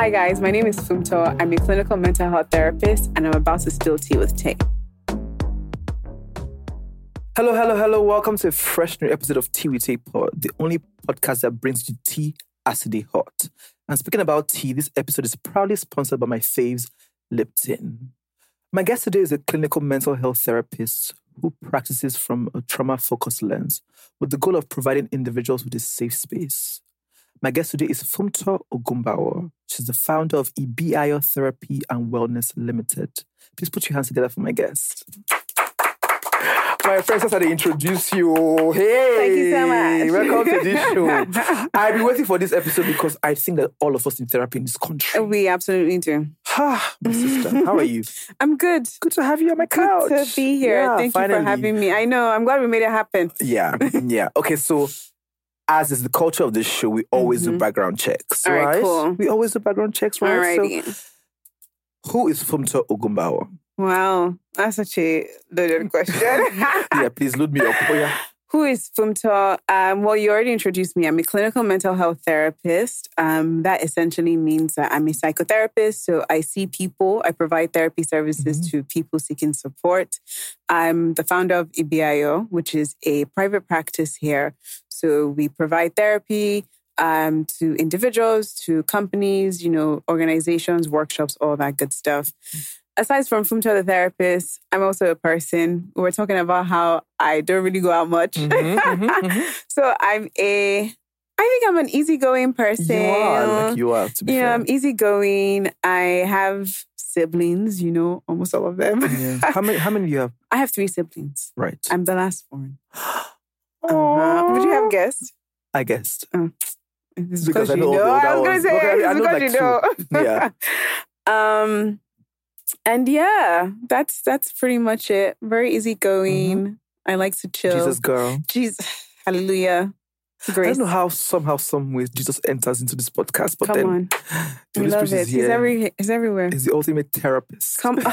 Hi, 0.00 0.08
guys. 0.08 0.40
My 0.40 0.50
name 0.50 0.66
is 0.66 0.78
Funmto. 0.78 1.36
I'm 1.38 1.52
a 1.52 1.56
clinical 1.56 1.94
mental 1.94 2.30
health 2.30 2.46
therapist, 2.50 3.10
and 3.16 3.26
I'm 3.26 3.34
about 3.34 3.60
to 3.60 3.70
spill 3.70 3.98
tea 3.98 4.16
with 4.16 4.34
Tay. 4.34 4.56
Hello, 7.36 7.54
hello, 7.54 7.76
hello. 7.76 8.02
Welcome 8.02 8.38
to 8.38 8.48
a 8.48 8.52
fresh 8.52 8.98
new 9.02 9.10
episode 9.10 9.36
of 9.36 9.52
Tea 9.52 9.68
with 9.68 9.84
Tay 9.84 9.98
Pod, 9.98 10.30
the 10.40 10.50
only 10.58 10.78
podcast 11.06 11.42
that 11.42 11.50
brings 11.50 11.86
you 11.86 11.96
tea 12.06 12.34
acidly 12.64 13.02
hot. 13.12 13.50
And 13.90 13.98
speaking 13.98 14.22
about 14.22 14.48
tea, 14.48 14.72
this 14.72 14.90
episode 14.96 15.26
is 15.26 15.36
proudly 15.36 15.76
sponsored 15.76 16.18
by 16.18 16.26
my 16.26 16.38
faves, 16.38 16.90
Lipton. 17.30 18.12
My 18.72 18.82
guest 18.82 19.04
today 19.04 19.20
is 19.20 19.32
a 19.32 19.38
clinical 19.38 19.82
mental 19.82 20.14
health 20.14 20.38
therapist 20.38 21.12
who 21.42 21.52
practices 21.62 22.16
from 22.16 22.48
a 22.54 22.62
trauma 22.62 22.96
focused 22.96 23.42
lens 23.42 23.82
with 24.18 24.30
the 24.30 24.38
goal 24.38 24.56
of 24.56 24.70
providing 24.70 25.10
individuals 25.12 25.62
with 25.62 25.74
a 25.74 25.78
safe 25.78 26.14
space. 26.14 26.80
My 27.42 27.50
guest 27.50 27.70
today 27.70 27.86
is 27.86 28.02
Funmto 28.02 28.60
Ogunbanwo. 28.70 29.50
She's 29.66 29.86
the 29.86 29.94
founder 29.94 30.36
of 30.36 30.52
Ibi 30.58 30.90
Ayo 30.90 31.24
Therapy 31.24 31.80
and 31.88 32.12
Wellness 32.12 32.52
Limited. 32.54 33.10
Please 33.56 33.70
put 33.70 33.88
your 33.88 33.94
hands 33.94 34.08
together 34.08 34.28
for 34.28 34.40
my 34.40 34.52
guest. 34.52 35.04
My 36.84 37.00
friends, 37.00 37.22
that's 37.22 37.32
how 37.32 37.38
they 37.38 37.50
introduce 37.50 38.12
you. 38.12 38.72
Hey, 38.72 39.14
Thank 39.16 39.36
you 39.38 39.50
so 39.52 39.66
much. 39.66 40.28
Welcome 40.28 40.52
to 40.52 40.64
this 40.64 40.92
show. 40.92 41.68
I've 41.74 41.94
been 41.94 42.04
waiting 42.04 42.24
for 42.26 42.36
this 42.36 42.52
episode 42.52 42.86
because 42.86 43.16
I 43.22 43.34
think 43.34 43.56
that 43.56 43.70
all 43.80 43.94
of 43.94 44.06
us 44.06 44.20
in 44.20 44.26
therapy 44.26 44.58
in 44.58 44.64
this 44.66 44.76
country. 44.76 45.20
We 45.20 45.48
absolutely 45.48 45.96
do. 45.96 46.26
Ah, 46.48 46.94
my 47.02 47.12
sister, 47.12 47.64
how 47.64 47.78
are 47.78 47.82
you? 47.82 48.02
I'm 48.40 48.58
good. 48.58 48.86
Good 49.00 49.12
to 49.12 49.24
have 49.24 49.40
you 49.40 49.50
on 49.52 49.56
my 49.58 49.64
couch. 49.66 50.08
Good 50.08 50.28
to 50.28 50.36
be 50.36 50.58
here. 50.58 50.82
Yeah, 50.82 50.96
Thank 50.98 51.16
you 51.16 51.26
for 51.26 51.42
having 51.42 51.80
me. 51.80 51.90
I 51.90 52.04
know. 52.04 52.28
I'm 52.28 52.44
glad 52.44 52.60
we 52.60 52.66
made 52.66 52.82
it 52.82 52.90
happen. 52.90 53.30
Yeah, 53.40 53.76
yeah. 54.04 54.28
Okay, 54.36 54.56
so 54.56 54.88
as 55.70 55.92
is 55.92 56.02
the 56.02 56.08
culture 56.08 56.42
of 56.42 56.52
this 56.52 56.66
show, 56.66 56.88
we 56.88 57.04
always 57.12 57.44
do 57.44 57.56
background 57.56 57.96
checks, 57.98 58.42
Mm-hmm. 58.42 58.50
All 58.50 58.58
right, 58.58 58.74
right? 58.74 58.82
cool. 58.82 59.12
We 59.12 59.28
always 59.28 59.52
do 59.52 59.60
background 59.60 59.94
checks, 59.94 60.20
right? 60.20 60.58
Alrighty. 60.58 60.82
So, 60.82 62.10
who 62.10 62.28
is 62.28 62.42
Funmto 62.42 62.84
Ogunbanwo? 62.88 63.48
wow. 63.78 64.34
That's 64.56 64.76
such 64.76 64.98
a 64.98 65.26
loaded 65.52 65.88
question. 65.90 66.20
yeah, 66.20 67.08
please 67.14 67.36
load 67.36 67.52
me 67.52 67.60
up. 67.60 67.74
Oh, 67.88 67.94
yeah. 67.94 68.12
Who 68.50 68.64
is 68.64 68.90
Funmto? 68.98 69.58
Um, 69.68 70.02
well, 70.02 70.16
you 70.16 70.30
already 70.30 70.52
introduced 70.52 70.96
me. 70.96 71.06
I'm 71.06 71.20
a 71.20 71.22
clinical 71.22 71.62
mental 71.62 71.94
health 71.94 72.22
therapist. 72.26 73.08
Um, 73.16 73.62
that 73.62 73.84
essentially 73.84 74.36
means 74.36 74.74
that 74.74 74.90
I'm 74.92 75.06
a 75.06 75.12
psychotherapist. 75.12 76.00
So 76.02 76.24
I 76.28 76.40
see 76.40 76.66
people, 76.66 77.22
I 77.24 77.30
provide 77.30 77.72
therapy 77.72 78.02
services 78.02 78.68
to 78.72 78.82
people 78.82 79.20
seeking 79.20 79.52
support. 79.52 80.18
I'm 80.68 81.14
the 81.14 81.22
founder 81.22 81.54
of 81.54 81.70
Ibi 81.78 81.98
Ayo, 81.98 82.48
which 82.50 82.74
is 82.74 82.96
a 83.04 83.26
private 83.26 83.68
practice 83.68 84.16
here. 84.16 84.56
So 84.88 85.28
we 85.28 85.48
provide 85.48 85.94
therapy 85.94 86.64
um, 86.98 87.44
to 87.58 87.76
individuals, 87.76 88.52
to 88.66 88.82
companies, 88.82 89.62
you 89.62 89.70
know, 89.70 90.02
organizations, 90.10 90.88
workshops, 90.88 91.36
all 91.40 91.56
that 91.56 91.76
good 91.76 91.92
stuff 91.92 92.32
aside 92.96 93.26
from 93.28 93.44
Funmto 93.44 93.74
the 93.76 93.82
therapist, 93.84 94.60
I'm 94.72 94.82
also 94.82 95.10
a 95.10 95.14
person. 95.16 95.90
We're 95.94 96.10
talking 96.10 96.38
about 96.38 96.66
how 96.66 97.02
I 97.18 97.40
don't 97.40 97.64
really 97.64 97.80
go 97.80 97.90
out 97.90 98.08
much. 98.08 98.32
Mm-hmm, 98.34 99.40
so 99.68 99.94
I'm 100.00 100.28
a, 100.38 100.80
I 100.82 101.42
think 101.42 101.64
I'm 101.68 101.78
an 101.78 101.88
easygoing 101.88 102.52
person. 102.52 102.96
You 103.00 103.08
are, 103.10 103.46
like 103.68 103.76
you 103.76 103.92
are, 103.92 104.08
to 104.08 104.24
be 104.24 104.32
You 104.34 104.40
know, 104.40 104.46
fair. 104.46 104.54
I'm 104.54 104.64
easygoing. 104.68 105.70
I 105.82 106.00
have 106.28 106.84
siblings, 106.96 107.82
you 107.82 107.90
know, 107.90 108.22
almost 108.28 108.54
all 108.54 108.66
of 108.66 108.76
them. 108.76 109.00
Yeah. 109.00 109.38
How 109.52 109.60
many? 109.62 109.78
How 109.78 109.90
many 109.90 110.06
do 110.06 110.12
you 110.12 110.18
have? 110.18 110.32
I 110.50 110.58
have 110.58 110.70
three 110.70 110.86
siblings. 110.86 111.52
Right. 111.56 111.78
I'm 111.90 112.04
the 112.04 112.14
last 112.14 112.48
born. 112.50 112.78
Uh-huh. 113.82 114.52
Would 114.52 114.62
you 114.62 114.70
have 114.72 114.90
guessed? 114.90 115.32
I 115.72 115.84
guessed. 115.84 116.26
It's 117.16 117.44
Because 117.46 117.70
I 117.70 117.74
you 117.74 117.80
know 117.80 117.92
know. 117.92 118.02
I 118.02 118.34
was 118.36 118.44
going 118.44 118.56
to 118.56 118.62
say, 118.62 118.76
Okay, 118.76 118.86
I- 119.04 119.08
I 119.08 119.10
it's 119.12 119.20
know 119.20 119.38
because 119.38 119.54
like 120.10 120.10
you 120.12 120.20
know. 120.20 120.22
Yeah. 120.22 120.50
Um, 121.26 122.00
and 122.84 123.08
yeah, 123.08 123.70
that's 123.88 124.22
that's 124.22 124.52
pretty 124.52 124.78
much 124.78 125.10
it. 125.10 125.36
Very 125.42 125.74
easygoing. 125.76 126.78
I 127.06 127.14
like 127.16 127.36
to 127.38 127.48
chill. 127.48 127.72
Mm-hmm. 127.72 127.80
Jesus 127.80 127.98
girl. 128.00 128.38
Jesus, 128.48 129.06
hallelujah. 129.26 129.92
I 130.48 130.52
Grace. 130.54 130.78
don't 130.78 130.86
know 130.86 130.90
how 130.92 131.08
somehow, 131.10 131.58
some 131.58 131.92
way, 131.92 132.06
Jesus 132.14 132.40
enters 132.48 132.80
into 132.80 132.96
this 132.96 133.10
podcast, 133.10 133.56
but 133.58 133.66
Come 133.66 133.76
then 133.76 133.86
on. 133.86 134.08
the 134.72 134.80
Holy 134.80 134.90
love 134.90 135.02
it. 135.02 135.12
is 135.12 135.28
He's 135.28 135.44
every 135.44 135.92
he's 135.98 136.08
everywhere. 136.08 136.48
He's 136.50 136.64
the 136.64 136.72
ultimate 136.74 137.12
therapist. 137.12 137.76
Come 137.78 137.98
on. 138.06 138.12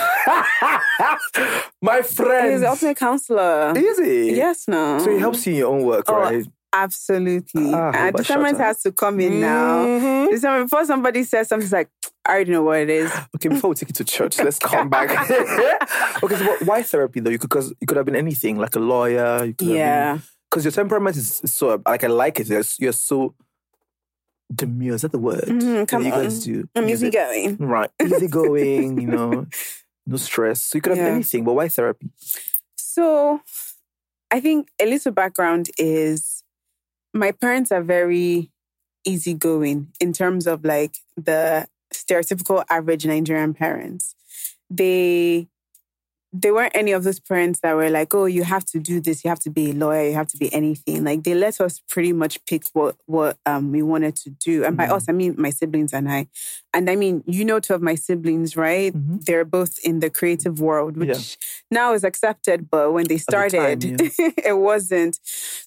My 1.82 2.02
friend. 2.02 2.52
He's 2.52 2.62
the 2.62 2.70
ultimate 2.70 2.98
counselor. 2.98 3.74
Is 3.76 4.00
he? 4.00 4.36
Yes, 4.36 4.68
no. 4.68 5.00
So 5.00 5.12
he 5.12 5.20
helps 5.20 5.46
you 5.48 5.54
in 5.54 5.58
your 5.60 5.74
own 5.74 5.84
work, 5.84 6.06
Oh, 6.10 6.20
right? 6.20 6.46
Absolutely. 6.74 7.74
Ah, 7.74 7.92
and 7.94 8.16
discernment 8.16 8.58
has 8.58 8.82
to 8.82 8.92
come 8.92 9.20
in 9.22 9.40
now. 9.40 9.86
Mhm. 9.86 10.30
Discernment, 10.32 10.70
before 10.70 10.86
somebody 10.86 11.24
says 11.24 11.48
something, 11.48 11.64
it's 11.66 11.72
like, 11.74 11.90
I 12.28 12.32
already 12.34 12.52
know 12.52 12.64
what 12.64 12.80
it 12.80 12.90
is. 12.90 13.12
Okay, 13.36 13.50
before 13.50 13.70
we 13.70 13.76
take 13.76 13.90
you 13.90 13.94
to 13.94 14.04
church, 14.04 14.38
let's 14.40 14.60
come 14.60 14.90
back. 14.96 15.10
okay, 16.24 16.36
so 16.36 16.46
what, 16.46 16.62
why 16.64 16.84
therapy 16.84 17.20
though? 17.22 17.30
You 17.32 17.40
could 17.40 17.50
because 17.50 17.74
you 17.80 17.88
could 17.88 17.98
have 17.98 18.06
been 18.06 18.16
anything, 18.16 18.58
like 18.58 18.76
a 18.76 18.80
lawyer. 18.80 19.46
You 19.46 19.54
could 19.54 19.68
Yeah. 19.68 20.20
Because 20.50 20.64
your 20.66 20.72
temperament 20.72 21.16
is, 21.18 21.42
is 21.42 21.54
so 21.56 21.82
like 21.86 22.04
I 22.04 22.08
like 22.08 22.40
it. 22.40 22.48
You're, 22.48 22.64
you're 22.80 22.94
so 22.94 23.34
demure. 24.54 24.96
Is 24.96 25.02
that 25.02 25.12
the 25.12 25.20
word? 25.20 25.44
Mhm, 25.46 25.74
that 25.80 25.88
come 25.88 26.04
you 26.06 26.12
guys 26.12 26.36
on. 26.38 26.44
do. 26.44 26.70
I'm 26.76 26.88
Use 26.88 27.04
it. 27.04 27.08
easygoing. 27.14 27.58
Right, 27.58 27.90
easygoing. 28.04 29.02
you 29.02 29.08
know, 29.08 29.48
no 30.06 30.18
stress. 30.18 30.62
So 30.62 30.78
you 30.78 30.82
could 30.82 30.92
have 30.98 31.06
Yeah. 31.06 31.14
anything, 31.14 31.44
but 31.44 31.54
why 31.54 31.68
therapy? 31.68 32.10
So 32.78 33.42
I 34.32 34.40
think 34.40 34.70
a 34.82 34.86
little 34.86 35.12
background 35.12 35.70
is 35.78 36.44
my 37.14 37.32
parents 37.32 37.72
are 37.72 37.84
very 37.84 38.52
easygoing 39.06 39.88
in 40.00 40.14
terms 40.14 40.48
of 40.48 40.64
like 40.66 40.96
the 41.16 41.68
stereotypical 41.94 42.64
average 42.70 43.06
Nigerian 43.06 43.54
parents. 43.54 44.16
They 44.70 45.48
they 46.34 46.52
weren't 46.52 46.76
any 46.76 46.92
of 46.92 47.06
those 47.06 47.22
parents 47.22 47.62
that 47.62 47.74
were 47.74 47.90
like, 47.90 48.14
oh, 48.14 48.26
you 48.26 48.44
have 48.44 48.66
to 48.66 48.80
do 48.80 49.00
this, 49.00 49.24
you 49.24 49.30
have 49.30 49.40
to 49.40 49.50
be 49.50 49.72
a 49.72 49.74
lawyer, 49.74 50.10
you 50.10 50.14
have 50.14 50.28
to 50.28 50.38
be 50.38 50.54
anything. 50.54 51.06
Like 51.06 51.24
they 51.24 51.34
let 51.34 51.60
us 51.62 51.82
pretty 51.90 52.12
much 52.12 52.44
pick 52.46 52.64
what 52.74 52.98
what 53.06 53.38
um 53.46 53.72
we 53.72 53.82
wanted 53.82 54.18
to 54.18 54.30
do. 54.32 54.66
And 54.66 54.76
by 54.76 54.88
Mhm. 54.88 54.92
us, 54.92 55.06
I 55.08 55.14
mean 55.14 55.36
my 55.38 55.50
siblings 55.52 55.94
and 55.94 56.12
I. 56.12 56.28
And 56.74 56.90
I 56.90 56.96
mean, 56.98 57.24
you 57.26 57.46
know 57.46 57.60
two 57.62 57.74
of 57.74 57.82
my 57.82 57.96
siblings, 57.96 58.58
right? 58.58 58.94
Mhm. 58.94 59.24
They're 59.24 59.46
both 59.46 59.80
in 59.80 60.00
the 60.00 60.10
creative 60.10 60.60
world, 60.60 60.98
which 60.98 61.08
Yeah. 61.18 61.22
now 61.72 61.94
is 61.94 62.04
accepted, 62.04 62.70
but 62.70 62.92
when 62.92 63.06
they 63.08 63.16
the 63.16 63.24
time, 63.24 63.50
started, 63.50 64.02
it 64.52 64.58
wasn't. 64.58 65.18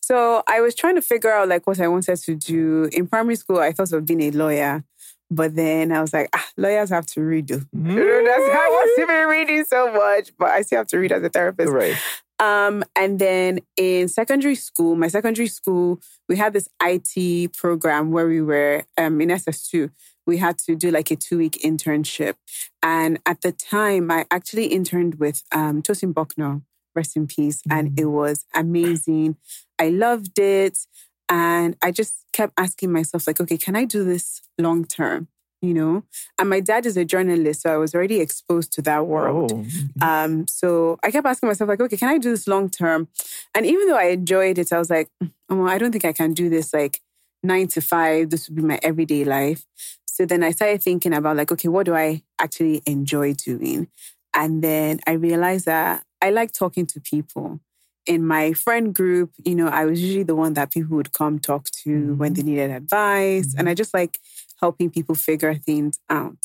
So 0.02 0.42
I 0.46 0.60
was 0.60 0.74
trying 0.74 0.96
to 0.96 1.02
figure 1.02 1.32
out 1.32 1.48
like 1.48 1.66
what 1.66 1.80
I 1.80 1.88
wanted 1.88 2.16
to 2.18 2.34
do. 2.36 2.88
In 2.92 3.06
primary 3.08 3.36
school, 3.36 3.58
I 3.60 3.72
thought 3.72 3.92
of 3.92 4.04
being 4.04 4.20
a 4.20 4.30
lawyer. 4.30 4.84
But 5.30 5.54
then 5.54 5.92
I 5.92 6.00
was 6.00 6.12
like, 6.12 6.28
ah, 6.34 6.46
lawyers 6.56 6.90
have 6.90 7.06
to 7.06 7.20
read. 7.22 7.48
though." 7.48 7.60
You 7.72 7.94
know, 7.94 8.24
that's, 8.24 8.42
I 8.42 8.68
was 8.68 8.98
even 8.98 9.28
reading 9.28 9.64
so 9.64 9.92
much, 9.92 10.32
but 10.38 10.50
I 10.50 10.62
still 10.62 10.78
have 10.78 10.86
to 10.88 10.98
read 10.98 11.12
as 11.12 11.22
a 11.22 11.28
therapist. 11.28 11.72
Right. 11.72 11.96
Um, 12.40 12.82
and 12.96 13.18
then 13.18 13.60
in 13.76 14.08
secondary 14.08 14.54
school, 14.54 14.96
my 14.96 15.08
secondary 15.08 15.46
school, 15.48 16.00
we 16.26 16.36
had 16.36 16.54
this 16.54 16.68
IT 16.82 17.52
program 17.52 18.10
where 18.12 18.26
we 18.26 18.40
were 18.40 18.84
um, 18.96 19.20
in 19.20 19.28
SS2. 19.28 19.90
We 20.26 20.38
had 20.38 20.56
to 20.60 20.74
do 20.74 20.90
like 20.90 21.10
a 21.10 21.16
two 21.16 21.36
week 21.38 21.58
internship. 21.62 22.34
And 22.82 23.18
at 23.26 23.42
the 23.42 23.52
time, 23.52 24.10
I 24.10 24.24
actually 24.30 24.66
interned 24.66 25.16
with 25.16 25.42
um, 25.52 25.82
Tosin 25.82 26.14
Bucknor, 26.14 26.62
rest 26.94 27.14
in 27.14 27.26
peace. 27.26 27.60
And 27.70 27.98
it 28.00 28.06
was 28.06 28.46
amazing. 28.54 29.36
I 29.78 29.90
loved 29.90 30.38
it. 30.38 30.78
And 31.30 31.76
I 31.80 31.92
just 31.92 32.26
kept 32.32 32.52
asking 32.58 32.92
myself, 32.92 33.26
like, 33.26 33.40
okay, 33.40 33.56
can 33.56 33.76
I 33.76 33.84
do 33.84 34.04
this 34.04 34.42
long 34.58 34.84
term? 34.84 35.28
You 35.62 35.74
know, 35.74 36.04
and 36.38 36.48
my 36.48 36.60
dad 36.60 36.86
is 36.86 36.96
a 36.96 37.04
journalist, 37.04 37.62
so 37.62 37.74
I 37.74 37.76
was 37.76 37.94
already 37.94 38.18
exposed 38.18 38.72
to 38.72 38.82
that 38.82 39.06
world. 39.06 39.52
Oh, 39.52 39.60
okay. 39.60 39.66
Um, 40.00 40.48
so 40.48 40.98
I 41.02 41.10
kept 41.10 41.26
asking 41.26 41.48
myself, 41.48 41.68
like, 41.68 41.82
okay, 41.82 41.98
can 41.98 42.08
I 42.08 42.16
do 42.16 42.30
this 42.30 42.48
long 42.48 42.70
term? 42.70 43.08
And 43.54 43.66
even 43.66 43.86
though 43.86 43.98
I 43.98 44.06
enjoyed 44.06 44.56
it, 44.56 44.72
I 44.72 44.78
was 44.78 44.88
like, 44.88 45.10
oh, 45.50 45.66
I 45.66 45.76
don't 45.76 45.92
think 45.92 46.06
I 46.06 46.14
can 46.14 46.32
do 46.32 46.48
this 46.48 46.72
like 46.72 47.00
nine 47.42 47.68
to 47.68 47.82
five. 47.82 48.30
This 48.30 48.48
would 48.48 48.56
be 48.56 48.62
my 48.62 48.80
everyday 48.82 49.24
life. 49.24 49.66
So 50.06 50.24
then 50.24 50.42
I 50.42 50.52
started 50.52 50.82
thinking 50.82 51.12
about 51.12 51.36
like, 51.36 51.52
okay, 51.52 51.68
what 51.68 51.84
do 51.84 51.94
I 51.94 52.22
actually 52.38 52.82
enjoy 52.86 53.34
doing? 53.34 53.88
And 54.32 54.64
then 54.64 55.00
I 55.06 55.12
realized 55.12 55.66
that 55.66 56.04
I 56.22 56.30
like 56.30 56.52
talking 56.52 56.86
to 56.86 57.00
people. 57.00 57.60
In 58.06 58.26
my 58.26 58.52
friend 58.52 58.94
group, 58.94 59.32
you 59.44 59.54
know, 59.54 59.68
I 59.68 59.84
was 59.84 60.02
usually 60.02 60.24
the 60.24 60.34
one 60.34 60.54
that 60.54 60.70
people 60.70 60.96
would 60.96 61.12
come 61.12 61.38
talk 61.38 61.66
to 61.82 62.14
when 62.14 62.34
they 62.34 62.42
mm-hmm. 62.42 62.50
needed 62.50 62.70
advice. 62.70 63.54
And 63.56 63.68
I 63.68 63.72
mm-hmm. 63.72 63.76
just 63.76 63.94
like 63.94 64.18
helping 64.60 64.90
people 64.90 65.14
figure 65.14 65.54
things 65.54 65.98
out. 66.08 66.36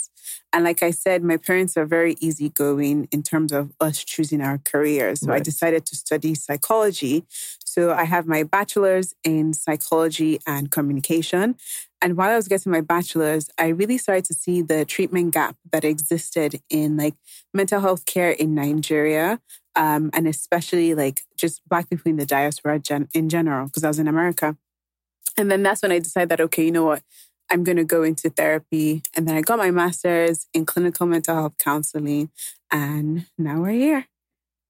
And 0.53 0.63
like 0.63 0.81
I 0.81 0.91
said, 0.91 1.23
my 1.23 1.37
parents 1.37 1.75
are 1.77 1.85
very 1.85 2.15
easygoing 2.19 3.07
in 3.11 3.23
terms 3.23 3.51
of 3.51 3.73
us 3.79 4.03
choosing 4.03 4.41
our 4.41 4.57
careers. 4.57 5.19
So 5.19 5.31
I 5.31 5.39
decided 5.39 5.85
to 5.87 5.95
study 5.95 6.33
psychology. 6.33 7.25
So 7.63 7.91
I 7.91 8.05
have 8.05 8.25
my 8.25 8.43
bachelor's 8.43 9.13
in 9.23 9.53
psychology 9.53 10.39
and 10.47 10.71
communication. 10.71 11.55
And 12.05 12.15
while 12.17 12.29
I 12.29 12.35
was 12.35 12.47
getting 12.47 12.71
my 12.71 12.81
bachelor's, 12.81 13.49
I 13.57 13.69
really 13.69 13.97
started 13.97 14.25
to 14.25 14.35
see 14.35 14.61
the 14.61 14.85
treatment 14.85 15.33
gap 15.33 15.55
that 15.71 15.83
existed 15.83 16.61
in 16.69 16.97
like 16.97 17.15
mental 17.51 17.81
health 17.81 18.05
care 18.05 18.29
in 18.29 18.53
Nigeria. 18.53 19.41
Um, 19.75 20.11
and 20.13 20.27
especially 20.27 20.93
like 20.93 21.23
just 21.35 21.67
Black 21.67 21.89
people 21.89 22.11
in 22.11 22.17
the 22.17 22.25
diaspora 22.27 22.77
gen- 22.77 23.09
in 23.15 23.27
general, 23.27 23.65
because 23.65 23.83
I 23.83 23.87
was 23.87 23.97
in 23.97 24.07
America. 24.07 24.55
And 25.35 25.49
then 25.49 25.63
that's 25.63 25.81
when 25.81 25.91
I 25.91 25.97
decided 25.97 26.29
that, 26.29 26.41
okay, 26.41 26.63
you 26.63 26.71
know 26.71 26.85
what? 26.85 27.01
I'm 27.49 27.63
going 27.63 27.77
to 27.77 27.83
go 27.83 28.03
into 28.03 28.29
therapy. 28.29 29.01
And 29.15 29.27
then 29.27 29.35
I 29.35 29.41
got 29.41 29.57
my 29.57 29.71
master's 29.71 30.45
in 30.53 30.67
clinical 30.67 31.07
mental 31.07 31.33
health 31.33 31.57
counseling. 31.57 32.29
And 32.71 33.25
now 33.35 33.61
we're 33.61 33.71
here. 33.71 34.05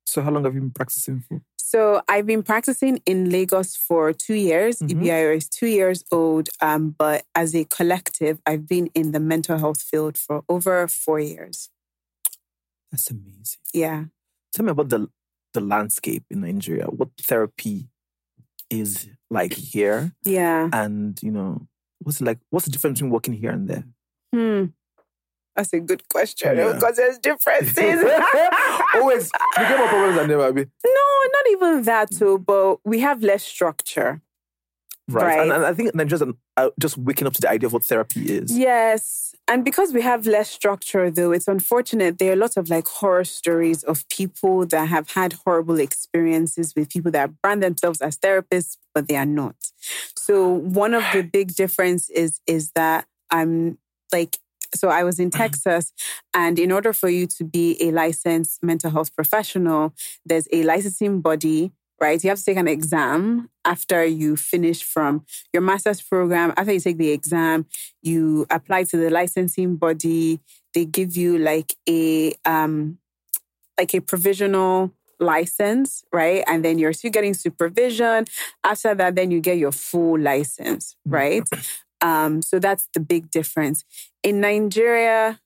So 0.05 0.21
how 0.21 0.31
long 0.31 0.43
have 0.45 0.53
you 0.55 0.61
been 0.61 0.71
practicing 0.71 1.19
for? 1.21 1.41
So 1.57 2.01
I've 2.07 2.27
been 2.27 2.43
practicing 2.43 3.01
in 3.05 3.29
Lagos 3.31 3.75
for 3.75 4.13
two 4.13 4.35
years. 4.35 4.79
Mhm. 4.79 4.91
Ibi 4.91 5.05
Ayo 5.07 5.35
is 5.37 5.49
two 5.49 5.67
years 5.67 6.03
old. 6.11 6.49
Um, 6.61 6.91
but 6.97 7.25
as 7.33 7.55
a 7.55 7.65
collective, 7.65 8.39
I've 8.45 8.67
been 8.67 8.87
in 8.93 9.11
the 9.11 9.19
mental 9.19 9.57
health 9.57 9.81
field 9.81 10.17
for 10.17 10.43
over 10.47 10.87
four 10.87 11.19
years. 11.19 11.69
That's 12.91 13.09
amazing. 13.09 13.59
Yeah. 13.73 14.05
Tell 14.53 14.65
me 14.65 14.71
about 14.71 14.89
the 14.89 15.09
the 15.53 15.61
landscape 15.61 16.23
in 16.29 16.41
Nigeria. 16.41 16.85
What 16.85 17.09
therapy 17.19 17.87
is 18.69 19.07
like 19.29 19.53
here, 19.53 20.11
Yeah. 20.25 20.69
and 20.73 21.17
you 21.23 21.31
know, 21.31 21.67
what's 21.99 22.19
it 22.21 22.25
like? 22.25 22.39
What's 22.51 22.65
the 22.65 22.71
difference 22.71 22.99
between 22.99 23.11
working 23.11 23.33
here 23.33 23.51
and 23.51 23.67
there? 23.67 23.85
Hmm. 24.33 24.65
That's 25.55 25.71
a 25.73 25.79
good 25.79 26.07
question 26.09 26.57
Yeah. 26.57 26.63
Oh, 26.63 26.73
because 26.73 26.97
there's 26.97 27.17
differences. 27.17 27.77
Always, 28.95 29.31
we 29.57 29.63
get 29.63 29.77
more 29.77 29.87
problems 29.87 30.17
than 30.17 30.29
never 30.29 30.51
be. 30.53 30.65
No, 30.85 31.29
not 31.33 31.45
even 31.51 31.83
that 31.83 32.11
too, 32.11 32.39
but 32.39 32.79
we 32.83 32.99
have 32.99 33.23
less 33.23 33.43
structure. 33.43 34.21
Right. 35.07 35.25
Right. 35.25 35.39
And, 35.41 35.51
and 35.51 35.65
I 35.65 35.73
think 35.73 35.93
Nigerians 35.93 36.21
are 36.21 36.29
um, 36.29 36.37
uh, 36.57 36.69
just 36.79 36.97
waking 36.97 37.27
up 37.27 37.33
to 37.33 37.41
the 37.41 37.49
idea 37.49 37.67
of 37.67 37.73
what 37.73 37.83
therapy 37.83 38.23
is. 38.23 38.57
Yes. 38.57 39.35
And 39.47 39.63
because 39.63 39.93
we 39.93 40.01
have 40.01 40.25
less 40.25 40.49
structure, 40.49 41.11
though, 41.11 41.31
it's 41.31 41.47
unfortunate. 41.47 42.17
There 42.17 42.33
are 42.33 42.35
lots 42.35 42.57
of 42.57 42.69
like 42.69 42.87
horror 42.87 43.23
stories 43.23 43.83
of 43.83 44.07
people 44.09 44.65
that 44.67 44.87
have 44.87 45.11
had 45.11 45.33
horrible 45.45 45.79
experiences 45.79 46.73
with 46.75 46.89
people 46.89 47.11
that 47.11 47.39
brand 47.41 47.61
themselves 47.61 48.01
as 48.01 48.17
therapists, 48.17 48.77
but 48.95 49.07
they 49.07 49.15
are 49.15 49.27
not. 49.27 49.55
So 50.17 50.49
one 50.49 50.95
of 50.95 51.03
the 51.13 51.21
big 51.21 51.53
difference 51.53 52.09
is 52.09 52.41
is 52.47 52.71
that 52.71 53.05
I'm 53.29 53.77
like 54.11 54.39
so 54.75 54.89
I 54.89 55.03
was 55.03 55.19
in 55.19 55.29
Texas, 55.31 55.91
and 56.33 56.59
in 56.59 56.71
order 56.71 56.93
for 56.93 57.09
you 57.09 57.27
to 57.27 57.43
be 57.43 57.77
a 57.81 57.91
licensed 57.91 58.63
mental 58.63 58.91
health 58.91 59.15
professional, 59.15 59.93
there's 60.25 60.47
a 60.51 60.63
licensing 60.63 61.21
body, 61.21 61.71
right? 61.99 62.21
You 62.23 62.29
have 62.29 62.39
to 62.39 62.45
take 62.45 62.57
an 62.57 62.67
exam 62.67 63.49
after 63.63 64.05
you 64.05 64.35
finish 64.35 64.83
from 64.83 65.25
your 65.53 65.61
master's 65.61 66.01
program. 66.01 66.53
After 66.57 66.73
you 66.73 66.79
take 66.79 66.97
the 66.97 67.11
exam, 67.11 67.65
you 68.01 68.45
apply 68.49 68.83
to 68.85 68.97
the 68.97 69.09
licensing 69.09 69.77
body. 69.77 70.39
They 70.73 70.85
give 70.85 71.15
you 71.15 71.37
like 71.37 71.75
a 71.87 72.33
um 72.45 72.99
like 73.77 73.93
a 73.93 73.99
provisional 73.99 74.91
license, 75.19 76.03
right? 76.11 76.43
And 76.47 76.63
then 76.63 76.77
you're 76.77 76.93
still 76.93 77.11
getting 77.11 77.33
supervision. 77.33 78.25
After 78.63 78.95
that, 78.95 79.15
then 79.15 79.31
you 79.31 79.39
get 79.39 79.57
your 79.57 79.71
full 79.71 80.19
license, 80.19 80.95
right? 81.05 81.43
Um, 82.05 82.41
so 82.41 82.59
that's 82.59 82.87
the 82.93 82.99
big 82.99 83.31
difference. 83.31 83.83
In 84.23 84.41
Nigeria, 84.41 85.39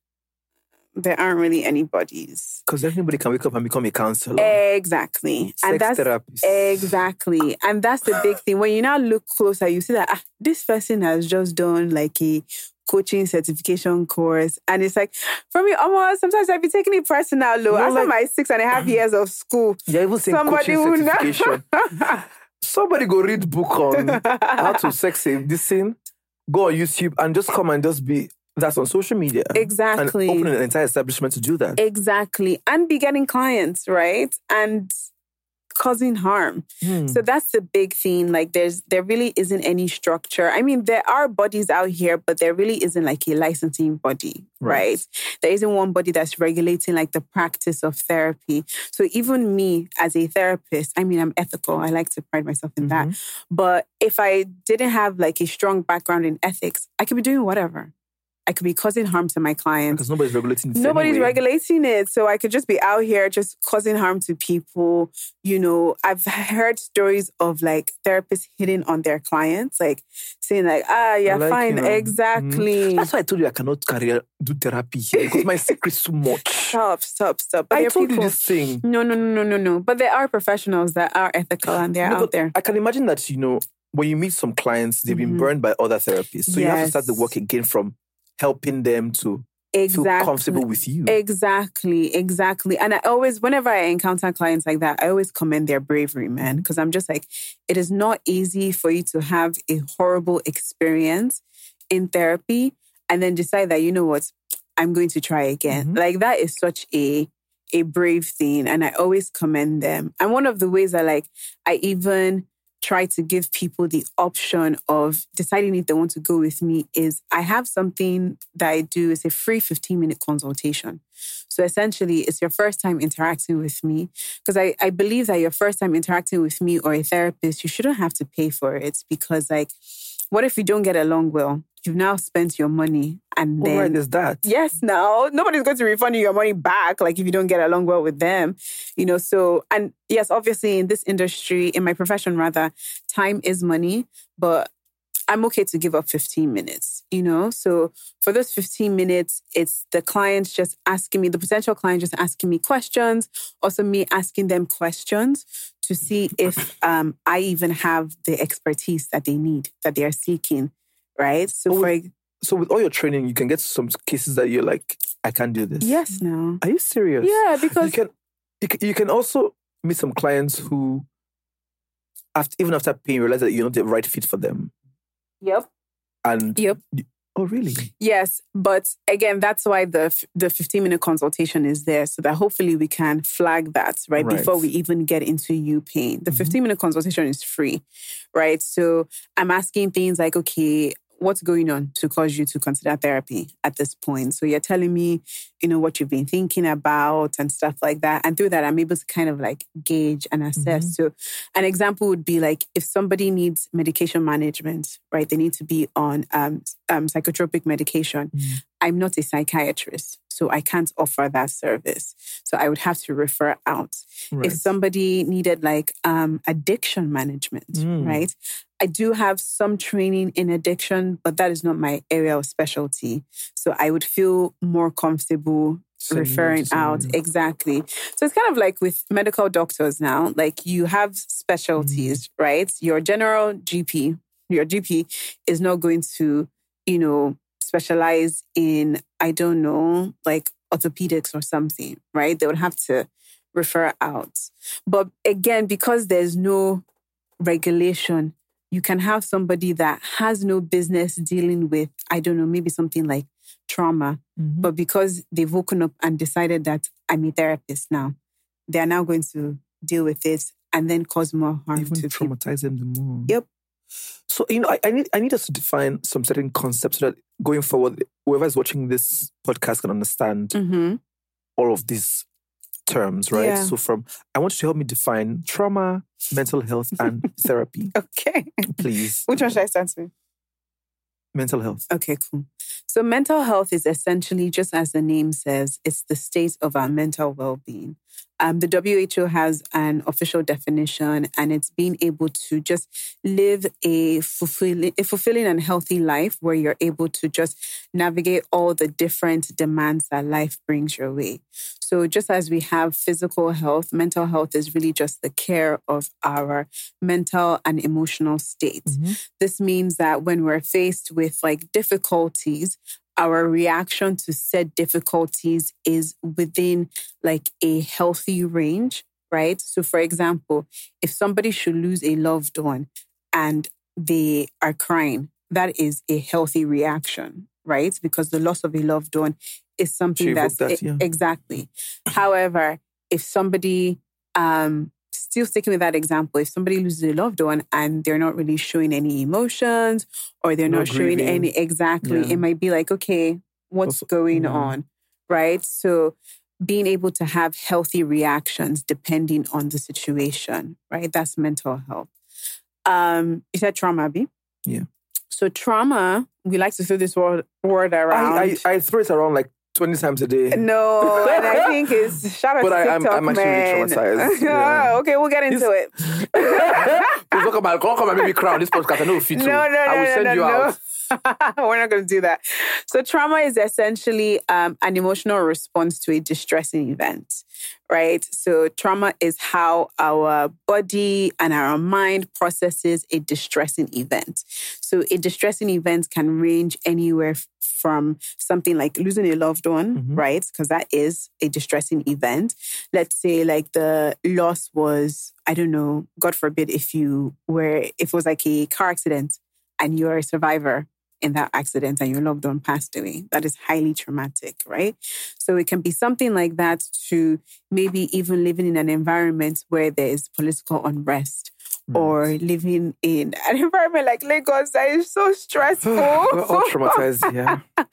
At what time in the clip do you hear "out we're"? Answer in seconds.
370.48-371.78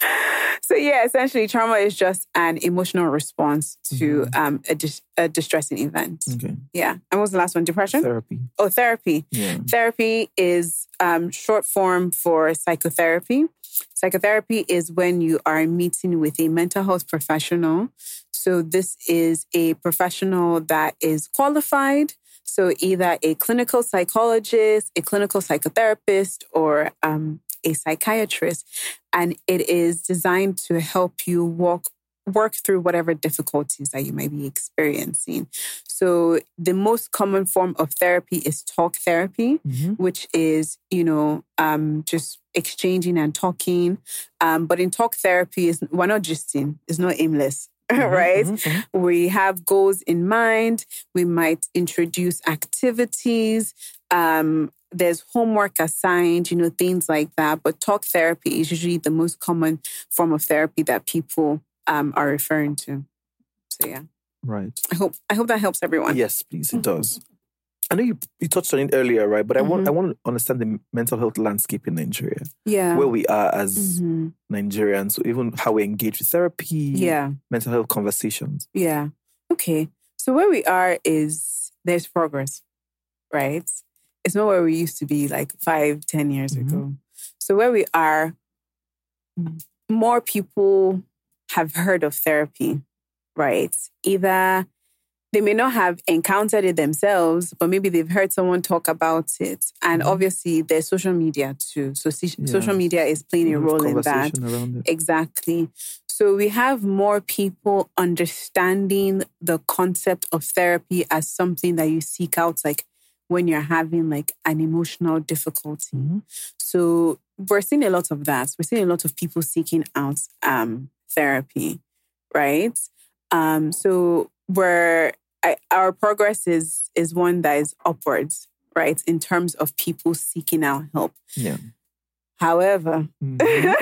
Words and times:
so 0.63 0.75
yeah, 0.75 1.05
essentially, 1.05 1.47
trauma 1.49 1.75
is 1.75 1.97
just 1.97 2.29
an 2.35 2.59
emotional 2.59 3.07
response 3.07 3.79
to 3.99 4.27
um, 4.35 4.63
a, 4.69 4.75
dis- 4.75 5.03
a 5.17 5.29
distressing 5.29 5.79
event. 5.79 6.25
Okay. 6.35 6.57
Yeah. 6.73 6.93
And 6.93 7.03
what 7.13 7.21
was 7.21 7.33
the 7.33 7.39
last 7.39 7.55
one? 7.55 7.65
Depression? 7.65 8.03
Therapy. 8.03 8.41
Oh, 8.59 8.69
therapy. 8.69 9.25
Yeah. 9.31 9.59
Therapy 9.69 10.31
is 10.37 10.89
um, 11.01 11.31
short 11.31 11.65
form 11.65 12.11
for 12.11 12.53
psychotherapy. 12.55 13.47
Psychotherapy 13.95 14.65
is 14.69 14.91
when 14.91 15.21
you 15.21 15.41
are 15.47 15.67
meeting 15.67 16.21
with 16.21 16.39
a 16.41 16.49
mental 16.49 16.85
health 16.85 17.09
professional. 17.09 17.89
So, 18.31 18.63
this 18.63 18.97
is 19.09 19.47
a 19.55 19.75
professional 19.75 20.61
that 20.61 20.95
is 21.01 21.29
qualified. 21.29 22.15
So, 22.47 22.73
either 22.81 23.19
a 23.23 23.35
clinical 23.35 23.83
psychologist, 23.83 24.91
a 24.97 25.03
clinical 25.03 25.41
psychotherapist, 25.41 26.45
or 26.53 26.93
um, 27.03 27.41
a 27.65 27.75
psychiatrist. 27.75 28.67
And 29.13 29.37
it 29.47 29.69
is 29.69 30.03
designed 30.03 30.59
to 30.59 30.81
help 30.81 31.27
you 31.27 31.45
walk 31.45 31.87
work 32.27 32.55
through 32.55 32.81
whatever 32.81 33.15
difficulties 33.15 33.91
that 33.91 34.05
you 34.05 34.13
might 34.13 34.31
be 34.31 34.47
experiencing. 34.47 35.47
So 35.87 36.41
the 36.59 36.75
most 36.75 37.13
common 37.13 37.47
form 37.47 37.77
of 37.79 37.93
therapy 37.93 38.39
is 38.39 38.63
talk 38.63 38.97
therapy, 38.97 39.61
which 39.97 40.27
is, 40.35 40.79
you 40.91 41.05
know, 41.05 41.45
um, 41.57 42.03
just 42.05 42.41
exchanging 42.55 43.17
and 43.17 43.35
talking. 43.35 43.99
Um, 44.41 44.67
but 44.67 44.81
in 44.81 44.91
talk 44.91 45.15
therapy, 45.15 45.69
is 45.69 45.81
we're 45.91 46.07
not 46.07 46.23
justing, 46.23 46.79
it's 46.89 46.99
not 46.99 47.15
aimless. 47.19 47.69
right? 47.93 48.47
We 48.93 49.29
have 49.29 49.65
goals 49.65 50.03
in 50.03 50.27
mind. 50.27 50.87
We 51.15 51.25
might 51.25 51.67
introduce 51.75 52.41
activities. 52.47 53.75
Um, 54.11 54.73
there's 54.93 55.25
homework 55.33 55.79
assigned, 55.79 56.51
you 56.51 56.57
know, 56.57 56.71
things 56.71 57.09
like 57.09 57.35
that. 57.37 57.63
But 57.63 57.81
talk 57.81 58.05
therapy 58.05 58.61
is 58.61 58.71
usually 58.71 58.99
the 58.99 59.11
most 59.11 59.39
common 59.39 59.81
form 60.11 60.33
of 60.33 60.43
therapy 60.43 60.83
that 60.85 61.07
people 61.07 61.63
um, 61.87 62.13
are 62.17 62.29
referring 62.29 62.77
to. 62.77 63.05
So 63.71 63.89
yeah, 63.89 64.03
Right. 64.43 64.73
I 64.93 64.95
hope 64.95 65.15
I 65.29 65.35
hope 65.35 65.49
that 65.49 65.61
helps 65.61 65.83
everyone. 65.83 66.17
Yes, 66.17 66.43
please, 66.43 66.73
it 66.73 66.83
does. 66.83 67.21
I 67.91 67.95
know 67.95 68.03
you, 68.03 68.19
you 68.41 68.49
touched 68.49 68.75
on 68.75 68.81
it 68.81 68.91
earlier, 68.93 69.29
right? 69.29 69.47
But 69.47 69.57
I 69.57 69.63
want 69.63 69.87
I 69.87 69.93
want 69.93 70.13
to 70.13 70.19
understand 70.25 70.61
the 70.61 70.81
mental 70.93 71.19
health 71.19 71.39
landscape 71.39 71.87
in 71.87 71.95
Nigeria, 71.95 72.43
Yeah. 72.65 72.97
where 72.97 73.07
we 73.07 73.25
are 73.27 73.55
as 73.55 74.01
Mhm. 74.01 74.33
Nigerians, 74.53 75.13
so 75.13 75.23
even 75.25 75.53
how 75.57 75.73
we 75.73 75.85
engage 75.85 76.19
with 76.19 76.29
therapy, 76.29 76.77
Yeah. 76.97 77.33
mental 77.51 77.71
health 77.73 77.89
conversations. 77.89 78.69
Yeah. 78.75 79.11
Okay. 79.53 79.89
So 80.19 80.33
where 80.35 80.51
we 80.51 80.65
are 80.65 80.99
is 81.05 81.71
there's 81.85 82.09
progress, 82.09 82.63
right? 83.33 83.69
It's 84.25 84.35
not 84.35 84.47
where 84.49 84.65
we 84.65 84.75
used 84.77 84.99
to 84.99 85.07
be 85.07 85.29
like 85.29 85.53
five, 85.61 86.05
ten 86.07 86.33
years 86.33 86.57
ago. 86.57 86.95
So 87.39 87.55
where 87.55 87.71
we 87.71 87.85
are, 87.95 88.35
more 89.89 90.21
people 90.21 91.05
have 91.53 91.77
heard 91.77 92.03
of 92.03 92.15
therapy, 92.15 92.83
right? 93.37 93.75
Either 94.03 94.67
they 95.37 95.43
may 95.43 95.53
not 95.53 95.75
have 95.75 96.01
encountered 96.07 96.65
it 96.65 96.77
themselves, 96.77 97.53
but 97.59 97.69
maybe 97.69 97.91
they've 97.91 98.09
heard 98.11 98.33
someone 98.33 98.63
talk 98.63 98.89
about 98.89 99.31
it. 99.39 99.67
And 99.83 100.03
obviously, 100.03 100.63
there's 100.63 100.89
social 100.89 101.13
media 101.13 101.55
too. 101.59 101.95
So 101.95 102.09
so- 102.09 102.47
social 102.47 102.75
media 102.75 103.05
is 103.05 103.23
playing 103.23 103.53
a 103.53 103.59
of 103.59 103.65
role 103.65 103.85
in 103.85 103.97
that. 103.97 104.05
conversation 104.05 104.45
around 104.45 104.77
it. 104.79 104.91
Exactly. 104.91 105.69
So 106.09 106.35
we 106.35 106.49
have 106.49 106.83
more 106.83 107.21
people 107.21 107.91
understanding 107.99 109.25
the 109.43 109.59
concept 109.67 110.27
of 110.33 110.43
therapy 110.43 111.05
as 111.11 111.29
something 111.29 111.77
that 111.77 111.91
you 111.91 112.01
seek 112.01 112.39
out, 112.39 112.61
like 112.65 112.87
when 113.29 113.47
you're 113.47 113.61
having 113.61 114.09
like 114.09 114.33
an 114.47 114.63
emotional 114.63 115.21
difficulty. 115.21 116.23
So 116.59 117.19
we're 117.37 117.61
seeing 117.61 117.85
a 117.85 117.91
lot 117.91 118.11
of 118.11 118.25
that. 118.25 118.55
We're 118.59 118.65
seeing 118.65 118.85
a 118.85 118.87
lot 118.87 119.05
of 119.05 119.15
people 119.15 119.43
seeking 119.43 119.85
out 119.95 120.19
um, 120.43 120.89
therapy, 121.11 121.81
right? 122.35 122.79
Um, 123.31 123.71
so 123.73 124.31
we're 124.49 125.13
I, 125.43 125.57
our 125.71 125.93
progress 125.93 126.47
is 126.47 126.91
is 126.95 127.15
one 127.15 127.43
that 127.43 127.59
is 127.59 127.75
upwards, 127.85 128.49
right, 128.75 129.01
in 129.07 129.19
terms 129.19 129.55
of 129.55 129.77
people 129.77 130.15
seeking 130.15 130.65
out 130.65 130.85
help. 130.93 131.15
Yeah. 131.37 131.59
However, 132.39 133.09
mm-hmm. 133.23 133.73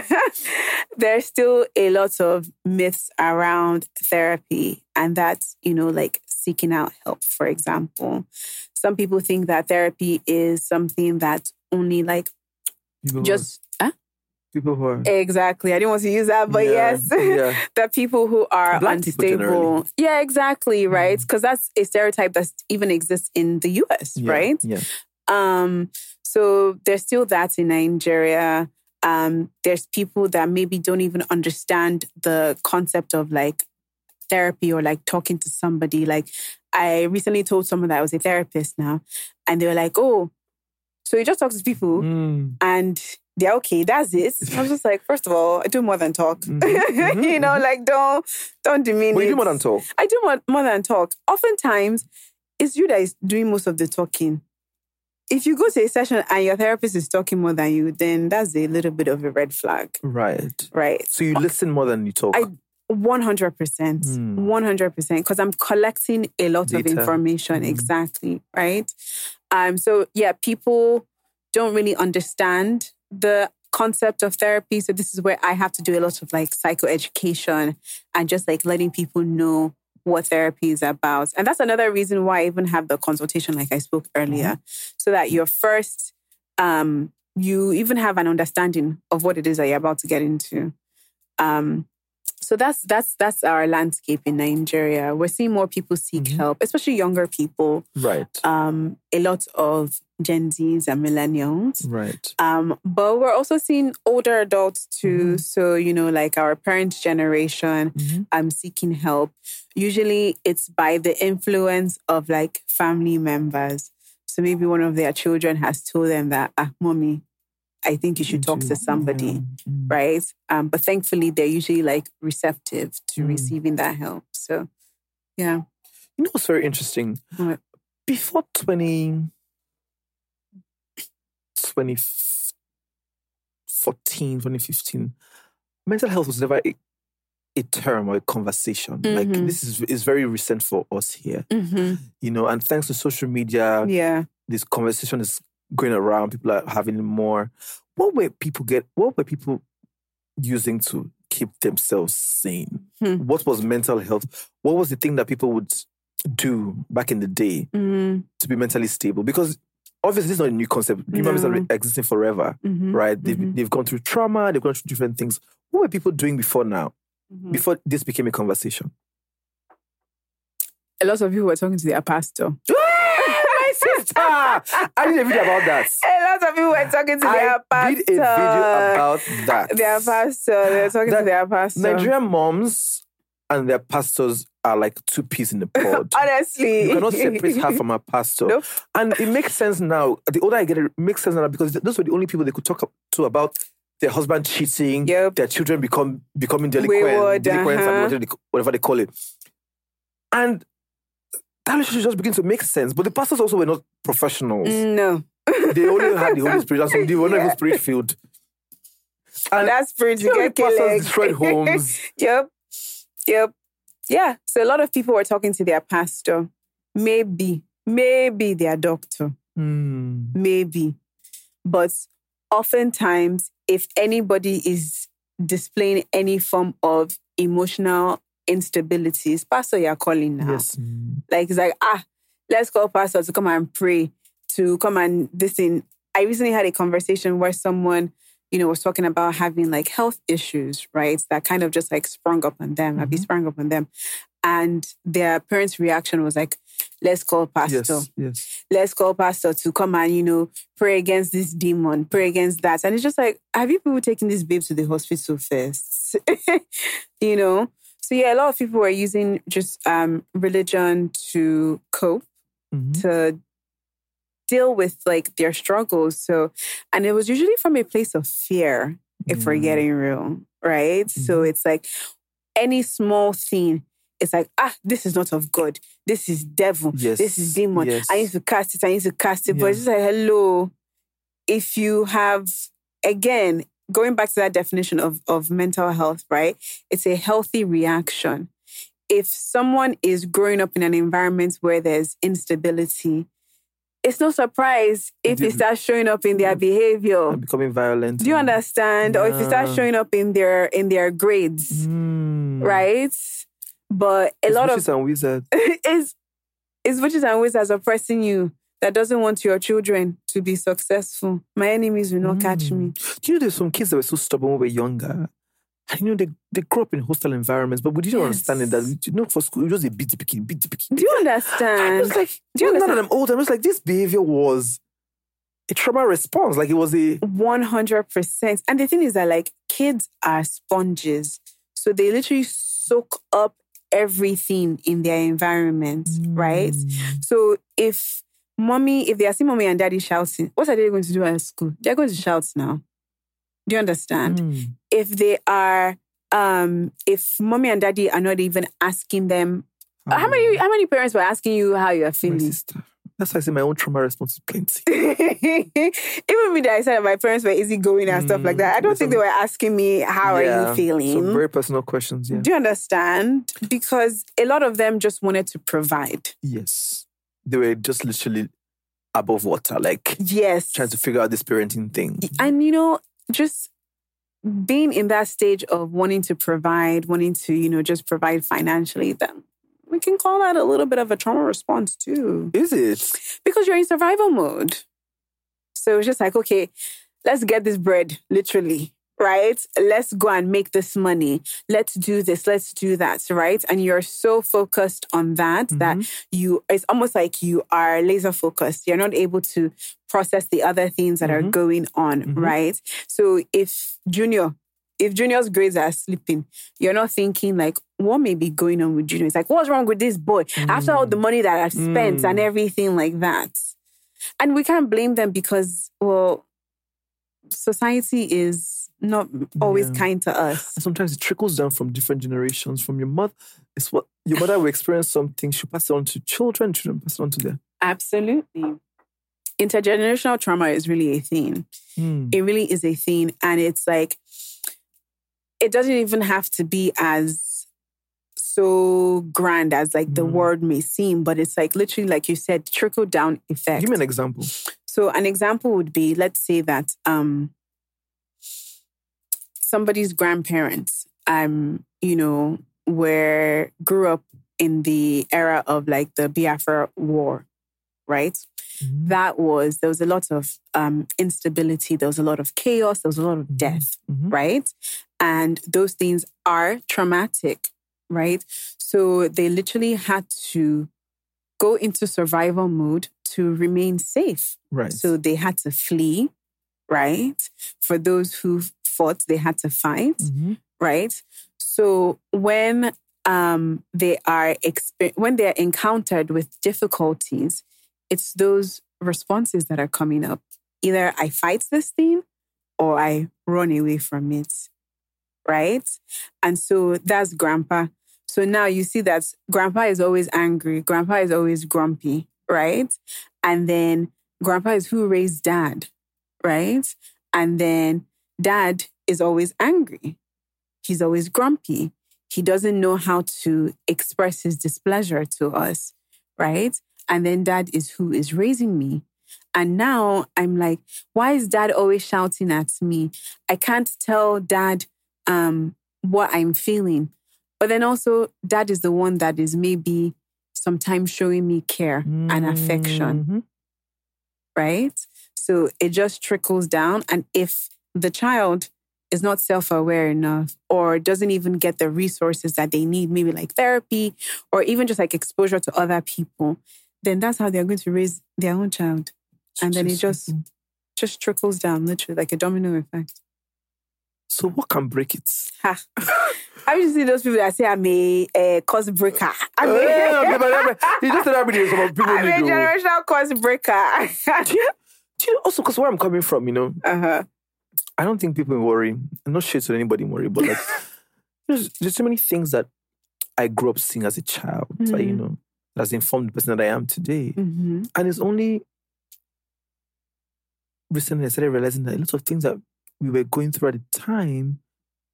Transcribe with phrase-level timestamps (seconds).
[0.96, 6.92] there's still a lot of myths around therapy, and that's, you know, like seeking out
[7.04, 8.26] help, for example.
[8.74, 12.30] Some people think that therapy is something that only like
[13.04, 13.60] People just.
[14.54, 15.72] People who are Exactly.
[15.74, 17.54] I didn't want to use that, but Yeah, yes, yeah.
[17.74, 19.82] that people who are Black unstable.
[19.82, 19.88] Mm.
[19.98, 21.20] yeah, exactly, right?
[21.20, 24.58] Because that's a stereotype that even exists in the US, yeah, right?
[24.62, 24.80] Yeah.
[25.28, 25.90] Um,
[26.22, 28.70] so there's still that in Nigeria.
[29.02, 33.64] Um, there's people that maybe don't even understand the concept of like
[34.30, 36.06] therapy or like talking to somebody.
[36.06, 36.28] Like
[36.72, 39.00] I recently told someone that I was a therapist now,
[39.46, 40.30] and they were like, "Oh,
[41.04, 42.54] so you just talk to people Mm.
[42.60, 43.00] and
[43.36, 43.84] they're okay.
[43.84, 46.44] That's it." I was just like, first of all, I do more than talk.
[46.46, 48.24] you know, like don't
[48.62, 49.82] don't demean But you do more than talk.
[49.98, 51.14] I do more, more than talk.
[51.28, 52.06] Oftentimes,
[52.58, 54.40] it's you that is doing most of the talking.
[55.30, 58.28] If you go to a session and your therapist is talking more than you, then
[58.28, 60.68] that's a little bit of a red flag, Right.
[60.72, 61.02] right?
[61.08, 62.36] So you listen more than you talk.
[62.36, 62.44] I
[62.92, 64.38] 100%, Hmm.
[64.38, 67.58] 100%, because I'm collecting a lot of information.
[67.62, 67.64] Hmm.
[67.64, 68.90] Exactly, right?
[69.50, 71.06] Um, so, yeah, people
[71.54, 74.80] don't really understand the concept of therapy.
[74.80, 77.76] So, this is where I have to do a lot of like psychoeducation
[78.14, 79.74] and just like letting people know
[80.04, 81.30] what therapy is about.
[81.36, 84.58] And that's another reason why I even have the consultation, like I spoke earlier,
[84.98, 86.12] so that you're first,
[86.58, 90.22] um, you even have an understanding of what it is that you're about to get
[90.22, 90.72] into.
[91.38, 91.86] Um,
[92.44, 95.14] so that's that's that's our landscape in Nigeria.
[95.14, 97.84] We're seeing more people seek help, especially younger people.
[97.96, 98.26] right.
[98.44, 101.84] Um, a lot of Gen Zs and millennials.
[101.88, 102.34] right.
[102.38, 105.38] Um, but we're also seeing older adults too.
[105.38, 107.92] So, you know, like our parents' generation,
[108.30, 109.32] um, seeking help.
[109.74, 113.90] Usually it's by the influence of like family members.
[114.26, 117.22] So maybe one of their children has told them that, ah, mommy,
[117.84, 119.42] I think you should talk to somebody,
[119.88, 120.22] right?
[120.48, 124.24] Um, but thankfully, they're usually like receptive to receiving that help.
[124.32, 124.68] So,
[125.36, 125.62] yeah.
[126.16, 127.20] You know what's very interesting?
[127.36, 127.60] What?
[128.06, 129.30] Before 20,
[131.56, 135.12] 2014, 2015,
[135.86, 136.74] mental health was never a,
[137.56, 139.00] a term or a conversation.
[139.02, 139.46] Like Mhm.
[139.46, 142.46] this is is very recent for us here, hmm you know.
[142.46, 144.24] And thanks to social media, Yeah.
[144.48, 145.40] this conversation is
[145.76, 146.30] going around.
[146.30, 147.50] People are having more.
[147.96, 148.86] What were people get?
[148.94, 149.62] What were people
[150.40, 152.86] using to keep themselves sane?
[153.00, 153.16] Hmm.
[153.26, 154.50] What was mental health?
[154.62, 155.72] What was the thing that people would
[156.34, 159.22] do back in the day hmm to be mentally stable?
[159.22, 159.58] Because
[160.02, 161.02] obviously this is not a new concept.
[161.12, 162.92] Human beings have been existing forever, Mhm.
[162.94, 163.22] right?
[163.22, 165.40] They've, they've gone through trauma, they've gone through different things.
[165.70, 166.94] What were people doing before now?
[167.32, 167.52] Mm-hmm.
[167.52, 168.90] Before this became a conversation?
[171.02, 172.52] A lot of people were talking to their pastor.
[173.96, 174.14] Sister!
[174.20, 175.88] I did a video about that.
[176.04, 177.94] A lot of people were talking to their I pastor.
[177.94, 179.76] did a video about that.
[179.76, 180.70] their pastor.
[180.70, 181.80] They were talking to their pastor.
[181.80, 183.04] Nigerian moms
[183.50, 186.12] and their pastors are like two peas in the pod.
[186.18, 188.46] Honestly, You cannot separate her from her pastor.
[188.46, 188.64] Nope.
[188.94, 190.16] And it makes sense now.
[190.32, 192.52] The older I get, it makes sense now because those were the only people they
[192.52, 193.56] could talk to about
[194.00, 195.34] their husband cheating, Yep.
[195.36, 198.36] their children become becoming delinquent, Wayward, delinquents, uh-huh.
[198.50, 199.10] whatever they call it.
[200.32, 200.64] And
[201.66, 202.92] that relationship just begins to make sense.
[202.92, 204.68] But the pastors also were not professionals.
[204.68, 205.22] no.
[205.74, 208.16] They only had the Holy Spirit, some they were not even spirit filled.
[209.52, 211.00] And That's spirit you know, get pastors killed.
[211.02, 212.00] destroyed homes.
[212.16, 212.48] yep.
[213.26, 213.52] Yep.
[214.08, 214.36] Yeah.
[214.46, 216.48] So a lot of people were talking to their pastor.
[216.94, 219.32] Maybe, maybe their doctor.
[219.56, 220.26] Hmm.
[220.34, 220.94] Maybe.
[221.64, 221.92] But
[222.50, 225.08] oftentimes, if anybody is
[225.44, 230.52] displaying any form of emotional instability, it's pastor you're calling now.
[230.52, 230.76] Yes.
[231.30, 232.04] Like it's like, ah,
[232.50, 234.10] let's call pastor to come and pray,
[234.50, 235.84] to come and this thing.
[236.16, 238.12] I recently had a conversation where someone,
[238.50, 241.20] you know, was talking about having like health issues, right?
[241.30, 243.88] That kind of just like sprung up on them, mm sprung up on them.
[244.44, 246.58] And their parents' reaction was like,
[247.02, 247.78] let's call pastor.
[247.78, 248.10] Yes.
[248.16, 248.64] Yes.
[248.70, 252.84] Let's call pastor to come and, you know, pray against this demon, pray against that.
[252.84, 256.16] And it's just like, have you people taken this babe to the hospital first?
[257.20, 257.70] you know?
[258.06, 262.24] So yeah, a lot of people were using just um, religion to cope,
[262.74, 263.00] Mhm.
[263.02, 263.38] to
[264.48, 266.18] deal with like their struggles.
[266.18, 266.52] So,
[266.92, 269.62] and it was usually from a place of fear, if we're Mm.
[269.62, 271.10] getting real, right?
[271.10, 271.86] So it's like
[272.54, 273.84] any small thing.
[274.20, 275.80] It's like, ah, this is not of God.
[276.06, 276.92] This is devil.
[276.96, 277.86] Yes, This is demon.
[277.88, 278.06] yes.
[278.10, 278.84] I need to cast it.
[278.84, 279.58] I need to cast it.
[279.58, 280.70] But it's just like, hello.
[281.46, 282.46] If you have,
[283.04, 286.56] again, going back to that definition of, of mental health, right?
[286.90, 288.48] It's a healthy reaction.
[289.08, 293.26] If someone is growing up in an environment where there's instability,
[294.02, 297.30] it's no surprise if it starts showing up in their behavior.
[297.30, 298.20] And becoming violent.
[298.20, 299.16] Do you and- understand?
[299.16, 302.62] Or if it starts showing up in their in their grades, Mm.
[302.62, 303.14] right?
[303.90, 305.46] But a It's lot witches of and wizards.
[305.86, 306.14] is
[306.84, 308.52] is witches and wizards oppressing you
[308.84, 311.40] that doesn't want your children to be successful.
[311.56, 312.92] My enemies will not catch me.
[313.22, 315.30] Do you know there's some kids that were so stubborn when we were younger?
[315.90, 318.70] And you know, they, they grew up in hostile environments, but we didn't understand it
[318.72, 321.94] that, you know, for school, it was a beat the beat the Do you understand?
[321.94, 323.04] I was like, Do you well, now that?
[323.04, 324.80] I'm old, I'm just like, this behavior was
[325.70, 326.58] a trauma response.
[326.58, 328.62] Like it was a, 100%.
[328.68, 331.40] And the thing is that, like, kids are sponges.
[331.72, 333.56] So they literally soak up
[333.90, 336.74] everything in their environment, right?
[336.74, 337.24] Mm.
[337.24, 338.23] So if
[338.58, 341.24] mommy, if they are seeing mommy and daddy shouting, what are they going to do
[341.24, 341.74] at school?
[341.80, 342.80] They're going to shout now.
[343.68, 344.38] Do you understand?
[344.40, 344.74] Mm.
[344.90, 345.96] If they are,
[346.32, 349.64] um, if mommy and daddy are not even asking them,
[350.08, 352.40] how many, how many parents were asking you how you are My feeling?
[352.40, 352.84] sister.
[353.18, 354.82] That's why I say my own trauma response is plenty.
[354.90, 358.74] Even me that I said my parents were easy going and stuff like that.
[358.74, 361.12] I don't think they were asking me how are you feeling.
[361.12, 362.38] Some very personal questions, yeah.
[362.40, 363.52] Do you understand?
[363.68, 366.30] Because a lot of them just wanted to provide.
[366.42, 367.06] Yes.
[367.46, 368.48] They were just literally
[369.14, 370.72] above water, like Yes.
[370.72, 372.18] trying to figure out this parenting thing.
[372.40, 372.98] and you know,
[373.30, 373.70] just
[374.66, 379.12] being in that stage of wanting to provide, wanting to, you know, just provide financially,
[379.12, 379.44] then
[379.86, 382.50] we can call that a little bit of a trauma response too.
[382.52, 383.10] Is it?
[383.44, 384.78] Because you're in survival mode.
[385.74, 386.70] So it's just like, okay,
[387.24, 389.64] let's get this bread, literally, right?
[389.80, 391.42] Let's go and make this money.
[391.68, 393.64] Let's do this, let's do that, right?
[393.68, 396.36] And you're so focused on that that mm-hmm.
[396.36, 398.86] you, it's almost like you are laser focused.
[398.86, 399.72] You're not able to
[400.08, 401.50] process the other things that are mm-hmm.
[401.50, 402.38] going on, mm-hmm.
[402.38, 402.80] right?
[403.08, 404.54] So if Junior,
[404.98, 406.46] if Junior's grades are slipping,
[406.78, 409.26] you're not thinking like, what may be going on with Junior?
[409.26, 410.44] It's like, what's wrong with this boy?
[410.56, 411.22] After all the mm.
[411.22, 412.42] money that I've spent and mm.
[412.42, 413.50] everything like that.
[414.40, 416.46] And we can't blame them because, well,
[417.50, 419.28] society is not
[419.60, 419.94] always Yeah.
[419.94, 420.72] kind to us.
[420.78, 422.82] Sometimes it trickles down from different generations.
[422.82, 423.34] From your mother,
[423.76, 427.18] it's what your mother will experience something, she'll pass it on to children, children pass
[427.18, 427.58] it on to their.
[427.82, 428.74] Absolutely.
[429.60, 431.66] Intergenerational trauma is really a thing.
[431.96, 432.28] Hmm.
[432.32, 433.34] It really is a thing.
[433.42, 434.16] And it's like,
[435.60, 437.66] it doesn't even have to be as
[438.36, 442.66] so grand as like the word may seem, but it's like literally, like you said,
[442.66, 443.80] trickle down effect.
[443.82, 444.44] Give me an example.
[444.86, 447.50] So an example would be, let's say that um
[449.74, 450.92] somebody's grandparents,
[451.26, 454.22] um, you know, were grew up
[454.64, 457.46] in the era of like the Biafra war,
[458.06, 458.36] right?
[458.82, 459.08] Mm-hmm.
[459.14, 462.96] that was there was a lot of um, instability, there was a lot of chaos,
[463.00, 464.32] there was a lot of death, Mhm.
[464.38, 464.66] right?
[465.20, 467.60] And those things are traumatic,
[468.10, 468.42] right?
[468.90, 470.88] So they literally had to
[471.64, 474.56] go into survival mode to remain safe.
[474.72, 474.92] Right.
[474.92, 476.30] So they had to flee,
[476.90, 477.40] right?
[477.80, 478.62] For those who
[478.96, 480.58] fought, they had to fight, Mhm.
[480.80, 481.14] right?
[481.58, 482.92] So when
[483.26, 487.64] um, they are exper- when they are encountered with difficulties,
[488.10, 490.40] it's those responses that are coming up.
[490.82, 492.22] Either I fight this thing
[492.78, 494.52] or I run away from it,
[495.48, 495.88] right?
[496.42, 497.86] And so that's grandpa.
[498.28, 502.92] So now you see that grandpa is always angry, grandpa is always grumpy, right?
[503.42, 505.86] And then grandpa is who raised dad,
[506.44, 506.86] right?
[507.32, 508.06] And then
[508.40, 510.16] dad is always angry.
[510.82, 511.92] He's always grumpy.
[512.30, 515.92] He doesn't know how to express his displeasure to us,
[516.38, 516.76] right?
[517.08, 519.02] And then dad is who is raising me.
[519.54, 520.80] And now I'm like,
[521.12, 523.10] why is dad always shouting at me?
[523.48, 524.86] I can't tell dad
[525.26, 527.10] um, what I'm feeling.
[527.60, 530.14] But then also, dad is the one that is maybe
[530.54, 533.42] sometimes showing me care and affection Mhm.
[534.56, 535.06] right?
[535.34, 537.04] So it just trickles down.
[537.08, 538.68] And if the child
[539.10, 543.32] is not self aware enough or doesn't even get the resources that they need, maybe
[543.32, 544.14] like therapy
[544.52, 546.56] or even just like exposure to other people,
[547.02, 549.12] then that's how they're going to raise their own child.
[549.62, 550.30] And then it just
[550.96, 553.20] just trickles down, literally like a domino effect.
[554.28, 555.30] So what can break it?
[555.62, 555.80] Ha.
[556.66, 559.30] I just see those people that say I'm a, uh cause breaker.
[559.58, 563.06] I'm a, Eh, okay, but I'm- you just said day some people I'm a generational
[563.06, 564.08] cause breaker.
[564.46, 564.70] Do you,
[565.18, 567.22] do you also because where I'm coming from, you know, uh-huh.
[567.96, 568.90] I don't think people worry.
[568.90, 570.58] I'm not shit to anybody worry, but like
[571.48, 572.66] there's, there's so many things that
[573.38, 575.38] I grew up seeing as a child that you know
[575.76, 577.30] that's informed the person that I am today.
[577.30, 578.62] hmm And it's only
[580.90, 582.60] recently I started realizing that a lot of things that
[583.00, 584.60] we were going through at the time,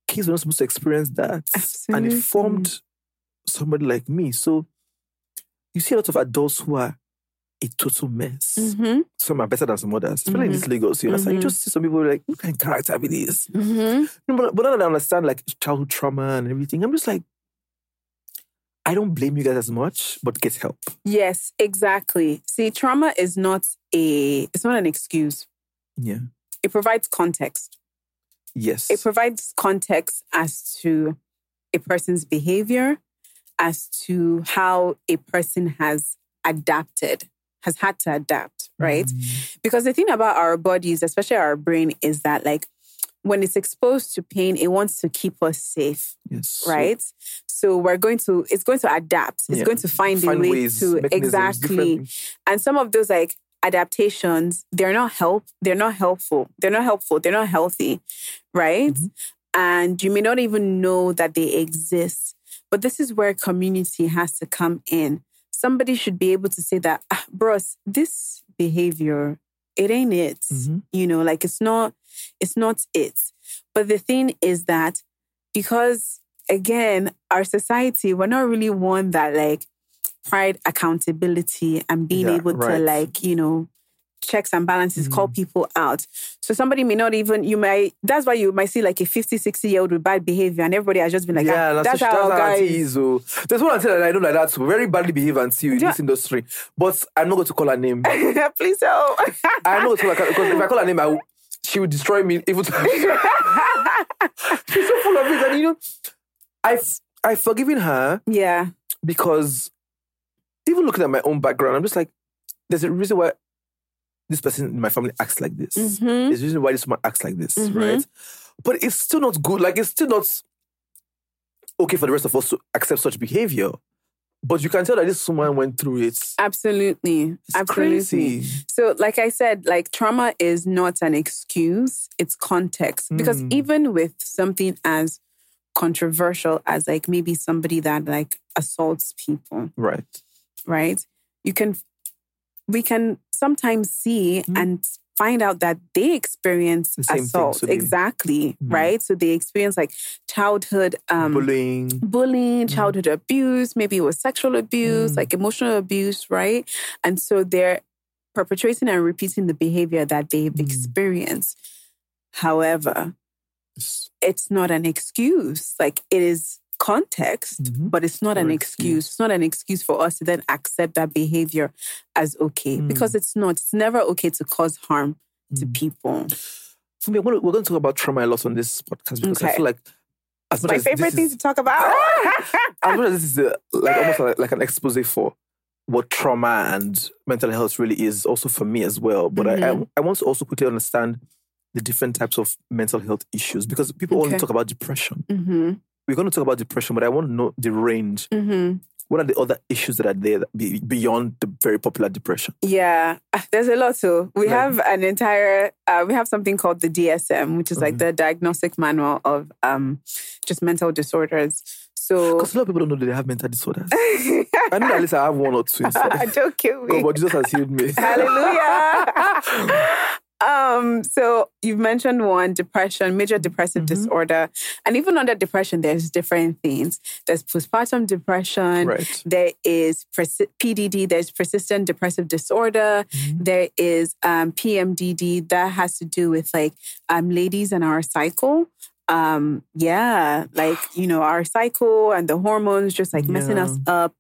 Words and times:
kids 0.06 0.26
were 0.26 0.32
not 0.32 0.40
supposed 0.40 0.58
to 0.58 0.64
experience 0.64 1.10
that. 1.10 1.44
And 1.54 2.06
Absolutely. 2.06 2.18
it 2.18 2.22
formed 2.22 2.80
somebody 3.46 3.86
like 3.86 4.08
me. 4.08 4.32
So 4.32 4.66
you 5.74 5.80
see 5.80 5.94
a 5.94 5.98
lot 5.98 6.08
of 6.08 6.16
adults 6.16 6.60
who 6.60 6.76
are 6.76 6.98
a 7.62 7.68
total 7.68 8.08
mess. 8.08 8.74
hmm 8.76 9.00
Some 9.18 9.40
are 9.40 9.46
better 9.46 9.66
than 9.66 9.76
some 9.76 9.94
others, 9.94 10.22
especially 10.26 10.46
in 10.46 10.52
this 10.52 10.66
Lagos. 10.66 11.02
You 11.02 11.10
understand? 11.10 11.34
You 11.34 11.40
Mhm. 11.40 11.42
just 11.42 11.62
see 11.62 11.70
some 11.70 11.82
people 11.82 12.04
like, 12.06 12.22
what 12.26 12.38
kind 12.38 12.54
of 12.54 12.58
character 12.58 12.98
be 12.98 13.08
this? 13.08 13.46
hmm 13.46 14.04
But, 14.26 14.54
but 14.54 14.62
now 14.62 14.70
that 14.76 14.82
I 14.82 14.86
understand 14.86 15.26
like 15.26 15.42
childhood 15.60 15.90
trauma 15.90 16.36
and 16.38 16.48
everything, 16.50 16.82
I'm 16.82 16.92
just 16.92 17.06
like, 17.06 17.22
I 18.86 18.94
don't 18.94 19.14
blame 19.14 19.36
you 19.36 19.44
guys 19.44 19.56
as 19.58 19.70
much, 19.70 20.18
but 20.22 20.40
get 20.40 20.56
help. 20.56 20.78
Yes, 21.04 21.52
exactly. 21.58 22.42
See, 22.46 22.70
trauma 22.70 23.12
is 23.16 23.36
not 23.36 23.66
a 23.94 24.44
it's 24.54 24.64
not 24.64 24.76
an 24.76 24.86
excuse. 24.86 25.46
Yeah. 25.96 26.20
It 26.62 26.72
provides 26.72 27.06
context. 27.06 27.76
Yes. 28.54 28.90
It 28.90 29.00
provides 29.02 29.52
context 29.56 30.24
as 30.32 30.76
to 30.80 31.16
a 31.74 31.78
person's 31.78 32.24
behavior, 32.24 32.98
as 33.58 33.86
to 34.06 34.42
how 34.46 34.96
a 35.08 35.18
person 35.18 35.76
has 35.78 36.16
adapted, 36.44 37.28
has 37.62 37.78
had 37.78 37.98
to 38.00 38.14
adapt, 38.14 38.70
right? 38.78 39.06
Mm. 39.06 39.58
Because 39.62 39.84
the 39.84 39.92
thing 39.92 40.10
about 40.10 40.36
our 40.36 40.56
bodies, 40.56 41.02
especially 41.02 41.36
our 41.36 41.56
brain, 41.56 41.92
is 42.02 42.22
that 42.22 42.44
like 42.44 42.66
when 43.22 43.42
it's 43.42 43.56
exposed 43.56 44.14
to 44.14 44.22
pain, 44.22 44.56
it 44.56 44.68
wants 44.68 45.00
to 45.02 45.08
keep 45.08 45.42
us 45.42 45.58
safe, 45.58 46.16
yes. 46.30 46.64
Right? 46.66 47.02
So 47.46 47.76
we're 47.76 47.98
going 47.98 48.18
to, 48.18 48.46
it's 48.50 48.64
going 48.64 48.78
to 48.78 48.94
adapt. 48.94 49.42
It's 49.48 49.58
Yeah. 49.58 49.64
going 49.64 49.76
to 49.78 49.88
find, 49.88 50.22
Find 50.22 50.38
a 50.38 50.40
way 50.40 50.50
ways, 50.50 50.80
to 50.80 50.96
exactly. 51.12 52.06
And 52.46 52.60
some 52.60 52.78
of 52.78 52.92
those 52.92 53.10
like 53.10 53.36
adaptations, 53.62 54.64
they're 54.72 54.94
not 54.94 55.12
help, 55.12 55.44
they're 55.60 55.74
not 55.74 55.94
helpful. 55.94 56.48
They're 56.58 56.70
not 56.70 56.84
helpful. 56.84 57.20
They're 57.20 57.32
not 57.32 57.48
healthy, 57.48 58.00
right? 58.54 58.94
Mm-hmm. 58.94 59.06
And 59.52 60.02
you 60.02 60.10
may 60.10 60.20
not 60.22 60.38
even 60.38 60.80
know 60.80 61.12
that 61.12 61.34
they 61.34 61.54
exist. 61.56 62.34
But 62.70 62.82
this 62.82 63.00
is 63.00 63.12
where 63.12 63.34
community 63.34 64.06
has 64.06 64.38
to 64.38 64.46
come 64.46 64.82
in. 64.90 65.22
Somebody 65.60 65.94
should 65.94 66.18
be 66.18 66.32
able 66.32 66.48
to 66.50 66.62
say 66.62 66.78
that, 66.80 67.02
ah, 67.10 67.24
bros, 67.40 67.76
this 67.84 68.42
behavior, 68.58 69.38
it 69.76 69.90
ain't 69.90 70.12
it. 70.12 70.40
Mhm. 70.52 70.82
You 70.92 71.06
know, 71.06 71.22
like 71.22 71.44
it's 71.44 71.60
not, 71.60 71.92
it's 72.40 72.56
not 72.56 72.78
it. 72.94 73.18
But 73.74 73.88
the 73.88 73.98
thing 73.98 74.26
is 74.40 74.64
that 74.64 75.02
because 75.52 76.20
again, 76.48 77.02
our 77.30 77.44
society, 77.44 78.14
we're 78.14 78.26
not 78.36 78.48
really 78.48 78.70
one 78.70 79.10
that 79.12 79.34
like 79.34 79.66
pride 80.24 80.58
accountability 80.66 81.82
and 81.88 82.08
being 82.08 82.28
Yeah, 82.28 82.36
able 82.36 82.52
to 82.52 82.78
like, 82.78 83.22
you 83.22 83.36
know, 83.36 83.68
checks 84.20 84.52
and 84.52 84.66
balances, 84.66 85.08
call 85.08 85.28
people 85.28 85.68
out. 85.76 86.06
So 86.40 86.54
somebody 86.54 86.84
may 86.84 86.94
not 86.94 87.14
even, 87.14 87.44
you 87.44 87.56
might, 87.56 87.94
that's 88.02 88.26
why 88.26 88.34
you 88.34 88.52
might 88.52 88.70
see 88.70 88.82
like 88.82 89.00
a 89.00 89.06
50, 89.06 89.36
60 89.38 89.68
year 89.68 89.80
old 89.80 89.92
with 89.92 90.02
bad 90.02 90.24
behavior 90.24 90.64
and 90.64 90.74
everybody 90.74 91.00
has 91.00 91.12
just 91.12 91.26
been 91.26 91.36
like, 91.36 91.46
yeah, 91.46 91.70
ah, 91.70 91.74
that's, 91.82 92.00
that's, 92.00 92.12
how 92.12 92.28
that's 92.28 92.32
our 92.32 92.40
how 92.40 92.52
auntie 92.54 92.66
guys. 92.68 92.76
is. 92.76 92.96
Oh. 92.96 93.22
There's 93.48 93.62
one 93.62 93.72
auntie 93.74 93.88
that 93.88 94.02
I 94.02 94.10
know 94.12 94.18
like 94.18 94.34
that. 94.34 94.52
Very 94.52 94.86
badly 94.86 95.12
behaved 95.12 95.38
auntie 95.38 95.68
in 95.68 95.78
Yeah. 95.78 95.88
this 95.88 96.00
industry. 96.00 96.44
But 96.76 97.02
I'm 97.16 97.28
not 97.28 97.34
going 97.36 97.46
to 97.46 97.52
call 97.54 97.68
her 97.68 97.76
name. 97.76 98.02
Please 98.58 98.80
help. 98.80 99.18
I'm 99.64 99.84
not 99.84 99.98
going 99.98 99.98
to 99.98 100.02
call 100.02 100.14
her 100.14 100.26
because 100.28 100.48
if 100.54 100.60
I 100.60 100.66
call 100.66 100.78
her 100.78 100.84
name, 100.86 101.00
I 101.00 101.18
she 101.64 101.78
will 101.78 101.86
destroy 101.86 102.22
me. 102.22 102.42
Even 102.46 102.64
She's 102.64 102.72
so 104.88 105.02
full 105.02 105.18
of 105.18 105.26
it. 105.26 105.50
And 105.50 105.58
you 105.60 105.64
know, 105.64 105.76
I've, 106.64 107.00
I've 107.22 107.40
forgiven 107.40 107.78
her 107.78 108.20
yeah. 108.26 108.68
because 109.04 109.70
even 110.68 110.86
looking 110.86 111.04
at 111.04 111.10
my 111.10 111.20
own 111.24 111.40
background, 111.40 111.76
I'm 111.76 111.82
just 111.82 111.96
like, 111.96 112.10
there's 112.68 112.84
a 112.84 112.90
reason 112.90 113.16
why 113.16 113.32
this 114.30 114.40
person 114.40 114.66
in 114.66 114.80
my 114.80 114.88
family 114.88 115.10
acts 115.20 115.40
like 115.40 115.56
this. 115.56 115.74
Mhm. 115.76 116.28
There's 116.28 116.40
a 116.40 116.44
reason 116.44 116.62
why 116.62 116.72
this 116.72 116.86
woman 116.86 117.00
acts 117.04 117.22
like 117.22 117.36
this, 117.36 117.56
Mhm. 117.56 117.74
right? 117.74 118.06
But 118.62 118.82
it's 118.82 118.96
still 118.96 119.20
not 119.20 119.42
good. 119.42 119.60
Like, 119.60 119.76
it's 119.76 119.90
still 119.90 120.06
not 120.08 120.42
okay 121.78 121.96
for 121.96 122.06
the 122.06 122.12
rest 122.12 122.24
of 122.24 122.34
us 122.36 122.48
to 122.50 122.58
accept 122.74 123.00
such 123.02 123.18
behavior. 123.18 123.70
But 124.42 124.62
you 124.62 124.70
can 124.70 124.84
tell 124.86 124.96
that 124.96 125.06
this 125.06 125.28
woman 125.28 125.54
went 125.56 125.78
through 125.78 125.98
it. 125.98 126.06
It's 126.08 126.34
Absolutely. 126.38 127.36
Absolutely. 127.54 127.74
crazy. 127.74 128.42
So, 128.70 128.94
like 128.98 129.18
I 129.18 129.28
said, 129.28 129.66
like 129.66 129.90
trauma 129.90 130.34
is 130.38 130.66
not 130.66 130.98
an 131.02 131.14
excuse, 131.14 132.08
it's 132.18 132.36
context. 132.36 133.08
Because 133.14 133.42
Mm. 133.42 133.52
even 133.52 133.92
with 133.92 134.14
something 134.18 134.78
as 134.84 135.20
controversial 135.74 136.62
as 136.66 136.88
like 136.88 137.06
maybe 137.06 137.34
somebody 137.34 137.80
that 137.80 138.04
like 138.06 138.40
assaults 138.56 139.12
people, 139.16 139.70
Right. 139.76 140.22
right? 140.66 141.04
You 141.44 141.52
can, 141.52 141.76
we 142.66 142.82
can 142.82 143.18
sometimes 143.40 143.90
see 143.90 144.44
Mm. 144.46 144.58
and 144.60 144.70
find 145.16 145.42
out 145.42 145.60
that 145.60 145.76
they 145.94 146.14
experience 146.14 146.94
The 146.96 147.14
assault. 147.16 147.62
exactly, 147.64 148.56
Mm. 148.62 148.72
right? 148.78 149.00
So 149.02 149.14
they 149.14 149.30
experience 149.30 149.76
like 149.82 149.92
childhood 150.34 150.96
um, 151.10 151.32
Bullying. 151.34 151.88
bullying, 152.02 152.66
childhood 152.68 153.06
abuse, 153.06 153.74
maybe 153.76 153.96
it 153.98 154.04
was 154.10 154.18
sexual 154.18 154.54
abuse, 154.56 155.12
Mm. 155.12 155.16
like 155.20 155.32
emotional 155.34 155.76
abuse, 155.76 156.30
right? 156.30 156.62
And 157.04 157.20
so 157.20 157.44
they're 157.44 157.80
perpetrating 158.34 158.88
and 158.88 159.02
repeating 159.04 159.46
the 159.48 159.54
behavior 159.66 160.04
that 160.06 160.30
they've 160.30 160.54
Mm. 160.54 160.64
experienced. 160.66 161.58
However, 162.44 163.14
it's 164.22 164.50
not 164.50 164.70
an 164.70 164.84
excuse. 164.86 165.74
Like 165.80 166.00
it 166.10 166.22
is 166.22 166.59
context, 166.80 167.62
Mhm. 167.62 167.90
but 167.90 168.02
it's 168.04 168.20
not 168.22 168.36
Or 168.36 168.40
an 168.40 168.50
excuse. 168.50 169.06
It's 169.08 169.18
not 169.18 169.30
an 169.30 169.42
excuse 169.42 169.82
for 169.82 170.00
us 170.02 170.18
to 170.18 170.24
then 170.24 170.42
accept 170.48 170.94
that 170.94 171.12
behavior 171.14 171.72
as 172.16 172.36
okay 172.40 172.78
Mm. 172.78 172.88
because 172.88 173.14
it's 173.14 173.36
not. 173.36 173.50
It's 173.50 173.72
never 173.72 174.00
okay 174.12 174.30
to 174.30 174.44
cause 174.44 174.76
harm 174.88 175.16
to 175.58 175.66
Mm. 175.66 175.74
people. 175.80 176.26
For 177.00 177.10
me, 177.12 177.18
we're 177.20 177.38
going 177.40 177.64
to 177.64 177.68
talk 177.68 177.76
about 177.76 177.96
trauma 177.96 178.24
a 178.24 178.26
lot 178.26 178.44
on 178.46 178.54
this 178.54 178.82
podcast 178.82 179.20
because 179.20 179.42
I 179.42 179.52
feel 179.56 179.64
like 179.64 179.78
as 180.50 180.62
My 180.64 180.78
favorite 180.78 181.14
thing 181.14 181.26
is, 181.26 181.32
to 181.32 181.38
talk 181.38 181.58
about. 181.58 181.84
as 182.82 182.96
much 182.96 183.06
as 183.08 183.12
this 183.14 183.24
is 183.32 183.38
a, 183.38 183.56
like 183.72 183.96
almost 183.96 184.18
like, 184.20 184.38
like 184.38 184.52
an 184.52 184.62
expose 184.62 184.98
for 185.06 185.34
what 185.86 186.08
trauma 186.10 186.70
and 186.74 187.10
mental 187.26 187.50
health 187.50 187.78
really 187.78 188.00
is, 188.00 188.24
also 188.26 188.48
for 188.48 188.64
me 188.64 188.82
as 188.82 188.98
well. 188.98 189.28
But 189.30 189.46
I, 189.46 189.52
I 189.54 189.56
Mm-hmm. 189.72 189.82
I 189.96 190.00
want 190.00 190.18
to 190.18 190.24
also 190.24 190.44
quickly 190.44 190.66
understand 190.66 191.20
the 191.74 191.80
different 191.80 192.16
types 192.16 192.36
of 192.38 192.56
mental 192.70 193.00
health 193.00 193.24
issues 193.32 193.64
because 193.66 193.92
people 193.92 194.22
only 194.24 194.38
talk 194.38 194.50
about 194.50 194.66
depression. 194.66 195.24
hmm 195.30 195.72
We're 196.08 196.14
going 196.16 196.28
to 196.30 196.34
talk 196.34 196.42
about 196.42 196.58
depression, 196.58 196.94
but 196.94 197.04
I 197.04 197.08
want 197.08 197.28
to 197.28 197.32
know 197.32 197.54
the 197.58 197.70
range. 197.72 198.28
hmm 198.32 198.74
What 199.08 199.20
are 199.20 199.24
the 199.24 199.34
other 199.38 199.58
issues 199.68 199.96
that 199.96 200.06
are 200.06 200.14
there 200.14 200.38
that 200.40 200.48
be, 200.56 200.78
beyond 200.80 201.34
the 201.40 201.48
very 201.62 201.78
popular 201.78 202.08
depression? 202.08 202.54
Yeah, 202.62 203.18
ah, 203.32 203.44
there's 203.52 203.68
a 203.68 203.76
lot 203.76 203.96
too. 203.96 204.30
We 204.34 204.46
Right. 204.46 204.50
have 204.60 204.78
an 204.86 205.02
entire, 205.04 205.72
uh, 205.86 206.04
we 206.06 206.14
have 206.14 206.26
something 206.28 206.56
called 206.56 206.80
the 206.80 206.88
DSM, 206.88 207.56
which 207.56 207.70
is 207.72 207.78
like 207.80 207.94
Mm-hmm. 207.94 208.06
the 208.06 208.12
diagnostic 208.12 208.78
manual 208.78 209.20
of 209.24 209.50
um, 209.62 210.00
just 210.46 210.62
mental 210.62 210.92
disorders. 210.92 211.62
So, 211.94 212.14
Because 212.38 212.54
a 212.54 212.58
lot 212.58 212.62
of 212.62 212.68
people 212.68 212.80
don't 212.80 212.88
know 212.88 212.96
that 212.96 213.06
they 213.06 213.12
have 213.14 213.26
mental 213.26 213.48
disorders. 213.48 213.88
I 213.92 214.78
know 214.78 214.94
at 214.94 215.00
least 215.00 215.14
I 215.14 215.24
have 215.24 215.36
one 215.36 215.54
or 215.54 215.64
two. 215.64 215.84
inside. 215.90 216.32
don't 216.32 216.56
kill 216.56 216.82
me. 216.84 216.94
Oh, 216.98 217.02
but 217.02 217.16
Jesus 217.16 217.32
has 217.32 217.50
healed 217.50 217.70
me. 217.70 217.92
Hallelujah. 217.96 219.06
um, 220.40 221.04
so 221.04 221.50
you've 221.62 221.78
mentioned 221.78 222.26
one 222.26 222.54
depression, 222.54 223.16
major 223.16 223.38
depressive 223.38 223.82
Mm-hmm. 223.84 223.94
disorder. 223.94 224.50
And 224.84 224.96
even 224.96 225.16
under 225.16 225.34
depression, 225.34 225.80
there's 225.80 226.10
different 226.10 226.60
things. 226.62 227.00
There's 227.26 227.42
postpartum 227.42 228.06
depression. 228.06 228.86
Right. 228.88 229.22
There 229.24 229.52
is 229.64 230.06
persi- 230.16 230.48
PDD, 230.58 231.08
there's 231.08 231.30
persistent 231.30 231.86
depressive 231.86 232.26
disorder. 232.28 233.04
Mm-hmm. 233.10 233.44
There 233.44 233.68
is 233.76 234.16
um, 234.22 234.52
PMDD 234.52 235.48
that 235.50 235.72
has 235.72 235.98
to 235.98 236.04
do 236.04 236.30
with 236.30 236.50
like 236.52 236.72
um, 237.08 237.30
ladies 237.30 237.70
and 237.72 237.84
our 237.84 238.02
cycle. 238.02 238.66
Um, 239.10 239.64
yeah, 239.74 240.46
like, 240.54 240.78
you 240.94 241.08
know, 241.08 241.22
our 241.22 241.44
cycle 241.44 242.12
and 242.12 242.28
the 242.28 242.38
hormones 242.38 242.94
just 242.94 243.12
like 243.12 243.24
messing 243.24 243.58
us 243.58 243.76
up. 243.86 244.14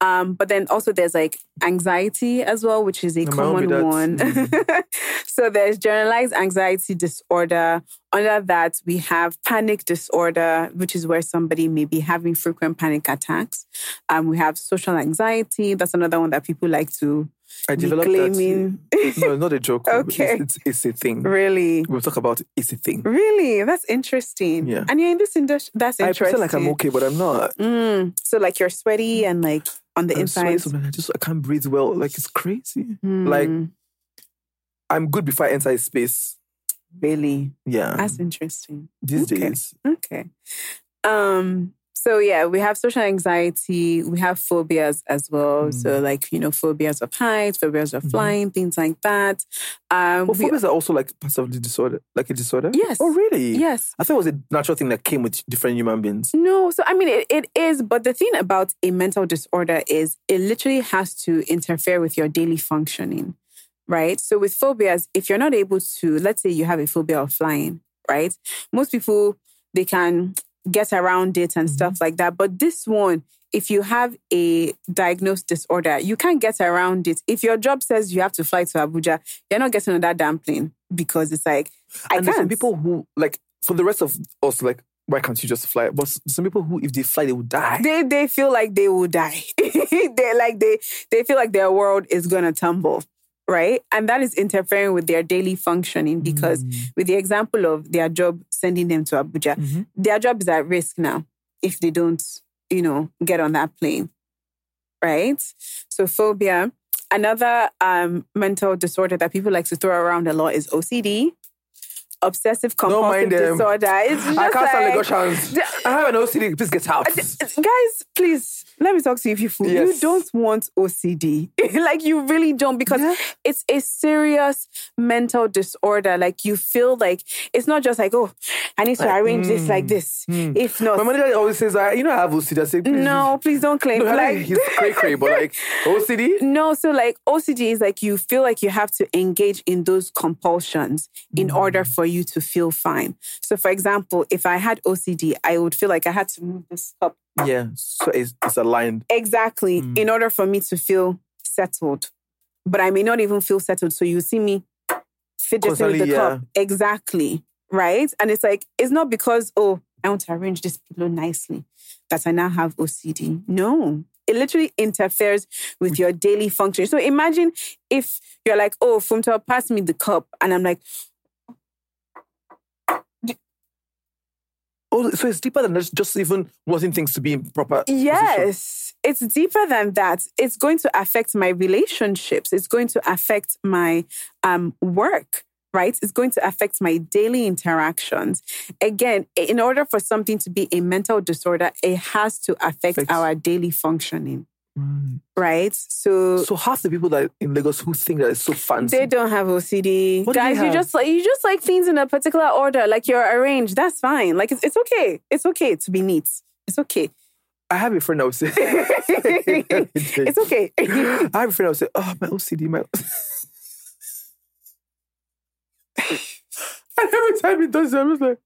Um, 0.00 0.34
but 0.34 0.48
then 0.48 0.66
also 0.68 0.92
there's 0.92 1.14
like 1.14 1.38
anxiety 1.62 2.42
as 2.42 2.62
well, 2.62 2.84
which 2.84 3.02
is 3.02 3.16
a 3.16 3.22
And 3.22 3.34
my 3.34 3.42
own 3.42 3.60
be 3.62 3.66
common 3.66 4.18
one. 4.18 4.18
so 5.26 5.50
there's 5.50 5.78
generalized 5.78 6.32
anxiety 6.34 6.94
disorder. 6.94 7.82
Under 8.12 8.40
that, 8.42 8.74
we 8.84 8.98
have 8.98 9.42
panic 9.42 9.84
disorder, 9.84 10.70
which 10.74 10.94
is 10.94 11.06
where 11.06 11.22
somebody 11.22 11.66
may 11.66 11.86
be 11.86 12.00
having 12.00 12.34
frequent 12.34 12.78
panic 12.78 13.08
attacks. 13.08 13.66
Um, 14.08 14.28
we 14.28 14.38
have 14.38 14.58
social 14.58 14.96
anxiety. 14.96 15.74
That's 15.74 15.94
another 15.94 16.20
one 16.20 16.30
that 16.30 16.44
people 16.44 16.68
like 16.68 16.92
to 16.98 17.28
I 17.68 17.74
developed 17.76 18.08
claiming. 18.08 18.78
that. 18.90 19.14
No, 19.18 19.36
not 19.36 19.52
a 19.52 19.60
joke. 19.60 19.88
Okay. 19.88 20.38
It's, 20.40 20.56
it's, 20.64 20.66
it's 20.66 20.84
a 20.86 20.92
thing. 20.92 21.22
really? 21.22 21.84
We'll 21.88 22.00
talk 22.00 22.16
about 22.16 22.40
it. 22.40 22.46
It's 22.56 22.72
a 22.72 22.76
thing. 22.76 23.02
Really? 23.02 23.64
That's 23.64 23.84
interesting. 23.88 24.66
Yeah. 24.66 24.84
And 24.88 25.00
you're 25.00 25.10
in 25.10 25.18
this 25.18 25.36
industry. 25.36 25.72
That's 25.74 25.98
interesting. 26.00 26.26
I 26.26 26.30
pretend 26.30 26.40
like 26.40 26.54
I'm 26.54 26.68
okay, 26.74 26.88
but 26.90 27.02
I'm 27.02 27.16
not. 27.18 27.56
Mm. 27.56 28.16
So 28.22 28.38
like 28.38 28.58
you're 28.58 28.68
sweaty 28.70 29.24
and 29.24 29.42
like 29.42 29.66
on 29.96 30.06
the 30.08 30.14
I'm 30.14 30.20
inside. 30.22 30.60
sometimes. 30.60 30.86
I 30.86 30.90
just 30.90 31.10
I 31.14 31.18
can't 31.18 31.42
breathe 31.42 31.66
well. 31.66 31.94
Like 31.96 32.14
it's 32.18 32.26
crazy. 32.28 32.98
Like 33.02 33.48
Mm, 33.48 33.70
I'm 34.90 35.10
good 35.10 35.24
before 35.24 35.46
I 35.46 35.50
enter 35.50 35.70
a 35.70 35.78
space. 35.78 36.36
really? 37.00 37.52
Yeah. 37.64 37.94
That's 37.96 38.18
interesting. 38.20 38.88
these 39.02 39.24
okay. 39.32 39.40
days. 39.48 39.74
Okay. 39.86 40.26
Um, 41.04 41.72
so 41.96 42.18
yeah, 42.18 42.44
we 42.44 42.60
have 42.60 42.76
social 42.76 43.02
anxiety, 43.02 44.02
we 44.02 44.20
have 44.20 44.38
phobias 44.38 45.02
as 45.08 45.30
well. 45.30 45.68
Mm. 45.68 45.74
So 45.74 45.98
like, 46.00 46.30
you 46.30 46.38
know, 46.38 46.50
phobias 46.50 47.00
of 47.00 47.12
heights, 47.14 47.58
phobias 47.58 47.94
of 47.94 48.04
flying, 48.10 48.50
things 48.50 48.76
like 48.76 49.00
that. 49.02 49.44
Um 49.90 50.26
But 50.26 50.36
we- 50.36 50.44
phobias 50.44 50.64
are 50.64 50.70
also 50.70 50.92
like 50.92 51.18
part 51.20 51.38
of 51.38 51.50
the 51.52 51.58
disorder, 51.58 52.00
like 52.14 52.28
a 52.30 52.34
disorder. 52.34 52.70
Yes. 52.74 52.98
Oh, 53.00 53.08
really? 53.12 53.56
yes. 53.56 53.94
I 53.98 54.04
thought 54.04 54.14
it 54.14 54.24
was 54.24 54.26
a 54.34 54.38
natural 54.50 54.76
thing 54.76 54.90
that 54.90 55.04
came 55.04 55.22
with 55.22 55.42
different 55.48 55.76
human 55.76 56.00
beings. 56.02 56.32
No, 56.34 56.70
so 56.70 56.82
I 56.86 56.94
mean 56.94 57.08
it, 57.08 57.26
it 57.30 57.46
is, 57.54 57.82
but 57.82 58.04
the 58.04 58.12
thing 58.12 58.30
about 58.36 58.72
a 58.82 58.90
mental 58.90 59.24
disorder 59.26 59.82
is 59.88 60.16
it 60.28 60.40
literally 60.40 60.80
has 60.80 61.14
to 61.24 61.42
interfere 61.50 61.98
with 62.00 62.16
your 62.18 62.28
daily 62.28 62.58
functioning. 62.58 63.34
Right. 63.88 64.18
So 64.20 64.38
with 64.38 64.52
phobias, 64.54 65.08
if 65.14 65.28
you're 65.28 65.38
not 65.38 65.54
able 65.54 65.80
to, 66.00 66.18
let's 66.18 66.42
say 66.42 66.50
you 66.50 66.64
have 66.64 66.80
a 66.80 66.86
phobia 66.86 67.22
of 67.22 67.32
flying, 67.32 67.80
right? 68.10 68.34
Most 68.72 68.90
people 68.90 69.36
they 69.74 69.84
can 69.84 70.34
get 70.70 70.92
around 70.92 71.36
it 71.38 71.56
and 71.56 71.70
stuff 71.70 71.94
mm-hmm. 71.94 72.04
like 72.04 72.16
that. 72.16 72.36
But 72.36 72.58
this 72.58 72.86
one, 72.86 73.22
if 73.52 73.70
you 73.70 73.82
have 73.82 74.16
a 74.32 74.74
diagnosed 74.92 75.46
disorder, 75.46 75.98
you 75.98 76.16
can't 76.16 76.40
get 76.40 76.60
around 76.60 77.06
it. 77.08 77.22
If 77.26 77.42
your 77.42 77.56
job 77.56 77.82
says 77.82 78.12
you 78.12 78.20
have 78.20 78.32
to 78.32 78.44
fly 78.44 78.64
to 78.64 78.78
Abuja, 78.86 79.20
you're 79.50 79.60
not 79.60 79.72
getting 79.72 79.94
on 79.94 80.00
that 80.00 80.16
damn 80.16 80.38
plane 80.38 80.72
because 80.94 81.32
it's 81.32 81.46
like 81.46 81.70
I 82.10 82.16
and 82.16 82.24
some 82.24 82.34
can't. 82.34 82.50
people 82.50 82.76
who 82.76 83.06
like 83.16 83.38
for 83.62 83.74
the 83.74 83.84
rest 83.84 84.02
of 84.02 84.16
us, 84.42 84.62
like, 84.62 84.82
why 85.06 85.20
can't 85.20 85.40
you 85.42 85.48
just 85.48 85.66
fly? 85.66 85.90
But 85.90 86.08
some 86.28 86.44
people 86.44 86.62
who, 86.62 86.80
if 86.82 86.92
they 86.92 87.02
fly, 87.02 87.26
they 87.26 87.32
will 87.32 87.42
die. 87.42 87.80
they 87.82 88.02
they 88.02 88.26
feel 88.26 88.52
like 88.52 88.74
they 88.74 88.88
will 88.88 89.08
die. 89.08 89.42
they 89.58 90.32
like 90.36 90.58
they 90.58 90.78
they 91.10 91.22
feel 91.22 91.36
like 91.36 91.52
their 91.52 91.70
world 91.70 92.06
is 92.10 92.26
gonna 92.26 92.52
tumble, 92.52 93.02
right? 93.48 93.82
And 93.92 94.08
that 94.08 94.22
is 94.22 94.34
interfering 94.34 94.92
with 94.92 95.06
their 95.06 95.22
daily 95.22 95.54
functioning 95.54 96.20
because 96.20 96.64
with 96.96 97.06
the 97.06 97.14
example 97.14 97.64
of 97.66 97.92
their 97.92 98.08
job 98.08 98.42
sending 98.50 98.88
them 98.88 99.04
to 99.04 99.22
Abuja, 99.22 99.56
their 99.94 100.18
job 100.18 100.40
is 100.42 100.48
at 100.48 100.66
risk 100.66 100.98
now 100.98 101.24
if 101.62 101.78
they 101.80 101.90
don't, 101.90 102.22
you 102.70 102.82
know, 102.82 103.10
get 103.24 103.40
on 103.40 103.52
that 103.52 103.76
plane. 103.78 104.10
Right? 105.02 105.42
So 105.88 106.06
phobia. 106.06 106.72
Another 107.08 107.70
um, 107.80 108.26
mental 108.34 108.74
disorder 108.74 109.16
that 109.16 109.32
people 109.32 109.52
like 109.52 109.66
to 109.66 109.76
throw 109.76 109.94
around 109.96 110.26
a 110.26 110.32
lot 110.32 110.54
is 110.54 110.66
OCD. 110.68 111.30
Obsessive 112.22 112.76
compulsive 112.76 113.28
disorder. 113.28 113.86
It's 114.04 114.24
just 114.24 114.38
I 114.38 114.50
can't 114.50 114.68
stand 114.68 114.96
like, 114.96 115.06
Lagosians. 115.06 115.58
I 115.84 115.90
have 115.90 116.08
an 116.08 116.14
OCD. 116.14 116.56
Please 116.56 116.70
get 116.70 116.88
out. 116.88 117.06
Uh, 117.06 117.12
guys, 117.14 118.04
please 118.14 118.64
let 118.80 118.94
me 118.94 119.00
talk 119.00 119.18
to 119.20 119.28
you 119.30 119.36
people. 119.36 119.66
You 119.66 119.74
Yes. 119.86 119.96
You 119.96 120.00
don't 120.00 120.34
want 120.34 120.70
OCD. 120.78 121.50
like 121.74 122.04
you 122.04 122.20
really 122.26 122.52
don't 122.52 122.78
because 122.78 123.00
Yeah. 123.00 123.14
it's 123.44 123.64
a 123.68 123.80
serious 123.80 124.66
mental 124.96 125.46
disorder. 125.48 126.16
Like 126.18 126.44
you 126.44 126.56
feel 126.56 126.96
like 126.96 127.22
it's 127.52 127.66
not 127.66 127.82
just 127.82 127.98
like, 127.98 128.14
oh, 128.14 128.32
I 128.78 128.84
need 128.84 128.98
to 128.98 129.14
arrange 129.14 129.46
this 129.46 129.68
like 129.68 129.84
mm, 129.84 129.88
this. 129.88 130.24
Mm. 130.30 130.56
If 130.56 130.80
not, 130.80 130.96
My 130.98 131.04
manager 131.04 131.36
always 131.36 131.58
says, 131.58 131.76
I, 131.76 131.92
you 131.92 132.02
know, 132.02 132.10
I 132.12 132.16
have 132.16 132.30
OCD. 132.30 132.58
I 132.62 132.64
say, 132.64 132.80
please. 132.82 132.92
no, 132.92 133.38
please 133.42 133.60
don't 133.60 133.80
claim. 133.80 133.98
No, 134.00 134.06
like, 134.06 134.16
like, 134.16 134.38
he's 134.38 134.58
cray 134.76 134.92
cray, 134.92 135.14
but 135.14 135.30
like 135.30 135.54
OCD. 135.84 136.40
no, 136.42 136.74
so 136.74 136.90
like 136.90 137.18
OCD 137.26 137.72
is 137.72 137.80
like 137.80 138.02
you 138.02 138.16
feel 138.16 138.42
like 138.42 138.62
you 138.62 138.70
have 138.70 138.90
to 138.92 139.06
engage 139.16 139.62
in 139.66 139.84
those 139.84 140.10
compulsions 140.10 141.08
in 141.36 141.48
mm. 141.48 141.54
order 141.54 141.76
Mm. 141.76 141.94
for 141.94 142.06
you 142.06 142.15
to 142.24 142.40
feel 142.40 142.70
fine. 142.70 143.16
So, 143.42 143.56
for 143.56 143.70
example, 143.70 144.24
if 144.30 144.46
I 144.46 144.56
had 144.56 144.80
OCD, 144.84 145.34
I 145.44 145.58
would 145.58 145.74
feel 145.74 145.88
like 145.88 146.06
I 146.06 146.12
had 146.12 146.28
to 146.30 146.44
move 146.44 146.64
this 146.70 146.94
cup 147.00 147.16
Yeah, 147.44 147.68
so 147.74 148.10
it's, 148.12 148.34
it's 148.44 148.56
aligned. 148.56 149.04
exactly 149.10 149.82
Mm. 149.82 149.98
in 149.98 150.10
order 150.10 150.30
for 150.30 150.46
me 150.46 150.60
to 150.60 150.76
feel 150.76 151.18
settled. 151.44 152.10
But 152.64 152.80
I 152.80 152.90
may 152.90 153.02
not 153.02 153.20
even 153.20 153.40
feel 153.40 153.60
settled. 153.60 153.92
So 153.92 154.04
you 154.04 154.20
see 154.20 154.38
me 154.38 154.62
fidgeting 155.38 155.70
with 155.70 155.78
Constantly, 155.78 156.10
the 156.10 156.16
cup. 156.16 156.40
Exactly. 156.54 157.44
Right. 157.70 158.12
And 158.20 158.30
it's 158.30 158.42
like, 158.42 158.66
it's 158.78 158.90
not 158.90 159.08
because, 159.10 159.52
oh, 159.56 159.80
I 160.02 160.08
want 160.08 160.22
to 160.22 160.32
arrange 160.32 160.62
this 160.62 160.78
pillow 160.78 161.08
nicely 161.08 161.64
that 162.10 162.26
I 162.26 162.30
now 162.32 162.48
have 162.48 162.76
OCD. 162.76 163.42
No. 163.46 164.04
It 164.26 164.34
literally 164.34 164.72
interferes 164.76 165.46
with 165.80 165.98
your 166.00 166.10
daily 166.12 166.48
function. 166.48 166.86
So 166.86 166.98
imagine 166.98 167.52
if 167.90 168.20
you're 168.44 168.56
like, 168.56 168.74
oh, 168.80 168.98
Funmto, 168.98 169.40
pass 169.46 169.70
me 169.70 169.80
the 169.80 169.94
cup. 169.94 170.26
And 170.40 170.52
I'm 170.52 170.64
like, 170.64 170.80
Oh, 174.96 175.10
so 175.10 175.28
it's 175.28 175.40
deeper 175.40 175.60
than 175.62 175.74
just- 175.74 175.94
just 175.94 176.16
even 176.16 176.50
wanting 176.66 176.92
things 176.92 177.12
to 177.14 177.20
be 177.20 177.32
in 177.34 177.50
proper. 177.50 177.84
position. 177.84 178.04
Yes, 178.04 178.94
it's 179.02 179.20
deeper 179.20 179.66
than 179.68 179.92
that. 179.92 180.20
It's 180.38 180.56
going 180.56 180.78
to 180.78 180.90
affect 181.02 181.34
my 181.34 181.48
relationships. 181.48 182.52
It's 182.52 182.66
going 182.66 182.88
to 182.88 183.00
affect 183.14 183.58
my 183.62 184.04
um, 184.42 184.74
work, 184.80 185.44
right? 185.74 185.98
It's 186.02 186.12
going 186.12 186.30
to 186.32 186.46
affect 186.46 186.80
my 186.80 186.96
daily 186.96 187.46
interactions. 187.46 188.42
Again, 188.80 189.26
in 189.36 189.60
order 189.60 189.84
for 189.84 190.00
something 190.00 190.38
to 190.38 190.50
be 190.50 190.68
a 190.72 190.80
mental 190.80 191.20
disorder, 191.20 191.70
it 191.82 191.96
has 192.14 192.38
to 192.46 192.52
affect 192.66 192.98
Affects- 192.98 193.12
our 193.12 193.34
daily 193.34 193.70
functioning, 193.70 194.46
Right. 194.76 195.20
right? 195.36 195.74
So, 195.74 196.44
So 196.44 196.54
half 196.54 196.82
the 196.82 196.90
people 196.90 197.08
that 197.08 197.30
in 197.40 197.54
Lagos 197.54 197.80
who 197.80 197.94
think 197.94 198.20
that 198.20 198.28
it's 198.30 198.42
so 198.42 198.52
fancy. 198.52 198.98
they 198.98 199.06
don't 199.06 199.30
have 199.30 199.46
OCD. 199.46 200.26
What 200.26 200.36
Guys, 200.36 200.58
you 200.58 200.70
just 200.70 200.92
like 200.92 201.06
you 201.06 201.24
just 201.24 201.42
like 201.44 201.62
things 201.62 201.88
in 201.88 201.96
a 201.96 202.06
particular 202.06 202.48
order, 202.48 202.86
like 202.86 203.08
you're 203.08 203.40
arranged. 203.40 203.74
That's 203.74 204.00
fine. 204.00 204.36
Like 204.36 204.52
it's, 204.52 204.62
it's 204.62 204.76
okay. 204.76 205.20
It's 205.30 205.46
okay 205.46 205.76
to 205.76 205.90
be 205.90 206.02
neat. 206.02 206.28
It's 206.66 206.78
okay. 206.78 207.10
I 207.70 207.78
have 207.78 207.94
a 207.94 208.00
friend 208.00 208.20
that 208.20 208.26
would 208.26 208.34
say, 208.34 208.52
it's 208.56 210.38
okay. 210.38 210.72
I 210.78 211.30
have 211.40 211.50
a 211.50 211.52
friend 211.52 211.66
that 211.66 211.68
would 211.68 211.76
say, 211.76 211.88
oh, 211.94 212.14
my 212.20 212.28
OCD, 212.28 212.68
my. 212.68 212.78
and 216.98 217.10
every 217.12 217.40
time 217.40 217.60
he 217.62 217.66
does 217.66 217.92
it, 217.92 217.98
I'm 217.98 218.10
just 218.16 218.22
like, 218.22 218.38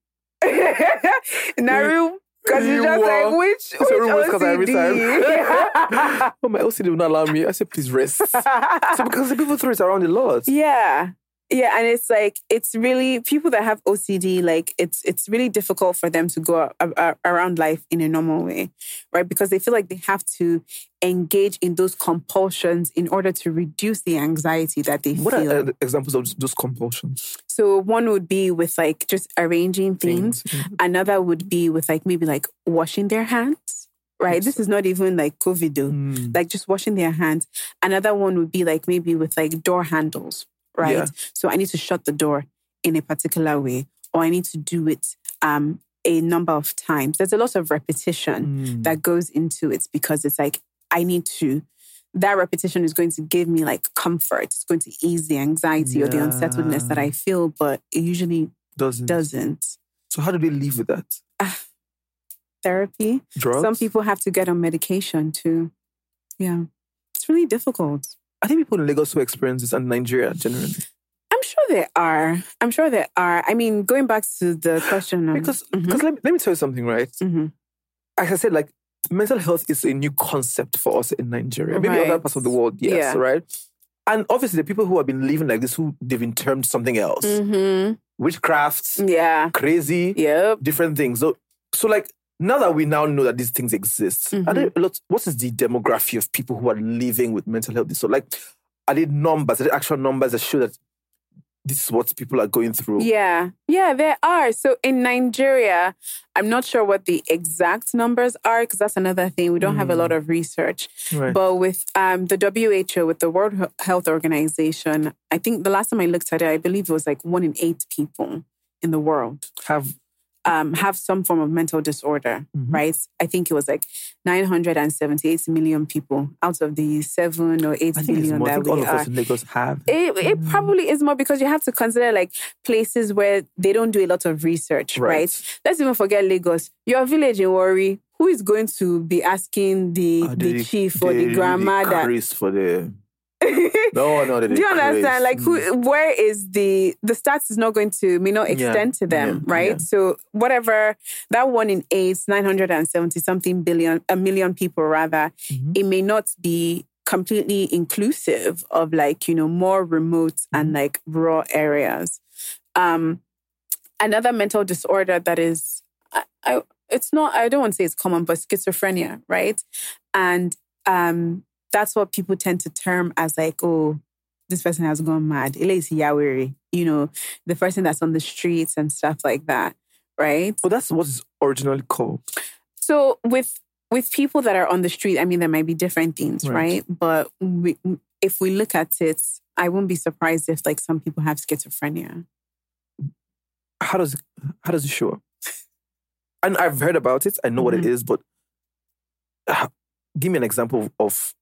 Naru, 1.58 2.18
Because 2.50 2.66
you're 2.66 2.82
just 2.84 3.02
like, 3.02 3.38
which, 3.38 3.60
So 3.62 4.14
which 4.16 4.30
'cause 4.30 4.42
every 4.42 4.66
OCD? 4.66 6.32
oh, 6.42 6.48
my 6.48 6.60
OCD 6.60 6.88
will 6.90 6.96
not 6.96 7.10
allow 7.10 7.24
me. 7.26 7.44
I 7.46 7.50
said, 7.52 7.70
please 7.70 7.90
rest. 7.90 8.18
so 8.96 9.04
because 9.04 9.28
the 9.30 9.36
people 9.36 9.56
throw 9.56 9.70
it 9.70 9.80
around 9.80 10.04
a 10.04 10.08
lot. 10.08 10.46
Yeah. 10.46 11.10
Yeah, 11.50 11.76
and 11.78 11.86
it's 11.86 12.08
like 12.08 12.38
it's 12.48 12.74
really 12.76 13.20
people 13.20 13.50
that 13.50 13.64
have 13.64 13.82
OCD. 13.84 14.40
Like 14.42 14.72
it's 14.78 15.02
it's 15.04 15.28
really 15.28 15.48
difficult 15.48 15.96
for 15.96 16.08
them 16.08 16.28
to 16.28 16.40
go 16.40 16.70
a, 16.78 16.90
a, 16.96 17.16
around 17.24 17.58
life 17.58 17.84
in 17.90 18.00
a 18.00 18.08
normal 18.08 18.44
way, 18.44 18.70
right? 19.12 19.28
Because 19.28 19.50
they 19.50 19.58
feel 19.58 19.74
like 19.74 19.88
they 19.88 20.00
have 20.06 20.24
to 20.38 20.62
engage 21.02 21.58
in 21.60 21.74
those 21.74 21.94
compulsions 21.96 22.90
in 22.94 23.08
order 23.08 23.32
to 23.32 23.50
reduce 23.50 24.02
the 24.02 24.16
anxiety 24.18 24.82
that 24.82 25.02
they 25.02 25.14
What 25.14 25.34
feel. 25.34 25.52
are 25.52 25.68
uh, 25.70 25.72
examples 25.80 26.14
of 26.14 26.38
those 26.38 26.54
compulsions? 26.54 27.36
so 27.48 27.78
one 27.78 28.08
would 28.10 28.28
be 28.28 28.50
with 28.50 28.78
like 28.78 29.06
just 29.08 29.32
arranging 29.38 29.96
things. 29.96 30.44
Another 30.78 31.20
would 31.20 31.48
be 31.48 31.68
with 31.68 31.88
like 31.88 32.06
maybe 32.06 32.26
like 32.26 32.46
washing 32.66 33.08
their 33.08 33.24
hands. 33.24 33.88
Right. 34.22 34.42
This 34.44 34.60
is 34.60 34.68
not 34.68 34.84
even 34.84 35.16
like 35.16 35.38
COVID 35.38 35.74
though. 35.74 35.88
Hmm. 35.88 36.26
Like 36.34 36.48
just 36.48 36.68
washing 36.68 36.94
their 36.94 37.10
hands. 37.12 37.46
Another 37.82 38.14
one 38.14 38.36
would 38.38 38.52
be 38.52 38.64
like 38.64 38.86
maybe 38.86 39.14
with 39.14 39.34
like 39.36 39.62
door 39.62 39.84
handles. 39.84 40.46
Right. 40.80 40.96
Yeah. 40.96 41.06
So 41.34 41.48
I 41.48 41.56
need 41.56 41.68
to 41.68 41.78
shut 41.78 42.04
the 42.04 42.12
door 42.12 42.46
in 42.82 42.96
a 42.96 43.02
particular 43.02 43.60
way, 43.60 43.86
or 44.12 44.22
I 44.22 44.30
need 44.30 44.44
to 44.46 44.58
do 44.58 44.88
it 44.88 45.16
um 45.42 45.80
a 46.04 46.20
number 46.20 46.52
of 46.52 46.74
times. 46.76 47.18
There's 47.18 47.32
a 47.32 47.36
lot 47.36 47.54
of 47.56 47.70
repetition 47.70 48.44
Hmm. 48.44 48.82
that 48.82 49.02
goes 49.02 49.28
into 49.30 49.70
it 49.70 49.86
because 49.92 50.24
it's 50.24 50.38
like 50.38 50.60
I 50.90 51.04
need 51.04 51.26
to 51.40 51.62
that 52.14 52.36
repetition 52.36 52.82
is 52.84 52.92
going 52.92 53.10
to 53.12 53.22
give 53.22 53.46
me 53.48 53.64
like 53.64 53.92
comfort. 53.94 54.44
It's 54.44 54.64
going 54.64 54.80
to 54.80 54.92
ease 55.00 55.28
the 55.28 55.38
anxiety 55.38 56.02
or 56.02 56.08
the 56.08 56.18
unsettledness 56.18 56.84
that 56.88 56.98
I 56.98 57.10
feel, 57.12 57.48
but 57.50 57.80
it 57.92 58.00
usually 58.02 58.50
Doesn't. 58.76 59.06
doesn't. 59.06 59.64
So 60.10 60.20
how 60.22 60.32
do 60.32 60.38
they 60.38 60.50
live 60.50 60.76
with 60.78 60.88
that? 60.88 61.06
Therapy. 62.62 63.22
Drugs? 63.38 63.62
Some 63.62 63.76
people 63.76 64.02
have 64.02 64.20
to 64.20 64.30
get 64.30 64.48
on 64.48 64.60
medication 64.60 65.32
too. 65.32 65.70
Yeah. 66.38 66.64
It's 67.14 67.28
really 67.28 67.46
difficult. 67.46 68.06
I 68.42 68.46
think 68.48 68.60
people 68.60 68.80
in 68.80 68.86
Lagos 68.86 69.12
who 69.12 69.20
experience 69.20 69.62
this 69.62 69.72
and 69.72 69.88
Nigeria 69.88 70.32
generally. 70.34 70.72
I'm 71.32 71.42
sure 71.42 71.64
there 71.68 71.88
are. 71.96 72.42
I'm 72.60 72.70
sure 72.70 72.90
there 72.90 73.08
are. 73.16 73.44
I 73.46 73.54
mean, 73.54 73.84
going 73.84 74.06
back 74.06 74.24
to 74.38 74.54
the 74.54 74.82
question 74.88 75.28
of 75.28 75.34
Because, 75.34 75.62
Mhm. 75.74 75.84
because 75.86 76.02
let, 76.02 76.14
me, 76.14 76.20
let 76.24 76.32
me 76.32 76.38
tell 76.38 76.52
you 76.52 76.56
something, 76.56 76.84
right? 76.86 77.10
Mhm. 77.22 77.52
Like 78.18 78.30
I 78.32 78.36
said, 78.36 78.52
like 78.52 78.70
mental 79.10 79.38
health 79.38 79.64
is 79.68 79.84
a 79.84 79.94
new 79.94 80.10
concept 80.10 80.76
for 80.78 80.98
us 80.98 81.12
in 81.12 81.30
Nigeria. 81.30 81.78
Maybe 81.80 81.98
other 81.98 82.18
parts 82.18 82.36
of 82.36 82.44
the 82.44 82.50
world, 82.50 82.76
yes, 82.80 83.14
Yeah. 83.14 83.20
right? 83.20 83.44
And 84.06 84.26
obviously 84.28 84.56
the 84.58 84.64
people 84.64 84.86
who 84.86 84.96
have 84.98 85.06
been 85.06 85.26
living 85.26 85.46
like 85.48 85.60
this, 85.60 85.74
who 85.74 85.94
they've 86.00 86.18
been 86.20 86.34
termed 86.34 86.66
something 86.66 86.98
else. 86.98 87.24
Mhm. 87.24 87.98
Witchcraft, 88.18 88.98
Yeah. 89.06 89.50
crazy, 89.50 90.14
Yep. 90.16 90.58
different 90.62 90.96
things. 90.96 91.20
So, 91.20 91.36
so 91.74 91.88
like 91.88 92.10
now 92.40 92.58
that 92.58 92.74
we 92.74 92.86
now 92.86 93.04
know 93.04 93.22
that 93.24 93.36
these 93.36 93.50
things 93.50 93.72
exist, 93.74 94.32
are 94.32 94.54
there 94.54 94.72
a 94.74 94.80
lot, 94.80 94.98
what 95.08 95.26
is 95.26 95.36
the 95.36 95.50
demography 95.50 96.16
of 96.16 96.32
people 96.32 96.56
who 96.58 96.70
are 96.70 96.80
living 96.80 97.32
with 97.32 97.46
mental 97.46 97.74
health 97.74 97.88
disorder? 97.88 98.14
Like, 98.14 98.34
are 98.88 98.94
there 98.94 99.06
numbers, 99.06 99.60
are 99.60 99.64
there 99.64 99.74
actual 99.74 99.98
numbers 99.98 100.32
that 100.32 100.40
show 100.40 100.58
that 100.60 100.76
this 101.66 101.84
is 101.84 101.92
what 101.92 102.16
people 102.16 102.40
are 102.40 102.46
going 102.46 102.72
through? 102.72 103.04
Yeah, 103.04 103.50
yeah, 103.68 103.92
there 103.92 104.16
are. 104.22 104.52
So 104.52 104.76
in 104.82 105.02
Nigeria, 105.02 105.94
I'm 106.34 106.48
not 106.48 106.64
sure 106.64 106.82
what 106.82 107.04
the 107.04 107.22
exact 107.28 107.92
numbers 107.92 108.38
are 108.42 108.62
because 108.62 108.78
that's 108.78 108.96
another 108.96 109.28
thing. 109.28 109.52
We 109.52 109.58
don't 109.58 109.76
have 109.76 109.90
a 109.90 109.94
lot 109.94 110.10
of 110.10 110.30
research. 110.30 110.88
Right. 111.12 111.34
But 111.34 111.56
with 111.56 111.84
um, 111.94 112.26
the 112.26 112.38
WHO, 112.38 113.06
with 113.06 113.18
the 113.18 113.28
World 113.28 113.70
Health 113.80 114.08
Organization, 114.08 115.12
I 115.30 115.36
think 115.36 115.64
the 115.64 115.70
last 115.70 115.90
time 115.90 116.00
I 116.00 116.06
looked 116.06 116.32
at 116.32 116.40
it, 116.40 116.48
I 116.48 116.56
believe 116.56 116.88
it 116.88 116.92
was 116.92 117.06
like 117.06 117.22
one 117.22 117.44
in 117.44 117.54
eight 117.60 117.84
people 117.94 118.44
in 118.82 118.90
the 118.90 118.98
world 118.98 119.46
Have 119.66 119.94
um, 120.44 120.72
have 120.74 120.96
some 120.96 121.22
form 121.22 121.40
of 121.40 121.50
mental 121.50 121.80
disorder, 121.80 122.46
Mm-hmm. 122.56 122.72
right? 122.74 122.96
I 123.20 123.26
think 123.26 123.50
it 123.50 123.54
was 123.54 123.68
like 123.68 123.84
978 124.24 125.48
million 125.48 125.86
people 125.86 126.30
out 126.42 126.60
of 126.60 126.76
the 126.76 127.02
seven 127.02 127.64
or 127.64 127.74
eight 127.80 127.96
I 127.96 128.02
think 128.02 128.18
it's 128.18 128.28
billion 128.28 128.38
more. 128.38 128.48
I 128.48 128.52
that 128.52 128.64
think 128.64 128.68
all 128.68 128.76
we 128.76 128.82
of 128.82 128.88
us 128.88 129.06
in 129.06 129.14
Lagos 129.14 129.42
have. 129.44 129.80
It, 129.86 130.16
it 130.16 130.44
probably 130.46 130.88
is 130.88 131.02
more 131.02 131.14
because 131.14 131.40
you 131.40 131.46
have 131.46 131.62
to 131.64 131.72
consider 131.72 132.12
like 132.12 132.32
places 132.64 133.12
where 133.12 133.42
they 133.58 133.72
don't 133.72 133.90
do 133.90 134.04
a 134.04 134.06
lot 134.06 134.24
of 134.24 134.44
research, 134.44 134.98
Right. 134.98 135.08
right? 135.10 135.58
Let's 135.64 135.80
even 135.80 135.94
forget 135.94 136.24
Lagos. 136.24 136.70
Your 136.86 137.04
village 137.06 137.40
in 137.40 137.50
Warri, 137.50 138.00
who 138.18 138.28
is 138.28 138.42
going 138.42 138.66
to 138.78 139.00
be 139.04 139.22
asking 139.22 139.94
the, 139.94 140.24
Ah, 140.28 140.34
the 140.36 140.64
chief 140.64 141.02
or 141.02 141.12
the 141.12 141.34
grandmother? 141.34 142.02
Chris 142.04 142.32
for 142.32 142.50
the. 142.50 142.92
No, 143.94 144.24
no, 144.24 144.40
they 144.40 144.48
Do 144.48 144.60
you 144.60 144.66
understand? 144.68 145.24
Like, 145.24 145.40
who? 145.40 145.78
Where 145.80 146.10
is 146.12 146.50
the 146.50 146.94
the 147.02 147.14
stats 147.14 147.50
is 147.50 147.58
not 147.58 147.74
going 147.74 147.90
to 148.00 148.18
may 148.20 148.30
not 148.30 148.48
Yeah, 148.48 148.54
extend 148.68 148.94
to 148.94 149.06
them, 149.06 149.44
yeah, 149.46 149.54
right? 149.54 149.70
yeah. 149.70 149.76
So 149.78 150.16
whatever 150.32 150.96
that 151.30 151.48
one 151.48 151.70
in 151.70 151.84
eight, 151.90 152.18
nine 152.28 152.44
hundred 152.44 152.70
and 152.70 152.88
seventy 152.88 153.20
something 153.20 153.62
billion, 153.62 154.02
a 154.08 154.16
million 154.16 154.54
people 154.54 154.84
rather, 154.84 155.32
Mm-hmm. 155.50 155.72
it 155.74 155.86
may 155.86 156.02
not 156.02 156.28
be 156.40 156.86
completely 157.06 157.72
inclusive 157.74 158.64
of 158.70 158.92
like 158.92 159.26
you 159.26 159.34
know 159.34 159.48
more 159.48 159.84
remote 159.84 160.34
Mm-hmm. 160.34 160.56
and 160.60 160.72
like 160.72 161.00
rural 161.06 161.44
areas. 161.50 162.20
Um, 162.76 163.20
another 163.98 164.32
mental 164.32 164.64
disorder 164.64 165.18
that 165.18 165.38
is, 165.38 165.82
I, 166.12 166.22
I 166.44 166.62
it's 166.88 167.12
not. 167.12 167.34
I 167.34 167.48
don't 167.48 167.60
want 167.60 167.72
to 167.72 167.76
say 167.76 167.84
it's 167.84 167.94
common, 167.94 168.24
but 168.24 168.38
schizophrenia, 168.38 169.22
right? 169.28 169.62
And 170.14 170.56
um, 170.86 171.44
that's 171.72 171.94
what 171.96 172.12
people 172.12 172.36
tend 172.36 172.60
to 172.60 172.70
term 172.70 173.12
as 173.16 173.36
like, 173.38 173.62
oh, 173.62 173.98
this 174.48 174.62
person 174.62 174.84
has 174.84 175.00
gone 175.00 175.28
mad. 175.28 175.56
Is 175.56 175.90
yawiri, 175.90 176.54
you 176.72 176.84
know, 176.84 177.10
the 177.46 177.54
person 177.56 177.84
that's 177.84 178.02
on 178.02 178.12
the 178.12 178.20
streets 178.20 178.74
and 178.76 178.90
stuff 178.92 179.18
like 179.24 179.46
that, 179.46 179.76
right? 180.18 180.54
But 180.62 180.70
that's 180.70 180.90
what 180.90 181.06
it's 181.06 181.22
originally 181.42 181.82
called. 181.82 182.20
So 182.76 183.18
with 183.24 183.58
with 183.90 184.10
people 184.12 184.40
that 184.42 184.54
are 184.56 184.66
on 184.68 184.82
the 184.82 184.88
street, 184.88 185.18
I 185.18 185.24
mean, 185.24 185.40
there 185.40 185.48
might 185.48 185.66
be 185.66 185.74
different 185.74 186.16
things, 186.16 186.48
Right. 186.48 186.54
right? 186.54 186.84
But 186.88 187.30
we, 187.40 187.76
if 188.20 188.40
we 188.40 188.50
look 188.50 188.74
at 188.74 188.94
it, 189.00 189.20
I 189.56 189.68
wouldn't 189.68 189.88
be 189.88 189.96
surprised 189.96 190.48
if 190.48 190.64
like 190.64 190.78
some 190.80 191.00
people 191.00 191.22
have 191.24 191.38
schizophrenia. 191.38 192.24
How 193.82 193.98
does 193.98 194.14
it, 194.14 194.20
how 194.62 194.72
does 194.72 194.84
it 194.84 194.88
show 194.90 195.10
up? 195.10 195.22
And 196.42 196.56
I've 196.56 196.80
heard 196.80 196.96
about 196.96 197.26
it. 197.26 197.38
I 197.44 197.48
know 197.48 197.62
what 197.62 197.74
it 197.74 197.80
Mm-hmm. 197.80 197.90
is, 197.90 198.02
but 198.04 198.20
uh, 199.46 199.68
give 200.18 200.30
me 200.32 200.36
an 200.38 200.44
example 200.44 200.82
of, 200.82 200.92
of 200.98 201.34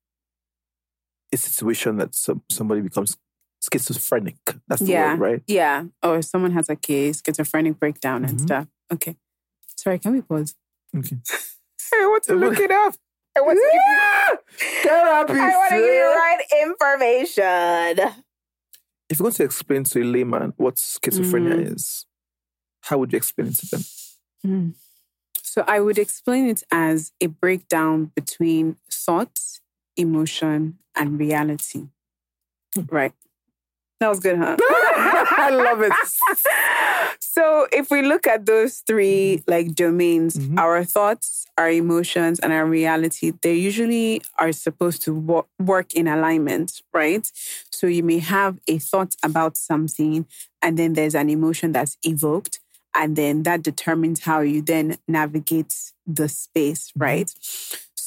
a 1.33 1.37
situation 1.37 1.97
that 1.99 2.15
some, 2.15 2.43
somebody 2.51 2.81
becomes 2.81 3.17
schizophrenic. 3.63 4.37
That's 4.69 4.81
the 4.83 4.93
yeah, 4.93 5.13
word, 5.13 5.21
right? 5.21 5.43
Yeah, 5.47 5.85
or 6.03 6.23
someone 6.23 6.53
has 6.53 6.69
like 6.69 6.89
a 6.91 7.13
schizophrenic 7.13 7.79
breakdown 7.79 8.25
and 8.25 8.39
Mhm. 8.39 8.43
stuff. 8.43 8.67
Okay, 8.93 9.17
sorry, 9.77 9.99
can 9.99 10.13
we 10.13 10.23
pause? 10.23 10.55
Okay. 10.97 11.17
I 11.95 12.07
want 12.07 12.23
to 12.25 12.35
look 12.35 12.59
it 12.59 12.71
up. 12.71 12.95
I 13.37 13.41
want 13.41 13.59
to 13.59 13.71
give 13.73 13.73
you. 13.75 14.89
Therapy. 14.89 15.33
I 15.35 15.57
want 15.57 15.71
to 15.71 15.77
give 15.77 15.95
you 15.95 16.05
right 16.05 16.41
information. 16.63 18.13
If 19.09 19.19
you're 19.19 19.25
going 19.25 19.33
to 19.35 19.45
explain 19.45 19.85
to 19.85 20.03
a 20.03 20.05
layman 20.05 20.53
what 20.57 20.75
schizophrenia 20.77 21.55
Mm-hmm. 21.55 21.75
is, 21.75 22.07
how 22.83 22.99
would 22.99 23.13
you 23.13 23.17
explain 23.17 23.49
it 23.49 23.55
to 23.57 23.67
them? 23.67 23.85
Mm. 24.47 24.75
So 25.43 25.65
I 25.67 25.81
would 25.81 25.99
explain 25.99 26.47
it 26.49 26.63
as 26.71 27.13
a 27.21 27.27
breakdown 27.27 28.13
between 28.15 28.77
thought, 28.91 29.39
emotion, 29.97 30.79
and 30.99 31.19
reality. 31.19 31.89
Hmm. 32.75 32.83
Right. 32.91 33.13
That 34.01 34.09
was 34.11 34.21
good, 34.21 34.39
huh? 34.39 34.57
I 34.61 35.51
love 35.51 35.81
it. 35.83 35.93
so 37.21 37.67
if 37.73 37.91
we 37.91 38.03
look 38.03 38.29
at 38.29 38.47
those 38.47 38.79
three 38.87 39.39
mm-hmm. 39.39 39.51
like 39.51 39.75
domains, 39.75 40.37
Mhm. 40.37 40.57
our 40.59 40.85
thoughts, 40.85 41.47
our 41.57 41.69
emotions, 41.71 42.39
and 42.39 42.53
our 42.53 42.65
reality, 42.65 43.33
they 43.43 43.55
usually 43.55 44.23
are 44.39 44.53
supposed 44.53 45.03
to 45.03 45.15
wo- 45.15 45.47
work 45.59 45.95
in 45.95 46.07
alignment, 46.07 46.81
right? 46.95 47.29
So 47.73 47.89
you 47.89 48.05
may 48.05 48.21
have 48.21 48.59
a 48.69 48.79
thought 48.79 49.17
about 49.25 49.57
something, 49.57 50.27
and 50.63 50.79
then 50.79 50.93
there's 50.93 51.17
an 51.17 51.29
emotion 51.29 51.73
that's 51.73 51.97
evoked, 52.05 52.61
and 52.95 53.17
then 53.17 53.43
that 53.43 53.63
determines 53.63 54.21
how 54.21 54.41
you 54.41 54.63
then 54.63 54.99
navigate 55.09 55.75
the 56.07 56.29
space, 56.29 56.91
mm-hmm. 56.91 57.03
right? 57.03 57.35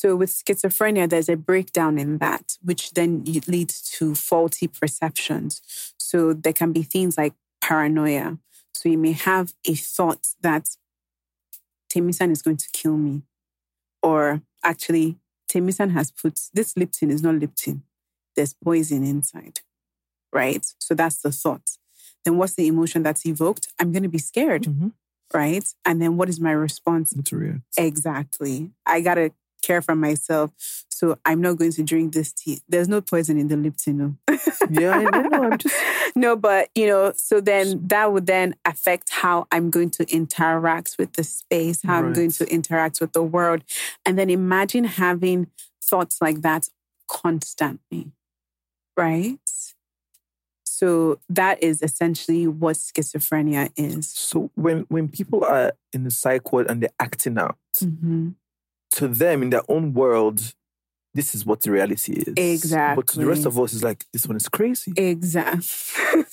So 0.02 0.16
with 0.16 0.32
schizophrenia, 0.32 1.08
there's 1.08 1.30
a 1.30 1.38
breakdown 1.38 2.00
in 2.00 2.18
that, 2.18 2.58
which 2.64 2.90
then 2.96 3.24
leads 3.48 3.84
to 3.98 4.16
faulty 4.16 4.68
perceptions. 4.68 5.62
So 6.00 6.34
there 6.34 6.54
can 6.54 6.72
be 6.72 6.82
things 6.82 7.20
like 7.20 7.34
paranoia. 7.62 8.40
So 8.74 8.90
you 8.90 8.98
may 8.98 9.12
have 9.12 9.54
a 9.64 9.76
thought 9.76 10.30
that 10.42 10.70
Temisan 11.94 12.32
is 12.32 12.42
going 12.42 12.58
to 12.58 12.68
kill 12.74 12.98
me. 12.98 13.22
Or 14.02 14.42
actually, 14.64 15.20
Temisan 15.48 15.92
has 15.92 16.10
put 16.10 16.40
this 16.52 16.76
Lipton 16.76 17.12
is 17.12 17.22
not 17.22 17.36
Lipton. 17.36 17.84
There's 18.36 18.56
poison 18.56 19.04
inside. 19.04 19.60
Right? 20.34 20.66
So 20.80 20.96
that's 20.96 21.22
the 21.22 21.32
thought. 21.32 21.78
Then 22.26 22.38
what's 22.38 22.56
the 22.56 22.66
emotion 22.66 23.04
that's 23.04 23.24
evoked? 23.24 23.68
I'm 23.80 23.92
going 23.92 24.02
to 24.02 24.10
be 24.10 24.18
scared. 24.18 24.64
Mhm. 24.64 24.94
Right? 25.32 25.68
And 25.86 26.02
then 26.02 26.18
what 26.18 26.28
is 26.28 26.40
my 26.40 26.54
response? 26.54 27.14
That's. 27.14 27.62
Exactly. 27.78 28.72
I 28.88 29.02
gotta 29.02 29.32
care 29.62 29.82
for 29.82 29.96
myself. 29.96 30.52
So 30.90 31.18
I'm 31.26 31.42
not 31.42 31.58
going 31.58 31.72
to 31.74 31.84
drink 31.84 32.14
this 32.14 32.32
tea. 32.32 32.62
There's 32.70 32.88
no 32.88 33.02
poison 33.02 33.38
in 33.40 33.48
the 33.48 33.58
Lipton. 33.58 33.98
No. 34.28 34.38
Yeah, 34.70 34.92
I 34.92 35.04
know. 35.04 35.44
I'm 35.44 35.58
just 35.58 35.76
no, 36.16 36.36
but 36.36 36.70
you 36.76 36.86
know, 36.88 37.14
so 37.16 37.42
then 37.42 37.88
that 37.88 38.12
would 38.14 38.26
then 38.28 38.56
affect 38.66 39.10
how 39.12 39.48
I'm 39.52 39.70
going 39.70 39.90
to 39.92 40.04
interact 40.14 40.96
with 41.00 41.14
the 41.14 41.24
space, 41.24 41.82
how 41.84 42.00
I'm 42.00 42.14
going 42.14 42.32
to 42.34 42.46
interact 42.52 43.02
with 43.02 43.14
the 43.14 43.24
world. 43.24 43.64
And 44.06 44.18
then 44.20 44.30
imagine 44.30 44.84
having 44.84 45.48
thoughts 45.84 46.22
like 46.22 46.42
that 46.42 46.68
constantly, 47.08 48.12
right? 48.96 49.40
So 50.64 51.20
that 51.30 51.62
is 51.62 51.82
essentially 51.82 52.48
what 52.48 52.76
schizophrenia 52.76 53.72
is. 53.76 54.10
so 54.10 54.50
when 54.56 54.86
when 54.90 55.08
people 55.10 55.44
are 55.44 55.74
in 55.94 56.04
the 56.04 56.12
psych 56.12 56.52
ward 56.52 56.70
and 56.70 56.82
they're 56.82 56.90
acting 57.00 57.38
out, 57.38 57.58
Mhm. 57.80 58.36
To 58.92 59.08
them 59.08 59.44
in 59.44 59.50
their 59.50 59.64
own 59.70 59.94
world, 59.94 60.54
this 61.14 61.36
is 61.36 61.46
what 61.46 61.62
the 61.62 61.72
reality 61.72 62.14
is. 62.14 62.34
Exactly. 62.38 63.02
But 63.02 63.08
to 63.14 63.20
the 63.20 63.26
rest 63.26 63.46
of 63.46 63.60
us, 63.60 63.74
it's 63.74 63.84
like 63.84 64.06
this 64.14 64.28
one 64.28 64.38
is 64.38 64.48
crazy. 64.48 64.94
Exactly. 64.96 66.24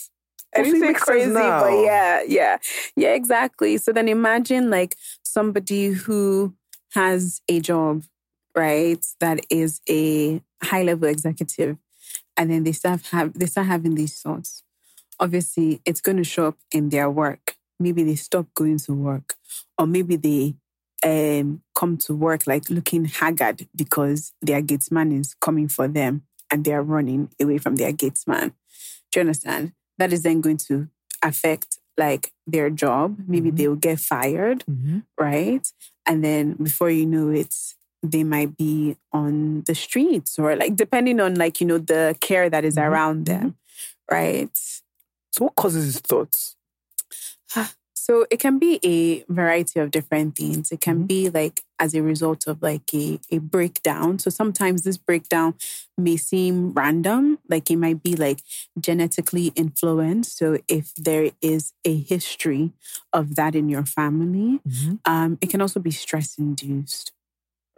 I 0.57 0.61
Also, 0.61 0.73
didn't 0.73 0.77
it 0.77 0.81
say 0.81 0.87
makes 0.89 1.07
sense 1.07 1.09
crazy, 1.09 1.33
but 1.33 1.85
yeah, 1.85 2.23
yeah, 2.27 2.59
yeah, 2.97 3.15
exactly. 3.15 3.77
So 3.77 3.93
then 3.93 4.09
imagine 4.09 4.71
like 4.71 4.97
somebody 5.23 5.89
who 5.89 6.55
has 6.95 7.43
a 7.49 7.61
job, 7.61 8.05
right, 8.57 9.05
that 9.21 9.45
is 9.51 9.81
a 9.89 10.43
high 10.63 10.83
level 10.83 11.09
executive, 11.09 11.77
and 12.37 12.51
then 12.51 12.65
they 12.65 12.73
start 12.73 13.03
have 13.11 13.39
they 13.39 13.47
start 13.47 13.67
having 13.67 13.95
these 13.95 14.21
thoughts. 14.21 14.63
Obviously, 15.21 15.81
it's 15.85 16.01
going 16.01 16.17
to 16.17 16.25
show 16.25 16.49
up 16.49 16.59
in 16.73 16.89
their 16.89 17.11
work. 17.11 17.57
Maybe 17.79 18.03
they 18.03 18.17
stop 18.17 18.47
going 18.55 18.79
to 18.79 18.95
work, 18.95 19.35
or 19.77 19.87
maybe 19.87 20.17
they 20.17 20.55
um, 21.05 21.63
come 21.75 21.97
to 21.99 22.15
work 22.15 22.47
like 22.47 22.71
looking 22.71 23.05
haggard 23.07 23.69
because 23.75 24.33
their 24.43 24.61
gatesman 24.63 25.13
is 25.13 25.35
coming 25.41 25.69
for 25.69 25.89
them 25.89 26.23
and 26.51 26.65
they 26.65 26.73
are 26.73 26.83
running 26.83 27.31
away 27.41 27.59
from 27.59 27.77
their 27.77 27.93
gatesman. 27.93 28.55
Do 29.13 29.21
you 29.21 29.23
understand? 29.23 29.73
That 29.99 30.13
is 30.13 30.23
then 30.23 30.41
going 30.41 30.59
to 30.69 30.89
affect 31.23 31.79
like 31.97 32.33
their 32.47 32.71
job. 32.71 33.19
Maybe 33.27 33.51
they 33.51 33.67
will 33.69 33.77
get 33.77 33.99
fired, 34.01 34.65
Mhm. 34.71 35.03
right? 35.19 35.67
And 36.07 36.25
then 36.25 36.53
before 36.55 36.91
you 36.91 37.07
know 37.07 37.31
it, 37.31 37.55
they 38.03 38.23
might 38.23 38.57
be 38.57 38.97
on 39.13 39.63
the 39.67 39.75
streets 39.75 40.39
or 40.39 40.55
like 40.57 40.77
depending 40.77 41.21
on 41.21 41.35
like, 41.35 41.61
you 41.61 41.67
know, 41.67 41.79
the 41.79 42.17
care 42.21 42.49
that 42.49 42.65
is 42.65 42.77
Mhm. 42.77 42.85
around 42.89 43.27
them, 43.27 43.57
right? 44.11 44.51
So 45.33 45.45
what 45.47 45.57
causes 45.57 45.85
these 45.87 46.01
thoughts? 46.01 46.57
So 47.99 48.27
it 48.31 48.39
can 48.39 48.59
be 48.59 48.79
a 48.85 49.25
variety 49.33 49.81
of 49.81 49.91
different 49.91 50.37
things. 50.37 50.71
It 50.73 50.81
can 50.81 51.01
Mhm. 51.05 51.07
be 51.09 51.31
like 51.31 51.63
as 51.79 51.95
a 51.95 52.03
result 52.03 52.47
of 52.47 52.63
like 52.63 52.93
a, 52.95 53.19
a 53.31 53.39
breakdown. 53.39 54.19
So 54.19 54.31
sometimes 54.31 54.83
this 54.83 54.97
breakdown 54.97 55.55
may 55.97 56.17
seem 56.17 56.73
random, 56.73 57.39
like 57.49 57.71
it 57.71 57.77
might 57.77 58.03
be 58.03 58.15
like 58.17 58.41
genetically 58.81 59.49
influenced. 59.55 60.37
So 60.39 60.59
if 60.69 60.95
there 60.97 61.31
is 61.41 61.73
a 61.85 61.97
history 61.97 62.73
of 63.13 63.35
that 63.37 63.55
in 63.55 63.69
your 63.69 63.85
family, 63.85 64.61
Mhm. 64.67 64.99
um, 65.05 65.39
it 65.41 65.51
can 65.51 65.61
also 65.61 65.81
be 65.81 65.91
stress 65.91 66.39
induced, 66.39 67.13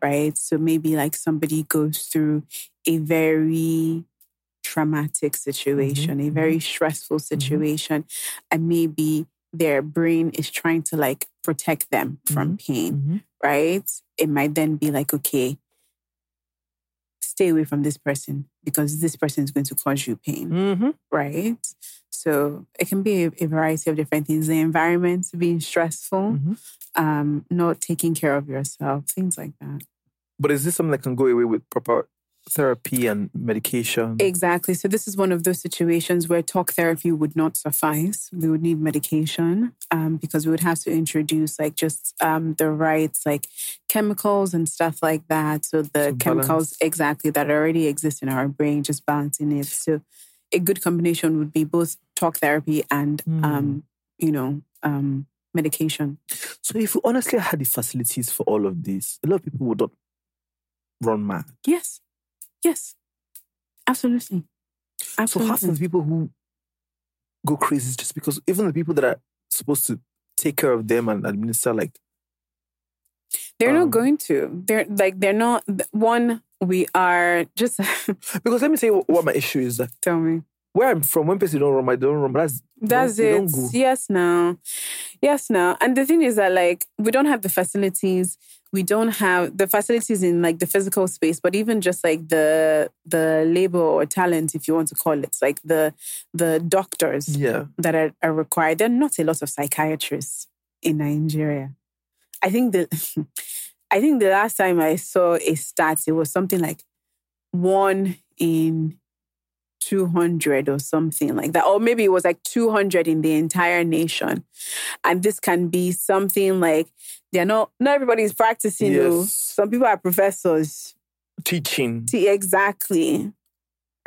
right? 0.03 0.37
So 0.37 0.59
maybe 0.59 0.97
like 0.97 1.15
somebody 1.17 1.63
goes 1.65 2.07
through 2.07 2.43
a 2.87 2.99
very 2.99 4.05
traumatic 4.63 5.37
situation, 5.37 6.21
a 6.21 6.31
very 6.31 6.61
stressful 6.61 7.19
situation, 7.19 8.05
and 8.51 8.69
maybe 8.69 9.27
their 9.53 9.83
brain 9.83 10.31
is 10.31 10.51
trying 10.51 10.83
to 10.85 10.97
like 10.97 11.27
protect 11.43 11.91
them 11.91 12.19
from 12.25 12.57
pain, 12.57 12.93
Mhm. 12.95 13.23
right? 13.43 13.91
It 14.17 14.29
might 14.29 14.55
then 14.55 14.77
be 14.77 14.91
like, 14.91 15.13
okay, 15.15 15.59
stay 17.23 17.49
away 17.49 17.65
from 17.65 17.83
this 17.83 17.97
person 17.97 18.47
because 18.65 19.01
this 19.01 19.17
person 19.17 19.45
is 19.45 19.51
going 19.51 19.65
to 19.65 19.75
cause 19.75 20.07
you 20.07 20.17
pain 20.17 20.51
Mhm. 20.51 20.95
right? 21.11 21.57
So 22.11 22.67
it 22.79 22.89
can 22.89 23.03
be 23.03 23.25
a, 23.25 23.33
a 23.41 23.47
variety 23.47 23.89
of 23.91 23.97
different 23.97 24.27
things. 24.27 24.47
The 24.47 24.61
environment 24.61 25.27
being 25.37 25.61
stressful, 25.61 26.39
Mhm. 26.39 26.59
um, 26.95 27.47
not 27.51 27.81
taking 27.81 28.15
care 28.15 28.37
of 28.37 28.49
yourself, 28.49 29.07
things 29.07 29.39
like 29.39 29.53
that. 29.61 29.83
But 30.39 30.51
is 30.51 30.65
this 30.65 30.77
something 30.77 30.91
that 30.93 31.03
can 31.03 31.15
go 31.15 31.27
away 31.27 31.45
with 31.45 31.69
proper 31.71 32.09
therapy 32.49 33.07
and 33.07 33.31
medication? 33.35 34.17
Exactly. 34.19 34.75
So 34.75 34.89
this 34.89 35.07
is 35.07 35.17
one 35.17 35.33
of 35.33 35.45
those 35.45 35.61
situations 35.61 36.29
where 36.29 36.43
talk 36.43 36.73
therapy 36.73 37.13
would 37.13 37.37
not 37.37 37.57
suffice. 37.57 38.31
We 38.33 38.49
would 38.49 38.63
need 38.63 38.81
medication 38.81 39.73
um, 39.91 40.17
because 40.17 40.47
we 40.47 40.51
would 40.51 40.61
have 40.61 40.79
to 40.81 40.91
introduce 40.91 41.59
like 41.59 41.77
just 41.77 42.15
um, 42.21 42.55
the 42.55 42.71
right 42.71 43.17
like 43.27 43.47
chemicals 43.89 44.55
and 44.55 44.69
stuff 44.69 45.03
like 45.03 45.27
that. 45.29 45.65
So 45.65 45.83
the 45.83 46.11
So 46.11 46.17
chemicals 46.17 46.77
exactly 46.81 47.31
that 47.31 47.51
already 47.51 47.87
exist 47.87 48.23
in 48.23 48.29
our 48.29 48.49
brain, 48.49 48.83
just 48.83 49.05
balancing 49.07 49.53
it. 49.53 49.67
So 49.67 50.01
a 50.53 50.59
good 50.59 50.83
combination 50.83 51.39
would 51.39 51.53
be 51.53 51.65
both 51.65 51.97
talk 52.17 52.39
therapy 52.39 52.83
and 52.91 53.21
Hmm. 53.23 53.45
um, 53.45 53.83
you 54.19 54.33
know 54.33 54.63
um, 54.83 55.27
medication. 55.55 56.19
So 56.63 56.79
if 56.79 56.95
we 56.95 57.01
honestly 57.05 57.39
had 57.39 57.59
the 57.61 57.65
facilities 57.65 58.31
for 58.31 58.43
all 58.45 58.67
of 58.67 58.83
this, 58.83 59.19
a 59.25 59.29
lot 59.29 59.37
of 59.37 59.45
people 59.45 59.67
would 59.67 59.81
not 59.81 59.91
run 61.03 61.27
mad. 61.27 61.45
Yes, 61.67 62.01
yes, 62.65 62.95
absolutely, 63.87 64.45
So 65.01 65.23
absolutely. 65.23 65.51
half 65.51 65.63
of 65.63 65.75
the 65.75 65.81
people 65.81 66.03
who 66.03 66.31
go 67.47 67.57
crazy 67.57 67.89
is 67.91 67.97
just 67.97 68.15
because 68.15 68.41
even 68.47 68.67
the 68.67 68.73
people 68.73 68.95
that 68.95 69.05
are 69.05 69.21
supposed 69.51 69.87
to 69.87 70.01
take 70.37 70.57
care 70.57 70.73
of 70.73 70.87
them 70.89 71.09
and 71.09 71.27
administer 71.27 71.73
like 71.75 71.93
They're 73.59 73.71
Um, 73.71 73.75
not 73.77 73.91
going 73.91 74.17
to. 74.29 74.63
They're 74.67 74.87
like 74.89 75.21
they're 75.21 75.33
not. 75.33 75.65
One, 75.93 76.43
we 76.61 76.87
are 76.95 77.45
just 77.57 77.79
because 78.45 78.63
let 78.63 78.71
me 78.71 78.77
tell 78.77 78.89
you 78.91 78.95
what, 78.97 79.09
what 79.09 79.25
my 79.25 79.33
issue 79.33 79.61
is 79.61 79.81
tell 80.03 80.19
me. 80.19 80.43
Where 80.73 80.91
I'm 80.91 81.03
from, 81.03 81.27
when 81.27 81.39
people 81.39 81.59
don't 81.59 81.75
run, 81.75 81.89
I 81.89 81.97
don't 81.97 82.15
run. 82.15 82.33
That's 82.33 82.63
That's 82.81 83.19
it. 83.19 83.51
Yes, 83.73 84.09
now, 84.09 84.59
yes, 85.21 85.51
now. 85.51 85.77
And 85.81 85.97
the 85.97 86.07
thing 86.07 86.23
is 86.23 86.37
that 86.37 86.53
like 86.53 86.87
we 86.99 87.11
don't 87.11 87.27
have 87.27 87.43
the 87.43 87.49
facilities. 87.49 88.39
We 88.73 88.85
don't 88.85 89.09
have 89.09 89.57
the 89.59 89.67
facilities 89.67 90.23
in 90.23 90.43
like 90.43 90.61
the 90.61 90.67
physical 90.67 91.09
space, 91.09 91.41
but 91.41 91.57
even 91.57 91.81
just 91.81 92.05
like 92.05 92.29
the 92.29 92.89
the 93.05 93.45
labor 93.47 93.81
or 93.81 94.07
talent, 94.07 94.55
if 94.55 94.69
you 94.69 94.75
want 94.77 94.89
to 94.89 94.95
call 94.95 95.19
it, 95.25 95.37
like 95.43 95.61
the 95.65 95.93
the 96.33 96.61
doctors 96.61 97.37
Yeah. 97.37 97.65
that 97.79 97.95
are, 97.97 98.13
are 98.23 98.33
required. 98.33 98.79
There 98.79 98.87
are 98.87 98.91
not 99.05 99.19
a 99.19 99.25
lot 99.25 99.43
of 99.43 99.49
psychiatrists 99.49 100.47
in 100.83 100.99
Nigeria. 100.99 101.73
I 102.43 102.51
think 102.51 102.73
the 102.73 102.87
I 103.91 104.01
think 104.01 104.21
the 104.21 104.31
last 104.31 104.57
time 104.57 104.81
I 104.81 104.95
saw 104.95 105.35
a 105.35 105.55
stat, 105.57 106.05
it 106.07 106.13
was 106.13 106.31
something 106.31 106.61
like 106.61 106.85
one 107.51 108.19
in 108.39 109.00
200 109.81 110.69
or 110.69 110.79
something 110.79 111.35
like 111.37 111.53
that. 111.53 111.65
Or 111.65 111.81
maybe 111.81 112.05
it 112.05 112.13
was 112.13 112.25
like 112.25 112.43
200 112.45 113.09
in 113.09 113.23
the 113.23 113.35
entire 113.35 113.85
nation. 113.85 114.45
And 115.05 115.23
this 115.23 115.41
can 115.41 115.69
be 115.69 115.93
something 115.93 116.61
like 116.61 116.89
they're 117.33 117.45
not, 117.45 117.71
not 117.81 117.95
everybody's 117.95 118.33
practicing. 118.33 118.93
though. 118.93 119.21
Yes. 119.21 119.33
Some 119.33 119.71
people 119.71 119.87
are 119.87 119.97
professors. 119.97 120.95
Teaching. 121.45 122.07
See, 122.09 122.29
exactly. 122.29 123.33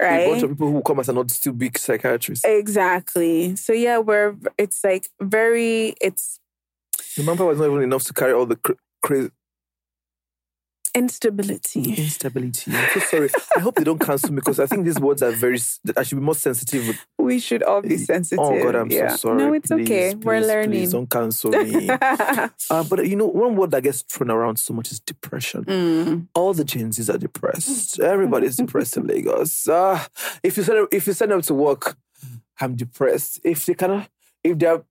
Right. 0.01 0.21
A 0.21 0.29
bunch 0.29 0.43
of 0.43 0.49
people 0.49 0.71
who 0.71 0.81
come 0.81 0.99
as 0.99 1.09
are 1.09 1.13
not 1.13 1.31
still 1.31 1.53
big 1.53 1.77
psychiatrists. 1.77 2.43
Exactly. 2.45 3.55
So 3.55 3.73
yeah, 3.73 3.99
we're 3.99 4.35
it's 4.57 4.83
like 4.83 5.07
very 5.21 5.95
it's 6.01 6.39
The 7.15 7.23
manpower 7.23 7.47
was 7.47 7.59
not 7.59 7.67
even 7.67 7.83
enough 7.83 8.03
to 8.05 8.13
carry 8.13 8.33
all 8.33 8.45
the 8.45 8.55
cra- 8.55 8.75
crazy 9.01 9.29
instability. 10.95 11.81
instability. 11.95 12.71
I'm 12.73 12.89
so 12.93 12.99
sorry. 13.01 13.29
I 13.55 13.59
hope 13.59 13.75
they 13.75 13.83
don't 13.83 13.99
cancel 13.99 14.31
me 14.31 14.35
because 14.35 14.59
I 14.59 14.65
think 14.65 14.85
these 14.85 14.99
words 14.99 15.21
are 15.21 15.31
very. 15.31 15.59
I 15.97 16.03
should 16.03 16.19
be 16.19 16.23
more 16.23 16.35
sensitive. 16.35 16.87
With, 16.87 17.05
We 17.17 17.39
should 17.39 17.63
all 17.63 17.81
be 17.81 17.97
sensitive. 17.97 18.39
oh 18.39 18.61
God, 18.63 18.75
I'm 18.75 18.91
yeah. 18.91 19.09
so 19.09 19.15
sorry. 19.15 19.37
No, 19.37 19.53
it's 19.53 19.69
Please, 19.69 19.85
okay. 19.85 20.15
We're 20.15 20.39
learning. 20.39 20.71
Please 20.71 20.91
don't 20.91 21.09
cancel 21.09 21.51
me. 21.51 21.89
uh, 21.89 22.49
but 22.89 23.07
you 23.07 23.15
know, 23.15 23.27
one 23.27 23.55
word 23.55 23.71
that 23.71 23.83
gets 23.83 24.01
thrown 24.03 24.31
around 24.31 24.57
so 24.57 24.73
much 24.73 24.91
is 24.91 24.99
depression. 24.99 25.65
Mm. 25.65 26.27
All 26.35 26.53
the 26.53 26.63
Gen 26.63 26.91
Zs 26.91 27.13
are 27.13 27.17
depressed. 27.17 27.99
Everybody's 27.99 28.55
depressed 28.57 28.97
in 28.97 29.07
Lagos. 29.07 29.67
Uh, 29.67 30.03
if 30.43 30.57
you 30.57 30.63
send 30.63 30.87
if 30.91 31.07
you 31.07 31.13
send 31.13 31.31
them 31.31 31.41
to 31.43 31.53
work, 31.53 31.97
I'm 32.59 32.75
depressed. 32.75 33.39
If 33.43 33.65
they 33.65 33.73
cannot, 33.73 34.09
if 34.43 34.57
they're 34.57 34.83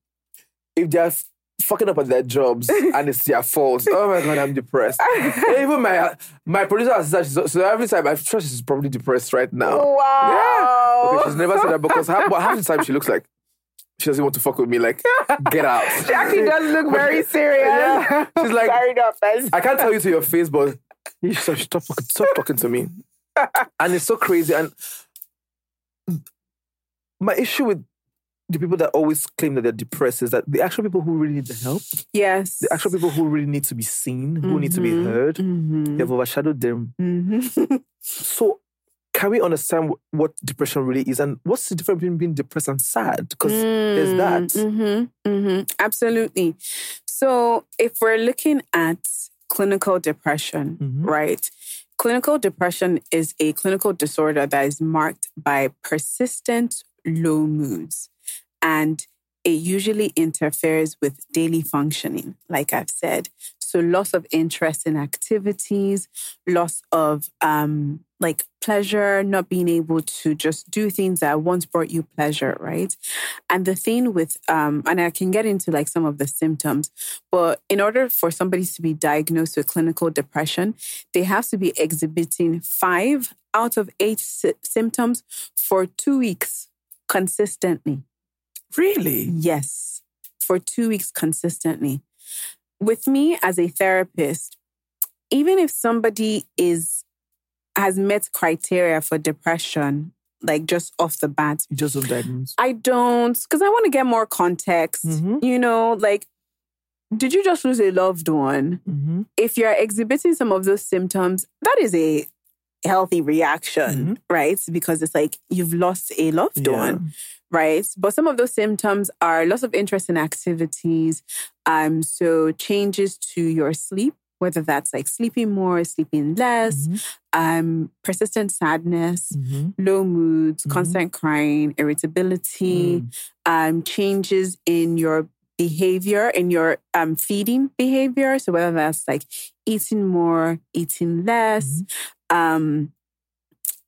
if 0.74 0.90
they're 0.90 1.07
f- 1.07 1.24
fucking 1.62 1.88
up 1.88 1.98
at 1.98 2.06
their 2.06 2.22
jobs 2.22 2.68
and 2.94 3.08
it's 3.08 3.24
their 3.24 3.42
fault, 3.42 3.86
oh 3.90 4.08
my 4.08 4.20
god, 4.22 4.38
I'm 4.38 4.54
depressed. 4.54 5.00
Even 5.58 5.82
my 5.82 6.14
my 6.46 6.64
producer 6.64 6.94
has 6.94 7.08
said 7.10 7.26
so, 7.26 7.46
so 7.46 7.60
every 7.64 7.86
time 7.88 8.06
I 8.06 8.14
trust 8.14 8.48
she's 8.50 8.62
probably 8.62 8.88
depressed 8.88 9.32
right 9.32 9.52
now. 9.52 9.78
Wow. 9.78 11.12
Okay, 11.14 11.24
she's 11.30 11.36
never 11.36 11.58
said 11.58 11.70
that 11.72 11.82
because 11.82 12.06
half, 12.08 12.30
half 12.32 12.56
the 12.56 12.64
time 12.64 12.84
she 12.84 12.92
looks 12.92 13.08
like 13.08 13.24
she 14.00 14.06
doesn't 14.10 14.24
want 14.24 14.34
to 14.34 14.40
fuck 14.40 14.58
with 14.58 14.68
me. 14.68 14.78
Like, 14.78 15.00
get 15.50 15.64
out. 15.64 15.84
She 16.06 16.12
actually 16.12 16.44
does 16.44 16.72
look 16.72 16.92
very 16.92 17.22
serious. 17.22 17.66
Yeah. 17.66 18.26
She's 18.40 18.50
like- 18.50 18.66
sorry, 18.66 18.94
no 18.94 19.08
offense. 19.10 19.50
I 19.52 19.60
can't 19.60 19.78
tell 19.78 19.92
you 19.92 20.00
to 20.00 20.08
your 20.10 20.22
face, 20.22 20.48
but 20.48 20.76
you 21.20 21.34
should 21.34 21.58
stop, 21.58 21.82
stop 21.84 22.28
talking 22.34 22.56
to 22.56 22.68
me. 22.68 22.88
And 23.78 23.94
it's 23.94 24.04
so 24.04 24.16
crazy. 24.16 24.54
And 24.54 24.72
my 27.20 27.34
issue 27.34 27.64
with 27.64 27.84
the 28.49 28.59
people 28.59 28.76
that 28.76 28.90
always 28.90 29.26
claim 29.26 29.55
that 29.55 29.62
they're 29.62 29.72
depressed 29.72 30.22
is 30.22 30.30
that 30.30 30.45
the 30.47 30.61
actual 30.61 30.84
people 30.84 31.01
who 31.01 31.12
really 31.16 31.34
need 31.34 31.47
the 31.47 31.55
help, 31.55 31.82
Yes. 32.12 32.59
the 32.59 32.72
actual 32.72 32.90
people 32.90 33.11
who 33.11 33.24
really 33.28 33.47
need 33.47 33.64
to 33.64 33.74
be 33.74 33.82
seen, 33.82 34.36
who 34.36 34.61
need 34.61 34.72
to 34.72 34.80
be 34.80 34.93
Mhm. 34.93 35.05
heard, 35.05 35.36
Mhm. 35.36 35.97
they've 35.99 36.11
overshadowed 36.12 36.61
them. 36.61 36.95
Mhm. 37.01 37.82
So, 38.05 38.61
can 39.14 39.30
we 39.30 39.40
understand 39.40 39.90
wh- 39.90 40.14
what 40.14 40.32
depression 40.45 40.84
really 40.84 41.03
is, 41.09 41.20
and 41.20 41.38
what's 41.45 41.68
the 41.68 41.76
difference 41.76 42.01
between 42.01 42.18
being 42.18 42.34
depressed 42.34 42.66
and 42.68 42.80
sad? 42.80 43.28
Because 43.28 43.53
there's 43.95 44.14
that. 44.14 44.53
hmm 44.53 45.05
hmm 45.24 45.61
Absolutely. 45.78 46.57
So, 47.07 47.64
if 47.78 47.93
we're 48.01 48.18
looking 48.18 48.62
at 48.72 48.99
clinical 49.49 50.01
depression, 50.01 50.78
right? 51.03 51.49
Clinical 51.99 52.38
depression 52.38 52.99
is 53.12 53.34
a 53.38 53.53
clinical 53.53 53.93
disorder 53.93 54.47
that 54.47 54.64
is 54.66 54.80
marked 54.80 55.28
by 55.36 55.70
persistent 55.84 56.82
low 57.07 57.47
moods, 57.47 58.09
and 58.62 59.06
it 59.44 59.50
usually 59.50 60.12
interferes 60.14 60.96
with 61.02 61.26
daily 61.32 61.62
functioning, 61.62 62.36
like 62.48 62.72
I've 62.72 62.90
said. 62.90 63.28
So, 63.58 63.80
loss 63.80 64.14
of 64.14 64.26
interest 64.30 64.86
in 64.86 64.96
activities, 64.96 66.08
loss 66.46 66.82
of 66.92 67.30
um, 67.40 68.00
like 68.20 68.44
pleasure, 68.60 69.22
not 69.24 69.48
being 69.48 69.68
able 69.68 70.00
to 70.02 70.34
just 70.34 70.70
do 70.70 70.90
things 70.90 71.20
that 71.20 71.40
once 71.40 71.64
brought 71.64 71.90
you 71.90 72.04
pleasure, 72.16 72.56
right? 72.60 72.94
And 73.50 73.64
the 73.64 73.74
thing 73.74 74.12
with, 74.12 74.36
um, 74.48 74.82
and 74.86 75.00
I 75.00 75.10
can 75.10 75.30
get 75.30 75.44
into 75.46 75.70
like 75.70 75.88
some 75.88 76.04
of 76.04 76.18
the 76.18 76.28
symptoms, 76.28 76.90
but 77.30 77.60
in 77.68 77.80
order 77.80 78.08
for 78.08 78.30
somebody 78.30 78.64
to 78.64 78.82
be 78.82 78.94
diagnosed 78.94 79.56
with 79.56 79.66
clinical 79.66 80.10
depression, 80.10 80.74
they 81.12 81.24
have 81.24 81.48
to 81.48 81.58
be 81.58 81.72
exhibiting 81.76 82.60
five 82.60 83.34
out 83.54 83.76
of 83.76 83.90
eight 83.98 84.20
sy- 84.20 84.54
symptoms 84.62 85.24
for 85.56 85.86
two 85.86 86.18
weeks 86.18 86.68
consistently. 87.08 88.02
Really? 88.76 89.22
Yes, 89.34 90.02
for 90.40 90.58
two 90.58 90.88
weeks 90.88 91.10
consistently. 91.10 92.00
With 92.80 93.06
me 93.06 93.38
as 93.42 93.58
a 93.58 93.68
therapist, 93.68 94.56
even 95.30 95.58
if 95.58 95.70
somebody 95.70 96.44
is 96.56 97.04
has 97.76 97.98
met 97.98 98.28
criteria 98.32 99.00
for 99.00 99.16
depression, 99.16 100.12
like 100.42 100.66
just 100.66 100.92
off 100.98 101.18
the 101.20 101.28
bat, 101.28 101.66
You 101.70 101.76
just 101.76 101.94
don't 101.94 102.08
diagnose. 102.08 102.54
I 102.58 102.72
don't 102.72 103.40
because 103.40 103.62
I 103.62 103.68
want 103.68 103.84
to 103.84 103.90
get 103.90 104.04
more 104.04 104.26
context. 104.26 105.06
Mhm. 105.06 105.42
You 105.42 105.58
know, 105.58 105.94
like, 105.94 106.26
did 107.16 107.32
you 107.32 107.42
just 107.44 107.64
lose 107.64 107.80
a 107.80 107.90
loved 107.90 108.28
one? 108.28 108.80
Mm-hmm. 108.88 109.22
If 109.36 109.56
you're 109.56 109.72
exhibiting 109.72 110.34
some 110.34 110.52
of 110.52 110.64
those 110.64 110.82
symptoms, 110.82 111.46
that 111.62 111.76
is 111.80 111.94
a 111.94 112.26
healthy 112.84 113.20
reaction, 113.20 114.18
right? 114.30 114.60
Because 114.70 115.02
it's 115.02 115.14
like 115.14 115.38
you've 115.50 115.74
lost 115.74 116.12
a 116.18 116.30
loved 116.32 116.66
Yeah. 116.66 116.72
one, 116.72 117.12
right? 117.50 117.86
But 117.96 118.14
some 118.14 118.26
of 118.26 118.36
those 118.36 118.52
symptoms 118.52 119.10
are 119.20 119.44
loss 119.46 119.62
of 119.62 119.74
interest 119.74 120.08
in 120.08 120.16
activities, 120.16 121.22
um, 121.66 122.02
so 122.02 122.52
changes 122.52 123.16
to 123.34 123.42
your 123.42 123.72
sleep, 123.72 124.14
whether 124.38 124.62
that's 124.62 124.92
like 124.92 125.06
sleeping 125.08 125.50
more, 125.52 125.84
sleeping 125.84 126.34
less, 126.34 126.88
um, 127.32 127.90
persistent 128.02 128.50
sadness, 128.50 129.32
Mm-hmm. 129.36 129.68
low 129.78 130.02
moods, 130.04 130.64
Mhm. 130.64 130.70
constant 130.70 131.12
crying, 131.12 131.74
irritability, 131.78 133.04
um, 133.46 133.82
changes 133.82 134.58
in 134.66 134.98
your 134.98 135.28
behavior, 135.58 136.28
in 136.30 136.50
your 136.50 136.78
um, 136.94 137.14
feeding 137.14 137.70
behavior. 137.78 138.38
So 138.38 138.52
whether 138.52 138.72
that's 138.74 139.06
like 139.06 139.22
eating 139.66 140.06
more, 140.06 140.58
eating 140.74 141.24
less, 141.24 141.82
um, 142.32 142.92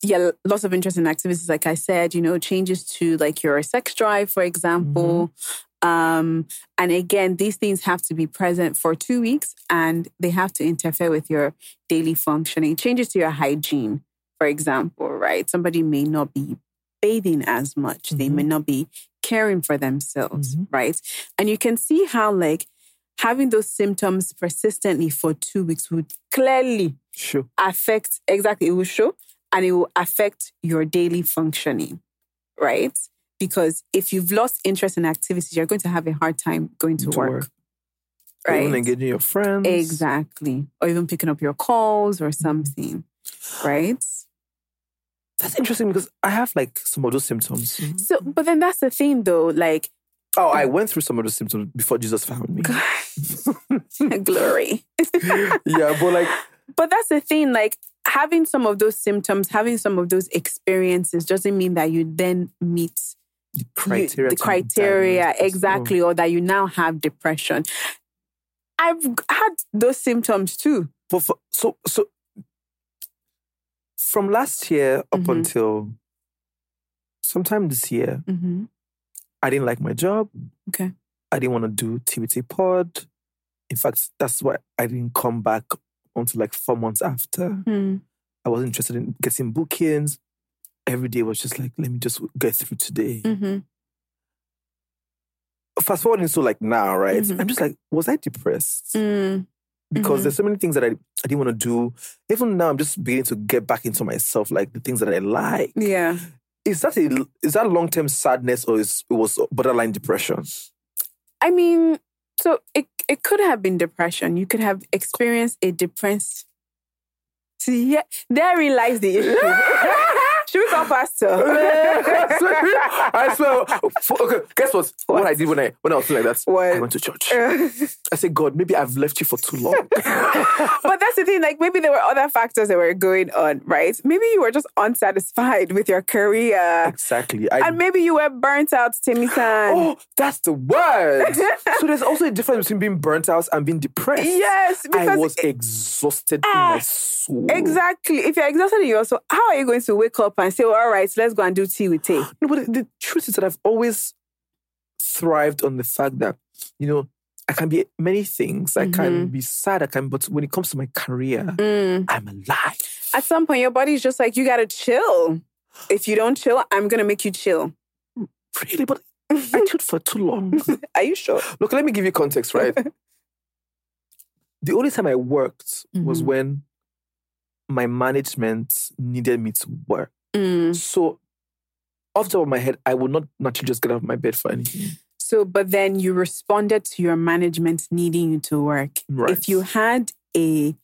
yeah, 0.02 0.30
lots 0.44 0.64
of 0.64 0.74
interest 0.74 0.98
in 0.98 1.06
activities, 1.06 1.48
like 1.48 1.66
I 1.66 1.74
said, 1.74 2.14
you 2.14 2.20
know, 2.20 2.38
changes 2.38 2.84
to 2.98 3.16
like 3.16 3.42
your 3.42 3.60
sex 3.62 3.94
drive, 3.94 4.30
for 4.30 4.42
example. 4.42 5.32
Um, 5.80 6.46
and 6.78 6.92
again, 6.92 7.36
these 7.36 7.56
things 7.56 7.84
have 7.84 8.02
to 8.02 8.14
be 8.14 8.26
present 8.26 8.76
for 8.76 8.94
two 8.94 9.22
weeks 9.22 9.54
and 9.70 10.08
they 10.20 10.30
have 10.30 10.52
to 10.54 10.64
interfere 10.64 11.10
with 11.10 11.30
your 11.30 11.54
daily 11.88 12.14
functioning. 12.14 12.76
Changes 12.76 13.08
to 13.08 13.18
your 13.18 13.30
hygiene, 13.30 14.02
for 14.38 14.46
example, 14.46 15.08
right? 15.08 15.48
Somebody 15.48 15.82
may 15.82 16.04
not 16.04 16.34
be 16.34 16.58
bathing 17.00 17.42
as 17.46 17.76
much, 17.76 18.10
they 18.10 18.28
may 18.28 18.42
not 18.42 18.64
be 18.66 18.88
caring 19.22 19.62
for 19.62 19.76
themselves, 19.78 20.56
right? 20.70 21.00
And 21.38 21.48
you 21.48 21.58
can 21.58 21.76
see 21.76 22.06
how, 22.06 22.32
like, 22.32 22.66
having 23.18 23.50
those 23.50 23.70
symptoms 23.70 24.32
persistently 24.32 25.08
for 25.10 25.34
two 25.34 25.64
weeks 25.64 25.90
would 25.90 26.12
clearly 26.32 26.94
Sure. 27.14 27.46
affect 27.58 28.20
exactly 28.28 28.68
it 28.68 28.72
will 28.72 28.84
show 28.84 29.14
and 29.52 29.64
it 29.64 29.72
will 29.72 29.90
affect 29.96 30.52
your 30.62 30.84
daily 30.84 31.22
functioning 31.22 32.00
right 32.60 32.96
because 33.38 33.82
if 33.92 34.12
you've 34.12 34.32
lost 34.32 34.60
interest 34.64 34.96
in 34.96 35.04
activities 35.04 35.54
you're 35.56 35.66
going 35.66 35.80
to 35.80 35.88
have 35.88 36.06
a 36.06 36.12
hard 36.12 36.38
time 36.38 36.70
going 36.78 36.96
to, 36.98 37.10
To 37.10 37.18
work, 37.18 37.30
work. 37.30 37.50
Or 38.46 38.54
Even 38.56 38.72
right 38.72 38.78
engaging 38.78 39.08
your 39.08 39.20
friends. 39.20 39.66
exactly 39.66 40.66
or 40.80 40.88
even 40.88 41.06
picking 41.06 41.28
up 41.28 41.40
your 41.40 41.54
calls 41.54 42.20
or 42.20 42.28
mm-hmm. 42.28 42.42
something 42.42 43.04
right 43.64 44.04
That's 45.40 45.58
interesting 45.58 45.88
because 45.88 46.08
I 46.22 46.30
have 46.30 46.52
like 46.54 46.78
some 46.84 47.04
of 47.04 47.12
those 47.12 47.24
symptoms. 47.24 47.72
so 48.06 48.16
mm-hmm. 48.16 48.30
but 48.32 48.44
then 48.44 48.58
that's 48.58 48.78
the 48.78 48.90
thing 48.90 49.22
though 49.24 49.46
like 49.46 49.88
Oh, 50.36 50.50
I 50.50 50.64
mm. 50.64 50.70
went 50.70 50.90
through 50.90 51.02
some 51.02 51.18
of 51.18 51.24
those 51.24 51.36
symptoms 51.36 51.70
before 51.76 51.96
Jesus 51.98 52.24
found 52.24 52.48
me. 52.48 52.62
glory 54.24 54.84
yeah, 55.64 55.96
but 56.00 56.12
like, 56.12 56.28
But 56.76 56.90
that's 56.90 57.08
the 57.08 57.20
thing, 57.20 57.52
like 57.52 57.76
having 58.06 58.46
some 58.46 58.66
of 58.66 58.78
those 58.78 58.96
symptoms, 58.96 59.48
having 59.48 59.78
some 59.78 59.98
of 59.98 60.08
those 60.08 60.28
experiences 60.28 61.24
doesn't 61.24 61.56
mean 61.56 61.74
that 61.74 61.90
you 61.90 62.04
then 62.10 62.50
meet 62.60 62.98
the 63.52 63.60
you- 63.60 63.66
criteria. 63.74 64.30
the 64.30 64.36
criteria 64.36 65.34
exactly, 65.38 66.00
or 66.00 66.14
that 66.14 66.30
you 66.30 66.40
now 66.40 66.66
have 66.66 67.00
depression. 67.00 67.64
I've 68.78 69.02
had 69.30 69.50
those 69.72 69.98
symptoms 69.98 70.56
too. 70.56 70.88
But 71.10 71.20
for, 71.22 71.36
so 71.50 71.76
so 71.86 72.06
from 73.96 74.30
last 74.30 74.70
year 74.70 74.98
up 75.12 75.20
Mhm. 75.20 75.32
until 75.36 75.92
sometime 77.22 77.68
this 77.68 77.90
year, 77.92 78.22
Mm-hmm. 78.26 78.64
I 79.42 79.50
didn't 79.50 79.66
like 79.66 79.80
my 79.80 79.92
job. 79.92 80.30
Okay. 80.68 80.92
I 81.30 81.38
didn't 81.38 81.52
want 81.52 81.64
to 81.64 81.68
do 81.68 81.98
TBT 82.00 82.42
pod. 82.42 83.06
In 83.68 83.76
fact, 83.76 84.10
that's 84.18 84.42
why 84.42 84.56
I 84.78 84.86
didn't 84.86 85.14
come 85.14 85.42
back 85.42 85.64
until 86.16 86.40
like 86.40 86.54
four 86.54 86.76
months 86.76 87.02
after. 87.02 87.50
Hmm. 87.50 87.96
I 88.44 88.48
wasn't 88.50 88.68
interested 88.68 88.96
in 88.96 89.14
getting 89.22 89.52
bookings. 89.52 90.18
Every 90.86 91.08
day 91.08 91.22
was 91.22 91.40
just 91.40 91.58
like, 91.58 91.72
let 91.78 91.90
me 91.90 91.98
just 91.98 92.20
get 92.38 92.54
through 92.54 92.76
today. 92.76 93.22
Mm-hmm. 93.24 93.58
Fast 95.82 96.02
forwarding 96.02 96.28
to 96.28 96.40
like 96.40 96.60
now, 96.62 96.96
right? 96.96 97.22
Mhm. 97.22 97.40
I'm 97.40 97.48
just 97.48 97.60
like, 97.60 97.76
was 97.90 98.08
I 98.08 98.16
depressed? 98.16 98.94
Mm. 98.94 99.46
because 99.92 100.20
Mhm. 100.20 100.22
there's 100.24 100.34
so 100.36 100.42
many 100.42 100.56
things 100.56 100.74
that 100.74 100.82
I, 100.82 100.88
I 100.88 101.28
didn't 101.28 101.38
want 101.38 101.50
to 101.60 101.66
do. 101.68 101.94
Even 102.28 102.56
now, 102.56 102.70
I'm 102.70 102.78
just 102.78 103.02
beginning 103.04 103.24
to 103.24 103.36
get 103.36 103.64
back 103.66 103.84
into 103.84 104.02
myself, 104.02 104.50
like 104.50 104.72
the 104.72 104.80
things 104.80 104.98
that 105.00 105.12
I 105.14 105.18
like. 105.18 105.72
Yeah. 105.76 106.18
Is 106.64 106.80
that 106.80 106.96
a 106.96 107.26
is 107.42 107.52
that 107.52 107.70
long 107.70 107.88
term 107.88 108.08
sadness 108.08 108.64
or 108.64 108.80
is 108.80 109.04
it 109.08 109.14
was 109.14 109.38
borderline 109.52 109.92
depression? 109.92 110.42
I 111.40 111.50
mean, 111.50 111.98
so 112.40 112.60
it 112.74 112.86
it 113.08 113.22
could 113.22 113.40
have 113.40 113.62
been 113.62 113.78
depression. 113.78 114.36
You 114.36 114.46
could 114.46 114.60
have 114.60 114.82
experienced 114.92 115.58
a 115.62 115.70
depressed. 115.70 116.46
See, 117.58 117.92
yeah, 117.92 118.02
there 118.28 118.56
lies 118.74 119.00
the 119.00 119.16
issue. 119.16 119.36
Should 120.54 120.60
we 120.66 120.70
go 120.70 120.84
faster? 120.84 121.28
I 121.28 123.34
swear. 123.36 123.64
For- 124.02 124.22
Okay, 124.24 124.40
guess 124.54 124.72
what? 124.72 124.92
What? 125.06 125.26
I 125.26 125.34
did 125.34 125.48
when 125.48 125.58
I 125.58 125.72
when 125.82 125.92
I 125.92 125.96
was 125.96 126.08
like 126.08 126.22
that? 126.22 126.40
What? 126.44 126.76
I 126.76 126.80
went 126.80 126.92
to 126.92 127.00
church. 127.00 127.30
I 127.32 127.68
said, 128.16 128.32
God, 128.32 128.54
maybe 128.54 128.76
I've 128.76 128.96
left 128.96 129.18
you 129.20 129.26
for 129.26 129.36
too 129.36 129.56
long. 129.56 129.74
but 129.90 131.00
that's 131.00 131.16
the 131.16 131.24
thing. 131.26 131.42
Like 131.42 131.58
maybe 131.60 131.80
there 131.80 131.90
were 131.90 131.98
other 131.98 132.28
factors 132.28 132.68
that 132.68 132.76
were 132.76 132.94
going 132.94 133.32
on, 133.32 133.62
right? 133.64 134.00
Maybe 134.04 134.24
you 134.32 134.40
were 134.40 134.52
just 134.52 134.66
unsatisfied 134.76 135.72
with 135.72 135.88
your 135.88 136.02
career, 136.02 136.84
exactly. 136.86 137.50
I, 137.50 137.66
and 137.68 137.76
maybe 137.76 138.00
you 138.00 138.14
were 138.14 138.30
burnt 138.30 138.72
out, 138.72 138.92
Temisan. 138.92 139.72
oh, 139.74 139.96
that's 140.16 140.38
the 140.38 140.52
word. 140.52 141.34
so 141.80 141.86
there's 141.86 142.02
also 142.02 142.26
a 142.26 142.30
difference 142.30 142.66
between 142.66 142.78
being 142.78 142.98
burnt 142.98 143.28
out 143.28 143.48
and 143.52 143.66
being 143.66 143.80
depressed. 143.80 144.24
Yes, 144.24 144.86
I 144.94 145.16
was 145.16 145.34
exhausted 145.42 146.44
in 146.44 146.50
Ah, 146.54 146.74
my 146.74 146.78
soul. 146.78 147.46
Exactly. 147.50 148.18
If 148.18 148.36
you're 148.36 148.46
exhausted 148.48 148.80
in 148.82 148.88
your 148.88 149.04
soul, 149.04 149.18
how 149.28 149.48
are 149.48 149.56
you 149.56 149.66
going 149.66 149.82
to 149.82 149.96
wake 149.96 150.18
up 150.20 150.34
and 150.44 150.54
say, 150.54 150.64
well, 150.64 150.74
all 150.74 150.90
right, 150.90 151.10
let's 151.16 151.34
go 151.34 151.42
and 151.42 151.54
do 151.56 151.66
Tea 151.66 151.88
With 151.88 152.02
Tay? 152.02 152.22
No, 152.40 152.48
but 152.48 152.66
the, 152.72 152.86
truth 153.00 153.28
is 153.28 153.34
that 153.34 153.44
I've 153.44 153.58
always 153.64 154.14
thrived 155.00 155.62
on 155.64 155.76
the 155.76 155.84
fact 155.84 156.18
that, 156.20 156.36
you 156.78 156.86
know, 156.86 157.08
I 157.48 157.52
can 157.52 157.68
be 157.68 157.84
many 157.98 158.24
things. 158.24 158.76
I 158.76 158.88
can 158.90 159.26
be 159.28 159.40
sad, 159.42 159.82
I 159.82 159.86
can, 159.86 160.08
but 160.08 160.24
when 160.24 160.44
it 160.44 160.50
comes 160.50 160.70
to 160.70 160.78
my 160.78 160.88
career, 160.94 161.44
Mm. 161.58 162.06
I'm 162.08 162.28
alive. 162.28 162.78
At 163.12 163.24
some 163.24 163.46
point, 163.46 163.60
your 163.60 163.70
body's 163.70 164.02
just 164.02 164.18
like, 164.18 164.36
you 164.36 164.44
got 164.46 164.56
to 164.56 164.66
chill. 164.66 165.40
If 165.90 166.08
you 166.08 166.16
don't 166.16 166.36
chill, 166.36 166.62
I'm 166.72 166.88
going 166.88 166.98
to 166.98 167.04
make 167.04 167.24
you 167.24 167.30
chill. 167.30 167.72
Really? 168.16 168.84
But 168.86 169.02
I 169.30 169.40
chilled 169.66 169.82
for 169.82 169.98
too 169.98 170.20
long. 170.20 170.60
Are 170.94 171.02
you 171.02 171.14
sure? 171.14 171.40
Look, 171.60 171.72
let 171.72 171.84
me 171.84 171.92
give 171.92 172.04
you 172.04 172.12
context, 172.12 172.54
right? 172.54 172.74
the 174.62 174.72
only 174.72 174.90
time 174.90 175.06
I 175.06 175.14
worked 175.14 175.84
was 175.92 176.22
Mhm. 176.22 176.26
when 176.26 176.62
my 177.68 177.86
management 177.86 178.90
needed 178.98 179.40
me 179.40 179.52
to 179.52 179.66
work. 179.86 180.10
Mm. 180.34 180.74
So 180.74 181.20
off 182.14 182.26
the 182.26 182.32
top 182.32 182.42
of 182.42 182.48
my 182.48 182.58
head, 182.58 182.78
I 182.84 182.94
would 182.94 183.10
not 183.10 183.24
naturally 183.38 183.66
just 183.66 183.82
get 183.82 183.92
out 183.92 183.96
of 183.96 184.02
my 184.02 184.16
bed 184.16 184.36
for 184.36 184.52
anything. 184.52 184.98
So, 185.18 185.44
but 185.44 185.70
then 185.70 185.98
you 185.98 186.12
responded 186.12 186.84
to 186.84 187.02
your 187.02 187.16
management 187.16 187.88
needing 187.90 188.32
you 188.32 188.40
to 188.40 188.62
work. 188.62 189.00
Right. 189.08 189.30
If 189.30 189.48
you 189.48 189.62
had 189.62 190.12
a 190.36 190.76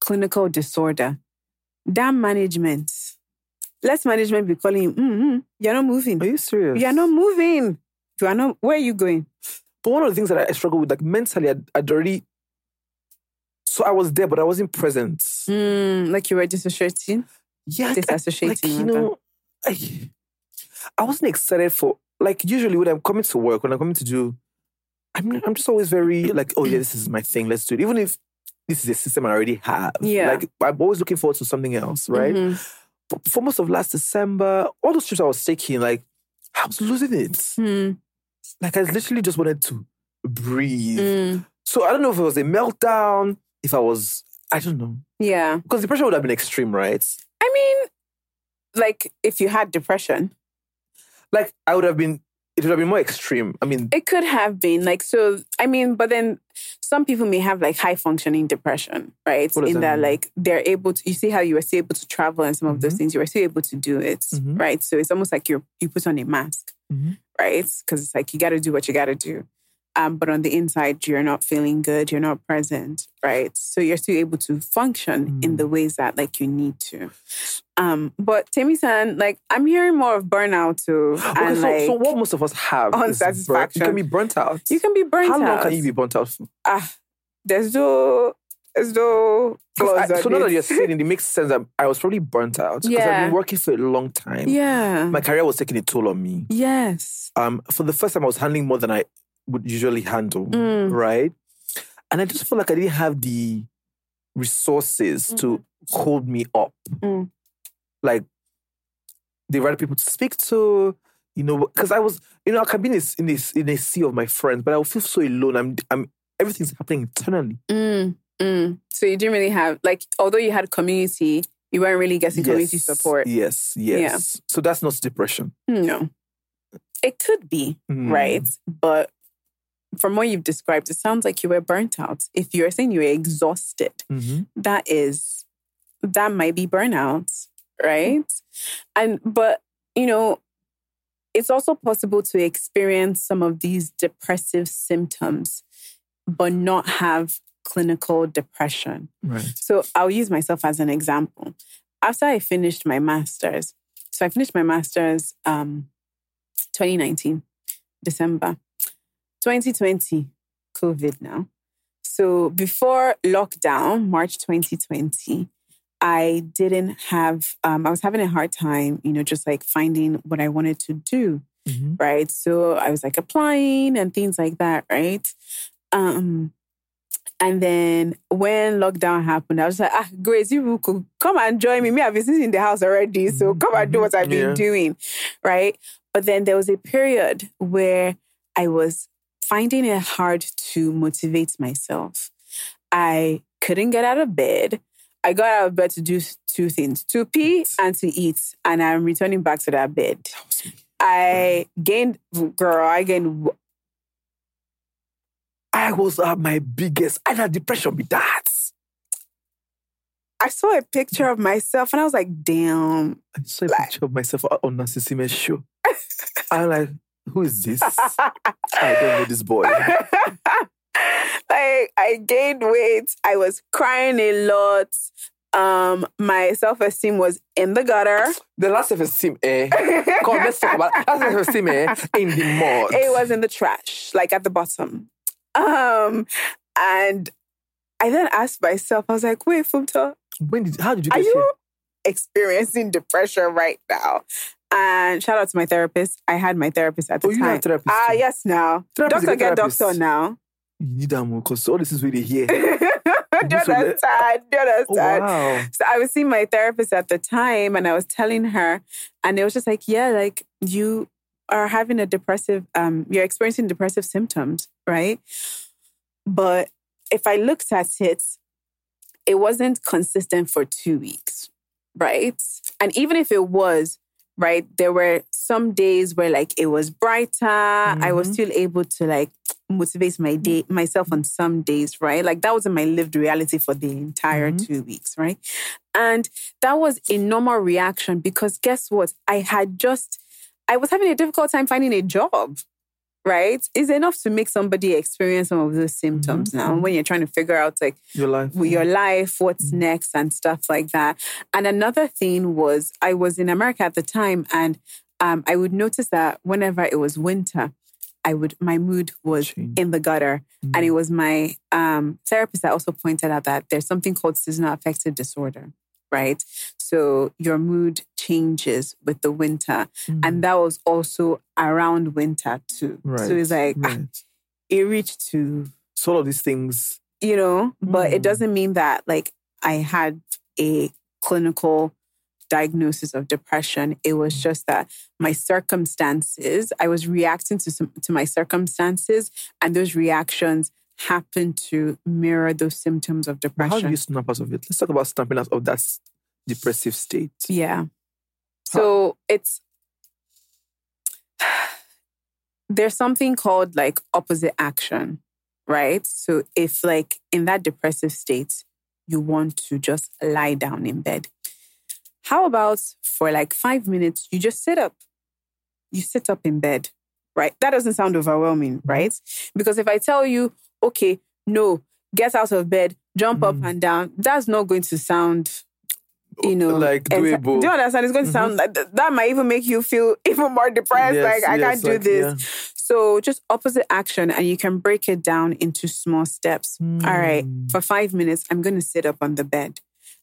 clinical 0.00 0.48
disorder, 0.48 1.18
that 1.86 2.12
management, 2.12 2.92
let's 3.82 4.04
management 4.04 4.48
be 4.48 4.54
calling 4.54 4.82
you, 4.82 4.92
mm 4.92 5.42
you're 5.58 5.72
not 5.72 5.84
moving. 5.84 6.22
Are 6.22 6.26
you 6.26 6.36
serious? 6.36 6.80
You're 6.80 6.92
not 6.92 7.08
moving. 7.08 7.78
You 8.20 8.26
are 8.26 8.34
not, 8.34 8.58
where 8.60 8.76
are 8.76 8.80
you 8.80 8.92
going? 8.92 9.26
But 9.82 9.90
one 9.90 10.02
of 10.02 10.10
the 10.10 10.14
things 10.14 10.28
that 10.28 10.50
I 10.50 10.52
struggle 10.52 10.80
with, 10.80 10.90
like 10.90 11.00
mentally, 11.00 11.48
I'd, 11.48 11.64
I'd 11.74 11.90
already. 11.90 12.24
So 13.64 13.84
I 13.84 13.90
was 13.90 14.12
there, 14.12 14.26
but 14.26 14.38
I 14.38 14.42
wasn't 14.42 14.72
present. 14.72 15.20
Mm, 15.20 16.10
like 16.10 16.30
you 16.30 16.36
were 16.36 16.46
dissociating? 16.46 17.24
Yeah, 17.66 17.88
I- 17.88 17.90
I- 17.90 17.94
Disassociating, 17.94 18.48
Like, 18.48 18.64
you 18.64 18.84
know, 18.84 19.18
I, 19.66 20.10
I 20.98 21.02
wasn't 21.04 21.28
excited 21.30 21.72
for 21.72 21.98
like 22.20 22.44
usually 22.44 22.76
when 22.76 22.88
I'm 22.88 23.00
coming 23.00 23.22
to 23.24 23.38
work, 23.38 23.62
when 23.62 23.72
I'm 23.72 23.78
coming 23.78 23.94
to 23.94 24.04
do, 24.04 24.36
I'm 25.14 25.32
I'm 25.46 25.54
just 25.54 25.68
always 25.68 25.88
very 25.88 26.24
like, 26.24 26.52
oh 26.56 26.64
yeah, 26.64 26.78
this 26.78 26.94
is 26.94 27.08
my 27.08 27.20
thing. 27.22 27.48
Let's 27.48 27.66
do 27.66 27.74
it, 27.74 27.80
even 27.80 27.96
if 27.98 28.16
this 28.68 28.84
is 28.84 28.90
a 28.90 28.94
system 28.94 29.26
I 29.26 29.30
already 29.30 29.60
have. 29.62 29.92
Yeah. 30.00 30.30
like 30.32 30.50
I'm 30.62 30.80
always 30.80 30.98
looking 30.98 31.16
forward 31.16 31.36
to 31.36 31.44
something 31.44 31.74
else, 31.74 32.08
right? 32.08 32.34
Mhm. 32.34 32.72
For 33.28 33.40
most 33.42 33.58
of 33.60 33.70
last 33.70 33.92
December, 33.92 34.68
all 34.82 34.92
those 34.92 35.06
trips 35.06 35.20
I 35.20 35.24
was 35.24 35.44
taking, 35.44 35.80
like 35.80 36.02
I 36.54 36.66
was 36.66 36.80
losing 36.80 37.12
it. 37.12 37.52
Hmm. 37.56 37.92
Like 38.60 38.76
I 38.76 38.82
literally 38.82 39.22
just 39.22 39.38
wanted 39.38 39.62
to 39.62 39.84
breathe. 40.24 40.98
Mm. 40.98 41.46
So 41.64 41.84
I 41.84 41.92
don't 41.92 42.02
know 42.02 42.12
if 42.12 42.18
it 42.18 42.22
was 42.22 42.36
a 42.36 42.42
meltdown, 42.44 43.36
if 43.62 43.74
I 43.74 43.78
was, 43.78 44.22
I 44.52 44.58
don't 44.60 44.78
know, 44.78 44.96
Yeah. 45.18 45.58
because 45.58 45.82
the 45.82 45.88
pressure 45.88 46.04
would 46.04 46.12
have 46.14 46.22
been 46.22 46.30
extreme, 46.30 46.74
right? 46.74 47.04
I 47.42 47.50
mean, 47.54 47.76
like 48.82 49.12
if 49.22 49.40
you 49.40 49.48
had 49.48 49.70
depression, 49.70 50.30
Like 51.32 51.52
I 51.66 51.74
would 51.74 51.84
have 51.84 51.96
been, 51.96 52.20
it 52.56 52.64
would 52.64 52.70
have 52.70 52.78
been 52.78 52.88
more 52.88 53.00
extreme. 53.00 53.54
I 53.60 53.66
mean, 53.66 53.88
it 53.92 54.06
could 54.06 54.24
have 54.24 54.60
been 54.60 54.84
like 54.84 55.02
so. 55.02 55.40
I 55.58 55.66
mean, 55.66 55.96
but 55.96 56.08
then 56.08 56.38
some 56.80 57.04
people 57.04 57.26
may 57.26 57.40
have 57.40 57.60
like 57.60 57.76
high 57.76 57.96
functioning 57.96 58.46
depression, 58.46 59.12
right? 59.26 59.54
In 59.56 59.64
that 59.74 59.80
that, 59.80 59.98
like 59.98 60.30
they're 60.36 60.62
able 60.64 60.92
to. 60.94 61.02
You 61.04 61.14
see 61.14 61.30
how 61.30 61.40
you 61.40 61.54
were 61.56 61.62
still 61.62 61.78
able 61.78 61.94
to 61.96 62.06
travel 62.06 62.44
and 62.44 62.56
some 62.56 62.68
of 62.68 62.80
those 62.80 62.94
Mhm. 62.94 62.98
things. 62.98 63.14
You 63.14 63.20
were 63.20 63.26
still 63.26 63.42
able 63.42 63.62
to 63.62 63.76
do 63.76 63.98
it, 64.00 64.20
Mhm. 64.32 64.58
right? 64.58 64.82
So 64.82 64.96
it's 64.98 65.10
almost 65.10 65.32
like 65.32 65.48
you 65.50 65.64
you 65.80 65.88
put 65.88 66.06
on 66.06 66.18
a 66.18 66.24
mask, 66.24 66.72
Mhm. 66.92 67.18
right? 67.40 67.66
Because 67.84 68.00
it's 68.04 68.14
like 68.14 68.32
you 68.32 68.38
got 68.40 68.50
to 68.50 68.60
do 68.60 68.72
what 68.72 68.86
you 68.88 68.94
got 68.94 69.06
to 69.06 69.14
do. 69.16 69.46
Um, 69.96 70.18
but 70.18 70.28
on 70.28 70.42
the 70.42 70.54
inside, 70.54 71.06
you're 71.06 71.22
not 71.22 71.42
feeling 71.42 71.80
good. 71.82 72.12
You're 72.12 72.20
not 72.20 72.46
present, 72.46 73.06
right? 73.24 73.50
So 73.56 73.80
you're 73.80 73.96
still 73.96 74.16
able 74.18 74.36
to 74.38 74.60
function 74.60 75.40
in 75.42 75.54
Mm. 75.54 75.58
the 75.58 75.66
ways 75.66 75.96
that 75.96 76.16
like 76.18 76.38
you 76.38 76.46
need 76.46 76.78
to. 76.90 77.10
Um, 77.78 78.12
but 78.18 78.50
Temisan, 78.50 79.18
like 79.18 79.38
I'm 79.50 79.66
hearing 79.66 79.96
more 79.96 80.14
of 80.16 80.24
burnout 80.24 80.84
too, 80.84 81.14
okay, 81.18 81.44
and 81.46 81.56
so, 81.56 81.62
like 81.62 81.86
so 81.86 81.92
what 81.94 82.16
most 82.16 82.32
of 82.34 82.42
us 82.42 82.52
have 82.52 82.92
is 83.08 83.46
burnt- 83.46 83.74
You 83.76 83.82
can 83.82 83.94
be 83.94 84.02
burnt 84.02 84.36
out. 84.36 84.60
you 84.70 84.80
can 84.80 84.92
be 84.94 85.02
burnt 85.02 85.30
out. 85.32 85.40
How 85.40 85.46
long 85.54 85.62
can 85.62 85.72
you 85.72 85.82
be 85.82 85.90
burnt 85.92 86.14
out 86.16 86.28
for? 86.28 86.46
Ah, 86.66 86.92
there's 87.44 87.72
no, 87.74 88.34
there's 88.74 88.92
no 88.92 89.58
I- 89.80 90.06
so 90.20 90.28
now 90.30 90.38
that 90.40 90.50
you're 90.50 90.62
saying 90.62 90.90
it, 90.90 91.00
it 91.00 91.04
makes 91.04 91.26
sense 91.26 91.48
that 91.50 91.60
I 91.78 91.86
was 91.86 91.98
probably 91.98 92.18
burnt 92.18 92.58
out 92.58 92.82
because 92.82 92.98
I've 92.98 93.26
been 93.26 93.32
working 93.34 93.58
for 93.58 93.72
a 93.74 93.76
long 93.76 94.10
time. 94.10 94.48
Yeah. 94.48 95.04
My 95.06 95.20
career 95.20 95.44
was 95.44 95.56
taking 95.56 95.76
a 95.76 95.82
toll 95.82 96.08
on 96.08 96.22
me. 96.22 96.46
yes. 96.50 97.30
Um, 97.36 97.60
for 97.70 97.82
the 97.82 97.92
first 97.92 98.14
time, 98.14 98.22
I 98.24 98.26
was 98.26 98.38
handling 98.38 98.66
more 98.66 98.78
than 98.78 98.90
I 98.90 99.04
would 99.46 99.70
usually 99.70 100.02
handle, 100.02 100.46
Mm. 100.46 100.90
right? 100.90 101.32
And 102.10 102.20
I 102.20 102.24
just 102.24 102.44
felt 102.46 102.58
like 102.58 102.70
I 102.70 102.74
didn't 102.76 102.90
have 102.90 103.20
the 103.20 103.64
resources 104.34 105.28
to 105.38 105.64
hold 105.90 106.28
me 106.28 106.44
up. 106.54 106.72
Mm. 107.00 107.30
Like 108.02 108.24
the 109.48 109.60
right 109.60 109.78
people 109.78 109.96
to 109.96 110.02
speak 110.02 110.36
to, 110.38 110.96
you 111.34 111.42
know, 111.44 111.58
because 111.58 111.90
I 111.92 111.98
was, 111.98 112.20
you 112.44 112.52
know, 112.52 112.60
I 112.60 112.64
can 112.64 112.82
be 112.82 112.88
in 112.88 112.92
this 112.94 113.14
in 113.14 113.26
this 113.26 113.52
in 113.52 113.68
a 113.68 113.76
sea 113.76 114.02
of 114.02 114.14
my 114.14 114.26
friends, 114.26 114.62
but 114.64 114.74
I 114.74 114.78
would 114.78 114.86
feel 114.88 115.02
so 115.02 115.22
alone. 115.22 115.56
I'm 115.56 115.76
I'm 115.90 116.10
everything's 116.40 116.72
happening 116.76 117.02
internally. 117.02 117.58
Mm, 117.70 118.16
mm. 118.40 118.78
So 118.90 119.06
you 119.06 119.16
didn't 119.16 119.32
really 119.32 119.50
have 119.50 119.78
like, 119.82 120.02
although 120.18 120.38
you 120.38 120.52
had 120.52 120.70
community, 120.70 121.42
you 121.72 121.80
weren't 121.80 121.98
really 121.98 122.18
getting 122.18 122.44
community 122.44 122.78
support. 122.78 123.26
Yes, 123.26 123.72
yes. 123.76 124.40
So 124.48 124.60
that's 124.60 124.82
not 124.82 124.94
depression. 125.00 125.52
No, 125.68 126.10
it 127.02 127.18
could 127.18 127.48
be 127.48 127.78
Mm. 127.90 128.10
right, 128.12 128.46
but 128.66 129.10
from 130.00 130.16
what 130.16 130.28
you've 130.28 130.44
described, 130.44 130.90
it 130.90 130.96
sounds 130.96 131.24
like 131.24 131.42
you 131.42 131.48
were 131.48 131.60
burnt 131.60 131.98
out. 131.98 132.24
If 132.34 132.54
you're 132.54 132.70
saying 132.70 132.92
you 132.92 133.00
were 133.00 133.06
exhausted, 133.06 133.92
Mhm. 134.10 134.46
that 134.56 134.88
is 134.90 135.44
that 136.02 136.30
might 136.30 136.54
be 136.54 136.66
burnout 136.66 137.48
right 137.82 138.30
and 138.94 139.18
but 139.24 139.60
you 139.96 140.06
know 140.06 140.38
it's 141.34 141.50
also 141.50 141.74
possible 141.74 142.22
to 142.22 142.38
experience 142.38 143.20
some 143.22 143.42
of 143.42 143.60
these 143.60 143.90
depressive 143.90 144.68
symptoms 144.68 145.62
but 146.28 146.52
not 146.52 146.86
have 146.88 147.40
clinical 147.64 148.26
depression 148.26 149.08
Right. 149.22 149.52
so 149.56 149.82
i'll 149.96 150.10
use 150.10 150.30
myself 150.30 150.64
as 150.64 150.78
an 150.80 150.88
example 150.90 151.54
after 152.02 152.26
i 152.26 152.38
finished 152.38 152.86
my 152.86 153.00
masters 153.00 153.74
so 154.12 154.24
i 154.26 154.28
finished 154.28 154.54
my 154.54 154.62
masters 154.62 155.34
um 155.44 155.88
2019 156.72 157.42
december 158.04 158.56
2020 159.46 160.26
covid 160.76 161.20
now 161.20 161.46
so 162.02 162.48
before 162.48 163.16
lockdown, 163.24 164.08
March 164.08 164.38
2020, 164.38 165.48
I 166.00 166.44
didn't 166.54 166.96
have, 167.10 167.56
um, 167.62 167.86
I 167.86 167.90
was 167.90 168.00
having 168.00 168.22
a 168.22 168.26
hard 168.26 168.52
time, 168.52 169.00
you 169.04 169.12
know, 169.12 169.22
just 169.22 169.46
like 169.46 169.62
finding 169.64 170.14
what 170.24 170.40
I 170.40 170.48
wanted 170.48 170.78
to 170.86 170.94
do, 170.94 171.42
Mhm. 171.68 172.00
right? 172.00 172.30
So 172.30 172.72
I 172.72 172.90
was 172.90 173.04
like 173.04 173.18
applying 173.18 173.98
and 173.98 174.14
things 174.14 174.38
like 174.38 174.56
that, 174.58 174.86
right? 174.90 175.26
Um, 175.92 176.52
and 177.38 177.62
then 177.62 178.16
when 178.30 178.80
lockdown 178.80 179.24
happened, 179.24 179.60
I 179.60 179.66
was 179.66 179.78
like, 179.78 179.92
ah, 179.92 180.08
Grace, 180.22 180.50
you 180.50 180.78
could 180.78 181.04
come 181.20 181.36
and 181.36 181.60
join 181.60 181.82
me. 181.82 181.90
Me, 181.90 182.00
I've 182.00 182.14
been 182.14 182.24
sitting 182.24 182.44
in 182.44 182.50
the 182.50 182.60
house 182.60 182.82
already. 182.82 183.28
So 183.28 183.54
come 183.54 183.74
and 183.74 183.92
do 183.92 184.00
what 184.00 184.14
I've 184.14 184.30
been 184.30 184.50
Yeah. 184.50 184.54
doing, 184.54 184.96
right? 185.44 185.76
But 186.14 186.24
then 186.24 186.44
there 186.44 186.56
was 186.56 186.70
a 186.70 186.78
period 186.78 187.50
where 187.58 188.16
I 188.56 188.68
was 188.68 189.08
finding 189.48 189.84
it 189.84 190.02
hard 190.02 190.44
to 190.56 190.92
motivate 190.92 191.58
myself. 191.58 192.30
I 192.90 193.42
couldn't 193.60 193.90
get 193.90 194.04
out 194.04 194.18
of 194.18 194.34
bed. 194.34 194.80
I 195.22 195.32
got 195.32 195.46
out 195.46 195.66
of 195.68 195.76
bed 195.76 195.90
to 195.90 196.00
do 196.00 196.20
two 196.46 196.70
things 196.70 197.02
to 197.04 197.24
pee 197.24 197.66
and 197.80 197.94
to 197.96 198.08
eat. 198.08 198.54
And 198.64 198.82
I'm 198.82 199.04
returning 199.04 199.42
back 199.42 199.60
to 199.60 199.70
that 199.72 199.94
bed. 199.94 200.20
I 201.00 201.66
gained, 201.82 202.18
girl, 202.56 202.86
I 202.86 203.02
gained, 203.02 203.48
I 205.72 205.92
was 205.92 206.18
at 206.18 206.38
my 206.38 206.58
biggest. 206.58 207.20
I 207.26 207.34
had 207.34 207.52
depression 207.52 207.96
with 207.96 208.08
that. 208.08 208.44
I 210.40 210.48
saw 210.48 210.76
a 210.76 210.82
picture 210.82 211.28
of 211.28 211.38
myself 211.38 211.92
and 211.92 212.00
I 212.00 212.04
was 212.04 212.12
like, 212.12 212.42
damn. 212.42 213.20
I 213.36 213.42
saw 213.44 213.66
a 213.66 213.68
picture 213.68 214.04
of 214.04 214.12
myself 214.12 214.44
uh, 214.44 214.58
on 214.62 214.76
Nancy 214.76 214.98
Isime's 214.98 215.32
show. 215.32 215.64
I'm 216.50 216.68
like, 216.68 216.90
who 217.32 217.42
is 217.42 217.62
this? 217.62 217.82
I 218.80 218.92
don't 218.94 219.02
know 219.20 219.24
this 219.24 219.42
boy. 219.42 219.62
like 221.50 221.92
I 221.96 222.20
gained 222.24 222.62
weight. 222.62 223.14
I 223.24 223.36
was 223.36 223.62
crying 223.72 224.18
a 224.18 224.46
lot. 224.46 224.88
Um, 225.52 226.06
my 226.18 226.52
self-esteem 226.52 227.16
was 227.18 227.40
in 227.54 227.74
the 227.74 227.82
gutter. 227.82 228.26
The 228.58 228.68
last 228.68 228.88
self-esteem, 228.90 229.38
eh? 229.42 229.68
Come 230.22 230.36
on, 230.36 230.44
let's 230.44 230.60
talk 230.60 230.74
about 230.74 230.92
last 231.06 231.20
self-esteem, 231.20 231.68
eh? 231.68 231.94
In 232.18 232.28
the 232.30 232.44
mud. 232.44 232.92
It 232.92 233.10
was 233.10 233.30
in 233.30 233.40
the 233.40 233.48
trash, 233.48 234.10
like 234.14 234.32
at 234.34 234.44
the 234.44 234.50
bottom. 234.50 235.08
Um, 235.54 236.26
and 236.78 237.30
I 238.02 238.10
then 238.10 238.28
asked 238.32 238.60
myself, 238.60 239.06
I 239.08 239.14
was 239.14 239.24
like, 239.24 239.46
wait, 239.46 239.64
Funmto, 239.64 240.14
When 240.46 240.64
did? 240.64 240.78
How 240.80 240.94
did 240.94 241.06
you 241.06 241.12
are 241.12 241.20
you 241.20 241.32
here? 241.32 241.52
experiencing 242.04 242.90
depression 242.90 243.54
right 243.54 243.80
now? 243.90 244.22
And 244.72 245.22
shout 245.22 245.38
out 245.38 245.48
to 245.50 245.56
my 245.56 245.66
therapist. 245.66 246.20
I 246.28 246.34
had 246.34 246.56
my 246.56 246.70
therapist 246.70 247.10
at 247.10 247.22
the 247.22 247.28
Oh, 247.28 247.30
you 247.30 247.38
time. 247.38 247.48
have 247.50 247.62
therapist 247.62 247.94
Ah, 247.96 248.10
too? 248.10 248.18
yes, 248.18 248.40
now. 248.44 248.84
Therapist 248.94 249.24
doctor 249.26 249.36
get 249.38 249.56
therapist. 249.56 249.78
doctor 249.78 249.98
now. 249.98 250.38
You 250.78 250.86
need 250.88 251.10
that 251.10 251.24
more 251.24 251.40
because 251.40 251.66
all 251.68 251.78
this 251.78 251.92
is 251.92 252.02
really 252.02 252.22
here. 252.22 252.46
do 252.46 252.54
you 252.54 253.56
understand? 253.56 254.42
Do 254.50 254.58
you 254.58 254.84
Oh, 254.88 254.98
understand? 254.98 255.22
wow. 255.24 255.62
So 255.72 255.84
I 255.86 255.98
was 255.98 256.10
seeing 256.10 256.28
my 256.28 256.44
therapist 256.44 256.92
at 256.92 257.08
the 257.08 257.16
time 257.18 257.76
and 257.76 257.86
I 257.88 257.94
was 257.94 258.04
telling 258.04 258.44
her, 258.46 258.82
and 259.24 259.38
it 259.38 259.44
was 259.44 259.54
just 259.54 259.66
like, 259.66 259.86
yeah, 259.88 260.08
like 260.08 260.44
you 260.60 261.08
are 261.48 261.68
having 261.68 262.00
a 262.00 262.06
depressive, 262.06 262.66
um, 262.74 263.06
you're 263.08 263.24
experiencing 263.24 263.68
depressive 263.68 264.04
symptoms, 264.04 264.68
right? 264.86 265.20
But 266.26 266.68
if 267.10 267.26
I 267.26 267.36
looked 267.36 267.70
at 267.72 267.88
it, 268.00 268.22
it 269.24 269.36
wasn't 269.36 269.82
consistent 269.84 270.50
for 270.50 270.64
two 270.64 270.98
weeks, 270.98 271.50
right? 271.96 272.40
And 272.80 272.96
even 272.96 273.16
if 273.16 273.30
it 273.32 273.48
was, 273.48 273.98
right, 274.38 274.66
there 274.76 274.92
were 274.92 275.22
some 275.30 275.72
days 275.72 276.14
where 276.14 276.30
like 276.30 276.52
it 276.58 276.66
was 276.66 276.90
brighter. 276.90 277.46
I 277.46 278.12
was 278.12 278.28
Mhm. 278.28 278.32
still 278.32 278.50
able 278.52 278.84
to 278.84 279.06
like 279.06 279.30
motivate 279.68 280.18
my 280.20 280.36
day 280.36 280.64
myself 280.68 281.08
on 281.12 281.24
some 281.24 281.62
days, 281.62 282.00
right? 282.00 282.24
Like 282.24 282.42
that 282.42 282.52
wasn't 282.52 282.74
my 282.76 282.84
lived 282.84 283.16
reality 283.16 283.58
for 283.58 283.74
the 283.74 283.90
entire 283.90 284.52
Mhm. 284.52 284.66
two 284.66 284.82
weeks, 284.82 285.16
right? 285.18 285.38
And 285.94 286.28
that 286.62 286.74
was 286.78 287.00
a 287.10 287.18
normal 287.18 287.56
reaction 287.58 288.20
because 288.20 288.58
guess 288.58 288.90
what? 288.90 289.12
I 289.26 289.40
had 289.40 289.78
just 289.78 290.20
I 290.68 290.76
was 290.76 290.90
having 290.90 291.08
a 291.10 291.14
difficult 291.14 291.52
time 291.52 291.66
finding 291.68 291.92
a 291.92 292.02
job, 292.02 292.58
right? 293.26 293.68
Is 293.74 293.90
enough 293.90 294.16
to 294.22 294.30
make 294.30 294.48
somebody 294.48 294.94
experience 294.94 295.48
some 295.48 295.58
of 295.58 295.74
those 295.74 295.94
symptoms 295.96 296.50
Mm-hmm. 296.50 296.58
now 296.58 296.76
when 296.80 296.94
you're 296.94 297.02
trying 297.02 297.20
to 297.20 297.26
figure 297.26 297.56
out 297.56 297.74
like 297.82 297.96
Your 298.14 298.28
life. 298.28 298.54
with 298.54 298.70
your 298.70 298.84
life, 298.86 299.36
what's 299.40 299.66
Mm-hmm. 299.66 299.78
next, 299.80 300.10
and 300.14 300.32
stuff 300.32 300.60
like 300.68 300.88
that. 300.92 301.18
And 301.52 301.66
another 301.66 302.06
thing 302.06 302.54
was, 302.54 302.92
I 303.02 303.12
was 303.14 303.38
in 303.38 303.48
America 303.48 303.82
at 303.82 303.94
the 303.94 304.02
time, 304.02 304.46
and 304.52 304.78
um, 305.20 305.42
I 305.46 305.56
would 305.56 305.72
notice 305.72 306.08
that 306.10 306.38
whenever 306.42 306.84
it 306.84 306.98
was 307.00 307.18
winter, 307.18 307.72
I 308.24 308.34
would 308.34 308.54
my 308.60 308.76
mood 308.78 309.12
was 309.24 309.48
Change. 309.48 309.78
in 309.78 309.90
the 309.90 310.00
gutter, 310.00 310.42
and 310.74 310.84
it 310.84 310.90
was 310.92 311.10
my 311.10 311.56
um, 311.72 312.18
therapist 312.28 312.62
that 312.62 312.72
also 312.72 312.92
pointed 312.92 313.30
out 313.30 313.44
that 313.44 313.64
there's 313.70 313.86
something 313.86 314.14
called 314.14 314.36
seasonal 314.36 314.72
affective 314.72 315.14
disorder, 315.14 315.70
right? 316.12 316.42
So 316.78 317.32
your 317.38 317.58
mood 317.58 318.02
changes 318.16 318.94
with 319.04 319.20
the 319.22 319.32
winter, 319.32 319.88
and 320.22 320.42
that 320.44 320.54
was 320.54 320.78
also 320.86 321.40
around 321.58 322.14
winter 322.14 322.60
too. 322.68 322.98
Mm. 322.98 323.00
Right. 323.04 323.28
So 323.28 323.34
it's 323.36 323.50
like 323.50 323.76
ah, 323.84 323.88
right. 323.88 324.08
it 324.68 324.82
reached 324.82 325.26
to 325.30 325.66
So 325.94 326.12
all 326.12 326.18
of 326.20 326.26
these 326.26 326.42
things. 326.42 327.00
you 327.20 327.36
know, 327.36 327.72
but 327.80 328.12
it 328.12 328.20
Mm. 328.20 328.28
doesn't 328.28 328.52
mean 328.52 328.74
that 328.74 329.02
like 329.06 329.32
I 329.62 329.74
had 329.76 330.20
a 330.60 330.90
clinical 331.22 331.92
diagnosis 332.48 333.12
of 333.14 333.26
depression. 333.26 333.96
It 334.04 334.12
was 334.14 334.40
just 334.40 334.66
that 334.66 334.88
my 335.18 335.32
circumstances, 335.32 336.72
I 336.78 336.88
was 336.88 337.08
reacting 337.08 337.58
to 337.58 337.70
some 337.70 337.92
to 338.02 338.12
my 338.12 338.24
circumstances, 338.24 339.30
and 339.60 339.74
those 339.74 339.94
reactions 339.96 340.70
happened 340.98 341.56
to 341.56 341.98
mirror 342.06 342.52
those 342.52 342.76
symptoms 342.76 343.28
of 343.28 343.40
But 343.40 343.52
how 343.56 343.68
do 343.68 343.68
depression. 343.68 343.90
you 343.90 343.96
snap 343.96 344.28
out 344.28 344.40
of 344.40 344.52
it? 344.52 344.64
Let's 344.68 344.78
talk 344.78 344.88
about 344.88 345.06
snapping 345.06 345.38
out 345.38 345.48
of 345.52 345.64
that 345.64 345.82
depressive 346.46 346.94
state. 346.94 347.32
Yeah. 347.48 347.86
So 348.64 349.16
it's 349.28 349.60
there's 352.68 352.96
something 352.96 353.36
called 353.36 353.76
like 353.76 354.00
opposite 354.14 354.54
action, 354.58 355.20
right? 355.68 356.04
So 356.06 356.42
if 356.54 356.82
like 356.82 357.20
in 357.30 357.44
that 357.44 357.62
depressive 357.62 358.12
state, 358.12 358.64
you 359.06 359.20
want 359.20 359.56
to 359.56 359.78
just 359.78 360.12
lie 360.22 360.54
down 360.54 360.86
in 360.86 361.02
bed. 361.02 361.28
How 362.24 362.44
about 362.44 362.80
for 363.02 363.30
like 363.30 363.54
five 363.54 363.86
minutes, 363.86 364.26
you 364.32 364.38
just 364.38 364.64
sit 364.64 364.78
up? 364.78 364.94
You 365.92 366.02
sit 366.02 366.28
up 366.28 366.40
in 366.44 366.58
bed, 366.58 366.90
right? 367.36 367.54
That 367.60 367.70
doesn't 367.70 367.94
sound 367.94 368.16
overwhelming, 368.16 368.78
mm-hmm. 368.78 368.90
right? 368.90 369.14
Because 369.54 369.78
if 369.78 369.86
I 369.86 369.98
tell 369.98 370.26
you, 370.26 370.52
okay, 370.82 371.20
no, 371.46 371.82
get 372.14 372.34
out 372.34 372.52
of 372.52 372.68
bed, 372.70 372.96
jump 373.16 373.42
up 373.42 373.56
and 373.62 373.80
down, 373.80 374.12
that's 374.16 374.48
not 374.48 374.64
going 374.66 374.82
to 374.82 374.98
sound, 374.98 375.62
you 376.42 376.56
know, 376.56 376.76
Like 376.76 377.04
doable. 377.04 377.60
Do 377.60 377.66
you 377.66 377.72
understand? 377.72 378.04
It's 378.04 378.12
going 378.12 378.26
to 378.26 378.30
sound 378.30 378.56
like 378.56 378.74
th- 378.74 378.88
that 378.92 379.12
might 379.12 379.30
even 379.30 379.48
make 379.48 379.64
you 379.64 379.82
feel 379.82 380.16
even 380.28 380.52
more 380.54 380.70
depressed. 380.70 381.14
Yes, 381.14 381.24
like 381.24 381.50
I 381.50 381.56
yes, 381.56 381.68
can't 381.68 381.82
do 381.82 381.92
like, 381.92 382.02
this. 382.02 382.72
So 382.76 383.20
just 383.20 383.42
opposite 383.50 383.86
action, 383.90 384.30
and 384.30 384.46
you 384.46 384.56
can 384.56 384.78
break 384.78 385.08
it 385.08 385.22
down 385.22 385.54
into 385.54 385.88
small 385.88 386.24
steps. 386.24 386.78
All 386.80 387.18
right, 387.18 387.44
Hmm. 387.44 387.66
for 387.68 387.80
five 387.80 388.14
minutes, 388.14 388.44
I'm 388.50 388.62
going 388.62 388.76
to 388.76 388.82
sit 388.82 389.04
up 389.06 389.16
on 389.20 389.34
the 389.34 389.44
bed. 389.44 389.80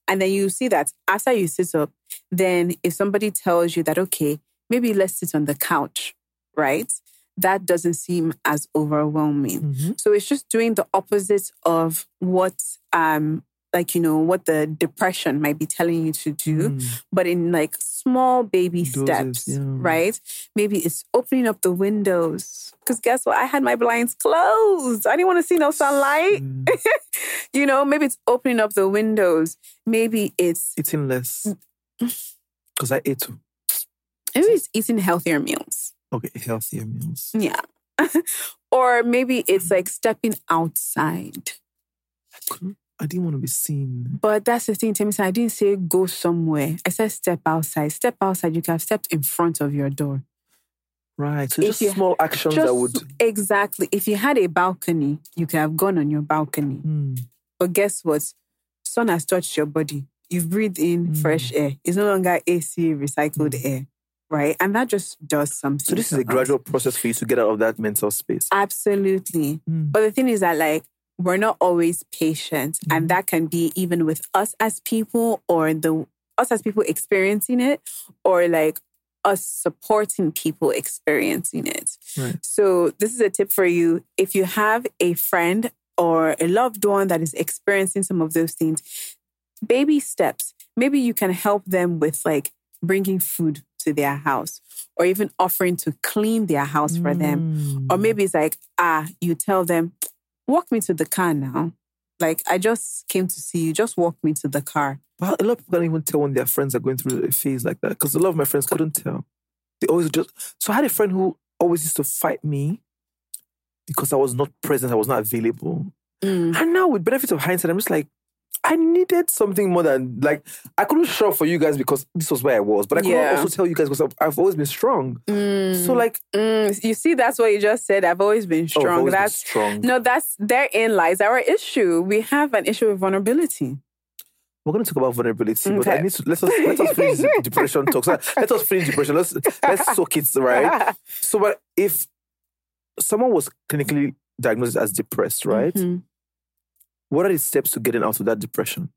And 0.08 0.22
then 0.22 0.32
you 0.32 0.50
see 0.50 0.68
that 0.68 0.92
after 1.08 1.32
you 1.32 1.48
sit 1.48 1.74
up, 1.76 1.92
then 2.32 2.74
if 2.84 2.94
somebody 2.94 3.32
tells 3.32 3.76
you 3.76 3.84
that, 3.84 3.98
okay, 3.98 4.40
maybe 4.70 4.94
let's 4.94 5.14
sit 5.18 5.34
on 5.34 5.46
the 5.46 5.56
couch, 5.56 6.14
right? 6.58 6.92
That 7.38 7.66
doesn't 7.66 7.96
seem 7.96 8.34
as 8.46 8.68
overwhelming. 8.76 9.62
Mm-hmm. 9.62 9.92
So 9.98 10.14
it's 10.14 10.28
just 10.28 10.50
doing 10.50 10.76
the 10.76 10.88
opposite 10.94 11.52
of 11.64 12.08
what, 12.20 12.62
um, 12.92 13.44
like, 13.74 13.96
you 13.96 14.02
know, 14.02 14.18
what 14.18 14.46
the 14.46 14.68
depression 14.68 15.42
might 15.42 15.58
be 15.58 15.66
telling 15.66 16.06
you 16.06 16.14
to 16.14 16.32
do, 16.32 16.80
but 17.12 17.26
in 17.26 17.52
like 17.52 17.76
small 17.80 18.44
baby 18.44 18.84
Doses, 18.84 19.04
steps, 19.04 19.48
yeah. 19.48 19.60
right? 19.62 20.20
Maybe 20.56 20.80
it's 20.80 21.06
opening 21.14 21.48
up 21.48 21.62
the 21.62 21.72
windows. 21.72 22.74
Because 22.80 23.00
guess 23.00 23.26
what? 23.26 23.38
I 23.38 23.46
had 23.46 23.64
my 23.64 23.76
blinds 23.76 24.14
closed. 24.14 25.08
I 25.08 25.12
didn't 25.16 25.28
want 25.28 25.40
to 25.40 25.44
see 25.44 25.58
no 25.58 25.72
sunlight. 25.72 26.44
you 27.54 27.66
know, 27.66 27.86
maybe 27.86 28.06
it's 28.06 28.18
opening 28.28 28.60
up 28.60 28.74
the 28.74 28.88
windows. 28.88 29.58
Maybe 29.86 30.34
it's 30.38 30.74
Eating 30.78 31.08
less. 31.08 31.48
Because 31.98 32.92
I 32.92 33.02
ate 33.06 33.20
too. 33.22 33.40
maybe 34.36 34.48
it's 34.48 34.70
eating 34.74 34.98
healthier 34.98 35.40
meals. 35.40 35.94
Okay, 36.14 36.30
healthier 36.46 36.86
meals. 36.86 37.32
Yeah. 37.38 37.60
or 38.72 39.04
maybe 39.04 39.44
it's 39.48 39.70
like 39.72 39.90
stepping 39.90 40.36
outside. 40.50 41.52
I 42.34 42.40
couldn't. 42.50 42.78
I 43.00 43.06
didn't 43.08 43.24
want 43.26 43.36
to 43.36 43.40
be 43.40 43.48
seen. 43.48 44.20
But 44.22 44.46
that's 44.46 44.68
the 44.68 44.76
thing, 44.76 44.94
Temisan. 44.94 45.26
I 45.26 45.32
didn't 45.32 45.52
say 45.52 45.76
go 45.76 46.06
somewhere. 46.06 46.78
I 46.86 46.90
said 46.90 47.12
step 47.12 47.40
outside. 47.46 47.92
Step 47.92 48.16
outside. 48.22 48.56
You 48.56 48.62
can 48.62 48.74
have 48.76 48.82
stepped 48.82 49.08
in 49.12 49.24
front 49.24 49.60
of 49.62 49.74
your 49.74 49.90
door. 49.90 50.24
Right. 51.18 51.52
So 51.52 51.62
If 51.62 51.68
just 51.70 51.82
you- 51.82 51.92
small 51.92 52.16
actions 52.20 52.56
that 52.56 52.74
would. 52.74 52.96
exactly. 53.20 53.90
If 53.92 54.08
you 54.08 54.16
had 54.16 54.38
a 54.38 54.48
balcony, 54.48 55.20
you 55.36 55.46
could 55.48 55.60
have 55.60 55.76
gone 55.76 55.98
on 55.98 56.10
your 56.12 56.22
balcony. 56.22 56.76
Hmm. 56.78 57.16
But 57.60 57.74
guess 57.74 58.04
what? 58.06 58.24
Sun 58.86 59.08
has 59.10 59.26
touched 59.26 59.58
your 59.58 59.66
body. 59.66 60.06
You've 60.30 60.50
breathed 60.50 60.80
in 60.80 61.08
Mm. 61.10 61.18
fresh 61.22 61.52
air. 61.54 61.74
It's 61.84 61.98
no 61.98 62.06
longer 62.06 62.40
AC 62.48 62.94
recycled 62.94 63.60
air, 63.64 63.88
right? 64.34 64.56
And 64.60 64.76
that 64.76 64.88
just 64.90 65.26
does 65.26 65.54
something. 65.58 65.86
So 65.86 65.96
this 65.96 66.12
is 66.12 66.18
to 66.18 66.22
a 66.22 66.24
gradual 66.24 66.58
us. 66.58 66.70
process 66.72 66.98
for 66.98 67.08
you 67.08 67.14
to 67.14 67.26
get 67.26 67.38
out 67.40 67.50
of 67.50 67.60
that 67.60 67.78
mental 67.80 68.12
space. 68.12 68.48
Absolutely. 68.52 69.62
Mm. 69.70 69.92
But 69.92 70.02
the 70.02 70.12
thing 70.12 70.28
is 70.30 70.40
that 70.42 70.58
like 70.58 70.84
we're 71.18 71.38
not 71.38 71.56
always 71.62 72.04
patient, 72.12 72.74
Mm-hmm. 72.80 72.94
and 72.98 73.10
that 73.10 73.28
can 73.28 73.46
be 73.48 73.72
even 73.76 74.06
with 74.06 74.22
us 74.34 74.56
as 74.60 74.80
people, 74.82 75.42
or 75.48 75.74
the 75.74 76.08
us 76.38 76.52
as 76.52 76.62
people 76.64 76.84
experiencing 76.88 77.60
it, 77.62 77.80
or 78.26 78.48
like 78.48 78.80
us 79.24 79.46
supporting 79.46 80.32
people 80.32 80.72
experiencing 80.72 81.66
it. 81.68 81.92
Right. 82.18 82.38
So 82.42 82.90
this 83.00 83.14
is 83.14 83.22
a 83.22 83.30
tip 83.30 83.52
for 83.52 83.66
you. 83.66 84.04
If 84.18 84.34
you 84.36 84.44
have 84.46 84.86
a 85.00 85.14
friend 85.14 85.72
or 85.98 86.36
a 86.40 86.48
loved 86.48 86.84
one 86.84 87.08
that 87.10 87.22
is 87.22 87.34
experiencing 87.36 88.04
some 88.04 88.20
of 88.22 88.34
those 88.34 88.54
things, 88.54 88.82
baby 89.66 90.00
steps. 90.00 90.54
Maybe 90.76 91.00
you 91.00 91.14
can 91.14 91.32
help 91.32 91.64
them 91.66 92.00
with 92.00 92.22
like 92.26 92.52
bringing 92.82 93.20
food 93.20 93.62
to 93.84 93.94
their 93.94 94.16
house 94.18 94.62
or 94.96 95.06
even 95.06 95.32
offering 95.40 95.76
to 95.78 95.94
clean 96.04 96.46
their 96.46 96.66
house 96.66 96.98
for 96.98 97.14
them. 97.14 97.88
Or 97.90 97.98
maybe 97.98 98.24
it's 98.24 98.34
like, 98.34 98.58
ah, 98.78 99.08
you 99.22 99.36
tell 99.36 99.66
them, 99.66 99.94
walk 100.48 100.72
me 100.72 100.80
to 100.82 100.94
the 100.94 101.06
car 101.06 101.34
now. 101.34 101.74
Like, 102.20 102.42
I 102.48 102.58
just 102.58 103.08
came 103.08 103.28
to 103.28 103.40
see 103.42 103.66
you, 103.66 103.74
just 103.74 103.98
walk 103.98 104.16
me 104.24 104.34
to 104.34 104.48
the 104.48 104.62
car. 104.62 105.00
But 105.20 105.42
a 105.42 105.46
lot 105.46 105.54
of 105.54 105.58
people 105.60 105.74
can't 105.74 105.86
even 105.86 106.02
tell 106.04 106.22
when 106.22 106.34
their 106.34 106.46
friends 106.46 106.76
are 106.76 106.80
going 106.80 106.98
through 106.98 107.24
a 107.24 107.32
phase 107.32 107.66
like 107.66 107.82
that 107.82 107.90
because 107.90 108.16
a 108.16 108.20
lot 108.20 108.30
of 108.30 108.36
my 108.36 108.46
friends 108.46 108.66
couldn't 108.66 108.92
tell. 108.92 109.26
They 109.82 109.88
always 109.88 110.10
just. 110.10 110.30
So 110.62 110.72
I 110.72 110.78
had 110.78 110.86
a 110.86 110.90
friend 110.90 111.12
who 111.12 111.38
always 111.60 111.84
used 111.84 111.96
to 111.98 112.04
fight 112.04 112.44
me 112.44 112.82
because 113.88 114.14
I 114.14 114.16
was 114.16 114.34
not 114.34 114.50
present, 114.62 114.92
I 114.92 114.96
was 114.96 115.08
not 115.08 115.20
available. 115.20 115.92
Mm. 116.24 116.56
And 116.56 116.74
now, 116.74 116.88
with 116.88 117.04
benefit 117.04 117.32
of 117.32 117.42
hindsight, 117.42 117.72
I'm 117.72 117.78
just 117.78 117.90
like, 117.90 118.08
I 118.66 118.76
needed 118.78 119.30
something 119.30 119.70
more 119.72 119.84
than 119.84 120.20
like 120.22 120.46
I 120.78 120.86
couldn't 120.86 121.06
show 121.06 121.30
up 121.30 121.36
for 121.36 121.46
you 121.46 121.58
guys 121.60 121.78
because 121.78 122.06
this 122.16 122.32
was 122.32 122.44
where 122.44 122.56
I 122.56 122.60
was, 122.62 122.88
but 122.88 122.98
I 122.98 123.02
couldn't 123.02 123.18
Yeah. 123.18 123.36
also 123.36 123.50
tell 123.50 123.68
you 123.68 123.76
guys 123.76 123.90
because 123.90 124.02
I've, 124.02 124.16
I've 124.22 124.40
always 124.40 124.56
been 124.56 124.66
strong. 124.66 125.22
So 125.28 125.94
like, 125.94 126.20
Mm, 126.34 126.82
you 126.84 126.94
see, 126.94 127.14
that's 127.14 127.38
what 127.40 127.52
you 127.52 127.60
just 127.60 127.86
said. 127.86 128.06
I've 128.06 128.22
always 128.22 128.46
been 128.46 128.62
oh, 128.62 128.64
I've 128.64 128.70
strong. 128.70 129.04
been 129.06 129.12
that's 129.12 129.36
strong. 129.36 129.82
no, 129.82 130.00
that's 130.00 130.36
therein 130.40 130.96
lies 130.96 131.20
our 131.20 131.40
issue. 131.40 132.02
We 132.02 132.22
have 132.22 132.54
an 132.54 132.66
issue 132.66 132.88
with 132.90 133.00
vulnerability. 133.00 133.78
We're 134.66 134.72
going 134.72 134.86
to 134.86 134.90
talk 134.94 134.98
about 135.04 135.14
vulnerability, 135.14 135.70
but 135.76 135.88
I 135.90 135.98
need 135.98 136.12
to 136.14 136.24
let 136.26 136.42
us 136.42 136.50
let 136.66 136.80
us 136.80 136.94
finish 136.96 137.20
depression 137.44 137.86
talk. 137.88 138.06
So 138.06 138.18
let 138.38 138.50
us 138.50 138.64
finish 138.64 138.88
depression. 138.88 139.16
Let's 139.18 139.34
let's 139.62 139.94
soak 139.94 140.16
it 140.16 140.26
right. 140.38 140.96
So, 141.22 141.38
but 141.40 141.60
if 141.76 142.08
someone 142.98 143.32
was 143.32 143.50
clinically 143.70 144.16
diagnosed 144.40 144.78
as 144.78 144.94
depressed, 144.94 145.46
right? 145.46 145.74
Mhm. 145.74 146.04
What 147.14 147.28
are 147.28 147.32
the 147.32 147.38
steps 147.38 147.72
to 147.72 147.80
getting 147.80 148.04
out 148.04 148.20
of 148.20 148.26
that 148.26 148.40
depression? 148.40 148.90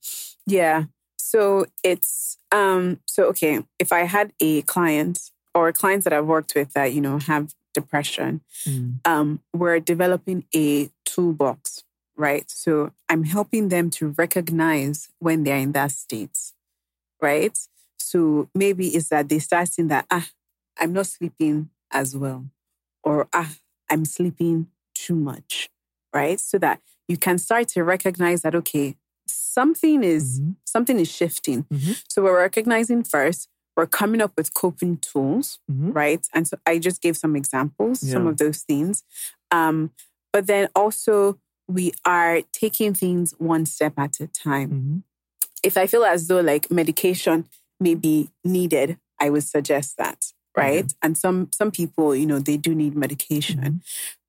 Yeah. 0.47 0.85
So 1.19 1.67
it's 1.85 2.39
um 2.51 3.01
so 3.07 3.25
okay, 3.27 3.63
if 3.79 3.93
I 3.93 4.01
had 4.05 4.33
a 4.41 4.63
client 4.63 5.31
or 5.55 5.73
clients 5.73 6.05
that 6.05 6.13
I've 6.13 6.27
worked 6.27 6.55
with 6.55 6.73
that, 6.73 6.93
you 6.95 7.01
know, 7.01 7.19
have 7.19 7.53
depression, 7.75 8.41
um, 9.05 9.41
we're 9.53 9.81
developing 9.81 10.45
a 10.55 10.89
toolbox, 11.05 11.85
right? 12.17 12.51
So 12.51 12.93
I'm 13.09 13.25
helping 13.25 13.69
them 13.69 13.91
to 13.91 14.15
recognize 14.17 15.09
when 15.19 15.45
they're 15.45 15.57
in 15.59 15.73
that 15.73 15.91
state, 15.91 16.39
right? 17.21 17.57
So 17.99 18.49
maybe 18.55 18.89
it's 18.89 19.09
that 19.11 19.29
they 19.29 19.41
start 19.41 19.69
seeing 19.69 19.89
that, 19.89 20.07
ah, 20.11 20.29
I'm 20.79 20.93
not 20.93 21.07
sleeping 21.07 21.69
as 21.91 22.17
well, 22.17 22.47
or 23.03 23.29
ah, 23.35 23.53
I'm 23.91 24.05
sleeping 24.05 24.69
too 24.95 25.15
much, 25.17 25.69
right? 26.15 26.41
So 26.41 26.59
that 26.59 26.81
you 27.09 27.17
can 27.17 27.39
start 27.39 27.69
to 27.69 27.83
recognize 27.85 28.43
that, 28.43 28.55
okay, 28.55 28.97
something 29.27 30.03
is 30.05 30.41
something 30.65 30.99
is 31.01 31.11
shifting. 31.11 31.67
So 32.09 32.23
we're 32.23 32.39
recognizing 32.39 33.03
first, 33.05 33.49
we're 33.77 33.87
coming 33.87 34.21
up 34.23 34.33
with 34.37 34.55
coping 34.55 34.99
tools, 34.99 35.59
right? 35.69 36.27
And 36.35 36.47
so 36.49 36.57
I 36.67 36.79
just 36.79 37.01
gave 37.03 37.17
some 37.17 37.37
examples, 37.37 38.01
some 38.13 38.27
of 38.27 38.37
those 38.39 38.63
things. 38.63 39.05
Um, 39.51 39.91
but 40.33 40.47
then 40.47 40.69
also 40.75 41.39
we 41.69 41.93
are 42.05 42.43
taking 42.53 42.95
things 42.95 43.35
one 43.39 43.67
step 43.67 43.95
at 43.99 44.21
a 44.21 44.27
time. 44.29 44.71
If 45.63 45.77
I 45.77 45.87
feel 45.87 46.05
as 46.05 46.29
though 46.29 46.41
like 46.41 46.71
medication 46.71 47.49
may 47.81 47.95
be 47.95 48.31
needed, 48.45 48.99
I 49.21 49.31
would 49.31 49.43
suggest 49.45 49.97
that, 49.99 50.33
right? 50.57 50.93
And 51.03 51.17
some 51.17 51.49
some 51.53 51.71
people, 51.71 52.15
you 52.15 52.27
know, 52.27 52.39
they 52.39 52.57
do 52.57 52.75
need 52.75 52.95
medication, 52.95 53.59
Mm-hmm. 53.61 53.77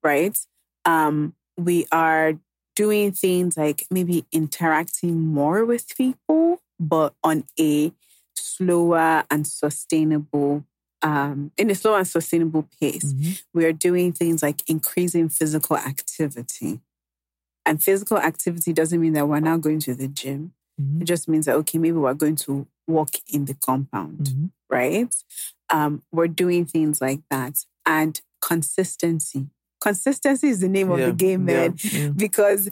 right? 0.04 0.38
Um, 0.86 1.36
we 1.58 1.86
are 1.92 2.34
doing 2.78 3.12
things 3.12 3.58
like 3.58 3.88
maybe 3.90 4.24
interacting 4.32 5.20
more 5.20 5.66
with 5.66 5.98
people, 5.98 6.62
but 6.80 7.16
on 7.24 7.44
a 7.60 7.92
slower 8.36 9.24
and 9.32 9.48
sustainable 9.48 10.64
um, 11.02 11.52
in 11.58 11.70
a 11.72 11.76
slow 11.76 11.96
and 11.96 12.08
sustainable 12.08 12.68
pace. 12.80 13.14
Mm-hmm. 13.14 13.32
We 13.54 13.66
are 13.66 13.74
doing 13.74 14.14
things 14.14 14.44
like 14.44 14.62
increasing 14.68 15.30
physical 15.30 15.76
activity. 15.78 16.82
And 17.66 17.84
physical 17.84 18.18
activity 18.18 18.74
doesn't 18.74 19.02
mean 19.02 19.14
that 19.14 19.28
we're 19.28 19.40
now 19.40 19.58
going 19.58 19.80
to 19.82 19.96
the 19.96 20.08
gym. 20.08 20.54
Mhm. 20.80 21.02
It 21.02 21.06
just 21.06 21.28
means 21.28 21.46
that, 21.48 21.56
okay, 21.56 21.80
maybe 21.80 21.98
we're 21.98 22.14
going 22.14 22.36
to 22.38 22.68
walk 22.88 23.10
in 23.32 23.46
the 23.46 23.56
compound, 23.56 24.20
Mhm. 24.28 24.52
right? 24.70 25.14
Um, 25.72 26.04
we're 26.12 26.28
doing 26.28 26.66
things 26.66 27.02
like 27.02 27.22
that. 27.30 27.66
And 27.86 28.22
consistency. 28.42 29.48
Consistency 29.82 30.50
is 30.50 30.60
the 30.60 30.70
name 30.70 30.90
of 30.92 31.00
Yeah, 31.00 31.08
the 31.08 31.12
game, 31.14 31.46
man. 31.46 31.76
yeah. 31.84 32.10
Because 32.10 32.70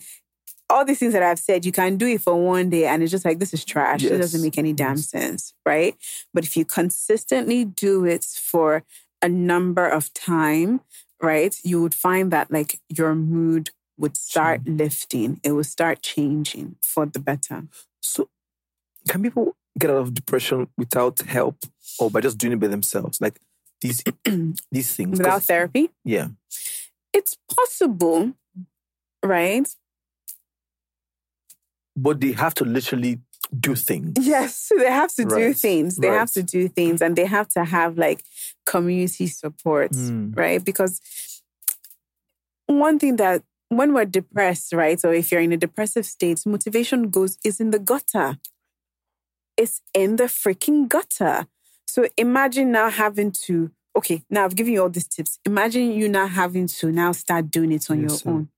all 0.69 0.83
these 0.83 0.97
things 0.99 1.13
that 1.13 1.21
I've 1.23 1.39
said, 1.39 1.65
you 1.65 1.71
can 1.71 1.97
do 1.97 2.07
it 2.07 2.21
for 2.21 2.35
one 2.35 2.69
day 2.71 2.85
and 2.85 3.03
it's 3.03 3.11
just 3.11 3.25
like, 3.25 3.39
this 3.39 3.53
is 3.53 3.63
trash. 3.63 4.03
It 4.03 4.17
doesn't 4.17 4.41
make 4.41 4.57
any 4.57 4.73
damn 4.73 4.97
sense, 4.97 5.53
right? 5.65 5.95
But 6.33 6.43
if 6.43 6.57
you 6.57 6.65
consistently 6.65 7.65
do 7.65 8.05
it 8.05 8.23
for 8.23 8.83
a 9.21 9.29
number 9.29 9.87
of 9.87 10.11
time, 10.13 10.81
right, 11.21 11.55
you 11.63 11.81
would 11.81 11.93
find 11.93 12.31
that 12.31 12.51
like 12.51 12.79
your 12.89 13.13
mood 13.13 13.69
would 13.97 14.17
start 14.17 14.61
lifting. 14.67 15.39
It 15.43 15.51
would 15.51 15.67
start 15.67 16.01
changing 16.01 16.75
for 16.81 17.05
the 17.05 17.19
better. 17.19 17.63
So, 18.01 18.29
can 19.07 19.21
people 19.21 19.55
get 19.79 19.89
out 19.91 19.97
of 19.97 20.13
depression 20.13 20.67
without 20.77 21.19
help 21.21 21.57
or 21.99 22.09
by 22.09 22.21
just 22.21 22.37
doing 22.39 22.53
it 22.53 22.59
by 22.59 22.67
themselves? 22.67 23.21
Like 23.21 23.39
these 23.81 24.03
these 24.71 24.95
things. 24.95 25.17
Without 25.19 25.43
therapy, 25.43 25.91
Yeah. 26.03 26.29
It's 27.15 27.35
possible, 27.55 28.33
right? 29.23 29.67
But 31.95 32.19
they 32.19 32.33
have 32.33 32.53
to 32.55 32.65
literally 32.65 33.21
do 33.57 33.75
things. 33.75 34.13
Yes, 34.19 34.69
they 34.77 34.91
have 34.91 35.13
to 35.15 35.23
do 35.25 35.53
things. 35.53 35.97
They 35.97 36.07
have 36.07 36.31
to 36.33 36.43
do 36.43 36.67
things 36.67 37.01
and 37.01 37.15
they 37.15 37.25
have 37.25 37.47
to 37.49 37.63
have 37.63 37.97
like 37.97 38.21
community 38.65 39.27
support, 39.27 39.91
Mm. 39.91 40.35
right? 40.37 40.63
Because 40.63 40.99
one 42.67 42.99
thing 42.99 43.15
that 43.17 43.43
when 43.69 43.93
we're 43.93 44.05
depressed, 44.05 44.73
right, 44.73 44.99
or 45.05 45.13
if 45.13 45.31
you're 45.31 45.41
in 45.41 45.53
a 45.53 45.57
depressive 45.57 46.05
state, 46.05 46.45
motivation 46.45 47.09
goes 47.09 47.37
is 47.43 47.59
in 47.59 47.71
the 47.71 47.79
gutter. 47.79 48.37
It's 49.57 49.81
in 49.93 50.17
the 50.17 50.25
freaking 50.25 50.89
gutter. 50.89 51.47
So 51.87 52.07
imagine 52.17 52.71
now 52.71 52.89
having 52.89 53.31
to, 53.45 53.71
okay, 53.95 54.23
now 54.29 54.45
I've 54.45 54.55
given 54.55 54.73
you 54.73 54.81
all 54.81 54.89
these 54.89 55.07
tips. 55.07 55.39
Imagine 55.45 55.91
you 55.91 56.09
now 56.09 56.27
having 56.27 56.67
to 56.67 56.91
now 56.91 57.11
start 57.11 57.49
doing 57.51 57.71
it 57.71 57.89
on 57.89 58.01
Yes, 58.01 58.23
your 58.25 58.33
own. 58.33 58.49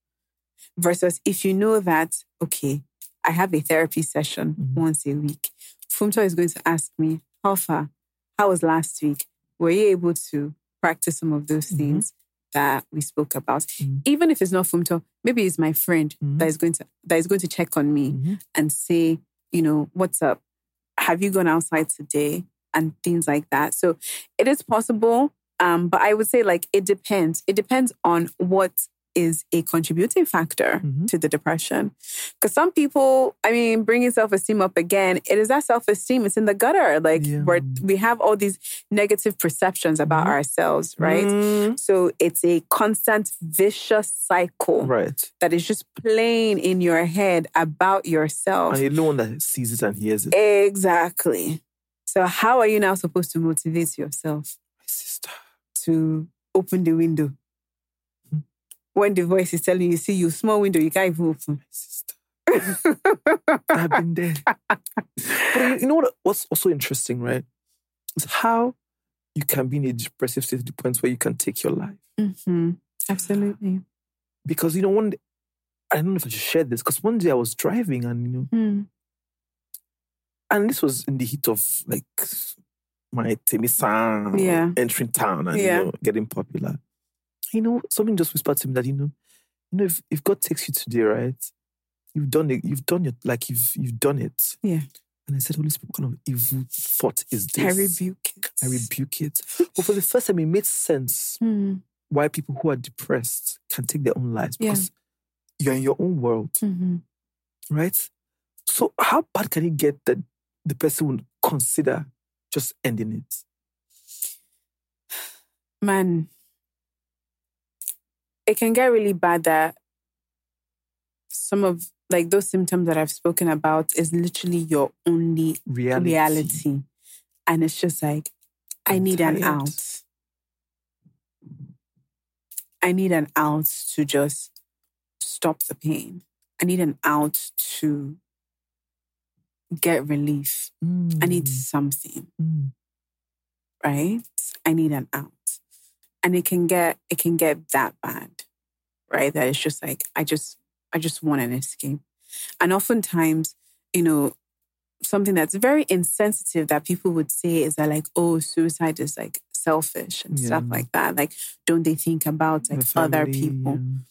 Versus 0.77 1.21
if 1.25 1.45
you 1.45 1.53
know 1.53 1.79
that, 1.79 2.23
okay, 2.41 2.81
I 3.23 3.31
have 3.31 3.53
a 3.53 3.59
therapy 3.59 4.01
session 4.01 4.55
Mhm. 4.59 4.73
once 4.75 5.05
a 5.05 5.13
week. 5.13 5.49
Funmto 5.89 6.23
is 6.23 6.35
going 6.35 6.49
to 6.49 6.67
ask 6.67 6.91
me, 6.97 7.21
how 7.43 7.55
far? 7.55 7.89
How 8.38 8.49
was 8.49 8.63
last 8.63 9.01
week? 9.01 9.27
Were 9.59 9.71
you 9.71 9.88
able 9.88 10.13
to 10.13 10.53
practice 10.81 11.17
some 11.17 11.33
of 11.33 11.47
those 11.47 11.71
Mhm. 11.71 11.77
things 11.77 12.13
that 12.53 12.85
we 12.91 13.01
spoke 13.01 13.35
about? 13.35 13.63
Mhm. 13.67 14.01
Even 14.05 14.29
if 14.31 14.41
it's 14.41 14.51
not 14.51 14.65
Funmto, 14.67 15.03
maybe 15.23 15.45
it's 15.45 15.57
my 15.57 15.73
friend 15.73 16.15
Mhm. 16.23 16.39
that 16.39 16.47
is 16.47 16.57
going 16.57 16.73
to 16.73 16.85
that 17.03 17.17
is 17.17 17.27
going 17.27 17.41
to 17.41 17.47
check 17.47 17.75
on 17.77 17.93
me 17.93 18.11
Mhm. 18.13 18.39
and 18.55 18.71
say, 18.71 19.19
you 19.51 19.61
know, 19.61 19.89
what's 19.93 20.21
up? 20.21 20.41
Have 20.99 21.21
you 21.23 21.29
gone 21.31 21.47
outside 21.47 21.89
today? 21.89 22.45
And 22.78 22.93
things 23.03 23.28
like 23.28 23.45
that. 23.49 23.73
So 23.73 23.88
it 24.38 24.47
is 24.47 24.61
possible. 24.61 25.19
Um, 25.59 25.88
but 25.89 26.01
I 26.01 26.13
would 26.13 26.28
say 26.28 26.43
like 26.43 26.67
it 26.71 26.86
depends. 26.86 27.43
It 27.47 27.55
depends 27.55 27.91
on 28.03 28.30
what 28.38 28.71
is 29.15 29.43
a 29.51 29.63
contributing 29.63 30.25
factor 30.28 30.71
Mhm. 30.86 31.07
to 31.11 31.17
the 31.17 31.28
depression. 31.28 31.84
Because 32.36 32.53
some 32.53 32.71
people, 32.71 33.36
I 33.43 33.49
mean, 33.51 33.82
bringing 33.82 34.11
self 34.11 34.32
esteem 34.32 34.61
up 34.61 34.78
again, 34.78 35.17
it 35.32 35.38
is 35.39 35.47
that 35.47 35.63
self 35.63 35.88
esteem. 35.88 36.28
It's 36.28 36.38
in 36.38 36.45
the 36.45 36.53
gutter. 36.53 36.99
Like 36.99 37.25
Yeah. 37.25 37.41
where 37.47 37.61
we 37.82 37.95
have 37.95 38.21
all 38.21 38.38
these 38.38 38.59
negative 38.91 39.34
perceptions 39.39 39.99
about 39.99 40.28
Mhm. 40.28 40.34
ourselves, 40.36 40.95
right? 40.99 41.25
Mm. 41.25 41.80
So 41.80 42.11
it's 42.19 42.43
a 42.45 42.61
constant 42.69 43.32
vicious 43.41 44.09
cycle 44.30 44.86
Right. 44.86 45.19
that 45.41 45.51
is 45.51 45.65
just 45.71 45.84
playing 45.95 46.59
in 46.59 46.82
your 46.82 47.03
head 47.05 47.47
about 47.55 48.05
yourself. 48.05 48.73
And 48.73 48.82
you're 48.84 48.91
the 49.01 49.07
one 49.11 49.17
that 49.17 49.41
sees 49.41 49.73
it 49.73 49.82
and 49.82 49.95
hears 49.97 50.28
it. 50.28 50.36
Exactly. 50.36 51.63
So 52.18 52.26
how 52.26 52.57
are 52.61 52.65
you 52.68 52.80
now 52.80 52.95
supposed 52.95 53.32
to 53.34 53.39
motivate 53.39 53.95
yourself 53.95 54.57
My 54.80 54.86
sister. 54.88 55.30
to 55.84 56.28
open 56.55 56.84
the 56.84 56.93
window? 56.93 57.34
Hmm. 58.32 58.39
When 58.93 59.13
the 59.13 59.22
voice 59.22 59.53
is 59.53 59.61
telling 59.61 59.91
you, 59.91 59.97
see 59.97 60.13
you 60.13 60.32
small 60.32 60.61
window, 60.61 60.80
you 60.80 60.89
can't 60.89 61.13
even 61.13 61.28
open. 61.30 61.55
My 61.57 61.65
sister. 61.70 62.15
I've 63.70 63.91
been 63.91 64.15
there. 64.15 64.34
But 65.53 65.80
you- 65.82 65.88
know 65.88 65.93
what? 65.93 66.15
What's 66.24 66.47
also 66.49 66.72
interesting, 66.72 67.22
right? 67.22 67.45
Is 68.15 68.26
how 68.26 68.74
you 69.36 69.43
can 69.45 69.68
be 69.68 69.78
in 69.78 69.86
a 69.86 69.93
depressive 69.93 70.43
state 70.43 70.57
to 70.57 70.63
the 70.65 70.74
point 70.74 70.97
where 71.03 71.11
you 71.11 71.18
can 71.18 71.36
take 71.36 71.61
your 71.61 71.74
life. 71.74 71.97
hmm 72.18 72.72
Absolutely. 73.07 73.82
Because 74.43 74.76
you 74.76 74.82
know, 74.82 74.89
one 74.89 75.11
day, 75.11 75.20
I 75.91 75.97
don't 75.97 76.13
know 76.13 76.15
if 76.15 76.26
I 76.26 76.30
should 76.30 76.41
share 76.41 76.63
this, 76.63 76.82
because 76.82 77.03
one 77.03 77.20
day 77.20 77.30
I 77.30 77.36
was 77.36 77.53
driving 77.53 78.05
and 78.05 78.24
you 78.26 78.32
know, 78.34 78.47
Hmm. 78.51 78.82
And 80.50 80.70
this 80.70 80.82
was 80.82 81.04
in 81.06 81.18
the 81.18 81.26
heat 81.26 81.48
of 81.48 81.62
like 81.88 82.06
my 83.12 83.36
Temisan 83.45 84.39
Yeah. 84.39 84.72
entering 84.78 85.12
town 85.12 85.48
and 85.48 85.58
Yeah. 85.60 85.80
you 85.80 85.86
know, 85.86 85.91
getting 86.04 86.26
popular. 86.26 86.80
You 87.54 87.62
know, 87.62 87.82
something 87.89 88.18
just 88.18 88.34
whispered 88.34 88.58
to 88.58 88.68
me 88.68 88.74
that 88.76 88.86
you 88.86 88.93
know, 88.93 89.12
you 89.72 89.78
know, 89.78 89.84
if, 89.86 90.02
if 90.12 90.24
God 90.24 90.41
takes 90.41 90.68
you 90.68 90.74
today, 90.74 91.02
right, 91.02 91.52
you've 92.14 92.30
done 92.30 92.52
it, 92.52 92.64
you've 92.66 92.86
done 92.86 93.06
it, 93.06 93.16
like 93.24 93.50
you've 93.50 93.74
you've 93.76 94.00
done 94.00 94.20
it. 94.20 94.58
Yeah. 94.64 94.82
And 95.28 95.36
I 95.36 95.39
said, 95.39 95.58
Holy 95.58 95.70
Spirit, 95.70 95.89
what 95.89 95.98
kind 95.98 96.14
of 96.14 96.20
evil 96.26 96.64
thought 96.72 97.24
is 97.32 97.48
this? 97.48 97.66
I 97.66 97.78
rebuke 97.78 98.32
it. 98.38 98.52
I 98.64 98.68
rebuke 98.68 99.22
it. 99.22 99.39
but 99.76 99.84
for 99.86 99.91
the 99.93 100.02
first 100.02 100.28
time, 100.28 100.39
it 100.39 100.45
made 100.45 100.66
sense 100.66 101.38
Hmm. 101.39 101.76
why 102.10 102.30
people 102.30 102.56
who 102.62 102.70
are 102.70 102.78
depressed 102.78 103.60
can 103.70 103.86
take 103.86 104.04
their 104.04 104.18
own 104.18 104.34
lives 104.34 104.56
Yeah. 104.60 104.70
because 104.72 104.91
you're 105.60 105.74
in 105.74 105.84
your 105.84 105.98
own 106.00 106.22
world, 106.22 106.52
Mhm. 106.62 107.02
right? 107.70 108.10
So 108.66 108.93
how 109.00 109.28
bad 109.34 109.50
can 109.52 109.66
it 109.66 109.76
get 109.76 110.04
that 110.06 110.20
the 110.68 110.76
person 110.76 111.07
would 111.07 111.26
consider 111.41 112.05
just 112.51 112.74
ending 112.84 113.13
it? 113.13 113.36
Man, 115.82 116.28
it 118.45 118.57
can 118.57 118.74
get 118.74 118.88
really 118.91 119.13
bad 119.13 119.43
that 119.43 119.76
some 121.30 121.63
of 121.63 121.89
like 122.09 122.30
those 122.30 122.49
symptoms 122.49 122.88
that 122.88 122.97
I've 122.97 123.11
spoken 123.11 123.49
about 123.49 123.95
is 123.95 124.13
literally 124.13 124.57
your 124.57 124.91
only 125.05 125.57
Reality. 125.65 126.09
reality. 126.09 126.82
And 127.45 127.63
it's 127.63 127.80
just 127.80 128.01
like, 128.01 128.30
I 128.86 128.95
I'm 128.95 129.03
need 129.03 129.22
an 129.22 129.43
out. 129.43 130.01
I 132.82 132.91
need 132.91 133.11
an 133.11 133.28
out 133.36 133.65
to 133.95 134.05
just 134.05 134.61
stop 135.20 135.63
the 135.63 135.76
pain. 135.76 136.24
I 136.61 136.65
need 136.65 136.80
an 136.80 136.97
out 137.03 137.51
to 137.80 138.18
get 139.82 140.07
relief. 140.07 140.72
I 141.22 141.26
need 141.26 141.45
Mm, 141.45 141.47
something, 141.47 142.28
mm. 142.41 142.72
right? 143.84 144.22
I 144.65 144.74
need 144.74 144.91
an 144.91 145.07
out. 145.13 145.32
And 146.24 146.36
it 146.36 146.45
can 146.45 146.68
get 146.68 146.97
it 147.09 147.18
can 147.18 147.38
get 147.38 147.70
that 147.70 147.95
bad, 148.01 148.32
right? 149.11 149.34
That 149.34 149.47
it's 149.47 149.59
just 149.59 149.84
like 149.84 150.03
I 150.15 150.24
just 150.24 150.57
I 150.93 150.99
just 150.99 151.24
want 151.24 151.41
an 151.41 151.53
escape. 151.53 151.99
And 152.59 152.74
oftentimes, 152.74 153.55
you 153.93 154.03
know, 154.03 154.34
something 155.03 155.36
that's 155.36 155.55
very 155.55 155.86
insensitive 155.89 156.68
that 156.68 156.84
people 156.86 157.11
would 157.11 157.32
say 157.32 157.63
is 157.63 157.76
that 157.76 157.89
like, 157.89 158.07
oh, 158.15 158.39
suicide 158.39 158.99
is 158.99 159.18
like 159.18 159.39
selfish 159.53 160.26
and 160.26 160.39
stuff 160.39 160.63
like 160.70 160.91
that. 160.91 161.15
Like, 161.15 161.34
don't 161.65 161.84
they 161.84 161.95
think 161.95 162.26
about 162.26 162.70
like 162.70 162.86
The 162.86 162.99
other 162.99 163.26
people? 163.26 163.80
yeah. 163.80 164.03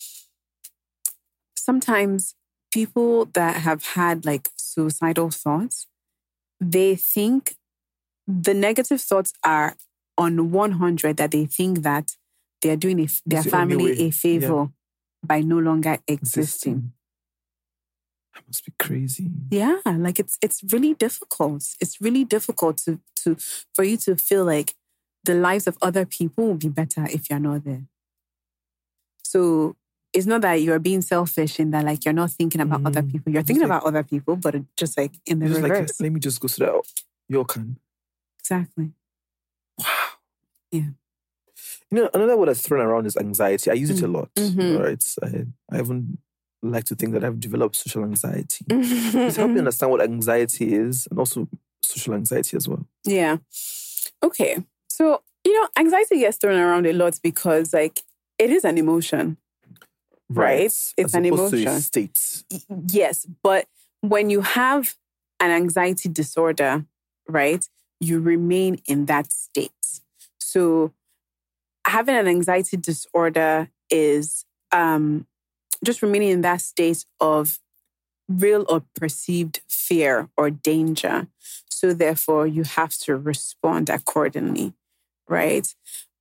sometimes 1.56 2.34
people 2.76 3.24
that 3.32 3.56
have 3.56 3.82
had 3.98 4.26
like 4.26 4.50
suicidal 4.54 5.30
thoughts, 5.30 5.86
they 6.60 6.94
think 6.94 7.56
the 8.26 8.52
negative 8.52 9.00
thoughts 9.00 9.32
are 9.42 9.76
on 10.18 10.50
100 10.50 11.16
that 11.16 11.30
they 11.30 11.46
think 11.46 11.82
that 11.82 12.12
they 12.60 12.68
are 12.68 12.76
doing 12.76 13.00
a, 13.00 13.08
their 13.24 13.42
the 13.42 13.50
family 13.50 13.92
a 14.06 14.10
favor 14.10 14.68
by 15.24 15.40
no 15.40 15.58
longer 15.58 15.96
existing. 16.06 16.42
Existing. 16.42 16.92
That 18.34 18.42
must 18.46 18.66
be 18.66 18.72
crazy. 18.78 19.30
Yeah, 19.50 19.80
like 19.86 20.18
it's 20.18 20.36
it's 20.42 20.62
really 20.70 20.92
difficult. 20.92 21.64
It's 21.80 21.98
really 22.02 22.24
difficult 22.24 22.76
to 22.84 23.00
to 23.22 23.36
for 23.74 23.84
you 23.84 23.96
to 23.98 24.16
feel 24.16 24.44
like 24.44 24.74
the 25.24 25.34
lives 25.34 25.66
of 25.66 25.78
other 25.80 26.04
people 26.04 26.48
will 26.48 26.62
be 26.68 26.68
better 26.68 27.06
if 27.10 27.30
you're 27.30 27.38
not 27.38 27.64
there. 27.64 27.86
So 29.24 29.76
it's 30.16 30.26
not 30.26 30.40
that 30.42 30.54
you're 30.62 30.78
being 30.78 31.02
selfish 31.02 31.60
in 31.60 31.70
that 31.72 31.84
like 31.84 32.04
you're 32.04 32.14
not 32.14 32.30
thinking 32.30 32.60
about 32.60 32.80
other 32.86 33.02
Mm. 33.02 33.12
people. 33.12 33.32
You're 33.32 33.42
thinking 33.42 33.68
like- 33.68 33.78
about 33.78 33.84
other 33.88 34.02
people, 34.02 34.36
but 34.36 34.54
just 34.76 34.96
like 34.98 35.12
in 35.26 35.38
the 35.40 35.46
Just 35.48 35.60
like, 35.60 35.72
reverse. 35.72 36.00
let 36.00 36.12
me 36.12 36.20
just 36.20 36.40
go 36.40 36.48
so 36.48 36.64
that 36.64 37.02
you 37.28 37.44
can. 37.44 37.76
exactly. 38.40 38.92
Wow. 39.78 39.86
Yeah. 40.70 40.90
You 41.90 41.98
know, 41.98 42.10
another 42.14 42.36
word 42.36 42.48
that's 42.48 42.60
thrown 42.66 42.84
around 42.84 43.06
is 43.06 43.16
anxiety. 43.16 43.70
I 43.70 43.74
use 43.74 43.90
it 43.90 44.02
a 44.02 44.08
Mm. 44.08 44.12
lot. 44.14 44.34
Mhm. 44.34 44.80
Right. 44.82 45.04
I, 45.22 45.76
I 45.76 45.80
even 45.80 46.18
like 46.62 46.84
to 46.86 46.94
think 46.96 47.12
that 47.12 47.24
I've 47.24 47.38
developed 47.40 47.76
social 47.76 48.02
anxiety. 48.04 48.64
Just 48.70 49.36
help 49.36 49.50
me 49.50 49.58
understand 49.58 49.92
what 49.92 50.00
anxiety 50.02 50.74
is 50.74 51.06
and 51.10 51.18
also 51.18 51.48
social 51.82 52.14
anxiety 52.14 52.56
as 52.56 52.66
well. 52.68 52.86
Yeah. 53.04 53.36
Okay. 54.22 54.64
So, 54.88 55.22
you 55.44 55.52
know, 55.60 55.68
anxiety 55.78 56.18
gets 56.20 56.38
thrown 56.38 56.58
around 56.58 56.86
a 56.86 56.92
lot 56.92 57.18
because, 57.22 57.72
like, 57.72 58.00
it 58.38 58.50
is 58.50 58.64
an 58.64 58.78
emotion. 58.78 59.36
Right. 60.28 60.64
It's 60.64 60.94
As 60.98 61.14
an 61.14 61.24
emotion. 61.24 61.80
state. 61.80 62.44
Yes. 62.88 63.26
But 63.42 63.66
when 64.00 64.30
you 64.30 64.40
have 64.42 64.94
an 65.40 65.50
anxiety 65.50 66.08
disorder, 66.08 66.84
right, 67.28 67.66
you 68.00 68.20
remain 68.20 68.80
in 68.86 69.06
that 69.06 69.32
state. 69.32 69.72
So, 70.38 70.92
having 71.86 72.16
an 72.16 72.26
anxiety 72.26 72.76
disorder 72.76 73.68
is 73.90 74.44
um, 74.72 75.26
just 75.84 76.02
remaining 76.02 76.30
in 76.30 76.40
that 76.42 76.60
state 76.60 77.04
of 77.20 77.58
real 78.28 78.64
or 78.68 78.82
perceived 78.94 79.60
fear 79.68 80.28
or 80.36 80.50
danger. 80.50 81.28
So, 81.70 81.92
therefore, 81.92 82.46
you 82.46 82.64
have 82.64 82.96
to 82.98 83.16
respond 83.16 83.88
accordingly, 83.90 84.74
right? 85.28 85.72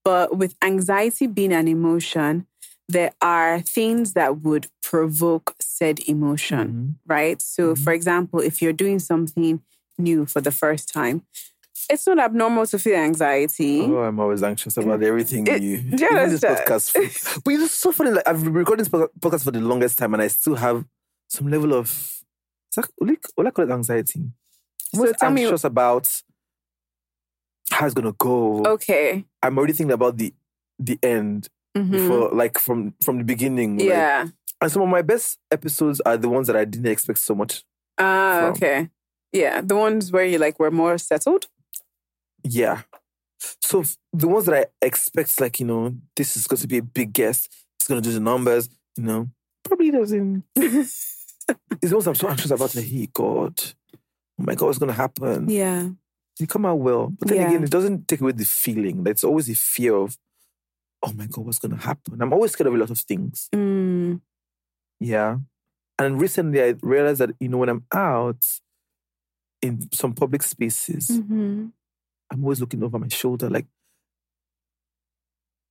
But 0.04 0.38
with 0.38 0.56
anxiety 0.62 1.28
being 1.28 1.54
an 1.54 1.68
emotion, 1.68 2.46
there 2.88 3.12
are 3.22 3.62
things 3.62 4.14
that 4.14 4.42
would 4.42 4.68
provoke 4.84 5.56
said 5.60 6.00
emotion, 6.08 6.68
Mhm. 6.68 6.96
right? 7.08 7.42
So, 7.42 7.74
Mhm. 7.74 7.84
for 7.84 7.94
example, 7.94 8.40
if 8.40 8.62
you're 8.62 8.74
doing 8.74 9.00
something 9.00 9.62
new 9.98 10.26
for 10.26 10.42
the 10.42 10.52
first 10.52 10.92
time, 10.94 11.24
it's 11.90 12.06
not 12.08 12.20
abnormal 12.20 12.66
to 12.68 12.78
feel 12.80 12.96
anxiety. 12.96 13.82
Oh, 13.82 13.98
I'm 14.04 14.20
always 14.20 14.44
anxious 14.44 14.78
about 14.78 15.02
everything 15.04 15.48
It- 15.48 15.62
new. 15.62 15.78
do 15.78 15.84
you 16.04 16.10
Even 16.12 16.30
this 16.30 16.44
understand? 16.44 16.58
podcast. 16.60 17.44
but 17.44 17.54
it's 17.54 17.74
so 17.74 17.92
funny. 17.92 18.12
Like 18.12 18.28
I've 18.28 18.44
been 18.44 18.54
recording 18.54 18.84
this 18.86 18.90
podcast 19.20 19.44
for 19.44 19.52
the 19.52 19.62
longest 19.62 19.98
time, 19.98 20.14
and 20.14 20.22
I 20.22 20.28
still 20.28 20.56
have 20.56 20.86
some 21.28 21.48
level 21.50 21.74
of. 21.74 21.88
Is 21.90 22.76
that, 22.76 22.90
will, 23.00 23.48
I 23.48 23.52
call 23.52 23.66
it 23.70 23.72
anxiety? 23.74 24.20
I'm 24.20 24.34
So 24.94 25.00
always 25.00 25.16
tell 25.18 25.32
me- 25.32 25.44
anxious 25.44 25.64
about 25.64 26.22
how 27.72 27.86
it's 27.86 27.96
gonna 27.96 28.14
go. 28.14 28.64
Okay. 28.66 29.26
I'm 29.42 29.58
already 29.58 29.74
thinking 29.74 29.94
about 29.94 30.18
the 30.18 30.34
the 30.80 31.00
end 31.02 31.50
Mhm. 31.76 31.92
before, 31.92 32.30
like 32.32 32.58
from 32.60 32.94
from 33.04 33.18
the 33.20 33.24
beginning. 33.24 33.78
like- 33.78 33.88
yeah. 33.88 34.28
and 34.62 34.72
some 34.72 34.82
of 34.82 34.90
my 34.90 35.02
best 35.02 35.38
episodes 35.52 36.00
are 36.06 36.18
the 36.18 36.30
ones 36.30 36.48
that 36.48 36.56
I 36.56 36.66
didn't 36.66 36.88
expect 36.92 37.20
so 37.20 37.36
much. 37.36 37.64
Ah, 37.98 38.46
okay. 38.48 38.90
Yeah. 39.34 39.62
The 39.62 39.76
ones 39.76 40.12
where 40.12 40.26
you 40.26 40.38
like 40.38 40.60
were 40.60 40.72
more 40.72 40.98
settled. 40.98 41.48
Yeah. 42.44 42.84
So 43.62 43.84
the 44.14 44.28
ones 44.28 44.46
that 44.46 44.56
I 44.56 44.86
expect, 44.86 45.40
like 45.42 45.60
you 45.60 45.66
know, 45.66 45.94
this 46.16 46.38
is 46.38 46.48
going 46.48 46.60
to 46.62 46.68
be 46.68 46.78
a 46.78 46.82
big 46.84 47.14
guest. 47.14 47.52
It's 47.76 47.88
going 47.88 48.02
to 48.02 48.08
do 48.10 48.14
the 48.14 48.20
numbers. 48.22 48.70
You 48.98 49.04
know, 49.04 49.28
probably 49.64 49.92
doesn't. 49.92 50.44
it's 50.56 51.26
the 51.82 51.94
ones 51.96 52.08
I'm 52.08 52.16
so 52.16 52.30
anxious 52.30 52.52
about. 52.52 52.74
Like, 52.76 52.86
hey, 52.86 53.10
God, 53.14 53.54
oh 53.94 53.98
my 54.44 54.56
God, 54.56 54.68
what's 54.68 54.80
going 54.80 54.88
to 54.92 54.94
happen? 54.98 55.50
Yeah. 55.50 55.90
You 56.40 56.48
come 56.48 56.66
out 56.66 56.80
well, 56.80 57.14
but 57.20 57.28
then 57.30 57.38
Yeah. 57.38 57.48
again, 57.50 57.64
it 57.64 57.70
doesn't 57.72 58.08
take 58.08 58.22
away 58.22 58.32
the 58.34 58.46
feeling. 58.46 59.04
Like, 59.04 59.12
It's 59.12 59.24
always 59.24 59.50
a 59.50 59.56
fear 59.56 59.96
of, 59.96 60.18
oh 61.06 61.14
my 61.14 61.28
God, 61.28 61.46
what's 61.46 61.60
going 61.60 61.76
to 61.78 61.84
happen? 61.84 62.22
I'm 62.22 62.34
always 62.34 62.52
scared 62.52 62.68
of 62.68 62.74
a 62.74 62.78
lot 62.78 62.90
of 62.90 63.00
things. 63.00 63.48
Mm. 63.54 64.22
Yeah. 65.00 65.38
And 66.00 66.20
recently, 66.20 66.62
I 66.64 66.76
realized 66.82 67.22
that 67.22 67.32
you 67.40 67.48
know 67.50 67.58
when 67.60 67.70
I'm 67.70 67.86
out 67.94 68.44
in 69.62 69.88
some 69.94 70.14
public 70.14 70.44
spaces, 70.44 71.10
Mhm. 71.10 71.72
I'm 72.32 72.44
always 72.44 72.60
looking 72.60 72.84
over 72.84 72.98
my 73.00 73.08
shoulder, 73.08 73.50
like 73.50 73.68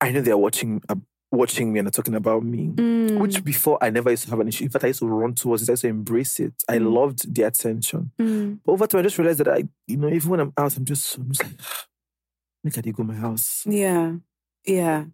I 0.01 0.11
know 0.11 0.21
they're 0.21 0.37
watching, 0.37 0.81
uh, 0.89 0.95
watching 1.31 1.71
me 1.73 1.79
and 1.79 1.87
they're 1.87 1.91
talking 1.91 2.15
about 2.15 2.43
me. 2.43 2.67
Mm. 2.67 3.19
Which 3.19 3.43
before 3.43 3.77
I 3.83 3.89
never 3.89 4.09
used 4.11 4.23
to 4.25 4.29
have 4.29 4.39
an 4.39 4.47
issue. 4.47 4.65
In 4.65 4.69
fact, 4.69 4.83
I 4.83 4.87
used 4.89 4.99
to 4.99 5.07
run 5.07 5.33
towards 5.33 5.63
it. 5.63 5.69
I 5.69 5.73
used 5.73 5.81
to 5.83 5.87
embrace 5.87 6.39
it. 6.39 6.53
I 6.69 6.77
Mm. 6.77 6.93
loved 6.93 7.33
the 7.33 7.43
attention. 7.43 8.11
Mm. 8.19 8.59
But 8.63 8.71
over 8.73 8.87
time, 8.87 8.99
I 8.99 9.03
just 9.03 9.17
realized 9.17 9.39
that 9.39 9.47
I, 9.47 9.63
you 9.87 9.97
know, 9.97 10.09
even 10.09 10.29
when 10.29 10.39
I'm 10.41 10.53
out, 10.57 10.75
I'm 10.77 10.85
just, 10.85 11.17
I'm 11.17 11.29
just 11.31 11.43
like, 11.43 11.59
make 12.63 12.77
I 12.77 12.81
go 12.81 13.03
my 13.03 13.15
house. 13.15 13.65
Yeah. 13.65 14.15
Yeah. 14.65 15.05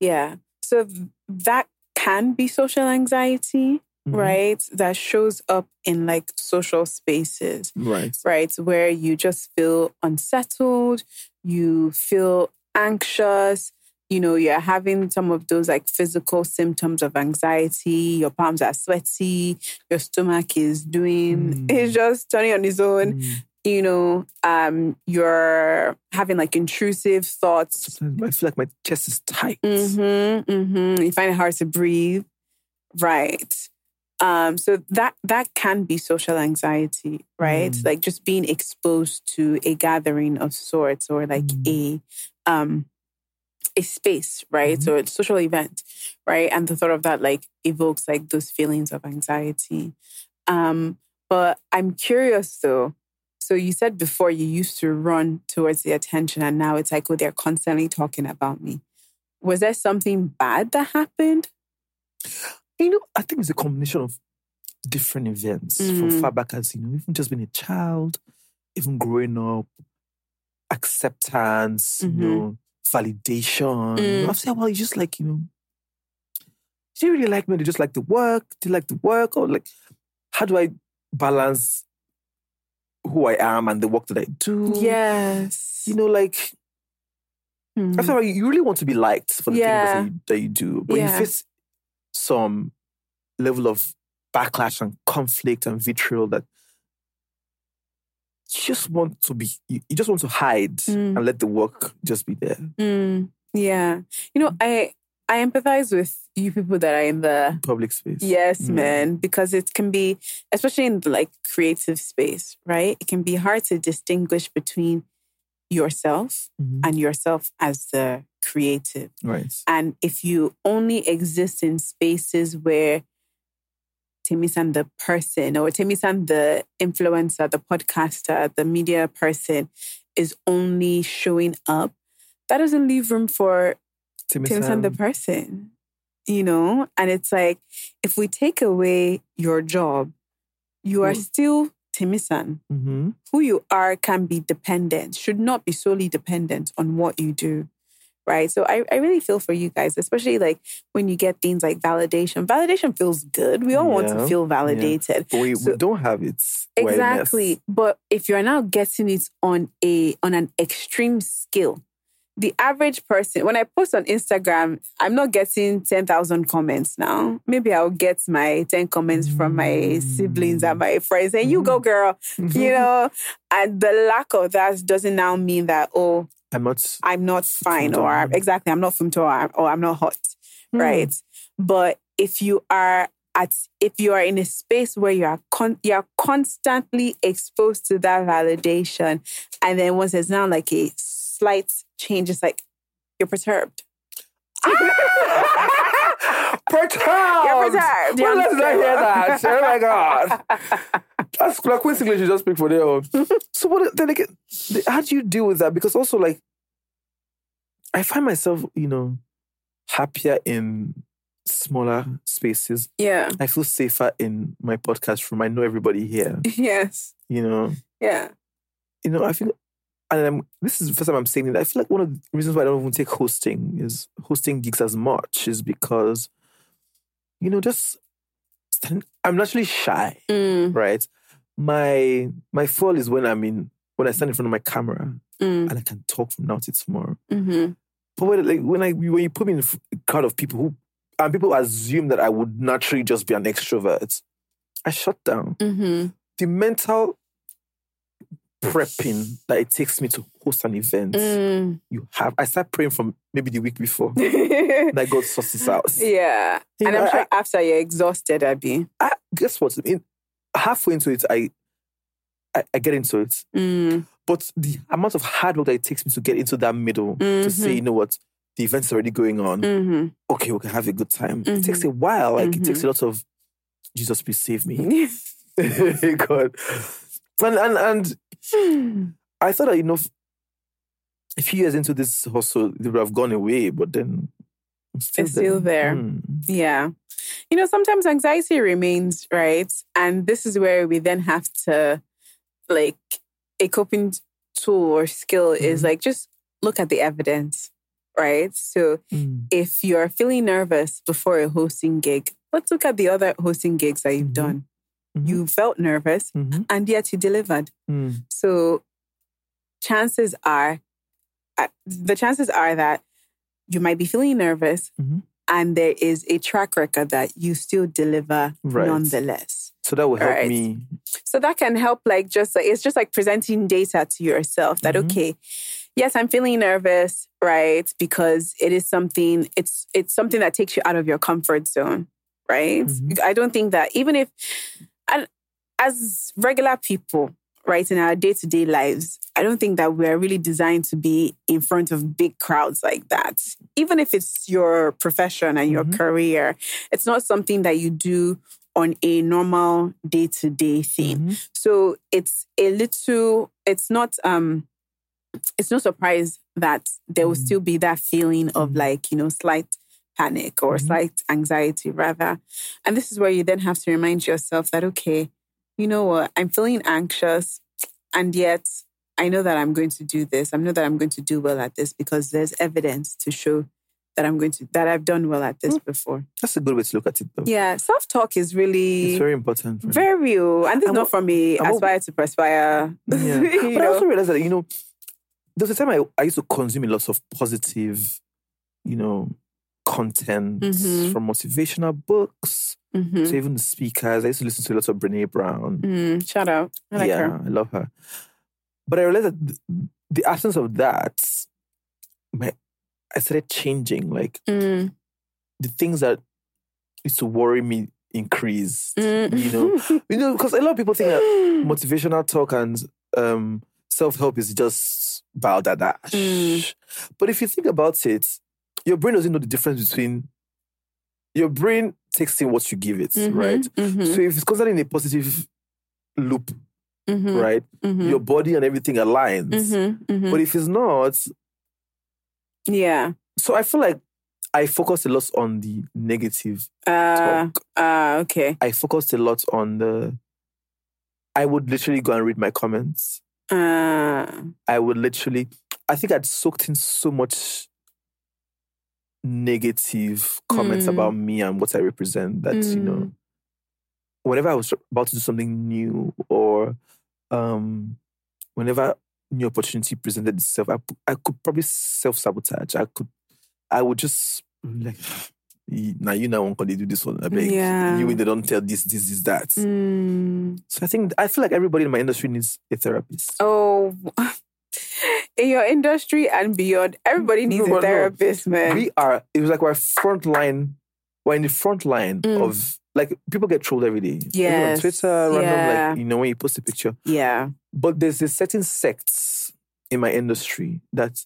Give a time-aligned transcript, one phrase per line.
[0.00, 0.36] Yeah.
[0.62, 0.86] So
[1.28, 4.14] that can be social anxiety, Mhm.
[4.16, 4.62] right?
[4.72, 7.72] That shows up in like social spaces.
[7.74, 8.16] Right.
[8.24, 8.52] right?
[8.58, 11.02] Where you just feel unsettled,
[11.42, 13.72] you feel anxious,
[14.10, 18.74] you know, you're having some of those like physical symptoms of anxiety, your palms are
[18.74, 19.58] sweaty,
[19.90, 21.70] your stomach is doing, Mm.
[21.72, 23.42] it's just turning on its own, Mm.
[23.66, 27.94] You know, um, you're having like intrusive thoughts.
[27.94, 29.58] Sometimes I feel like my chest is tight.
[29.62, 31.02] Mm-hmm, mm-hmm.
[31.02, 32.24] You find it hard to breathe.
[33.00, 33.68] Right.
[34.20, 37.72] Um, so that that can be social anxiety, right?
[37.72, 37.84] Mm.
[37.84, 42.00] Like just being exposed to a gathering of sorts or like Mm.
[42.46, 42.86] a um
[43.76, 44.78] a space, right?
[44.78, 44.88] Mhm.
[44.88, 45.82] Or a social event,
[46.26, 46.50] right?
[46.50, 49.92] And the thought of that like evokes like those feelings of anxiety.
[50.46, 50.96] Um,
[51.28, 52.94] but I'm curious though.
[53.46, 57.08] So you said before you used to run towards the attention and now it's like,
[57.08, 58.80] oh, they're constantly talking about me.
[59.40, 61.46] Was there something bad that happened?
[62.80, 64.18] You know, I think it's a combination of
[64.88, 66.20] different events from Mm.
[66.20, 68.18] far back as, you know, even just being a child,
[68.74, 69.66] even growing up,
[70.68, 72.14] acceptance, Mhm.
[72.14, 74.24] you know, validation.
[74.24, 74.28] Mm.
[74.28, 75.40] after a while, you just like, you know,
[76.98, 77.56] do you really like me?
[77.56, 78.44] Do you just like the work?
[78.60, 79.36] Do you like the work?
[79.36, 79.68] Or like,
[80.32, 80.70] how do I
[81.12, 81.85] balance
[83.08, 84.72] who I am and the work that I do?
[84.76, 85.84] Yes.
[85.86, 86.52] You know, like,
[87.76, 87.92] Hmm.
[87.98, 89.92] after all, you really want to be liked for the Yeah.
[89.92, 91.12] things that you, that you do, but Yeah.
[91.12, 91.44] you face
[92.14, 92.72] some
[93.38, 93.94] level of
[94.34, 96.44] backlash and conflict and vitriol that
[98.54, 101.16] you just want to be, you, you just want to hide Mm.
[101.16, 102.56] and let the work just be there.
[102.78, 104.00] Mm, yeah.
[104.34, 104.92] You know, I
[105.28, 108.22] I empathize with you people that are in the Public space.
[108.22, 108.74] Yes, Mm.
[108.74, 110.18] man, because it can be,
[110.52, 112.96] especially in the like creative space, right?
[113.00, 115.02] It can be hard to distinguish between
[115.68, 116.80] yourself Mhm.
[116.86, 119.10] and yourself as the creative.
[119.24, 119.52] Right.
[119.66, 123.02] And if you only exist in spaces where
[124.28, 129.68] Temisan the person or Temisan the influencer, the podcaster, the media person
[130.16, 131.92] is only showing up,
[132.48, 133.76] that doesn't leave room for
[134.30, 135.70] Temisan the person,
[136.26, 136.88] you know?
[136.96, 137.58] And it's like,
[138.02, 140.12] if we take away your job,
[140.82, 141.16] you are Mm.
[141.22, 142.60] still Temisan.
[142.68, 147.32] hmm Who you are can be dependent, should not be solely dependent on what you
[147.32, 147.68] do.
[148.26, 148.50] Right.
[148.50, 150.58] So I, I really feel for you guys, especially like
[150.92, 152.44] when you get things like validation.
[152.44, 153.62] Validation feels good.
[153.62, 155.26] We all want to feel validated.
[155.30, 156.42] But we, So- we don't have it.
[156.76, 157.60] Exactly.
[157.68, 161.82] But if you're now getting it on a on an extreme scale,
[162.36, 167.40] the average person, when I post on Instagram, I'm not getting 10,000 comments now.
[167.46, 171.80] Maybe I'll get my 10 comments from my siblings and my friends saying, You go,
[171.80, 171.84] mm.
[171.84, 172.18] girl.
[172.38, 173.10] You know,
[173.50, 176.98] and the lack of that doesn't now mean that, oh, I'm not.
[177.02, 180.18] I'm not fine or I'm- exactly, I'm not Funmto or, I'm- or I'm not hot.
[180.74, 180.80] Mm.
[180.80, 181.14] Right.
[181.58, 185.78] But if you are at, if you are in a space where you are con-
[185.82, 189.20] you are constantly exposed to that validation,
[189.62, 192.62] and then once there's now like a slight change, it's like
[193.18, 193.82] you're perturbed.
[194.64, 195.72] Ah!
[196.68, 197.04] Perturbed.
[197.46, 198.20] You're perturbed.
[198.20, 199.44] Well, let's not hear that.
[199.44, 200.42] Oh my god.
[201.38, 202.20] That's like Queen's English.
[202.20, 203.02] You just speak for them.
[203.52, 203.96] so what?
[203.96, 204.14] Then
[204.86, 205.74] how do you deal with that?
[205.74, 206.40] Because also, like,
[207.94, 209.16] I find myself, you know,
[209.90, 210.94] happier in
[211.44, 212.88] smaller spaces.
[212.98, 213.30] Yeah.
[213.38, 215.42] I feel safer in my podcast room.
[215.42, 216.40] I know everybody here.
[216.56, 217.14] Yes.
[217.28, 218.28] You know, Yeah.
[219.04, 219.24] you know.
[219.24, 219.52] I feel,
[220.10, 221.56] and I'm, this is the first time I'm saying it.
[221.56, 224.60] I feel like one of the reasons why I don't even take hosting is hosting
[224.60, 226.28] gigs as much is because,
[227.40, 227.98] you know, just
[229.24, 231.06] I'm naturally shy, Mm, right?
[231.56, 235.14] My my fall is when I'm in when I stand in front of my camera
[235.40, 237.16] mm, and I can talk from now to tomorrow.
[237.32, 237.72] mm-hmm.
[238.16, 240.74] But when, like when I when you put me in a crowd of people who
[241.18, 244.20] and people assume that I would naturally just be an extrovert,
[244.84, 245.56] I shut down.
[245.58, 246.08] Mm-hmm.
[246.38, 247.18] The mental
[248.72, 251.80] prepping that it takes me to host an event, Mm.
[251.90, 252.34] you have.
[252.38, 255.84] I start praying from maybe the week before that God sorts this out.
[255.96, 256.60] yeah.
[256.80, 258.86] You And know, I'm sure I- after you're exhausted, Abby.
[259.00, 259.76] I, guess what?
[259.78, 260.02] In,
[260.56, 261.50] halfway into it, I,
[262.54, 263.34] I I get into it.
[263.54, 264.06] Mm.
[264.26, 267.16] But the amount of hard work that it takes me to get into that middle
[267.16, 268.18] to say, you know what,
[268.56, 269.60] the event's already going on.
[269.62, 270.06] Mm-hmm.
[270.30, 271.44] Okay, we can have a good time.
[271.46, 272.32] It takes a while.
[272.32, 273.22] Like it takes a lot of
[273.96, 274.76] Jesus, please save me.
[276.16, 276.54] God.
[277.42, 278.16] And and and
[279.40, 279.98] I thought that, you know,
[281.38, 284.28] a few years into this hustle, it would have gone away, but then
[284.94, 285.94] I'm still It's still there.
[285.94, 286.18] Hmm.
[286.48, 286.90] Yeah.
[287.50, 289.72] You know, sometimes anxiety remains, right?
[289.94, 292.02] And this is where we then have to,
[292.68, 292.96] like,
[293.60, 294.14] a coping
[294.56, 296.28] tool or skill is like just
[296.62, 297.70] look at the evidence,
[298.18, 298.54] right?
[298.56, 299.44] So Hmm.
[299.50, 304.02] if you're feeling nervous before a hosting gig, let's look at the other hosting gigs
[304.02, 304.64] that you've done.
[305.16, 305.28] Mhm.
[305.28, 306.66] You felt nervous Mhm.
[306.68, 307.70] and yet you delivered.
[307.88, 308.10] Hmm.
[308.28, 308.82] So
[309.80, 310.80] chances are,
[311.58, 313.02] uh, the chances are that
[313.68, 315.22] you might be feeling nervous Mhm.
[315.48, 318.86] and there is a track record that you still deliver Right.
[318.88, 319.72] nonetheless.
[319.82, 320.48] So that will help Right.
[320.48, 320.78] me.
[321.24, 324.94] So that can help, like, just like, it's just like presenting data to yourself that,
[324.96, 325.06] Mm-hmm.
[325.06, 325.36] okay,
[325.94, 327.88] yes, I'm feeling nervous, right?
[327.98, 332.08] Because it is something, it's, it's something that takes you out of your comfort zone,
[332.50, 332.84] right?
[332.86, 333.12] Mm-hmm.
[333.22, 334.28] I don't think that even if,
[335.78, 337.34] as regular people,
[337.66, 340.96] right, in our day to day lives, I don't think that we're really designed to
[340.96, 343.40] be in front of big crowds like that.
[343.76, 345.96] Even if it's your profession and your Mm-hmm.
[345.96, 346.56] career,
[346.92, 348.38] it's not something that you do
[348.74, 351.16] on a normal day to day thing.
[351.18, 351.32] Mm-hmm.
[351.54, 354.68] So it's a little, it's not, um,
[355.58, 357.44] it's no surprise that there will Mm-hmm.
[357.44, 359.66] still be that feeling of like, you know, slight
[360.16, 360.86] panic or Mm-hmm.
[360.86, 362.40] slight anxiety rather.
[362.84, 365.30] And this is where you then have to remind yourself that, okay,
[365.76, 367.60] you know what, I'm feeling anxious
[368.14, 368.66] and yet
[369.18, 370.52] I know that I'm going to do this.
[370.52, 373.66] I know that I'm going to do well at this because there's evidence to show
[374.16, 375.84] that I'm going to, that I've done well at this hmm.
[375.84, 376.24] before.
[376.40, 377.44] That's a good way to look at it, though.
[377.46, 379.82] Yeah, self talk is really It's very important.
[379.82, 380.66] for very real.
[380.66, 382.96] And this is not from me aspire to perspire.
[383.06, 383.40] Yeah.
[383.74, 384.66] but I also realized that, you know,
[385.56, 388.20] there was a time I, I used to consume a lot of positive,
[388.84, 389.30] you know,
[389.86, 391.12] content Mhm.
[391.12, 393.28] from motivational books Mhm.
[393.28, 394.24] to even the speakers.
[394.24, 395.78] I used to listen to a lot of Brene Brown.
[395.78, 396.72] Mm, shout out.
[396.92, 397.42] I like yeah, her.
[397.46, 397.90] I love her.
[398.88, 399.58] But I realized that
[400.10, 401.20] the absence of that,
[402.32, 402.52] my,
[403.14, 404.10] I started changing.
[404.10, 404.92] Like Mm,
[405.60, 406.18] the things that
[407.04, 408.96] used to worry me increased.
[408.96, 409.30] mm.
[409.38, 411.22] You know, you know, because a lot of people think that
[411.64, 412.76] motivational talk and
[413.16, 416.10] um, self help is just balderdash.
[416.12, 416.74] Mm.
[417.18, 418.26] But if you think about it,
[418.86, 420.28] your brain doesn't know the difference between
[421.34, 423.60] your brain takes in what you give it, Mhm, right?
[423.76, 425.46] mhm, So if it's constantly in a positive
[426.16, 426.50] loop,
[427.08, 429.50] mhm, right, mhm, your body and everything aligns.
[429.74, 430.30] mhm, mhm.
[430.30, 431.14] But if it's not,
[432.66, 433.12] yeah.
[433.38, 434.00] so I feel like
[434.54, 437.16] I focused a lot on the negative Uh,
[437.50, 437.62] talk.
[437.76, 438.56] uh, okay.
[438.60, 440.16] I focused a lot on the.
[441.34, 443.20] I would literally go and read my comments.
[443.50, 444.26] Uh,
[444.66, 445.48] I would literally.
[445.88, 447.68] I think I'd soaked in so much
[449.24, 450.90] negative comments Mm.
[450.92, 452.92] about me and what I represent that you know.
[452.92, 453.12] Mm.
[454.22, 456.76] Whenever I was about to do something new, or
[457.30, 457.96] um,
[458.54, 458.94] whenever
[459.30, 460.76] new opportunity presented itself, I,
[461.06, 462.74] I could probably self sabotage.
[462.74, 463.08] I could,
[463.70, 464.96] I would just like,
[465.68, 467.18] now you know when they do this one.
[467.22, 467.98] I beg Yeah.
[467.98, 469.48] you, they don't tell this, this, this, that.
[469.50, 470.58] Mm.
[470.68, 473.34] So I think I feel like everybody in my industry needs a therapist.
[473.40, 473.94] Oh,
[475.36, 477.88] in your industry and beyond, everybody needs No, a but no.
[477.88, 478.74] therapist, man.
[478.76, 479.22] We are.
[479.34, 480.76] It was like we're front line.
[481.24, 482.40] We're in the front line Mm.
[482.42, 484.20] of like people get trolled every day.
[484.32, 485.88] Yes, on Twitter, random yeah.
[485.88, 486.96] like you know when you post a picture.
[487.04, 487.50] yeah.
[487.72, 489.52] But there's a certain sects
[489.90, 491.22] in my industry that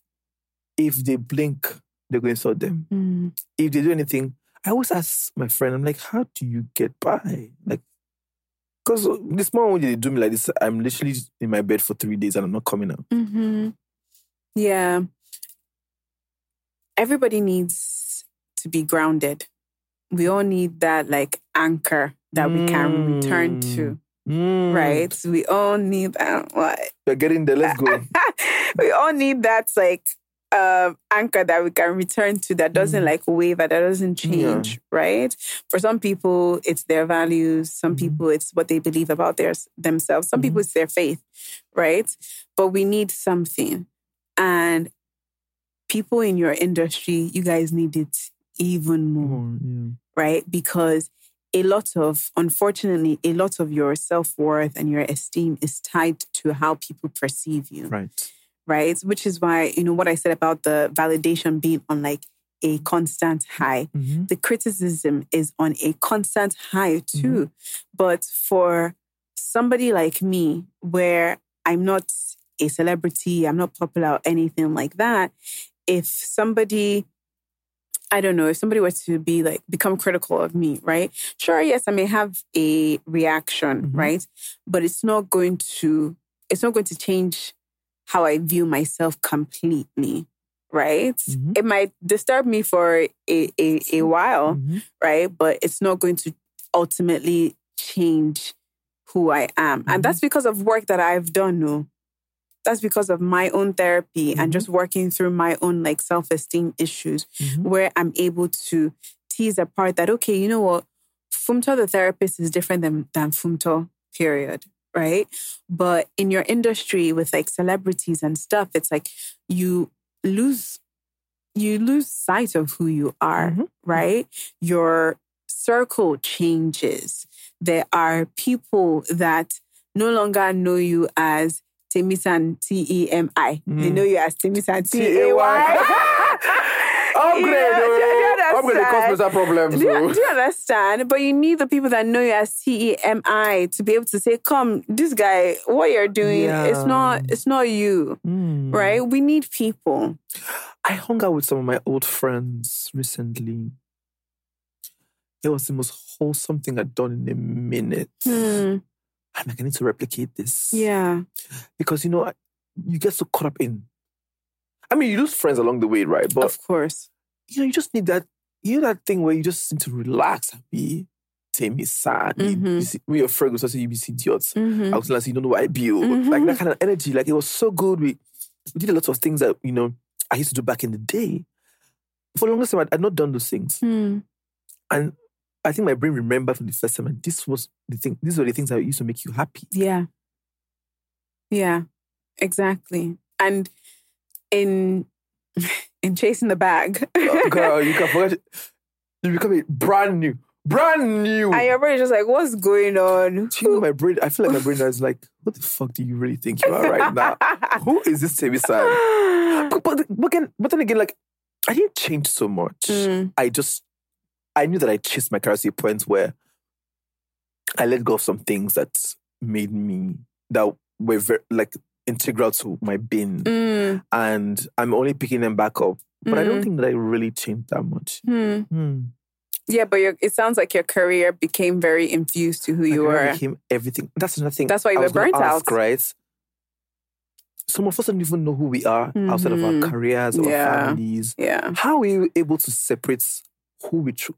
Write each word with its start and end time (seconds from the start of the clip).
if 0.76 0.96
they 0.96 1.14
blink, 1.16 1.66
they're 2.08 2.20
going 2.20 2.34
to 2.34 2.38
insult 2.38 2.58
them. 2.58 2.86
Mm. 2.92 3.32
If 3.56 3.70
they 3.70 3.82
do 3.82 3.92
anything, 3.92 4.34
I 4.66 4.70
always 4.70 4.90
ask 4.90 5.30
my 5.36 5.46
friend, 5.48 5.74
I'm 5.74 5.84
like, 5.84 6.00
how 6.00 6.26
do 6.34 6.44
you 6.44 6.66
get 6.74 6.98
by? 7.00 7.50
Like, 7.64 7.80
because 8.84 9.06
this 9.30 9.52
morning 9.54 9.72
when 9.74 9.82
they 9.82 9.94
do 9.96 10.10
me 10.10 10.20
like 10.20 10.32
this, 10.32 10.50
I'm 10.60 10.80
literally 10.80 11.14
in 11.40 11.50
my 11.50 11.60
bed 11.62 11.80
for 11.82 11.94
three 11.94 12.16
days 12.16 12.34
and 12.34 12.44
I'm 12.46 12.52
not 12.52 12.64
coming 12.64 12.90
out. 12.90 13.04
hmm 13.10 13.68
Yeah. 14.54 15.02
Everybody 16.96 17.40
needs 17.40 18.24
to 18.58 18.68
be 18.68 18.82
grounded. 18.82 19.46
We 20.10 20.26
all 20.26 20.42
need 20.42 20.80
that 20.80 21.08
like 21.08 21.40
anchor 21.54 22.14
that 22.32 22.50
we 22.50 22.66
can 22.66 23.14
return 23.16 23.60
to, 23.60 23.98
Mm. 24.28 24.74
right? 24.74 25.18
We 25.24 25.44
all 25.46 25.78
need 25.78 26.12
that. 26.14 26.52
What? 26.54 26.78
We're 27.06 27.14
getting 27.14 27.46
there. 27.46 27.56
Let's 27.56 27.80
go. 27.80 28.02
we 28.78 28.90
all 28.92 29.12
need 29.12 29.42
that 29.44 29.70
like 29.76 30.06
uh, 30.52 30.92
anchor 31.12 31.44
that 31.44 31.62
we 31.64 31.70
can 31.70 31.94
return 31.94 32.38
to 32.40 32.54
that 32.56 32.72
doesn't 32.72 33.04
like 33.04 33.22
waver, 33.26 33.66
that 33.68 33.78
doesn't 33.80 34.22
Yeah. 34.24 34.30
change, 34.32 34.80
right? 34.92 35.34
For 35.68 35.78
some 35.78 35.98
people, 36.00 36.60
it's 36.64 36.82
their 36.84 37.06
values. 37.06 37.72
Some 37.72 37.94
people, 37.96 38.28
it's 38.28 38.50
what 38.52 38.66
they 38.68 38.80
believe 38.80 39.10
about 39.10 39.36
their 39.36 39.52
themselves. 39.78 40.28
Some 40.28 40.42
people, 40.42 40.60
it's 40.60 40.72
their 40.74 40.88
faith, 40.88 41.22
right? 41.74 42.14
But 42.56 42.68
we 42.68 42.84
need 42.84 43.10
something, 43.12 43.86
and 44.40 44.90
people 45.88 46.20
in 46.20 46.36
your 46.36 46.52
industry, 46.52 47.30
you 47.34 47.42
guys 47.42 47.72
need 47.72 47.94
it 47.96 48.16
even 48.58 49.12
more 49.12 49.56
yeah. 49.62 49.90
right? 50.16 50.50
Because 50.50 51.10
a 51.52 51.62
lot 51.64 51.96
of, 51.96 52.30
unfortunately, 52.36 53.18
a 53.24 53.32
lot 53.34 53.58
of 53.60 53.72
your 53.72 53.94
self 53.96 54.34
worth 54.38 54.76
and 54.76 54.88
your 54.90 55.02
esteem 55.02 55.58
is 55.60 55.80
tied 55.80 56.20
to 56.34 56.54
how 56.54 56.76
people 56.76 57.10
perceive 57.20 57.68
you, 57.70 57.88
Right. 57.88 58.32
right? 58.66 58.98
Which 59.02 59.26
is 59.26 59.40
why, 59.40 59.72
you 59.76 59.84
know, 59.84 59.92
what 59.92 60.08
I 60.08 60.14
said 60.14 60.32
about 60.32 60.62
the 60.62 60.90
validation 60.94 61.60
being 61.60 61.82
on 61.88 62.02
like 62.02 62.24
a 62.62 62.78
constant 62.78 63.44
high. 63.58 63.88
Mhm. 63.96 64.28
The 64.28 64.36
criticism 64.36 65.26
is 65.32 65.52
on 65.58 65.74
a 65.82 65.92
constant 65.94 66.54
high 66.70 67.00
too. 67.00 67.50
But 67.96 68.24
for 68.24 68.94
somebody 69.34 69.92
like 69.92 70.22
me, 70.22 70.66
where 70.80 71.38
I'm 71.66 71.84
not 71.84 72.12
a 72.60 72.68
celebrity, 72.68 73.46
I'm 73.46 73.56
not 73.56 73.76
popular 73.78 74.12
or 74.14 74.20
anything 74.24 74.74
like 74.74 74.96
that, 74.96 75.32
if 75.86 76.06
somebody 76.06 77.06
I 78.12 78.20
don't 78.20 78.34
know, 78.34 78.48
if 78.48 78.56
somebody 78.56 78.80
were 78.80 78.90
to 78.90 79.18
be 79.20 79.42
like 79.42 79.62
become 79.70 79.96
critical 79.96 80.40
of 80.40 80.54
me, 80.54 80.80
right? 80.82 81.12
Sure, 81.38 81.60
yes, 81.62 81.84
I 81.86 81.92
may 81.92 82.06
have 82.06 82.42
a 82.56 82.98
reaction, 83.06 83.92
right? 83.92 84.26
But 84.66 84.82
it's 84.82 85.04
not 85.04 85.30
going 85.30 85.58
to 85.78 86.16
it's 86.48 86.62
not 86.62 86.72
going 86.72 86.86
to 86.86 86.96
change 86.96 87.54
how 88.06 88.24
I 88.24 88.38
view 88.38 88.66
myself 88.66 89.20
completely, 89.22 90.26
right? 90.72 91.14
Mhm. 91.16 91.56
It 91.56 91.64
might 91.64 91.92
disturb 92.04 92.46
me 92.46 92.62
for 92.62 93.06
a, 93.28 93.50
a, 93.60 93.80
a 93.92 94.02
while, 94.02 94.56
Mhm. 94.56 94.82
right? 95.02 95.28
But 95.38 95.58
it's 95.62 95.80
not 95.80 96.00
going 96.00 96.16
to 96.16 96.34
ultimately 96.74 97.54
change 97.78 98.54
who 99.14 99.30
I 99.30 99.48
am. 99.56 99.84
And 99.86 100.02
that's 100.02 100.20
because 100.20 100.46
of 100.46 100.62
work 100.62 100.86
that 100.86 100.98
I've 100.98 101.32
done, 101.32 101.60
no. 101.60 101.86
That's 102.64 102.80
because 102.80 103.10
of 103.10 103.20
my 103.20 103.48
own 103.50 103.74
therapy 103.74 104.32
and 104.32 104.40
mm-hmm. 104.40 104.50
just 104.50 104.68
working 104.68 105.10
through 105.10 105.30
my 105.30 105.56
own 105.62 105.82
like 105.82 106.00
self-esteem 106.00 106.74
issues 106.78 107.26
mm-hmm. 107.38 107.62
where 107.62 107.90
I'm 107.96 108.12
able 108.16 108.48
to 108.48 108.92
tease 109.30 109.58
apart 109.58 109.96
that, 109.96 110.10
okay, 110.10 110.36
you 110.36 110.48
know 110.48 110.60
what? 110.60 110.84
Funmto 111.32 111.76
the 111.76 111.86
therapist 111.86 112.38
is 112.38 112.50
different 112.50 112.82
than, 112.82 113.08
than 113.14 113.30
Funmto, 113.30 113.88
period. 114.16 114.64
Right. 114.94 115.28
But 115.68 116.08
in 116.16 116.30
your 116.30 116.44
industry 116.48 117.12
with 117.12 117.32
like 117.32 117.48
celebrities 117.48 118.22
and 118.22 118.36
stuff, 118.36 118.68
it's 118.74 118.90
like 118.90 119.08
you 119.48 119.90
lose 120.24 120.80
you 121.54 121.78
lose 121.78 122.08
sight 122.08 122.54
of 122.54 122.72
who 122.72 122.86
you 122.86 123.14
are, 123.20 123.50
mm-hmm. 123.50 123.64
right? 123.84 124.26
Your 124.60 125.18
circle 125.48 126.16
changes. 126.16 127.26
There 127.60 127.84
are 127.92 128.26
people 128.36 129.04
that 129.10 129.60
no 129.94 130.10
longer 130.10 130.52
know 130.52 130.76
you 130.76 131.08
as 131.16 131.62
Temisan 131.94 132.58
T 132.60 132.86
E 132.88 133.10
M 133.10 133.30
I. 133.36 133.60
They 133.66 133.90
know 133.90 134.02
you 134.04 134.16
as 134.18 134.34
Temisan 134.34 134.88
T 134.90 135.00
A 135.20 135.34
Y. 135.34 135.86
Upgrade, 137.20 137.44
You 137.44 137.50
know, 137.50 137.76
do 137.76 137.82
you- 137.82 137.98
do 137.98 138.06
you 138.06 138.36
oh. 138.52 138.58
Upgrade 138.58 138.76
the 138.78 138.84
cosmos 138.90 139.32
problems. 139.32 139.74
Do 139.76 139.80
you, 139.82 139.90
oh. 139.90 140.12
do 140.12 140.20
you 140.20 140.26
understand? 140.26 141.08
But 141.08 141.20
you 141.20 141.32
need 141.32 141.58
the 141.58 141.66
people 141.66 141.90
that 141.90 142.06
know 142.06 142.20
you 142.20 142.32
as 142.32 142.54
T 142.62 142.92
E 142.92 142.96
M 143.04 143.20
I 143.24 143.68
to 143.72 143.82
be 143.82 143.94
able 143.94 144.06
to 144.06 144.18
say, 144.20 144.38
"Come, 144.38 144.82
this 144.88 145.12
guy, 145.14 145.56
what 145.66 145.90
you're 145.90 146.08
doing, 146.08 146.44
it's 146.48 146.84
not, 146.84 147.22
it's 147.30 147.46
not 147.46 147.68
you, 147.68 148.18
Mm. 148.26 148.72
right? 148.74 149.06
We 149.06 149.20
need 149.20 149.50
people." 149.50 150.18
I 150.84 150.94
hung 150.94 151.22
out 151.22 151.34
with 151.34 151.44
some 151.44 151.58
of 151.58 151.64
my 151.64 151.78
old 151.84 152.04
friends 152.04 152.90
recently. 152.94 153.70
It 155.42 155.48
was 155.48 155.66
the 155.66 155.72
most 155.72 155.92
wholesome 156.18 156.60
thing 156.60 156.78
I'd 156.78 156.94
done 156.94 157.12
in 157.12 157.28
a 157.28 157.34
minute. 157.34 158.10
Hmm. 158.24 158.76
I'm 159.34 159.46
like, 159.48 159.60
I 159.60 159.64
need 159.64 159.74
to 159.74 159.84
replicate 159.84 160.34
this. 160.34 160.72
Yeah, 160.72 161.22
Because, 161.78 162.04
you 162.04 162.10
know, 162.10 162.32
you 162.86 162.98
get 162.98 163.14
so 163.14 163.24
caught 163.26 163.46
up 163.46 163.56
in. 163.60 163.84
I 164.90 164.94
mean, 164.96 165.10
you 165.10 165.18
lose 165.20 165.34
friends 165.34 165.58
along 165.58 165.80
the 165.80 165.88
way, 165.88 166.04
right? 166.04 166.32
But, 166.34 166.44
of 166.44 166.60
course. 166.62 167.10
you 167.48 167.60
know, 167.62 167.66
you 167.66 167.72
just 167.72 167.92
need 167.94 168.06
that, 168.06 168.26
you 168.62 168.80
know, 168.80 168.88
that 168.88 169.04
thing 169.06 169.22
where 169.22 169.34
you 169.34 169.42
just 169.42 169.72
need 169.72 169.80
to 169.82 169.90
relax 169.92 170.52
and 170.52 170.62
be, 170.70 171.06
take 171.52 171.74
me 171.74 171.84
sad. 171.84 172.34
You- 172.38 172.56
Mhm. 172.56 172.74
You, 172.76 172.82
see, 172.82 173.00
we 173.06 173.22
are 173.22 173.28
friends, 173.28 173.62
also 173.62 173.78
you 173.78 173.88
be 173.88 173.96
idiots. 174.08 174.54
Mhm. 174.54 174.92
I 174.92 174.96
was 174.96 175.10
like, 175.10 175.26
you 175.26 175.32
don't 175.32 175.42
know 175.44 175.48
what 175.50 175.60
I 175.62 175.66
build. 175.68 176.04
Mhm. 176.04 176.28
Like 176.28 176.44
that 176.46 176.58
kind 176.58 176.70
of 176.70 176.76
energy. 176.80 177.12
Like 177.12 177.28
it 177.28 177.32
was 177.32 177.46
so 177.48 177.70
good. 177.70 178.00
We, 178.00 178.18
we 178.74 178.78
did 178.78 178.90
a 178.90 178.92
lot 178.94 179.08
of 179.08 179.16
things 179.18 179.40
that, 179.40 179.56
you 179.62 179.72
know, 179.72 179.94
I 180.30 180.36
used 180.36 180.50
to 180.50 180.54
do 180.54 180.62
back 180.62 180.84
in 180.84 180.92
the 180.92 180.98
day. 180.98 181.44
For 182.36 182.46
the 182.46 182.52
longest 182.52 182.70
time, 182.72 182.80
I'd, 182.82 182.94
I'd 182.94 183.00
not 183.00 183.14
done 183.16 183.32
those 183.32 183.48
things. 183.48 183.78
Hmm. 183.80 184.18
And 184.90 185.12
I 185.64 185.72
think 185.72 185.86
my 185.86 185.94
brain 185.94 186.12
remembered 186.12 186.56
from 186.56 186.66
the 186.66 186.72
first 186.72 186.96
time, 186.96 187.06
and 187.06 187.22
this 187.22 187.46
was 187.46 187.68
the 187.88 187.96
thing, 187.98 188.18
these 188.22 188.38
were 188.38 188.44
the 188.44 188.52
things 188.52 188.70
that 188.70 188.82
used 188.82 188.98
to 188.98 189.04
make 189.04 189.24
you 189.24 189.32
happy. 189.32 189.66
Yeah. 189.70 190.06
Yeah, 191.50 191.82
exactly. 192.38 193.18
And 193.38 193.68
in 194.50 195.06
in 196.02 196.14
chasing 196.16 196.48
the 196.48 196.56
bag, 196.56 197.08
Oh, 197.16 197.48
Girl, 197.50 197.82
you 197.82 197.94
can 197.94 198.08
forget 198.08 198.32
it. 198.34 198.42
You 199.22 199.32
become 199.32 199.52
a 199.52 199.62
brand 199.68 200.20
new, 200.20 200.38
brand 200.64 201.22
new. 201.24 201.52
and 201.52 201.62
your 201.66 201.78
brain 201.78 201.94
is 201.96 202.00
just 202.02 202.12
like, 202.12 202.26
"What's 202.26 202.54
going 202.54 202.96
on?" 202.96 203.48
Do 203.48 203.58
you 203.60 203.74
know 203.74 203.80
my 203.80 203.92
brain? 203.92 204.16
I 204.22 204.28
feel 204.30 204.46
like 204.46 204.54
my 204.54 204.62
brain 204.62 204.80
is 204.80 205.00
like, 205.02 205.26
what 205.42 205.54
the 205.56 205.60
fuck 205.62 205.92
do 205.92 206.02
you 206.04 206.16
really 206.16 206.36
think 206.36 206.64
you 206.64 206.72
are 206.72 206.90
right 206.90 207.12
now? 207.12 207.36
Who 207.84 208.00
is 208.06 208.20
this 208.20 208.36
Temisan? 208.36 208.86
But, 209.70 209.82
but, 209.84 210.06
but, 210.08 210.26
again, 210.26 210.52
but 210.58 210.70
then 210.70 210.80
again, 210.80 210.96
like, 210.96 211.14
I 211.68 211.74
didn't 211.74 211.94
change 211.94 212.28
so 212.28 212.48
much. 212.48 212.74
Mm. 212.86 213.32
I 213.36 213.50
just, 213.50 213.82
I 214.60 214.66
knew 214.66 214.78
that 214.78 214.90
I 214.90 214.96
chased 214.98 215.32
my 215.32 215.38
career 215.38 215.56
to 215.56 215.68
a 215.68 215.72
point 215.72 216.02
where 216.02 216.34
I 217.78 217.86
let 217.86 218.04
go 218.04 218.14
of 218.14 218.22
some 218.22 218.38
things 218.38 218.74
that 218.74 219.14
made 219.40 219.72
me, 219.72 220.16
that 220.50 220.74
were 220.98 221.18
very, 221.18 221.40
like, 221.50 221.74
integral 222.06 222.50
to 222.52 222.78
my 222.82 222.96
being. 222.96 223.42
Mm. 223.44 224.02
And 224.12 224.66
I'm 224.76 224.92
only 224.94 225.14
picking 225.14 225.40
them 225.40 225.56
back 225.56 225.80
up. 225.80 225.98
But 226.22 226.36
I 226.38 226.44
don't 226.44 226.60
Mm. 226.60 226.62
think 226.64 226.76
that 226.80 226.86
I 226.86 226.90
really 226.90 227.30
changed 227.30 227.70
that 227.70 227.82
much. 227.82 228.20
Hmm. 228.26 229.04
Yeah, 229.66 229.84
but 229.86 229.96
your, 229.96 230.16
it 230.20 230.32
sounds 230.34 230.58
like 230.58 230.74
your 230.74 230.82
career 230.82 231.32
became 231.32 231.80
very 231.80 232.10
infused 232.12 232.64
to 232.64 232.74
who 232.74 232.82
My 232.82 232.94
you 232.94 233.02
were. 233.04 233.32
became 233.32 233.58
everything. 233.70 234.10
That's 234.16 234.36
another 234.36 234.50
thing. 234.54 234.66
That's 234.66 234.84
why 234.84 234.90
you 234.92 234.98
I 234.98 235.02
were 235.02 235.10
burnt 235.10 235.34
ask, 235.36 235.70
out. 235.70 235.70
right? 235.74 236.14
Some 237.68 237.86
of 237.86 237.98
us 237.98 238.06
don't 238.06 238.20
even 238.20 238.42
know 238.44 238.54
who 238.54 238.64
we 238.66 238.84
are 238.84 239.12
outside 239.16 239.52
of 239.52 239.62
our 239.64 239.72
Mhm. 239.72 239.88
careers, 239.90 240.38
our 240.38 240.44
Yeah. 240.50 240.86
families. 240.86 241.34
Yeah. 241.38 241.72
How 241.76 241.94
are 241.94 241.98
we 242.00 242.30
able 242.34 242.58
to 242.58 242.70
separate 242.70 243.24
who 243.84 243.98
we 243.98 244.12
tru- 244.12 244.34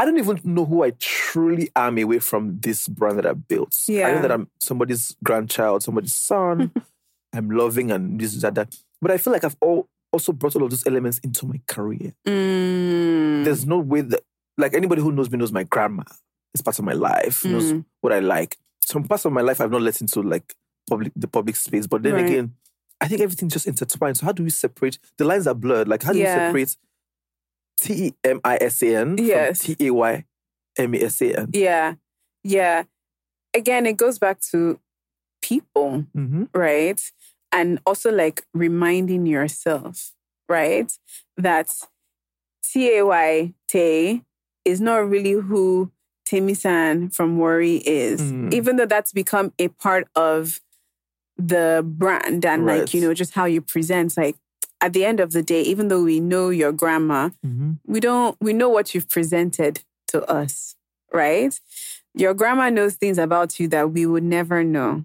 I 0.00 0.06
don't 0.06 0.16
even 0.18 0.40
know 0.44 0.64
who 0.64 0.82
I 0.82 0.92
truly 0.98 1.70
am 1.76 1.98
away 1.98 2.20
from 2.20 2.58
this 2.60 2.88
brand 2.88 3.18
that 3.18 3.26
I 3.26 3.34
built. 3.34 3.76
I 3.86 3.92
know 4.12 4.22
that 4.22 4.32
I'm 4.32 4.48
somebody's 4.62 5.14
grandchild, 5.22 5.82
somebody's 5.82 6.14
son. 6.14 6.72
I'm 7.34 7.50
loving 7.50 7.90
and 7.92 8.18
this, 8.18 8.34
that, 8.40 8.54
that. 8.54 8.74
But 9.02 9.10
I 9.10 9.18
feel 9.18 9.32
like 9.34 9.44
I've 9.44 9.56
all, 9.60 9.88
also 10.10 10.32
brought 10.32 10.56
all 10.56 10.64
of 10.64 10.70
those 10.70 10.86
elements 10.86 11.18
into 11.18 11.44
my 11.46 11.60
career. 11.68 12.14
Mm. 12.26 13.44
There's 13.44 13.66
no 13.66 13.78
way 13.78 14.00
that, 14.00 14.22
like 14.56 14.72
anybody 14.74 15.02
who 15.02 15.12
knows 15.12 15.30
me 15.30 15.36
knows 15.36 15.52
my 15.52 15.64
grandma 15.64 16.02
is 16.54 16.62
part 16.62 16.78
of 16.78 16.84
my 16.86 16.94
life, 16.94 17.44
knows 17.44 17.72
Mm. 17.72 17.84
what 18.00 18.14
I 18.14 18.20
like. 18.20 18.56
Some 18.84 19.04
parts 19.04 19.26
of 19.26 19.32
my 19.32 19.42
life 19.42 19.60
I've 19.60 19.70
not 19.70 19.82
let 19.82 20.00
into 20.00 20.22
like 20.22 20.54
public 20.88 21.12
the 21.14 21.28
public 21.28 21.56
space. 21.56 21.86
But 21.86 22.02
then 22.02 22.14
Right. 22.14 22.24
again, 22.24 22.54
I 23.02 23.06
think 23.06 23.20
everything's 23.20 23.52
just 23.52 23.66
intertwined. 23.66 24.16
So 24.16 24.24
how 24.24 24.32
do 24.32 24.42
we 24.44 24.50
separate? 24.50 24.98
The 25.18 25.24
lines 25.26 25.46
are 25.46 25.54
blurred. 25.54 25.88
Like 25.88 26.02
how 26.02 26.12
do 26.14 26.18
Yeah. 26.18 26.34
you 26.34 26.46
separate 26.48 26.76
T 27.80 28.06
E 28.06 28.12
M 28.24 28.40
I 28.44 28.58
S 28.60 28.82
A 28.82 28.96
N 28.96 29.16
Yes. 29.18 29.60
T 29.60 29.76
A 29.80 29.90
Y 29.90 30.24
M 30.78 30.94
E 30.94 31.02
S 31.02 31.20
A 31.22 31.40
N? 31.40 31.50
Yeah. 31.52 31.94
Yeah. 32.44 32.84
Again, 33.54 33.86
it 33.86 33.96
goes 33.96 34.18
back 34.18 34.40
to 34.52 34.78
people, 35.42 36.04
Mm-hmm. 36.16 36.44
right? 36.54 37.00
And 37.52 37.80
also 37.84 38.12
like 38.12 38.44
reminding 38.54 39.26
yourself, 39.26 40.12
right? 40.48 40.92
That 41.36 41.70
T 42.64 42.96
A 42.98 43.04
Y 43.04 43.54
Tay 43.68 44.22
is 44.64 44.80
not 44.80 45.08
really 45.08 45.32
who 45.32 45.90
Temisan 46.28 47.12
from 47.12 47.38
Warri 47.38 47.78
is, 47.78 48.20
Mm. 48.22 48.54
even 48.54 48.76
though 48.76 48.86
that's 48.86 49.12
become 49.12 49.52
a 49.58 49.66
part 49.68 50.06
of 50.14 50.60
the 51.36 51.82
brand 51.84 52.44
and 52.44 52.66
like, 52.66 52.94
you 52.94 53.00
know, 53.00 53.14
just 53.14 53.32
how 53.34 53.46
you 53.46 53.60
present. 53.62 54.16
Like 54.16 54.36
at 54.80 54.92
the 54.92 55.04
end 55.04 55.20
of 55.20 55.32
the 55.32 55.42
day, 55.42 55.62
even 55.62 55.88
though 55.88 56.02
we 56.02 56.20
know 56.20 56.50
your 56.50 56.72
grandma, 56.72 57.30
Mm-hmm. 57.46 57.72
we 57.86 58.00
don't 58.00 58.36
we 58.40 58.52
know 58.52 58.68
what 58.68 58.94
you've 58.94 59.08
presented 59.10 59.82
to 60.08 60.24
us, 60.30 60.74
right? 61.12 61.58
Your 62.14 62.34
grandma 62.34 62.70
knows 62.70 62.94
things 62.96 63.18
about 63.18 63.60
you 63.60 63.68
that 63.68 63.92
we 63.92 64.04
would 64.06 64.24
never 64.24 64.64
know, 64.64 65.04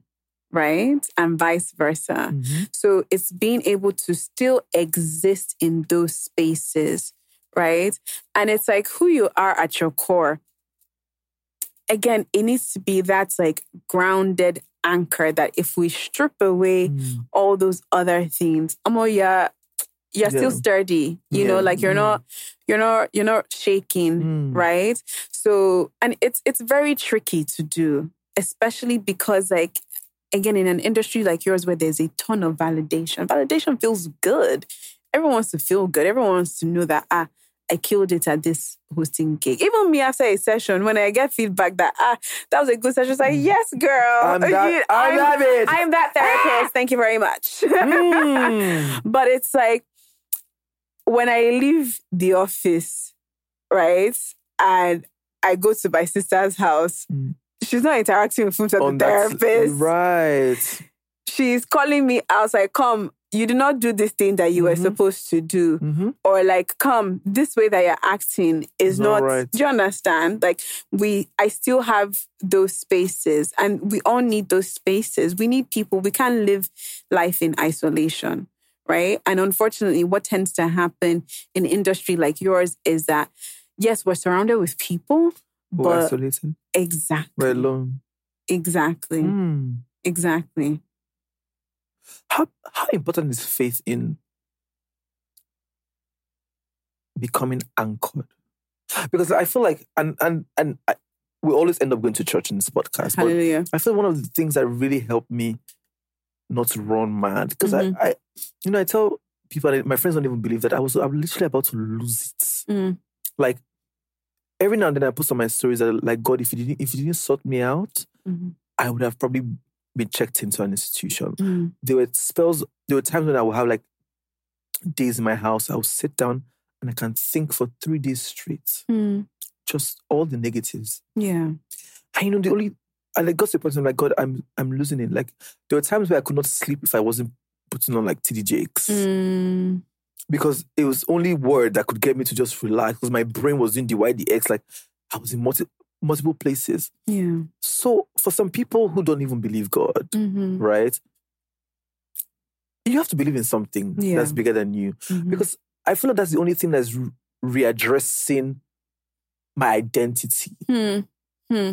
right? 0.51 1.05
And 1.17 1.37
vice 1.37 1.71
versa. 1.71 2.31
Mm-hmm. 2.33 2.63
So 2.73 3.05
it's 3.11 3.31
being 3.31 3.61
able 3.65 3.91
to 3.91 4.13
still 4.15 4.61
exist 4.73 5.55
in 5.59 5.85
those 5.89 6.15
spaces, 6.15 7.13
right? 7.55 7.97
And 8.33 8.49
it's 8.49 8.67
like 8.67 8.87
who 8.89 9.07
you 9.07 9.29
are 9.35 9.57
at 9.59 9.79
your 9.79 9.91
core. 9.91 10.39
Again, 11.89 12.25
it 12.33 12.43
needs 12.43 12.73
to 12.73 12.79
be 12.79 13.01
that 13.01 13.35
like 13.37 13.63
grounded 13.87 14.63
anchor 14.83 15.31
that 15.31 15.51
if 15.57 15.77
we 15.77 15.89
strip 15.89 16.33
away 16.41 16.89
Mm. 16.89 17.27
all 17.31 17.57
those 17.57 17.81
other 17.91 18.25
things, 18.25 18.77
yeah, 18.87 19.49
you're 20.15 20.25
Yeah. 20.31 20.37
still 20.37 20.51
sturdy. 20.51 21.19
You 21.31 21.41
Yeah. 21.41 21.47
know, 21.47 21.59
like 21.59 21.81
you're 21.81 21.93
Mm. 21.93 21.95
not, 22.05 22.23
you're 22.67 22.77
not, 22.77 23.09
you're 23.13 23.25
not 23.25 23.45
shaking, 23.53 24.21
Mm. 24.21 24.55
right? 24.55 25.01
So, 25.31 25.91
and 26.01 26.15
it's 26.21 26.41
it's 26.45 26.61
very 26.61 26.95
tricky 26.95 27.43
to 27.43 27.63
do, 27.63 28.09
especially 28.37 28.97
because 28.97 29.51
like 29.51 29.79
again 30.33 30.57
in 30.57 30.67
an 30.67 30.79
industry 30.79 31.23
like 31.23 31.45
yours 31.45 31.65
where 31.65 31.75
there's 31.75 31.99
a 31.99 32.07
ton 32.17 32.43
of 32.43 32.55
validation. 32.57 33.27
Validation 33.27 33.79
feels 33.79 34.07
good. 34.21 34.65
Everyone 35.13 35.33
wants 35.35 35.51
to 35.51 35.59
feel 35.59 35.87
good. 35.87 36.05
Everyone 36.07 36.31
wants 36.31 36.59
to 36.59 36.65
know 36.65 36.85
that 36.85 37.05
ah, 37.11 37.27
I 37.71 37.77
killed 37.77 38.11
it 38.11 38.27
at 38.27 38.43
this 38.43 38.77
hosting 38.93 39.37
gig. 39.37 39.59
Even 39.61 39.89
me 39.89 39.99
after 40.01 40.23
a 40.23 40.35
session, 40.37 40.83
when 40.83 40.97
I 40.97 41.09
get 41.11 41.33
feedback 41.33 41.77
that 41.77 41.93
ah, 41.99 42.17
that 42.51 42.59
was 42.59 42.69
a 42.69 42.75
good 42.77 42.93
session, 42.93 43.11
it's 43.11 43.19
like, 43.19 43.33
yes, 43.37 43.73
girl. 43.79 44.23
Mm. 44.23 44.33
I'm 44.33 44.41
that- 44.41 44.71
You- 44.73 44.83
I'm 44.89 45.15
that 45.17 45.39
bitch." 45.39 45.65
I'm 45.69 45.91
that 45.91 46.11
therapist. 46.13 46.73
Thank 46.73 46.91
you 46.91 46.97
very 46.97 47.17
much. 47.17 47.63
Mm. 48.05 49.01
but 49.05 49.27
it's 49.27 49.53
like 49.53 49.83
when 51.05 51.29
I 51.29 51.41
leave 51.51 51.99
the 52.11 52.33
office, 52.33 53.13
right? 53.71 54.17
And 54.59 55.05
I 55.43 55.55
go 55.55 55.73
to 55.73 55.89
my 55.89 56.05
sister's 56.05 56.55
house, 56.57 57.05
Mm. 57.11 57.35
she's 57.63 57.83
not 57.83 57.97
interacting 57.99 58.45
with 58.45 58.57
the 58.57 58.79
On 58.81 58.97
that- 58.97 59.39
therapist. 59.39 59.79
right. 59.79 60.81
She's 61.27 61.65
calling 61.65 62.05
me 62.07 62.21
out 62.29 62.53
like, 62.53 62.73
come, 62.73 63.11
you 63.31 63.45
did 63.45 63.57
not 63.57 63.79
do 63.79 63.91
this 63.91 64.11
thing 64.11 64.37
that 64.37 64.53
you 64.53 64.63
were 64.63 64.75
Mhm. 64.75 64.81
supposed 64.81 65.29
to 65.31 65.41
do. 65.41 65.77
Mm-hmm. 65.79 66.09
Or 66.23 66.43
like, 66.43 66.77
come, 66.77 67.19
this 67.25 67.55
way 67.57 67.67
that 67.67 67.83
you're 67.83 67.97
acting 68.01 68.67
is 68.79 68.99
Not 68.99 69.21
not, 69.21 69.23
right. 69.23 69.51
do 69.51 69.57
you 69.59 69.65
understand? 69.65 70.41
Like 70.41 70.61
we 70.91 71.27
I 71.37 71.49
still 71.49 71.81
have 71.81 72.25
those 72.41 72.77
spaces 72.77 73.51
and 73.57 73.91
we 73.91 73.99
all 74.05 74.21
need 74.21 74.47
those 74.47 74.71
spaces. 74.71 75.35
We 75.35 75.47
need 75.47 75.69
people. 75.69 75.99
We 75.99 76.11
can't 76.11 76.45
live 76.45 76.69
life 77.11 77.41
in 77.41 77.55
isolation. 77.59 78.47
Right. 78.87 79.19
And 79.25 79.39
unfortunately, 79.39 80.03
what 80.03 80.23
tends 80.23 80.51
to 80.53 80.67
happen 80.67 81.25
in 81.55 81.65
industry 81.65 82.15
like 82.15 82.39
yours 82.39 82.77
is 82.85 83.07
that 83.07 83.31
yes, 83.77 84.05
we're 84.05 84.15
surrounded 84.15 84.57
with 84.57 84.77
people, 84.77 85.31
We're 85.71 85.83
but 85.83 86.05
isolated. 86.05 86.55
exactly. 86.73 87.31
We're 87.37 87.51
alone. 87.51 88.01
Exactly. 88.47 89.23
Mm. 89.23 89.77
Exactly. 90.03 90.81
How 92.29 92.47
how 92.73 92.87
important 92.93 93.31
is 93.31 93.43
faith 93.43 93.81
in 93.85 94.17
becoming 97.19 97.61
anchored? 97.77 98.27
Because 99.11 99.31
I 99.31 99.45
feel 99.45 99.63
like 99.63 99.87
and 99.97 100.15
and 100.21 100.45
and 100.57 100.77
I, 100.87 100.95
we 101.41 101.53
always 101.53 101.79
end 101.81 101.93
up 101.93 102.01
going 102.01 102.13
to 102.15 102.23
church 102.23 102.51
in 102.51 102.57
this 102.57 102.69
podcast, 102.69 103.15
but 103.15 103.27
Hallelujah. 103.27 103.65
I 103.73 103.77
feel 103.77 103.95
one 103.95 104.05
of 104.05 104.21
the 104.21 104.27
things 104.29 104.53
that 104.55 104.65
really 104.67 104.99
helped 104.99 105.31
me 105.31 105.57
not 106.49 106.67
to 106.69 106.81
run 106.81 107.19
mad 107.19 107.49
because 107.49 107.73
Mhm. 107.73 107.95
I, 107.99 108.09
I, 108.09 108.15
you 108.63 108.71
know, 108.71 108.79
I 108.79 108.83
tell 108.83 109.19
people, 109.49 109.83
my 109.85 109.95
friends 109.95 110.15
don't 110.15 110.25
even 110.25 110.41
believe 110.41 110.61
that 110.61 110.73
I 110.73 110.79
was, 110.79 110.95
I'm 110.95 111.19
literally 111.19 111.45
about 111.47 111.65
to 111.65 111.77
lose 111.77 112.33
it. 112.37 112.71
Mm. 112.71 112.97
Like 113.37 113.57
every 114.59 114.77
now 114.77 114.87
and 114.87 114.95
then, 114.95 115.03
I 115.03 115.11
post 115.11 115.31
on 115.31 115.37
my 115.37 115.47
stories 115.47 115.79
that 115.79 116.03
like 116.03 116.21
God, 116.23 116.41
if 116.41 116.53
you 116.53 116.57
didn't, 116.65 116.81
if 116.81 116.93
you 116.93 117.03
didn't 117.03 117.17
sort 117.17 117.43
me 117.45 117.61
out, 117.61 118.05
Mhm. 118.27 118.55
I 118.77 118.89
would 118.89 119.01
have 119.01 119.17
probably 119.19 119.41
been 119.95 120.09
checked 120.09 120.43
into 120.43 120.61
an 120.63 120.71
institution. 120.71 121.31
Mm. 121.37 121.71
There 121.81 121.95
were 121.97 122.07
spells, 122.11 122.63
there 122.87 122.95
were 122.95 123.01
times 123.01 123.27
when 123.27 123.35
I 123.35 123.41
would 123.41 123.55
have 123.55 123.67
like 123.67 123.83
days 124.93 125.17
in 125.17 125.23
my 125.23 125.35
house. 125.35 125.69
I 125.69 125.75
would 125.75 125.85
sit 125.85 126.15
down 126.17 126.43
and 126.81 126.89
I 126.91 126.93
can 126.93 127.13
think 127.13 127.53
for 127.53 127.71
three 127.81 127.99
days 127.99 128.21
straight, 128.21 128.83
Mm. 128.89 129.27
just 129.65 130.01
all 130.09 130.25
the 130.25 130.37
negatives. 130.37 131.01
Yeah. 131.15 131.53
And 132.15 132.21
you 132.21 132.31
know, 132.31 132.39
the 132.39 132.49
only 132.51 132.75
and 133.17 133.29
I 133.29 133.31
got 133.33 133.47
to 133.49 133.51
the 133.53 133.59
point 133.59 133.75
where 133.75 133.79
I'm 133.81 133.85
like, 133.85 133.97
God, 133.97 134.13
I'm 134.17 134.43
I'm 134.57 134.71
losing 134.71 134.99
it. 134.99 135.11
Like 135.11 135.33
there 135.69 135.77
were 135.77 135.81
times 135.81 136.09
where 136.09 136.17
I 136.19 136.21
could 136.21 136.35
not 136.35 136.45
sleep 136.45 136.79
if 136.83 136.93
I 136.95 136.99
wasn't 136.99 137.31
putting 137.71 137.95
on 137.95 138.05
like 138.05 138.21
TD 138.21 138.43
Jakes. 138.43 138.89
Mm. 138.89 139.81
Because 140.29 140.65
it 140.75 140.85
was 140.85 141.05
only 141.07 141.33
word 141.35 141.75
that 141.75 141.85
could 141.87 142.01
get 142.01 142.17
me 142.17 142.23
to 142.25 142.33
just 142.35 142.61
relax 142.63 142.97
because 142.97 143.11
my 143.11 143.23
brain 143.23 143.59
was 143.59 143.73
doing 143.73 143.87
the 143.87 143.95
YDX. 143.95 144.49
Like 144.49 144.61
I 145.13 145.17
was 145.19 145.33
in 145.33 145.41
multi, 145.43 145.65
multiple 146.01 146.33
places. 146.33 146.91
Yeah. 147.05 147.41
So 147.61 148.07
for 148.19 148.31
some 148.31 148.49
people 148.49 148.87
who 148.89 149.03
don't 149.03 149.21
even 149.21 149.39
believe 149.39 149.69
God, 149.69 150.09
Mm-hmm. 150.11 150.57
right? 150.57 150.99
You 152.85 152.97
have 152.97 153.07
to 153.09 153.15
believe 153.15 153.35
in 153.35 153.43
something 153.43 153.95
Yeah. 153.99 154.17
that's 154.17 154.31
bigger 154.31 154.53
than 154.53 154.73
you. 154.73 154.93
Mhm. 155.09 155.29
Because 155.29 155.57
I 155.85 155.95
feel 155.95 156.09
like 156.09 156.17
that's 156.17 156.31
the 156.31 156.39
only 156.39 156.53
thing 156.55 156.71
that's 156.71 156.93
re- 156.93 157.11
readdressing 157.43 158.57
my 159.55 159.73
identity. 159.75 160.51
Hmm. 160.67 160.99
Hmm. 161.51 161.71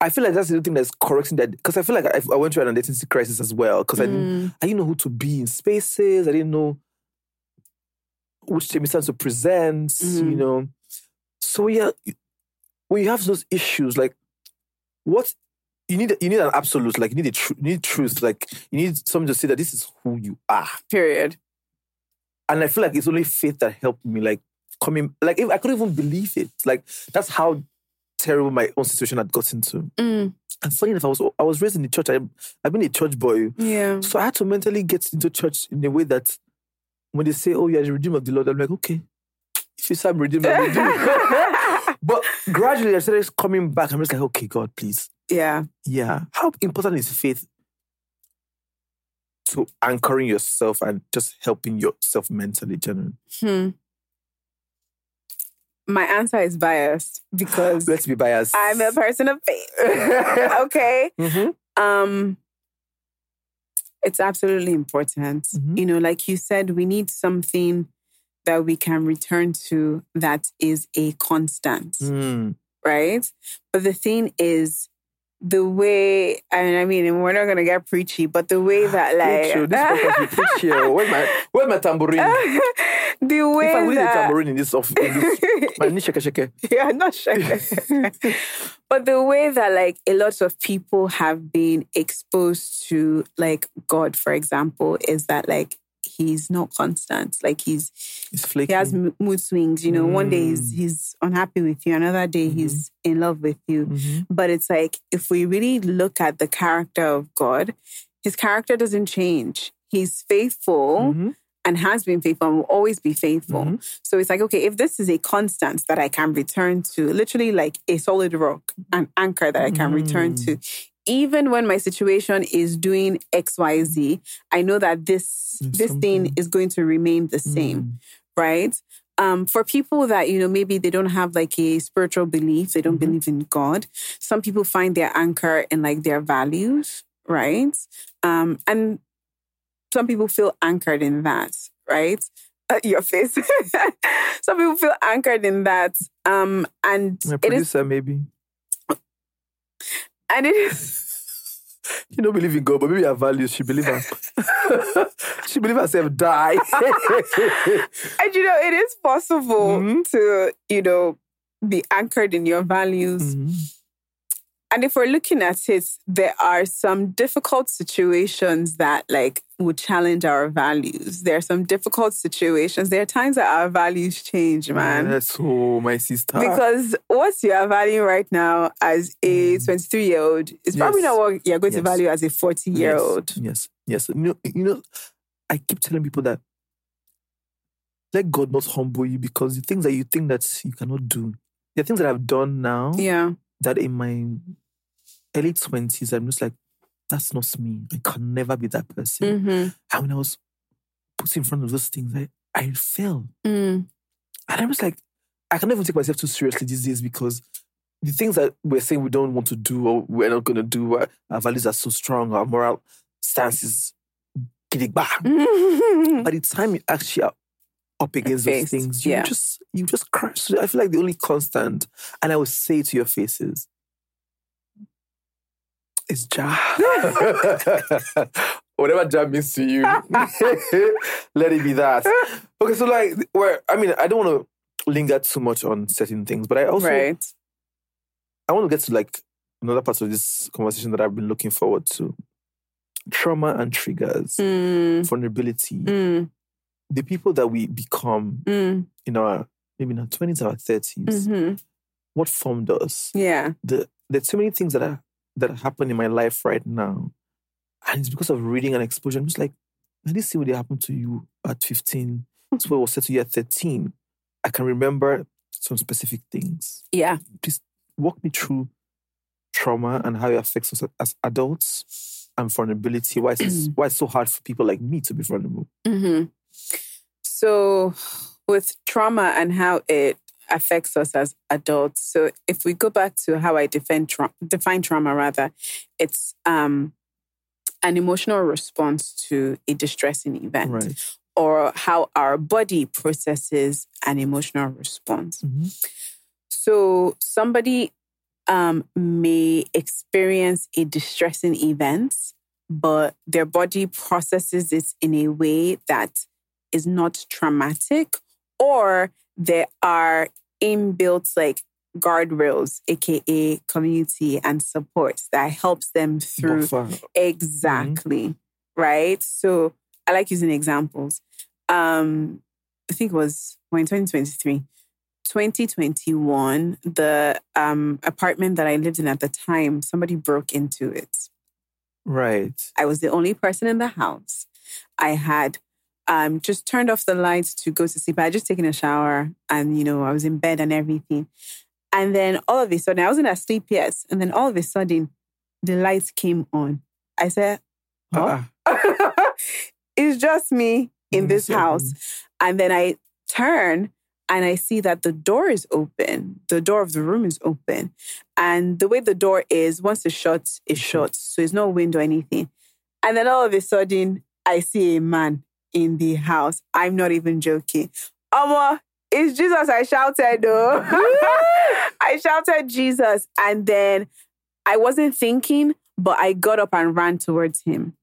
I 0.00 0.08
feel 0.08 0.24
like 0.24 0.32
that's 0.34 0.48
the 0.48 0.54
only 0.54 0.62
thing 0.64 0.74
that's 0.74 0.90
correcting 1.00 1.36
that. 1.36 1.50
Because 1.50 1.76
I 1.76 1.82
feel 1.82 1.94
like 1.94 2.06
I, 2.06 2.20
I 2.32 2.36
went 2.36 2.54
through 2.54 2.62
an 2.62 2.68
identity 2.70 3.06
crisis 3.06 3.38
as 3.40 3.52
well. 3.52 3.82
Because 3.82 4.00
I 4.00 4.06
didn't, 4.06 4.48
Mm. 4.48 4.54
I 4.62 4.66
didn't 4.66 4.78
know 4.78 4.86
who 4.86 4.94
to 4.96 5.08
be 5.10 5.40
in 5.40 5.46
spaces. 5.46 6.26
I 6.26 6.32
didn't 6.32 6.50
know 6.50 6.78
which 8.46 8.68
Temisan 8.68 9.04
to 9.06 9.12
present. 9.12 9.94
You 10.00 10.22
Mhm. 10.22 10.36
know, 10.36 10.68
so 11.40 11.66
yeah, 11.68 11.90
when 12.88 13.02
you 13.02 13.08
have 13.10 13.24
those 13.24 13.44
issues, 13.50 13.96
like 13.96 14.14
what 15.04 15.34
you 15.88 15.96
need, 15.96 16.16
you 16.20 16.28
need 16.28 16.40
an 16.40 16.50
absolute. 16.54 16.98
Like 16.98 17.10
you 17.10 17.16
need 17.16 17.26
a 17.26 17.30
tr- 17.32 17.54
you 17.56 17.62
need 17.62 17.82
truth. 17.82 18.22
Like 18.22 18.48
you 18.70 18.78
need 18.78 19.06
someone 19.08 19.26
to 19.28 19.34
say 19.34 19.48
that 19.48 19.58
this 19.58 19.74
is 19.74 19.90
who 20.02 20.16
you 20.16 20.38
are. 20.48 20.68
Period. 20.90 21.36
And 22.48 22.62
I 22.64 22.68
feel 22.68 22.82
like 22.82 22.96
it's 22.96 23.06
only 23.08 23.24
faith 23.24 23.58
that 23.60 23.74
helped 23.74 24.04
me. 24.04 24.20
Like 24.20 24.40
coming, 24.82 25.14
like 25.22 25.38
if 25.38 25.50
I 25.50 25.58
couldn't 25.58 25.76
even 25.76 25.94
believe 25.94 26.36
it. 26.36 26.50
Like 26.64 26.84
that's 27.12 27.28
how 27.28 27.62
terrible 28.22 28.50
my 28.50 28.68
own 28.76 28.84
situation 28.84 29.18
had 29.18 29.32
gotten 29.32 29.60
to. 29.62 29.90
Mm. 29.98 30.34
And 30.62 30.72
funny 30.74 30.92
enough, 30.92 31.04
I 31.04 31.08
was 31.08 31.22
I 31.38 31.42
was 31.42 31.62
raised 31.62 31.76
in 31.76 31.82
the 31.82 31.88
church. 31.88 32.10
I, 32.10 32.18
I've 32.64 32.72
been 32.72 32.82
a 32.82 32.88
church 32.88 33.18
boy, 33.18 33.52
Yeah. 33.56 34.00
so 34.00 34.18
I 34.18 34.26
had 34.26 34.34
to 34.36 34.44
mentally 34.44 34.82
get 34.82 35.10
into 35.12 35.30
church 35.30 35.66
in 35.70 35.84
a 35.84 35.90
way 35.90 36.04
that 36.04 36.36
when 37.12 37.26
they 37.26 37.32
say, 37.32 37.54
"Oh, 37.54 37.68
you're 37.68 37.82
the 37.82 37.92
redeemer 37.92 38.18
of 38.18 38.24
the 38.24 38.32
Lord," 38.32 38.48
I'm 38.48 38.58
like, 38.58 38.70
okay. 38.70 39.00
If 39.78 39.88
you 39.88 39.96
say 39.96 40.10
I'm 40.10 40.18
redeemed, 40.18 40.44
I'm 40.46 40.68
redeemed. 40.68 41.96
but 42.02 42.22
gradually, 42.52 42.94
I 42.94 42.98
started 42.98 43.34
coming 43.36 43.70
back. 43.72 43.92
I'm 43.92 43.98
just 44.00 44.12
like, 44.12 44.20
okay, 44.22 44.46
God, 44.46 44.76
please, 44.76 45.08
Yeah. 45.30 45.64
yeah. 45.86 46.24
How 46.32 46.52
important 46.60 46.96
is 46.98 47.10
faith 47.10 47.46
to 49.46 49.66
anchoring 49.82 50.28
yourself 50.28 50.82
and 50.82 51.00
just 51.12 51.36
helping 51.40 51.80
yourself 51.80 52.30
mentally, 52.30 52.76
generally? 52.76 53.12
Hmm. 53.40 53.70
My 55.92 56.04
answer 56.04 56.38
is 56.38 56.56
biased 56.56 57.22
because 57.34 57.88
Let's 57.88 58.06
be 58.06 58.14
biased. 58.14 58.54
I'm 58.56 58.80
a 58.80 58.92
person 58.92 59.28
of 59.28 59.38
faith. 59.44 59.70
okay. 60.62 61.10
Mhm. 61.18 61.54
Um 61.76 62.36
it's 64.02 64.20
absolutely 64.20 64.72
important. 64.72 65.44
Mhm. 65.54 65.78
You 65.78 65.86
know, 65.86 65.98
like 65.98 66.26
you 66.28 66.36
said, 66.36 66.70
we 66.70 66.86
need 66.86 67.10
something 67.10 67.86
that 68.46 68.64
we 68.64 68.74
can 68.76 69.04
return 69.04 69.52
to 69.68 70.02
that 70.14 70.46
is 70.58 70.88
a 70.96 71.12
constant, 71.12 71.92
Mm. 71.98 72.54
right? 72.84 73.30
But 73.72 73.84
the 73.84 73.92
thing 73.92 74.32
is, 74.38 74.88
the 75.42 75.64
way, 75.64 76.42
and 76.50 76.76
I 76.78 76.84
mean, 76.84 77.06
and 77.06 77.22
we're 77.22 77.32
not 77.32 77.46
gonna 77.46 77.64
get 77.64 77.86
preachy, 77.86 78.26
but 78.26 78.48
the 78.48 78.60
way 78.60 78.86
that 78.86 79.16
like 79.16 79.52
Preach, 79.52 79.56
oh, 79.56 79.66
this 79.66 79.80
podcast 79.80 80.20
we 80.20 80.26
preach 80.26 80.60
here. 80.60 80.90
Where's 80.90 81.10
my 81.10 81.28
where's 81.52 81.68
my 81.68 81.78
tambourine? 81.78 82.20
the 83.20 83.42
way 83.48 83.66
If 83.68 83.74
I 83.76 83.82
win 83.82 83.94
the 83.96 84.00
that 84.02 84.14
tambourine 84.14 84.48
in 84.48 84.56
this 84.56 84.74
off, 84.74 84.90
in 84.96 85.94
this, 85.94 86.04
shake 86.04 86.20
shake. 86.20 86.50
yeah, 86.70 86.90
not 86.90 87.14
sure. 87.14 87.34
but 88.88 89.04
the 89.04 89.22
way 89.22 89.50
that 89.50 89.72
like 89.72 89.98
a 90.06 90.14
lot 90.14 90.40
of 90.40 90.58
people 90.60 91.08
have 91.08 91.52
been 91.52 91.86
exposed 91.94 92.88
to 92.88 93.24
like 93.38 93.68
God, 93.86 94.16
for 94.16 94.32
example, 94.32 94.98
is 95.08 95.26
that 95.26 95.48
like 95.48 95.76
he's 96.02 96.50
not 96.50 96.74
constant. 96.74 97.36
Like 97.42 97.60
he's 97.60 97.90
flaky. 98.36 98.72
he 98.72 98.76
has 98.76 98.92
mood 98.92 99.40
swings. 99.40 99.84
You 99.84 99.92
know, 99.92 100.06
one 100.06 100.30
day 100.30 100.46
he's 100.48 100.72
Mm. 100.72 100.76
he's 100.76 101.16
unhappy 101.22 101.62
with 101.62 101.86
you, 101.86 101.94
another 101.94 102.26
day 102.26 102.48
Mm-hmm. 102.48 102.58
he's 102.58 102.90
in 103.04 103.20
love 103.20 103.40
with 103.40 103.58
you. 103.68 103.96
But 104.28 104.50
it's 104.50 104.68
like 104.70 104.98
if 105.10 105.30
we 105.30 105.44
really 105.46 105.78
look 105.80 106.20
at 106.20 106.38
the 106.38 106.48
character 106.48 107.04
of 107.06 107.34
God, 107.34 107.74
his 108.22 108.36
character 108.36 108.76
doesn't 108.76 109.06
change. 109.06 109.72
He's 109.88 110.22
faithful 110.22 111.14
Mhm. 111.14 111.34
And 111.64 111.78
has 111.78 112.04
been 112.04 112.20
faithful 112.20 112.48
and 112.48 112.56
will 112.58 112.64
always 112.64 112.98
be 112.98 113.12
faithful. 113.12 113.64
Mm-hmm. 113.64 113.76
So 114.02 114.18
it's 114.18 114.30
like, 114.30 114.40
okay, 114.40 114.64
if 114.64 114.76
this 114.76 114.98
is 114.98 115.08
a 115.10 115.18
constant 115.18 115.86
that 115.88 115.98
I 115.98 116.08
can 116.08 116.32
return 116.32 116.82
to, 116.94 117.12
literally 117.12 117.52
like 117.52 117.78
a 117.88 117.98
solid 117.98 118.32
rock, 118.34 118.72
an 118.92 119.08
anchor 119.16 119.52
that 119.52 119.62
I 119.62 119.70
can 119.70 119.92
return 119.92 120.34
to, 120.36 120.56
Mm. 120.56 120.86
even 121.06 121.50
when 121.50 121.66
my 121.66 121.76
situation 121.78 122.44
is 122.44 122.76
doing 122.76 123.20
XYZ, 123.32 124.20
I 124.52 124.62
know 124.62 124.78
that 124.78 125.06
this 125.06 125.58
There's 125.60 125.78
this 125.78 125.92
thing 126.00 126.32
is 126.36 126.48
going 126.48 126.68
to 126.70 126.84
remain 126.84 127.28
the 127.28 127.38
same, 127.38 127.98
right? 128.36 128.74
Um, 129.18 129.44
for 129.44 129.64
people 129.64 130.06
that, 130.06 130.30
you 130.30 130.38
know, 130.38 130.48
maybe 130.48 130.78
they 130.78 130.88
don't 130.90 131.10
have 131.10 131.34
like 131.34 131.58
a 131.58 131.78
spiritual 131.78 132.24
belief, 132.26 132.72
they 132.72 132.80
don't 132.80 132.96
believe 132.96 133.28
in 133.28 133.40
God. 133.50 133.86
Some 134.18 134.40
people 134.40 134.64
find 134.64 134.94
their 134.94 135.12
anchor 135.14 135.66
in 135.70 135.82
like 135.82 136.02
their 136.04 136.20
values, 136.22 137.04
right? 137.28 137.76
Um, 138.22 138.58
and 138.66 138.98
some 139.92 140.06
people 140.06 140.28
feel 140.28 140.56
anchored 140.62 141.02
in 141.02 141.22
that, 141.24 141.52
right? 141.88 142.22
Uh, 142.68 142.78
your 142.84 143.02
face. 143.02 143.34
some 144.42 144.56
people 144.56 144.76
feel 144.76 144.94
anchored 145.02 145.44
in 145.44 145.64
that. 145.64 145.96
Um, 146.24 146.66
and 146.84 147.18
My 147.26 147.34
it 147.34 147.52
is, 147.52 147.72
producer, 147.72 147.84
maybe. 147.84 148.20
and 150.32 150.46
it 150.46 150.54
is, 150.54 151.06
You 152.10 152.22
don't 152.22 152.32
believe 152.32 152.54
in 152.54 152.62
God, 152.62 152.80
but 152.80 152.90
maybe 152.90 153.02
her 153.04 153.14
values, 153.14 153.50
she 153.52 153.64
believe 153.64 153.84
her. 153.86 154.00
she 155.48 155.58
believe 155.58 155.76
herself 155.76 156.14
die. 156.14 156.52
and 156.52 158.34
you 158.34 158.44
know, 158.44 158.56
it 158.62 158.74
is 158.74 158.94
possible 159.02 159.78
Mhm. 159.80 160.08
to, 160.10 160.52
you 160.68 160.82
know, 160.82 161.18
be 161.66 161.82
anchored 161.90 162.32
in 162.34 162.46
your 162.46 162.62
values. 162.62 163.34
Mhm. 163.34 163.79
And 164.72 164.84
if 164.84 164.94
we're 164.94 165.06
looking 165.06 165.42
at 165.42 165.68
it, 165.68 165.84
there 166.06 166.34
are 166.40 166.64
some 166.64 167.10
difficult 167.10 167.68
situations 167.68 168.76
that 168.76 169.04
like 169.08 169.42
would 169.58 169.76
challenge 169.76 170.24
our 170.24 170.48
values. 170.48 171.22
There 171.22 171.36
are 171.36 171.40
some 171.40 171.64
difficult 171.64 172.14
situations. 172.14 172.88
There 172.88 173.02
are 173.02 173.06
times 173.06 173.34
that 173.36 173.48
our 173.48 173.68
values 173.68 174.22
change, 174.22 174.70
man. 174.70 175.10
Yes, 175.10 175.36
oh, 175.40 175.80
my 175.80 175.96
sister. 175.96 176.38
Because 176.38 176.94
what 177.08 177.34
you 177.42 177.52
are 177.52 177.66
valuing 177.66 178.02
right 178.06 178.26
now 178.30 178.70
as 178.80 179.14
a 179.24 179.58
23 179.58 180.06
year 180.06 180.20
old 180.22 180.50
is 180.64 180.76
probably 180.76 181.00
Mm. 181.00 181.04
Yes. 181.04 181.10
not 181.10 181.18
what 181.18 181.46
you're 181.46 181.58
going 181.58 181.72
to 181.72 181.82
value 181.82 182.08
as 182.08 182.22
a 182.22 182.30
40 182.30 182.70
year 182.70 182.96
old. 182.96 183.32
Yes, 183.36 183.68
yes. 183.88 184.08
You 184.08 184.14
know, 184.14 184.36
you 184.44 184.62
know, 184.64 184.82
I 185.50 185.58
keep 185.58 185.80
telling 185.80 186.04
people 186.04 186.22
that 186.22 186.40
let 188.12 188.30
God 188.30 188.52
not 188.52 188.66
humble 188.66 189.04
you 189.06 189.18
because 189.18 189.56
the 189.56 189.62
things 189.62 189.84
that 189.84 189.92
you 189.92 190.04
think 190.04 190.28
that 190.28 190.60
you 190.64 190.72
cannot 190.72 191.08
do, 191.08 191.34
the 191.76 191.82
things 191.84 191.98
that 191.98 192.08
I've 192.08 192.26
done 192.26 192.60
now 192.62 192.92
Yeah. 192.96 193.32
that 193.60 193.78
in 193.78 193.92
my 193.92 194.26
early 195.36 195.52
twenties, 195.52 196.12
I'm 196.12 196.26
just 196.26 196.42
like, 196.42 196.54
that's 197.08 197.34
not 197.34 197.58
me. 197.58 197.82
I 197.92 198.00
can 198.02 198.34
never 198.34 198.56
be 198.56 198.68
that 198.68 198.88
person. 198.88 199.40
Mm-hmm. 199.40 199.68
And 199.92 200.02
when 200.02 200.12
I 200.12 200.14
was 200.14 200.38
put 201.18 201.36
in 201.36 201.44
front 201.44 201.64
of 201.64 201.70
those 201.70 201.88
things, 201.88 202.14
I, 202.14 202.28
I 202.54 202.70
fell. 202.72 203.26
Mm. 203.44 203.86
And 204.48 204.60
I 204.60 204.64
was 204.64 204.82
like, 204.82 204.96
I 205.50 205.58
can 205.58 205.68
never 205.68 205.84
take 205.84 205.96
myself 205.96 206.16
too 206.16 206.26
seriously 206.26 206.66
these 206.66 206.84
days 206.84 207.02
because 207.02 207.42
the 208.02 208.12
things 208.12 208.36
that 208.36 208.54
we're 208.64 208.80
saying 208.80 209.02
we 209.02 209.10
don't 209.10 209.34
want 209.34 209.48
to 209.48 209.56
do 209.56 209.86
or 209.86 210.04
we're 210.08 210.30
not 210.30 210.44
going 210.44 210.56
to 210.56 210.62
do, 210.62 210.94
our, 210.96 211.08
our 211.28 211.40
values 211.40 211.66
are 211.66 211.72
so 211.72 211.90
strong, 211.90 212.32
our 212.32 212.46
moral 212.46 212.82
stance 213.20 213.62
is 213.62 213.92
gidigba. 214.72 215.04
Mm. 215.04 216.24
By 216.24 216.30
the 216.30 216.40
time 216.40 216.74
you 216.74 216.80
actually 216.88 217.24
are 217.24 217.34
up 217.98 218.14
against 218.16 218.44
those 218.46 218.70
things, 218.70 219.04
you 219.04 219.12
yeah. 219.12 219.22
just 219.22 219.62
you 219.72 219.84
just 219.84 220.10
crash. 220.10 220.50
I 220.52 220.66
feel 220.66 220.80
like 220.80 220.90
the 220.90 220.98
only 220.98 221.14
constant, 221.14 221.86
and 222.22 222.32
I 222.32 222.36
would 222.36 222.48
say 222.48 222.82
to 222.82 222.96
your 222.96 223.04
faces, 223.04 223.68
is 226.10 226.26
Jah. 226.26 226.56
Whatever 228.76 229.04
Jah 229.04 229.26
means 229.28 229.52
to 229.54 229.64
you, 229.64 229.82
let 231.34 231.52
it 231.52 231.62
be 231.62 231.74
that. 231.74 232.06
Okay, 232.60 232.74
so 232.74 232.86
like, 232.86 233.12
where 233.32 233.60
I 233.68 233.76
mean, 233.76 233.92
I 233.98 234.06
don't 234.06 234.24
want 234.26 234.46
to 234.86 234.90
linger 234.90 235.18
too 235.18 235.40
much 235.40 235.64
on 235.64 235.86
certain 235.88 236.24
things, 236.24 236.46
but 236.46 236.56
I 236.58 236.64
also 236.66 236.88
right. 236.88 237.24
I 238.48 238.52
want 238.52 238.70
to 238.70 238.74
get 238.76 238.82
to 238.86 238.94
like 238.94 239.18
another 239.62 239.82
part 239.82 240.00
of 240.00 240.10
this 240.10 240.48
conversation 240.54 240.90
that 240.92 241.00
I've 241.00 241.14
been 241.14 241.28
looking 241.28 241.50
forward 241.50 241.84
to. 241.94 242.14
Trauma 243.10 243.54
and 243.58 243.72
triggers, 243.72 244.36
Mm. 244.36 245.04
vulnerability, 245.06 245.78
Mm. 245.82 246.30
the 246.90 247.02
people 247.02 247.32
that 247.34 247.48
we 247.48 247.66
become 247.66 248.38
Mm. 248.44 248.86
in 249.06 249.16
our 249.16 249.46
maybe 249.78 249.92
in 249.92 249.98
our 250.00 250.06
twenties, 250.06 250.42
our 250.42 250.56
30s 250.56 251.26
Mhm. 251.26 251.60
what 252.14 252.28
formed 252.28 252.70
us. 252.70 253.10
Yeah. 253.14 253.52
The 253.62 253.88
there's 254.08 254.26
so 254.28 254.36
many 254.38 254.50
things 254.50 254.72
that 254.72 254.82
are 254.82 255.02
that 255.36 255.58
happen 255.58 255.90
in 255.90 255.96
my 255.96 256.06
life 256.06 256.44
right 256.44 256.64
now, 256.66 257.12
and 257.86 258.00
it's 258.00 258.08
because 258.08 258.30
of 258.30 258.44
reading 258.44 258.74
and 258.74 258.82
exposure. 258.82 259.18
I'm 259.18 259.26
just 259.26 259.38
like, 259.38 259.52
man, 260.04 260.14
this 260.14 260.30
thing 260.30 260.40
would 260.40 260.48
happen 260.48 260.78
to 260.78 260.92
you 260.92 261.26
at 261.46 261.62
15. 261.62 262.26
That's 262.50 262.68
what 262.68 262.80
was 262.80 262.92
said 262.92 263.04
to 263.04 263.12
you 263.12 263.20
at 263.20 263.30
13. 263.30 263.92
I 264.44 264.48
can 264.50 264.64
remember 264.64 265.26
some 265.50 265.76
specific 265.76 266.20
things. 266.30 266.84
Yeah. 266.92 267.18
Please 267.42 267.60
walk 267.96 268.22
me 268.24 268.30
through 268.30 268.68
trauma 269.52 270.00
and 270.04 270.16
how 270.16 270.30
it 270.30 270.36
affects 270.36 270.72
us 270.72 270.88
as 270.98 271.14
adults 271.22 272.30
and 272.36 272.52
vulnerability. 272.52 273.20
Why 273.20 273.32
it's, 273.38 273.68
why 273.74 273.86
it's 273.86 273.96
so 273.96 274.06
hard 274.06 274.28
for 274.28 274.42
people 274.42 274.66
like 274.66 274.80
me 274.80 275.00
to 275.02 275.14
be 275.14 275.22
vulnerable. 275.22 275.68
hmm 275.86 276.24
So, 277.22 277.94
with 278.48 278.76
trauma 278.86 279.34
and 279.36 279.52
how 279.52 279.82
it 279.88 280.18
affects 280.50 280.96
us 280.96 281.14
as 281.14 281.34
adults. 281.48 282.02
So, 282.02 282.30
if 282.46 282.64
we 282.64 282.72
go 282.74 282.90
back 282.90 283.14
to 283.26 283.38
how 283.40 283.56
I 283.56 283.66
define 283.66 284.06
tra- 284.06 284.32
define 284.46 284.82
trauma, 284.82 285.14
rather, 285.14 285.52
it's 285.98 286.34
um, 286.46 286.92
an 287.82 287.96
emotional 287.96 288.40
response 288.40 289.12
to 289.28 289.56
a 289.68 289.74
distressing 289.74 290.44
event, 290.44 290.70
Right. 290.70 291.16
or 291.36 291.72
how 291.74 292.10
our 292.14 292.36
body 292.36 292.84
processes 292.86 293.86
an 294.06 294.18
emotional 294.18 294.68
response. 294.70 295.42
Mhm. 295.42 295.72
So, 296.50 297.16
somebody 297.20 297.92
um, 298.48 298.84
may 298.96 299.64
experience 299.72 300.68
a 300.76 300.84
distressing 300.84 301.54
event, 301.54 302.16
but 302.68 303.14
their 303.26 303.44
body 303.44 303.86
processes 303.86 304.72
it 304.72 304.94
in 305.00 305.14
a 305.14 305.28
way 305.28 305.76
that 305.86 306.26
is 306.72 306.86
not 306.86 307.24
traumatic, 307.28 308.16
or 308.58 309.12
there 309.36 309.66
are 309.82 310.28
inbuilt 310.62 311.30
like 311.36 311.62
guardrails, 311.98 312.80
aka 312.88 313.60
community 313.66 314.40
and 314.42 314.62
support 314.62 315.22
that 315.32 315.52
helps 315.52 315.90
them 315.90 316.20
through 316.20 316.66
Buffer. 316.66 317.06
exactly 317.14 318.36
right. 318.76 319.22
So 319.22 319.74
I 320.06 320.12
like 320.12 320.30
using 320.30 320.50
examples. 320.50 321.20
Um, 321.68 322.42
I 322.90 322.94
think 322.94 323.12
it 323.12 323.14
was 323.14 323.56
when 323.70 323.84
2023. 323.84 324.64
2021, 325.24 326.78
the 326.82 327.40
um, 327.54 328.00
apartment 328.02 328.56
that 328.56 328.66
I 328.66 328.74
lived 328.74 328.98
in 328.98 329.06
at 329.06 329.20
the 329.20 329.28
time, 329.28 329.80
somebody 329.80 330.16
broke 330.16 330.52
into 330.52 330.90
it. 330.90 331.28
Right. 332.04 332.60
I 332.76 332.84
was 332.84 332.98
the 332.98 333.12
only 333.12 333.34
person 333.34 333.68
in 333.68 333.78
the 333.78 333.88
house. 333.88 334.46
I 334.98 335.10
had 335.10 335.58
um, 336.06 336.40
just 336.40 336.66
turned 336.66 336.90
off 336.90 337.06
the 337.06 337.14
lights 337.14 337.54
to 337.54 337.70
go 337.70 337.86
to 337.86 337.98
sleep. 337.98 338.18
I 338.18 338.24
had 338.24 338.32
just 338.32 338.46
taken 338.46 338.64
a 338.64 338.72
shower 338.72 339.30
and, 339.48 339.78
you 339.78 339.84
know, 339.84 340.02
I 340.02 340.12
was 340.12 340.24
in 340.24 340.38
bed 340.38 340.60
and 340.60 340.72
everything. 340.72 341.28
And 341.92 342.14
then 342.14 342.40
all 342.46 342.62
of 342.62 342.72
a 342.72 342.78
sudden, 342.78 343.04
I 343.04 343.08
wasn't 343.08 343.28
asleep 343.28 343.64
yet. 343.68 343.94
And 344.10 344.20
then 344.20 344.32
all 344.32 344.48
of 344.48 344.56
a 344.56 344.62
sudden, 344.62 345.10
the 345.62 345.76
lights 345.76 346.10
came 346.10 346.46
on. 346.52 346.82
I 347.18 347.28
said, 347.28 347.60
huh? 348.14 348.42
Ah, 348.66 349.32
it's 349.96 350.20
just 350.20 350.52
me 350.52 350.90
in 351.10 351.26
this 351.26 351.48
house. 351.48 351.92
And 352.40 352.58
then 352.58 352.72
I 352.72 352.96
turn 353.28 353.90
and 354.28 354.44
I 354.44 354.54
see 354.54 354.80
that 354.80 355.02
the 355.02 355.12
door 355.12 355.48
is 355.48 355.66
open. 355.70 356.40
The 356.48 356.60
door 356.60 356.82
of 356.82 356.92
the 356.92 357.02
room 357.02 357.24
is 357.24 357.38
open. 357.42 357.92
And 358.36 358.78
the 358.78 358.88
way 358.88 359.00
the 359.00 359.14
door 359.14 359.44
is, 359.50 359.82
once 359.82 360.06
it's 360.06 360.14
shut, 360.14 360.60
it's 360.66 360.80
shut. 360.80 361.16
So 361.16 361.42
there's 361.42 361.52
no 361.52 361.68
window 361.68 361.98
or 361.98 362.02
anything. 362.02 362.48
And 363.02 363.16
then 363.16 363.26
all 363.26 363.44
of 363.44 363.52
a 363.52 363.60
sudden, 363.60 364.22
I 364.46 364.60
see 364.60 364.96
a 364.96 365.00
man 365.00 365.42
in 365.72 365.98
the 365.98 366.14
house. 366.16 366.62
I'm 366.74 366.96
not 366.96 367.12
even 367.12 367.40
joking. 367.40 367.90
Amma, 368.34 368.80
it's 369.10 369.36
Jesus. 369.36 369.68
I 369.68 369.82
shouted, 369.82 370.42
though. 370.42 370.80
I 372.00 372.18
shouted 372.22 372.68
Jesus. 372.68 373.26
And 373.38 373.66
then 373.66 374.06
I 374.66 374.76
wasn't 374.76 375.14
thinking, 375.14 375.74
but 375.98 376.18
I 376.18 376.32
got 376.32 376.58
up 376.58 376.70
and 376.72 376.96
ran 376.96 377.18
towards 377.18 377.62
him. 377.62 377.94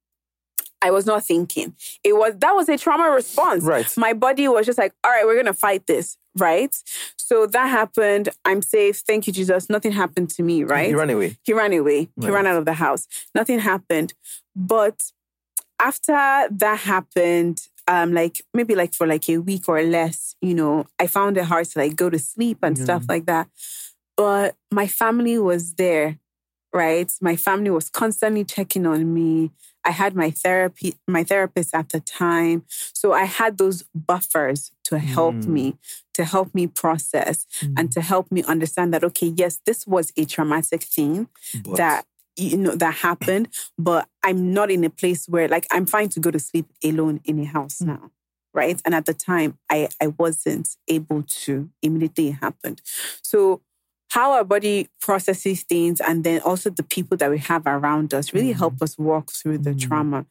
I 0.82 0.92
was 0.92 1.06
not 1.06 1.26
thinking. 1.26 1.76
It 2.04 2.14
was 2.14 2.36
that 2.38 2.52
was 2.52 2.70
a 2.70 2.78
trauma 2.78 3.10
response. 3.10 3.64
Right. 3.64 3.92
My 3.98 4.14
body 4.14 4.48
was 4.48 4.66
just 4.66 4.78
like, 4.78 4.94
all 5.04 5.12
right, 5.12 5.26
we're 5.26 5.36
gonna 5.36 5.54
fight 5.54 5.88
this, 5.88 6.18
right? 6.38 6.76
So 7.18 7.48
that 7.48 7.68
happened. 7.68 8.30
I'm 8.46 8.62
safe. 8.62 8.98
Thank 9.00 9.28
you, 9.28 9.34
Jesus. 9.34 9.70
Nothing 9.70 9.92
happened 9.92 10.30
to 10.32 10.44
me, 10.44 10.64
right? 10.64 10.90
He 10.90 10.94
ran 10.94 11.10
away. 11.10 11.38
He 11.44 11.54
ran 11.54 11.74
away. 11.74 12.10
He 12.20 12.30
ran 12.30 12.46
out 12.46 12.58
of 12.58 12.66
the 12.66 12.74
house. 12.74 13.08
Nothing 13.34 13.60
happened. 13.60 14.14
But 14.56 15.02
after 15.80 16.14
that 16.50 16.80
happened, 16.80 17.68
um, 17.88 18.14
like 18.14 18.42
maybe 18.54 18.76
like 18.76 18.94
for 18.94 19.08
like 19.08 19.30
a 19.30 19.38
week 19.38 19.70
or 19.70 19.82
less, 19.82 20.36
you 20.42 20.54
know, 20.54 20.86
I 21.00 21.08
found 21.08 21.38
it 21.38 21.46
hard 21.46 21.66
to 21.68 21.80
like 21.80 21.96
go 21.96 22.10
to 22.10 22.20
sleep 22.20 22.60
and 22.62 22.78
stuff 22.78 23.06
like 23.10 23.26
that. 23.28 23.48
But 24.16 24.56
my 24.72 24.88
family 24.88 25.38
was 25.38 25.74
there, 25.76 26.18
right? 26.74 27.12
My 27.22 27.36
family 27.36 27.70
was 27.70 27.90
constantly 27.90 28.44
checking 28.44 28.86
on 28.86 29.14
me. 29.14 29.52
I 29.86 29.92
had 29.92 30.16
my 30.16 30.32
therapy, 30.32 30.96
my 31.08 31.24
therapist 31.24 31.74
at 31.74 31.90
the 31.90 32.02
time. 32.02 32.64
So 32.68 33.14
I 33.14 33.24
had 33.24 33.58
those 33.58 33.84
buffers 33.96 34.72
to 34.86 35.00
help 35.00 35.36
me, 35.36 35.78
to 36.14 36.26
help 36.26 36.54
me 36.54 36.68
process 36.68 37.46
and 37.78 37.92
to 37.94 38.02
help 38.02 38.32
me 38.32 38.44
understand 38.44 38.94
that, 38.94 39.04
okay, 39.04 39.28
yes, 39.28 39.62
this 39.66 39.88
was 39.88 40.12
a 40.18 40.26
traumatic 40.26 40.84
thing 40.84 41.28
But 41.64 41.78
that 41.78 42.06
you 42.38 42.58
know 42.58 42.76
that 42.76 42.96
happened, 42.96 43.50
but 43.78 44.08
I'm 44.24 44.54
not 44.54 44.72
in 44.72 44.84
a 44.84 44.90
place 44.90 45.28
where 45.28 45.48
like 45.48 45.68
I'm 45.72 45.86
fine 45.86 46.10
to 46.10 46.20
go 46.20 46.32
to 46.32 46.40
sleep 46.40 46.68
alone 46.84 47.20
in 47.26 47.40
a 47.40 47.46
house 47.46 47.80
mm. 47.80 47.88
now. 47.88 48.12
Right. 48.54 48.82
And 48.86 48.96
at 48.96 49.06
the 49.06 49.14
time 49.14 49.58
I 49.70 49.90
I 50.02 50.08
wasn't 50.08 50.70
able 50.88 51.24
to 51.44 51.70
immediately 51.82 52.30
it 52.30 52.34
happened. 52.34 52.82
So 53.24 53.62
how 54.10 54.32
our 54.32 54.44
body 54.44 54.88
processes 55.02 55.64
things 55.64 56.00
and 56.00 56.24
then 56.24 56.42
also 56.42 56.70
the 56.70 56.84
people 56.84 57.18
that 57.18 57.30
we 57.30 57.40
have 57.40 57.64
around 57.66 58.14
us 58.14 58.34
really 58.34 58.54
help 58.54 58.76
mm. 58.76 58.84
us 58.84 58.98
walk 58.98 59.32
through 59.32 59.60
the 59.60 59.72
mm. 59.72 59.82
trauma. 59.82 60.26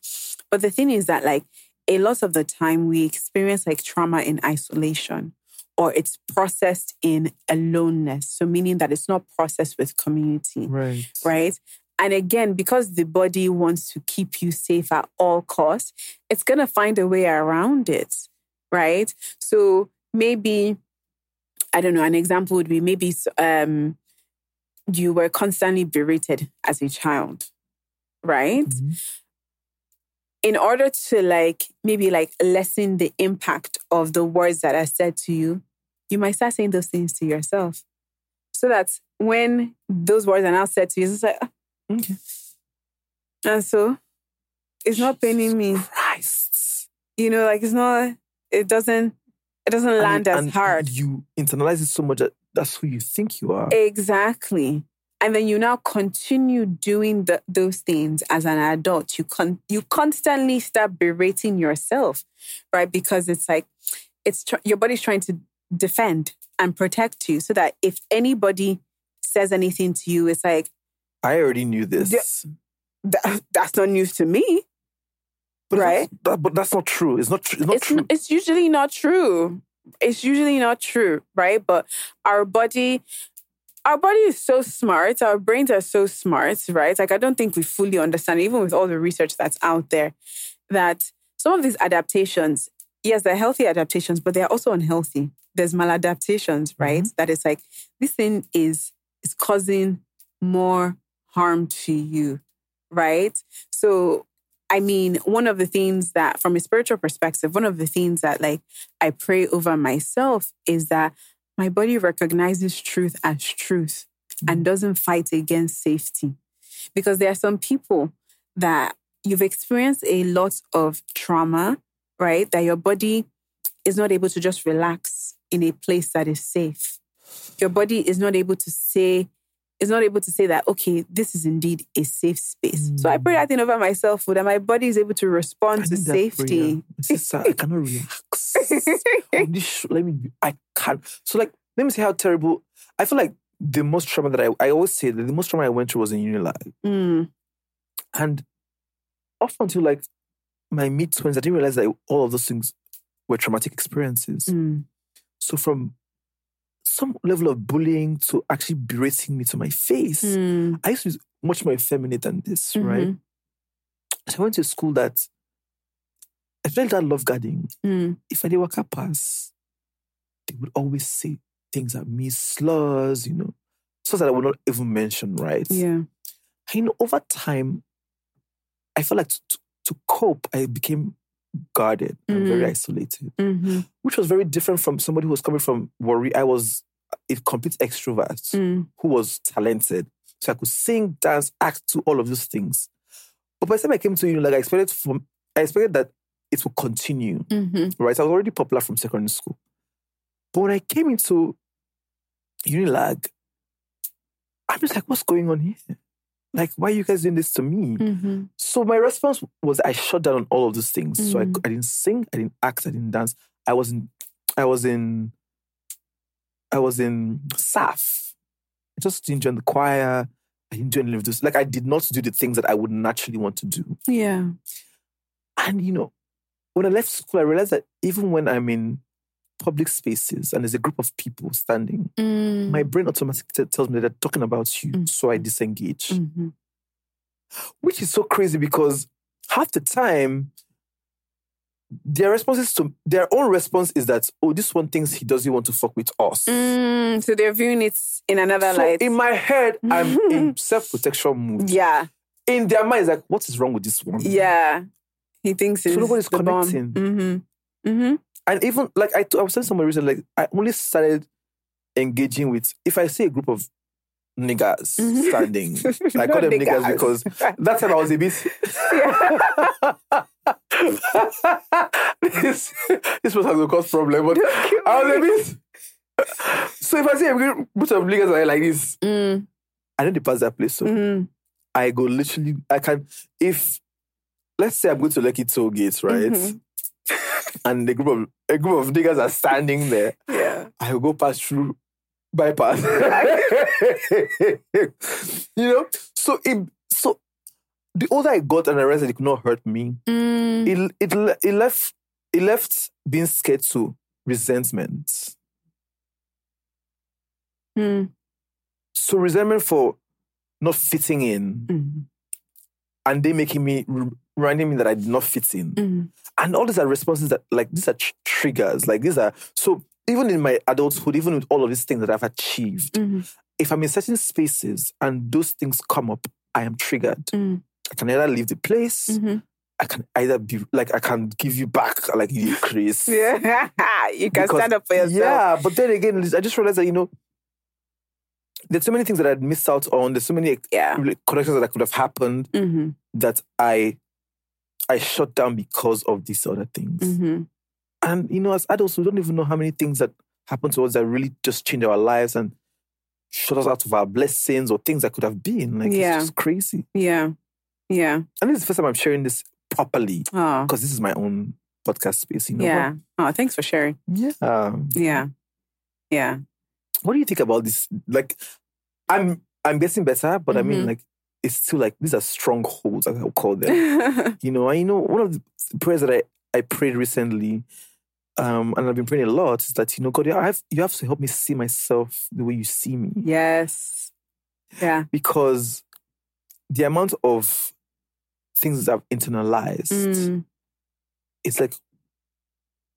But 0.51 0.63
the 0.63 0.71
thing 0.71 0.91
is 0.91 1.07
that 1.07 1.25
like 1.25 1.45
a 1.89 1.99
lot 1.99 2.23
of 2.23 2.33
the 2.33 2.45
time 2.45 2.89
we 2.89 3.05
experience 3.05 3.67
like 3.67 3.83
trauma 3.83 4.23
in 4.23 4.41
isolation 4.45 5.33
or 5.77 5.93
it's 5.93 6.19
processed 6.33 6.95
in 7.03 7.33
aloneness. 7.49 8.29
So 8.29 8.47
meaning 8.47 8.79
that 8.79 8.93
it's 8.93 9.09
not 9.09 9.25
processed 9.37 9.77
with 9.79 9.97
community 9.97 10.67
right. 10.67 11.05
right? 11.25 11.59
And 11.99 12.13
again, 12.13 12.53
because 12.55 12.95
the 12.95 13.05
body 13.05 13.49
wants 13.49 13.93
to 13.93 14.01
keep 14.07 14.43
you 14.43 14.51
safe 14.51 14.93
at 14.93 15.09
all 15.19 15.43
costs, 15.43 15.93
it's 16.29 16.43
going 16.43 16.59
to 16.59 16.67
find 16.67 16.99
a 16.99 17.09
way 17.09 17.25
around 17.27 17.89
it, 17.89 18.15
right? 18.71 19.15
So 19.41 19.89
maybe, 20.13 20.77
I 21.73 21.81
don't 21.81 21.95
know, 21.95 22.05
an 22.05 22.15
example 22.15 22.57
would 22.57 22.69
be 22.69 22.81
maybe 22.81 23.15
um, 23.39 23.97
you 24.93 25.13
were 25.13 25.29
constantly 25.29 25.85
berated 25.85 26.51
as 26.65 26.83
a 26.83 26.89
child, 26.89 27.51
right? 28.23 28.73
In 30.43 30.57
order 30.57 30.91
to 31.09 31.23
like 31.23 31.65
maybe 31.83 32.11
like 32.11 32.33
lessen 32.43 32.99
the 32.99 33.13
impact 33.19 33.79
of 33.91 34.13
the 34.13 34.25
words 34.25 34.61
that 34.61 34.75
are 34.75 34.87
said 34.87 35.17
to 35.19 35.33
you, 35.33 35.63
you 36.11 36.19
might 36.19 36.37
start 36.37 36.55
saying 36.55 36.71
those 36.71 36.87
things 36.87 37.13
to 37.15 37.27
yourself. 37.27 37.83
So 38.53 38.69
that 38.69 38.91
when 39.19 39.75
those 39.89 40.27
words 40.27 40.45
are 40.45 40.53
now 40.53 40.67
said 40.67 40.91
to 40.91 41.01
you, 41.01 41.13
it's 41.13 41.23
like, 41.23 41.37
"Ah, 41.43 41.49
Okay. 41.91 42.17
and 43.45 43.65
so 43.65 43.97
it's 44.85 44.99
not 44.99 45.21
paining 45.21 45.57
me. 45.57 45.77
Christ. 45.77 46.89
You 47.17 47.31
know, 47.31 47.45
like 47.45 47.63
it's 47.63 47.73
not, 47.73 48.17
it 48.51 48.69
doesn't, 48.69 49.15
it 49.67 49.71
doesn't 49.71 49.89
And 49.89 50.03
land 50.03 50.29
as 50.29 50.39
and 50.39 50.51
hard. 50.51 50.89
You 50.89 51.25
internalize 51.39 51.81
it 51.83 51.87
so 51.87 52.03
much 52.03 52.19
that 52.19 52.35
that's 52.55 52.77
who 52.77 52.87
you 52.87 53.01
think 53.01 53.41
you 53.41 53.53
are. 53.53 53.69
Exactly. 53.73 54.85
And 55.21 55.35
then 55.35 55.49
you 55.49 55.59
now 55.59 55.77
continue 55.77 56.67
doing 56.67 57.25
the, 57.25 57.43
those 57.49 57.79
things 57.79 58.23
as 58.29 58.45
an 58.45 58.59
adult. 58.59 59.17
You 59.19 59.25
con- 59.25 59.61
you 59.69 59.83
constantly 59.83 60.61
start 60.61 60.99
berating 60.99 61.59
yourself, 61.59 62.25
right? 62.73 62.91
Because 62.91 63.29
it's 63.29 63.49
like 63.49 63.67
it's 64.25 64.45
tr- 64.45 64.57
your 64.65 64.77
body's 64.77 65.01
trying 65.01 65.21
to 65.21 65.39
defend 65.75 66.35
and 66.59 66.77
protect 66.77 67.29
you, 67.29 67.41
so 67.41 67.55
that 67.55 67.77
if 67.81 68.01
anybody 68.11 68.81
says 69.23 69.53
anything 69.53 69.95
to 69.95 70.11
you, 70.11 70.29
it's 70.29 70.45
like 70.45 70.69
I 71.23 71.41
already 71.41 71.65
knew 71.65 71.87
this. 71.87 72.11
"That- 73.05 73.43
that's 73.53 73.77
not 73.77 73.89
news 73.89 74.15
to 74.17 74.25
me. 74.25 74.63
But 75.69 75.79
right. 75.81 76.09
That, 76.25 76.43
but 76.43 76.55
that's 76.55 76.73
not 76.73 76.87
true. 76.87 77.19
It's 77.19 77.31
not, 77.31 77.43
tr- 77.43 77.57
it's 77.57 77.67
not 77.67 77.77
it's, 77.77 77.87
true. 77.87 78.07
it's 78.09 78.31
usually 78.31 78.69
not 78.69 78.93
true. 78.93 79.63
It's 80.01 80.23
usually 80.25 80.59
not 80.59 80.81
true, 80.81 81.23
right? 81.35 81.65
But 81.65 81.87
our 82.25 82.45
body, 82.45 83.03
our 83.85 83.99
body 83.99 84.19
is 84.19 84.41
so 84.41 84.63
smart. 84.63 85.23
Our 85.23 85.39
brains 85.39 85.71
are 85.71 85.81
so 85.81 86.07
smart, 86.07 86.59
right? 86.69 86.99
Like 86.99 87.11
I 87.11 87.19
don't 87.19 87.37
think 87.37 87.57
we 87.57 87.63
fully 87.63 87.99
understand, 87.99 88.41
even 88.41 88.61
with 88.61 88.73
all 88.73 88.87
the 88.87 88.99
research 88.99 89.37
that's 89.37 89.59
out 89.63 89.91
there, 89.91 90.15
that 90.71 91.03
some 91.37 91.53
of 91.53 91.63
these 91.63 91.77
adaptations, 91.81 92.69
yes, 93.03 93.23
they're 93.23 93.37
healthy 93.37 93.67
adaptations, 93.67 94.21
but 94.21 94.35
they're 94.35 94.51
also 94.51 94.73
unhealthy. 94.73 95.31
There's 95.55 95.75
maladaptations, 95.75 96.75
right? 96.79 97.03
Mm-hmm. 97.03 97.15
That 97.17 97.31
it's 97.31 97.45
like 97.45 97.61
this 98.01 98.13
thing 98.13 98.47
is 98.53 98.93
is 99.25 99.35
causing 99.35 100.01
more 100.41 100.97
harm 101.37 101.67
to 101.69 101.93
you, 101.93 102.41
right? 102.91 103.39
So 103.71 104.27
I 104.69 104.81
mean, 104.81 105.17
one 105.25 105.47
of 105.47 105.59
the 105.59 105.67
things 105.67 106.13
that, 106.13 106.41
from 106.41 106.57
a 106.57 106.61
spiritual 106.61 106.97
perspective, 106.97 107.55
one 107.55 107.65
of 107.65 107.79
the 107.79 107.87
things 107.87 108.21
that 108.23 108.41
like 108.41 108.63
I 109.01 109.11
pray 109.11 109.47
over 109.47 109.77
myself 109.77 110.53
is 110.67 110.89
that 110.89 111.13
my 111.57 111.69
body 111.69 111.99
recognizes 111.99 112.81
truth 112.81 113.17
as 113.23 113.43
truth 113.43 114.07
and 114.41 114.59
mm-hmm. 114.59 114.63
doesn't 114.65 114.97
fight 114.97 115.29
against 115.33 115.83
safety. 115.83 116.35
Because 116.95 117.19
there 117.19 117.31
are 117.31 117.37
some 117.37 117.59
people 117.59 118.13
that 118.57 118.97
you've 119.25 119.43
experienced 119.43 120.05
a 120.07 120.25
lot 120.25 120.61
of 120.73 121.03
trauma, 121.15 121.79
right? 122.19 122.51
That 122.51 122.65
your 122.65 122.77
body 122.77 123.27
is 123.85 123.97
not 123.97 124.11
able 124.11 124.29
to 124.31 124.41
just 124.41 124.67
relax 124.67 125.35
in 125.51 125.63
a 125.63 125.73
place 125.73 126.11
that 126.13 126.27
is 126.27 126.45
safe. 126.45 126.99
Your 127.59 127.71
body 127.71 128.07
is 128.07 128.19
not 128.19 128.35
able 128.35 128.57
to 128.57 128.71
say, 128.71 129.29
is 129.79 129.91
not 129.91 130.03
able 130.03 130.21
to 130.21 130.31
say 130.31 130.47
that, 130.47 130.67
okay, 130.69 131.05
this 131.11 131.35
is 131.35 131.45
indeed 131.45 131.87
a 131.97 132.03
safe 132.03 132.39
space. 132.39 132.93
So 132.97 133.11
I 133.11 133.19
pray 133.19 133.35
that 133.35 133.49
thing 133.49 133.61
over 133.61 133.79
myself 133.79 134.23
so 134.23 134.33
that 134.35 134.45
my 134.45 134.59
body 134.59 134.87
is 134.89 134.97
able 134.97 135.15
to 135.15 135.29
respond 135.29 135.83
I 135.83 135.87
to 135.87 135.97
safety. 135.97 136.83
Sister, 137.03 137.45
I 137.47 137.53
cannot 137.53 137.77
relax. 137.87 138.57
On 139.37 139.53
this 139.53 139.65
show, 139.67 139.89
let 139.91 140.05
me, 140.05 140.13
be- 140.13 140.33
I 140.43 140.57
can't. 140.75 141.01
So, 141.25 141.39
like, 141.39 141.53
let 141.77 141.85
me 141.85 141.91
say 141.91 142.03
how 142.03 142.13
terrible. 142.13 142.63
I 142.99 143.05
feel 143.05 143.19
like 143.19 143.35
the 143.61 143.85
most 143.85 144.09
trauma 144.09 144.31
that 144.31 144.41
I, 144.41 144.49
I 144.65 144.71
always 144.71 144.93
say 144.93 145.11
that 145.11 145.23
the 145.27 145.33
most 145.33 145.49
trauma 145.51 145.67
I 145.67 145.69
went 145.69 145.91
through 145.91 146.01
was 146.03 146.13
in 146.13 146.21
Unilag. 146.25 146.73
Mm, 146.85 147.31
And 148.15 148.45
up 149.41 149.53
until 149.61 149.83
like 149.83 150.03
my 150.71 150.89
mid 150.89 151.13
20s, 151.13 151.33
I 151.37 151.41
didn't 151.41 151.53
realize 151.55 151.75
that 151.75 151.93
all 152.09 152.25
of 152.25 152.31
those 152.31 152.47
things 152.47 152.73
were 153.29 153.37
traumatic 153.37 153.73
experiences. 153.75 154.47
mm, 154.47 154.85
So, 155.39 155.57
from 155.59 155.95
some 156.97 157.15
level 157.23 157.49
of 157.49 157.67
bullying 157.67 158.17
to 158.17 158.43
actually 158.49 158.77
berating 158.77 159.37
me 159.37 159.45
to 159.45 159.57
my 159.59 159.69
face, 159.69 160.25
mm, 160.25 160.81
I 160.83 160.91
used 160.91 161.03
to 161.03 161.11
be 161.11 161.19
much 161.43 161.63
more 161.65 161.75
effeminate 161.75 162.23
than 162.23 162.41
this, 162.41 162.75
right? 162.77 163.09
Mhm. 163.09 163.19
So 164.29 164.39
I 164.39 164.43
went 164.43 164.55
to 164.55 164.63
a 164.63 164.65
school 164.65 164.93
that 164.95 165.29
I 166.65 166.69
felt 166.71 166.91
that 166.91 167.05
love 167.05 167.25
guarding. 167.25 167.69
mm, 167.85 168.17
If 168.31 168.45
I 168.45 168.49
did 168.49 168.57
walk 168.57 168.79
up 168.79 168.91
pass, 168.91 169.53
they 170.47 170.57
would 170.59 170.71
always 170.75 171.07
say 171.07 171.39
things 171.73 171.95
at 171.95 172.09
me, 172.09 172.31
slurs, 172.31 173.27
you 173.27 173.35
know, 173.35 173.55
stuff 174.05 174.21
that 174.21 174.29
I 174.29 174.33
would 174.33 174.45
not 174.45 174.57
even 174.67 174.91
mention, 174.93 175.37
right? 175.37 175.67
yeah. 175.71 176.03
And, 176.69 176.75
you 176.75 176.83
know, 176.83 176.97
over 176.99 177.21
time, 177.29 177.83
I 178.97 179.03
felt 179.03 179.19
like 179.19 179.29
to, 179.29 179.41
to, 179.51 179.59
to 179.87 179.97
cope, 180.09 180.49
I 180.55 180.67
became 180.67 181.15
guarded 181.75 182.17
and 182.29 182.47
very 182.47 182.63
Mm. 182.63 182.71
isolated, 182.71 183.33
hmm 183.39 183.81
which 184.03 184.17
was 184.17 184.27
very 184.29 184.45
different 184.45 184.79
from 184.81 184.99
somebody 184.99 185.25
who 185.27 185.31
was 185.33 185.43
coming 185.43 185.59
from 185.61 185.91
Warri. 185.99 186.35
I 186.35 186.45
was 186.45 186.85
a 187.29 187.37
complete 187.37 187.77
extrovert 187.79 188.41
Mm, 188.55 188.89
who 189.01 189.09
was 189.09 189.39
talented. 189.41 190.07
So 190.41 190.53
I 190.53 190.55
could 190.55 190.69
sing, 190.69 191.17
dance, 191.21 191.51
act, 191.61 191.83
do 191.93 192.01
all 192.07 192.21
of 192.21 192.29
those 192.29 192.45
things. 192.45 192.89
But 193.61 193.69
by 193.69 193.77
the 193.77 193.83
time 193.83 193.93
I 193.93 193.99
came 193.99 194.15
to 194.17 194.29
you, 194.29 194.41
like 194.41 194.55
I 194.55 194.59
expected 194.59 194.91
from 194.91 195.27
I 195.57 195.63
expected 195.63 195.93
that 195.95 196.11
it 196.53 196.63
would 196.65 196.77
continue. 196.77 197.45
hmm 197.51 197.89
Right. 197.99 198.19
I 198.21 198.23
was 198.23 198.31
already 198.31 198.51
popular 198.51 198.81
from 198.81 198.97
secondary 198.97 199.29
school. 199.31 199.59
But 200.53 200.61
when 200.61 200.71
I 200.73 200.79
came 200.79 201.09
into 201.11 201.57
Unilag, 202.67 203.27
I'm 204.69 204.81
just 204.81 204.95
like, 204.95 205.05
what's 205.09 205.23
going 205.23 205.49
on 205.51 205.61
here? 205.61 205.75
Like, 206.57 206.73
why 206.77 206.89
are 206.89 206.93
you 206.95 207.05
guys 207.05 207.23
doing 207.23 207.35
this 207.35 207.53
to 207.55 207.63
me? 207.63 207.97
hmm 207.97 208.45
So 208.57 208.83
my 208.85 208.97
response 208.97 209.43
was 209.63 209.79
I 209.81 209.93
shut 209.93 210.23
down 210.23 210.35
on 210.35 210.47
all 210.51 210.67
of 210.69 210.75
those 210.75 210.91
things. 210.91 211.19
So 211.31 211.39
I, 211.39 211.45
Mm. 211.45 211.61
I 211.65 211.69
didn't 211.69 211.85
sing, 211.85 212.27
I 212.33 212.37
didn't 212.39 212.55
act, 212.63 212.87
I 212.87 212.91
didn't 212.91 213.11
dance. 213.11 213.35
I 213.67 213.75
was 213.75 213.93
in 213.93 214.09
I 214.57 214.65
was 214.65 214.85
in 214.85 215.33
I 216.73 216.79
was 216.79 216.99
in 216.99 217.41
SAF. 217.55 218.33
I 218.99 219.01
just 219.03 219.25
didn't 219.27 219.43
join 219.43 219.55
the 219.57 219.63
choir. 219.63 220.29
I 220.73 220.77
didn't 220.77 220.91
do 220.91 221.01
any 221.01 221.15
of 221.15 221.25
this. 221.25 221.43
Like 221.43 221.57
I 221.57 221.65
did 221.65 221.87
not 221.87 222.09
do 222.11 222.23
the 222.23 222.31
things 222.31 222.57
that 222.57 222.69
I 222.69 222.75
would 222.75 222.91
naturally 222.91 223.39
want 223.39 223.57
to 223.57 223.67
do. 223.67 223.97
Yeah. 224.09 224.49
And 225.59 225.83
you 225.83 225.93
know, 225.93 226.13
when 226.75 226.87
I 226.87 226.89
left 226.89 227.09
school, 227.09 227.41
I 227.41 227.45
realized 227.45 227.71
that 227.73 227.85
even 228.03 228.31
when 228.31 228.49
I'm 228.49 228.69
in 228.69 229.01
public 229.59 229.89
spaces 229.89 230.53
and 230.53 230.63
there's 230.65 230.75
a 230.75 230.79
group 230.79 230.99
of 230.99 231.17
people 231.17 231.53
standing, 231.53 232.11
Mm. 232.19 232.71
my 232.71 232.83
brain 232.83 233.09
automatically 233.09 233.67
tells 233.67 233.89
me 233.89 233.95
that 233.95 234.01
they're 234.01 234.17
talking 234.21 234.43
about 234.43 234.83
you, 234.83 235.07
so 235.07 235.31
I 235.31 235.39
disengage. 235.39 236.09
Mhm. 236.11 236.53
Which 237.81 238.03
is 238.03 238.11
so 238.11 238.23
crazy 238.25 238.59
because 238.59 239.09
half 239.49 239.71
the 239.73 239.81
time, 239.81 240.53
their 242.05 242.31
responses 242.33 242.75
to 242.75 242.93
their 243.07 243.33
own 243.33 243.49
response 243.51 243.93
is 243.95 244.07
that, 244.07 244.29
oh, 244.43 244.53
this 244.53 244.75
one 244.75 244.89
thinks 244.89 245.13
he 245.13 245.25
doesn't 245.25 245.53
want 245.53 245.65
to 245.67 245.73
fuck 245.73 245.97
with 245.97 246.11
us. 246.19 246.45
Mm, 246.47 247.23
so 247.23 247.35
they're 247.37 247.53
viewing 247.53 247.81
it 247.83 247.97
in 248.27 248.39
another 248.41 248.73
So 248.75 248.79
light. 248.83 249.01
in 249.01 249.13
my 249.15 249.31
head, 249.31 249.79
I'm 249.89 250.19
in 250.31 250.57
self-protection 250.71 251.37
mode. 251.39 251.71
yeah, 251.71 252.07
In 252.49 252.67
their 252.67 252.85
mind, 252.85 253.03
it's 253.03 253.09
like, 253.09 253.25
what 253.29 253.49
is 253.49 253.59
wrong 253.61 253.73
with 253.73 253.85
this 253.85 254.05
one? 254.05 254.21
yeah. 254.21 254.85
He 255.45 255.55
thinks 255.55 255.87
it's 255.87 255.95
So 255.95 256.01
nobody's 256.01 256.29
connecting. 256.29 256.93
Mm-hmm. 256.93 257.89
Mm-hmm. 257.89 258.15
And 258.47 258.63
even 258.65 258.91
like 258.95 259.11
I, 259.17 259.27
I 259.39 259.43
was 259.43 259.55
telling 259.55 259.67
somebody 259.67 259.87
recently, 259.87 260.17
like 260.17 260.25
I 260.37 260.49
only 260.57 260.73
started 260.73 261.27
engaging 261.97 262.51
with 262.51 262.73
if 262.85 262.99
I 262.99 263.07
see 263.09 263.25
a 263.25 263.31
group 263.31 263.49
of 263.49 263.69
niggas 264.39 264.87
standing, 265.29 265.77
I 266.21 266.27
call 266.27 266.43
them 266.43 266.53
niggas, 266.53 266.83
Niggas. 266.83 266.93
because 266.93 267.23
that 267.59 267.79
time 267.81 267.93
I 267.93 267.95
was 267.95 268.11
a 268.11 268.17
bit. 268.19 268.33
this 272.23 272.73
this 273.23 273.35
was 273.35 273.47
to 273.47 273.67
cause 273.69 273.91
problem, 273.91 274.27
but 274.27 274.39
I 274.87 275.03
was 275.03 275.17
a 275.17 275.21
bit. 275.21 275.57
So 276.81 276.99
if 276.99 277.07
I 277.09 277.15
see 277.19 277.27
a 277.27 277.35
group 277.35 277.69
of 277.77 277.89
niggas 278.05 278.47
like 278.47 278.61
this, 278.61 278.97
Mm, 279.03 279.47
I 279.99 280.05
know 280.05 280.11
they 280.11 280.21
pass 280.21 280.41
that 280.41 280.57
place. 280.57 280.75
So 280.75 280.87
mhm. 280.87 281.29
I 281.75 281.91
go 281.91 282.05
literally, 282.05 282.57
I 282.71 282.79
can, 282.79 283.07
if, 283.39 283.81
let's 284.59 284.77
say 284.77 284.89
I'm 284.91 284.99
going 284.99 285.11
to 285.13 285.21
Lekki 285.21 285.53
toll 285.53 285.71
gate, 285.71 286.03
right? 286.03 286.33
Mhm. 286.33 286.61
And 287.67 287.89
the 287.89 287.95
group 287.95 288.09
of, 288.09 288.29
a 288.49 288.59
group 288.59 288.79
of 288.87 288.93
niggas 288.95 289.19
are 289.19 289.29
standing 289.29 289.91
there. 289.91 290.15
Yeah. 290.29 290.69
I 290.81 290.93
will 290.93 291.01
go 291.01 291.13
pass 291.15 291.39
through 291.41 291.77
bypass. 292.33 292.83
you 295.57 295.69
know? 295.73 295.87
So 296.15 296.39
it, 296.45 296.69
so 296.93 297.19
the 297.95 298.07
older 298.11 298.31
I 298.31 298.39
got 298.41 298.69
and 298.69 298.79
I 298.79 298.83
realized 298.83 299.03
that 299.05 299.11
it 299.11 299.17
could 299.17 299.25
not 299.25 299.43
hurt 299.45 299.65
me, 299.67 299.97
Mm, 300.07 300.67
it, 300.69 300.93
it, 301.01 301.39
it 301.43 301.53
left, 301.55 301.95
it 302.33 302.43
left 302.43 302.91
being 303.09 303.27
scared 303.27 303.63
to 303.73 303.97
resentment. 304.27 305.11
mm, 307.79 308.11
So 308.95 309.19
resentment 309.19 309.63
for 309.63 309.97
not 310.61 310.75
fitting 310.75 311.23
in 311.23 311.67
mm, 311.69 312.05
and 313.07 313.23
they 313.23 313.33
making 313.33 313.65
me 313.65 313.87
reminding 314.37 314.69
me 314.71 314.77
that 314.77 314.87
I 314.87 314.95
did 314.95 315.07
not 315.09 315.25
fit 315.25 315.55
in. 315.55 315.73
mm. 315.73 316.09
And 316.39 316.55
all 316.55 316.67
these 316.67 316.79
are 316.79 316.87
responses 316.87 317.31
that 317.31 317.43
like 317.51 317.71
these 317.71 317.89
are 317.89 317.95
tr- 317.95 318.13
triggers. 318.27 318.87
Like 318.87 319.01
these 319.01 319.17
are 319.17 319.33
so 319.57 319.83
even 320.09 320.29
in 320.29 320.41
my 320.41 320.59
adulthood, 320.69 321.17
even 321.17 321.35
with 321.35 321.47
all 321.49 321.65
of 321.65 321.71
these 321.71 321.85
things 321.85 322.01
that 322.01 322.11
I've 322.11 322.23
achieved, 322.23 322.95
Mhm. 322.95 323.27
if 323.59 323.73
I'm 323.73 323.83
in 323.83 323.89
certain 323.89 324.17
spaces 324.19 324.93
and 325.01 325.33
those 325.33 325.53
things 325.53 325.81
come 325.81 326.11
up, 326.11 326.27
I 326.55 326.63
am 326.65 326.77
triggered. 326.77 327.25
Mm. 327.33 327.63
I 327.91 327.95
can 327.95 328.11
either 328.11 328.29
leave 328.29 328.49
the 328.49 328.57
place, 328.57 329.09
Mhm. 329.09 329.43
I 329.79 329.85
can 329.87 330.07
either 330.17 330.39
be 330.39 330.65
like 330.73 330.95
I 330.95 330.99
can 330.99 331.31
give 331.39 331.57
you 331.57 331.67
back 331.67 332.15
like 332.15 332.33
you 332.33 332.57
Chris. 332.57 333.09
Yeah. 333.09 333.69
you 334.15 334.31
can 334.31 334.45
Because- 334.45 334.51
stand 334.59 334.75
up 334.75 334.87
for 334.87 334.95
yourself. 334.95 335.13
Yeah, 335.19 335.59
but 335.63 335.75
then 335.77 335.91
again, 335.91 336.23
I 336.35 336.41
just 336.41 336.57
realized 336.59 336.79
that 336.79 336.85
you 336.87 336.93
know 336.93 337.09
there's 338.71 338.85
so 338.85 338.93
many 338.93 339.05
things 339.05 339.19
that 339.19 339.27
I'd 339.27 339.43
missed 339.43 339.69
out 339.69 339.87
on. 339.93 340.13
There's 340.13 340.27
so 340.27 340.35
many 340.35 340.59
Yeah. 340.73 340.97
connections 341.27 341.61
that 341.61 341.71
could 341.73 341.81
have 341.81 341.93
happened 341.93 342.51
Mm-hmm. 342.53 342.91
that 343.15 343.43
I 343.59 343.99
I 344.89 344.99
shut 344.99 345.35
down 345.35 345.57
because 345.57 346.03
of 346.05 346.25
these 346.27 346.47
other 346.47 346.69
things. 346.73 347.03
Mm-hmm. 347.03 347.43
And 348.03 348.31
you 348.31 348.41
know, 348.41 348.53
as 348.53 348.67
adults, 348.71 348.97
we 348.99 349.05
don't 349.05 349.19
even 349.19 349.35
know 349.37 349.45
how 349.45 349.57
many 349.57 349.73
things 349.73 349.99
that 349.99 350.13
happen 350.49 350.71
to 350.71 350.85
us 350.85 350.93
that 350.93 351.05
really 351.05 351.33
just 351.43 351.67
change 351.67 351.83
our 351.85 351.97
lives 351.97 352.37
and 352.37 352.53
shut 353.31 353.59
us 353.59 353.67
out 353.67 353.85
of 353.85 353.93
our 353.93 354.07
blessings 354.07 354.71
or 354.71 354.79
things 354.79 355.03
that 355.03 355.13
could 355.13 355.25
have 355.25 355.43
been. 355.43 355.79
Like 355.79 355.93
Yeah. 355.93 356.17
it's 356.17 356.27
just 356.27 356.37
crazy. 356.37 356.85
Yeah. 356.95 357.33
Yeah. 357.89 358.23
And 358.41 358.51
this 358.51 358.59
is 358.59 358.63
the 358.63 358.67
first 358.67 358.77
time 358.79 358.87
I'm 358.87 358.95
sharing 358.95 359.23
this 359.25 359.43
properly 359.71 360.25
Oh. 360.33 360.63
because 360.63 360.83
this 360.83 360.93
is 360.93 361.01
my 361.01 361.13
own 361.15 361.55
podcast 361.87 362.17
space. 362.17 362.49
You 362.51 362.57
know. 362.59 362.65
Yeah. 362.65 362.95
Oh, 363.19 363.33
thanks 363.33 363.55
for 363.57 363.63
sharing. 363.63 363.99
Yeah. 364.07 364.33
Yeah. 364.95 365.27
Yeah. 366.11 366.39
What 367.03 367.13
do 367.15 367.19
you 367.19 367.25
think 367.25 367.41
about 367.41 367.65
this? 367.65 367.89
Like, 368.09 368.37
I'm 369.09 369.43
I'm 369.65 369.79
getting 369.79 370.05
better, 370.05 370.39
but 370.39 370.57
I 370.57 370.63
mean, 370.63 370.83
Mhm. 370.83 370.87
like, 370.87 371.01
it's 371.43 371.57
still 371.57 371.79
like 371.81 371.97
these 372.01 372.15
are 372.15 372.21
strongholds, 372.21 373.07
as 373.07 373.19
I'll 373.19 373.31
call 373.33 373.57
them. 373.57 374.39
you 374.43 374.51
know, 374.53 374.69
I 374.69 374.75
you 374.75 374.85
know, 374.85 374.99
one 374.99 375.21
of 375.21 375.33
the 375.33 375.43
prayers 375.81 376.01
that 376.03 376.11
I, 376.11 376.23
I 376.55 376.61
prayed 376.63 376.97
recently, 376.97 377.63
um, 378.39 378.75
and 378.77 378.89
I've 378.89 378.95
been 378.95 379.07
praying 379.07 379.25
a 379.29 379.31
lot, 379.31 379.61
is 379.63 379.73
that 379.75 379.97
you 379.99 380.05
know, 380.05 380.11
God, 380.11 380.27
you 380.27 380.33
have 380.33 380.61
you 380.71 380.83
have 380.83 380.95
to 380.95 381.07
help 381.07 381.21
me 381.21 381.27
see 381.27 381.55
myself 381.55 382.29
the 382.33 382.45
way 382.45 382.55
you 382.55 382.65
see 382.65 382.97
me, 382.97 383.13
yes. 383.17 384.13
Yeah. 384.81 385.05
because 385.13 385.83
the 386.69 386.83
amount 386.85 387.15
of 387.23 387.73
things 388.57 388.87
that 388.87 388.95
I've 388.95 389.09
internalized, 389.09 389.93
Mm. 389.93 390.45
it's 391.45 391.61
like 391.61 391.75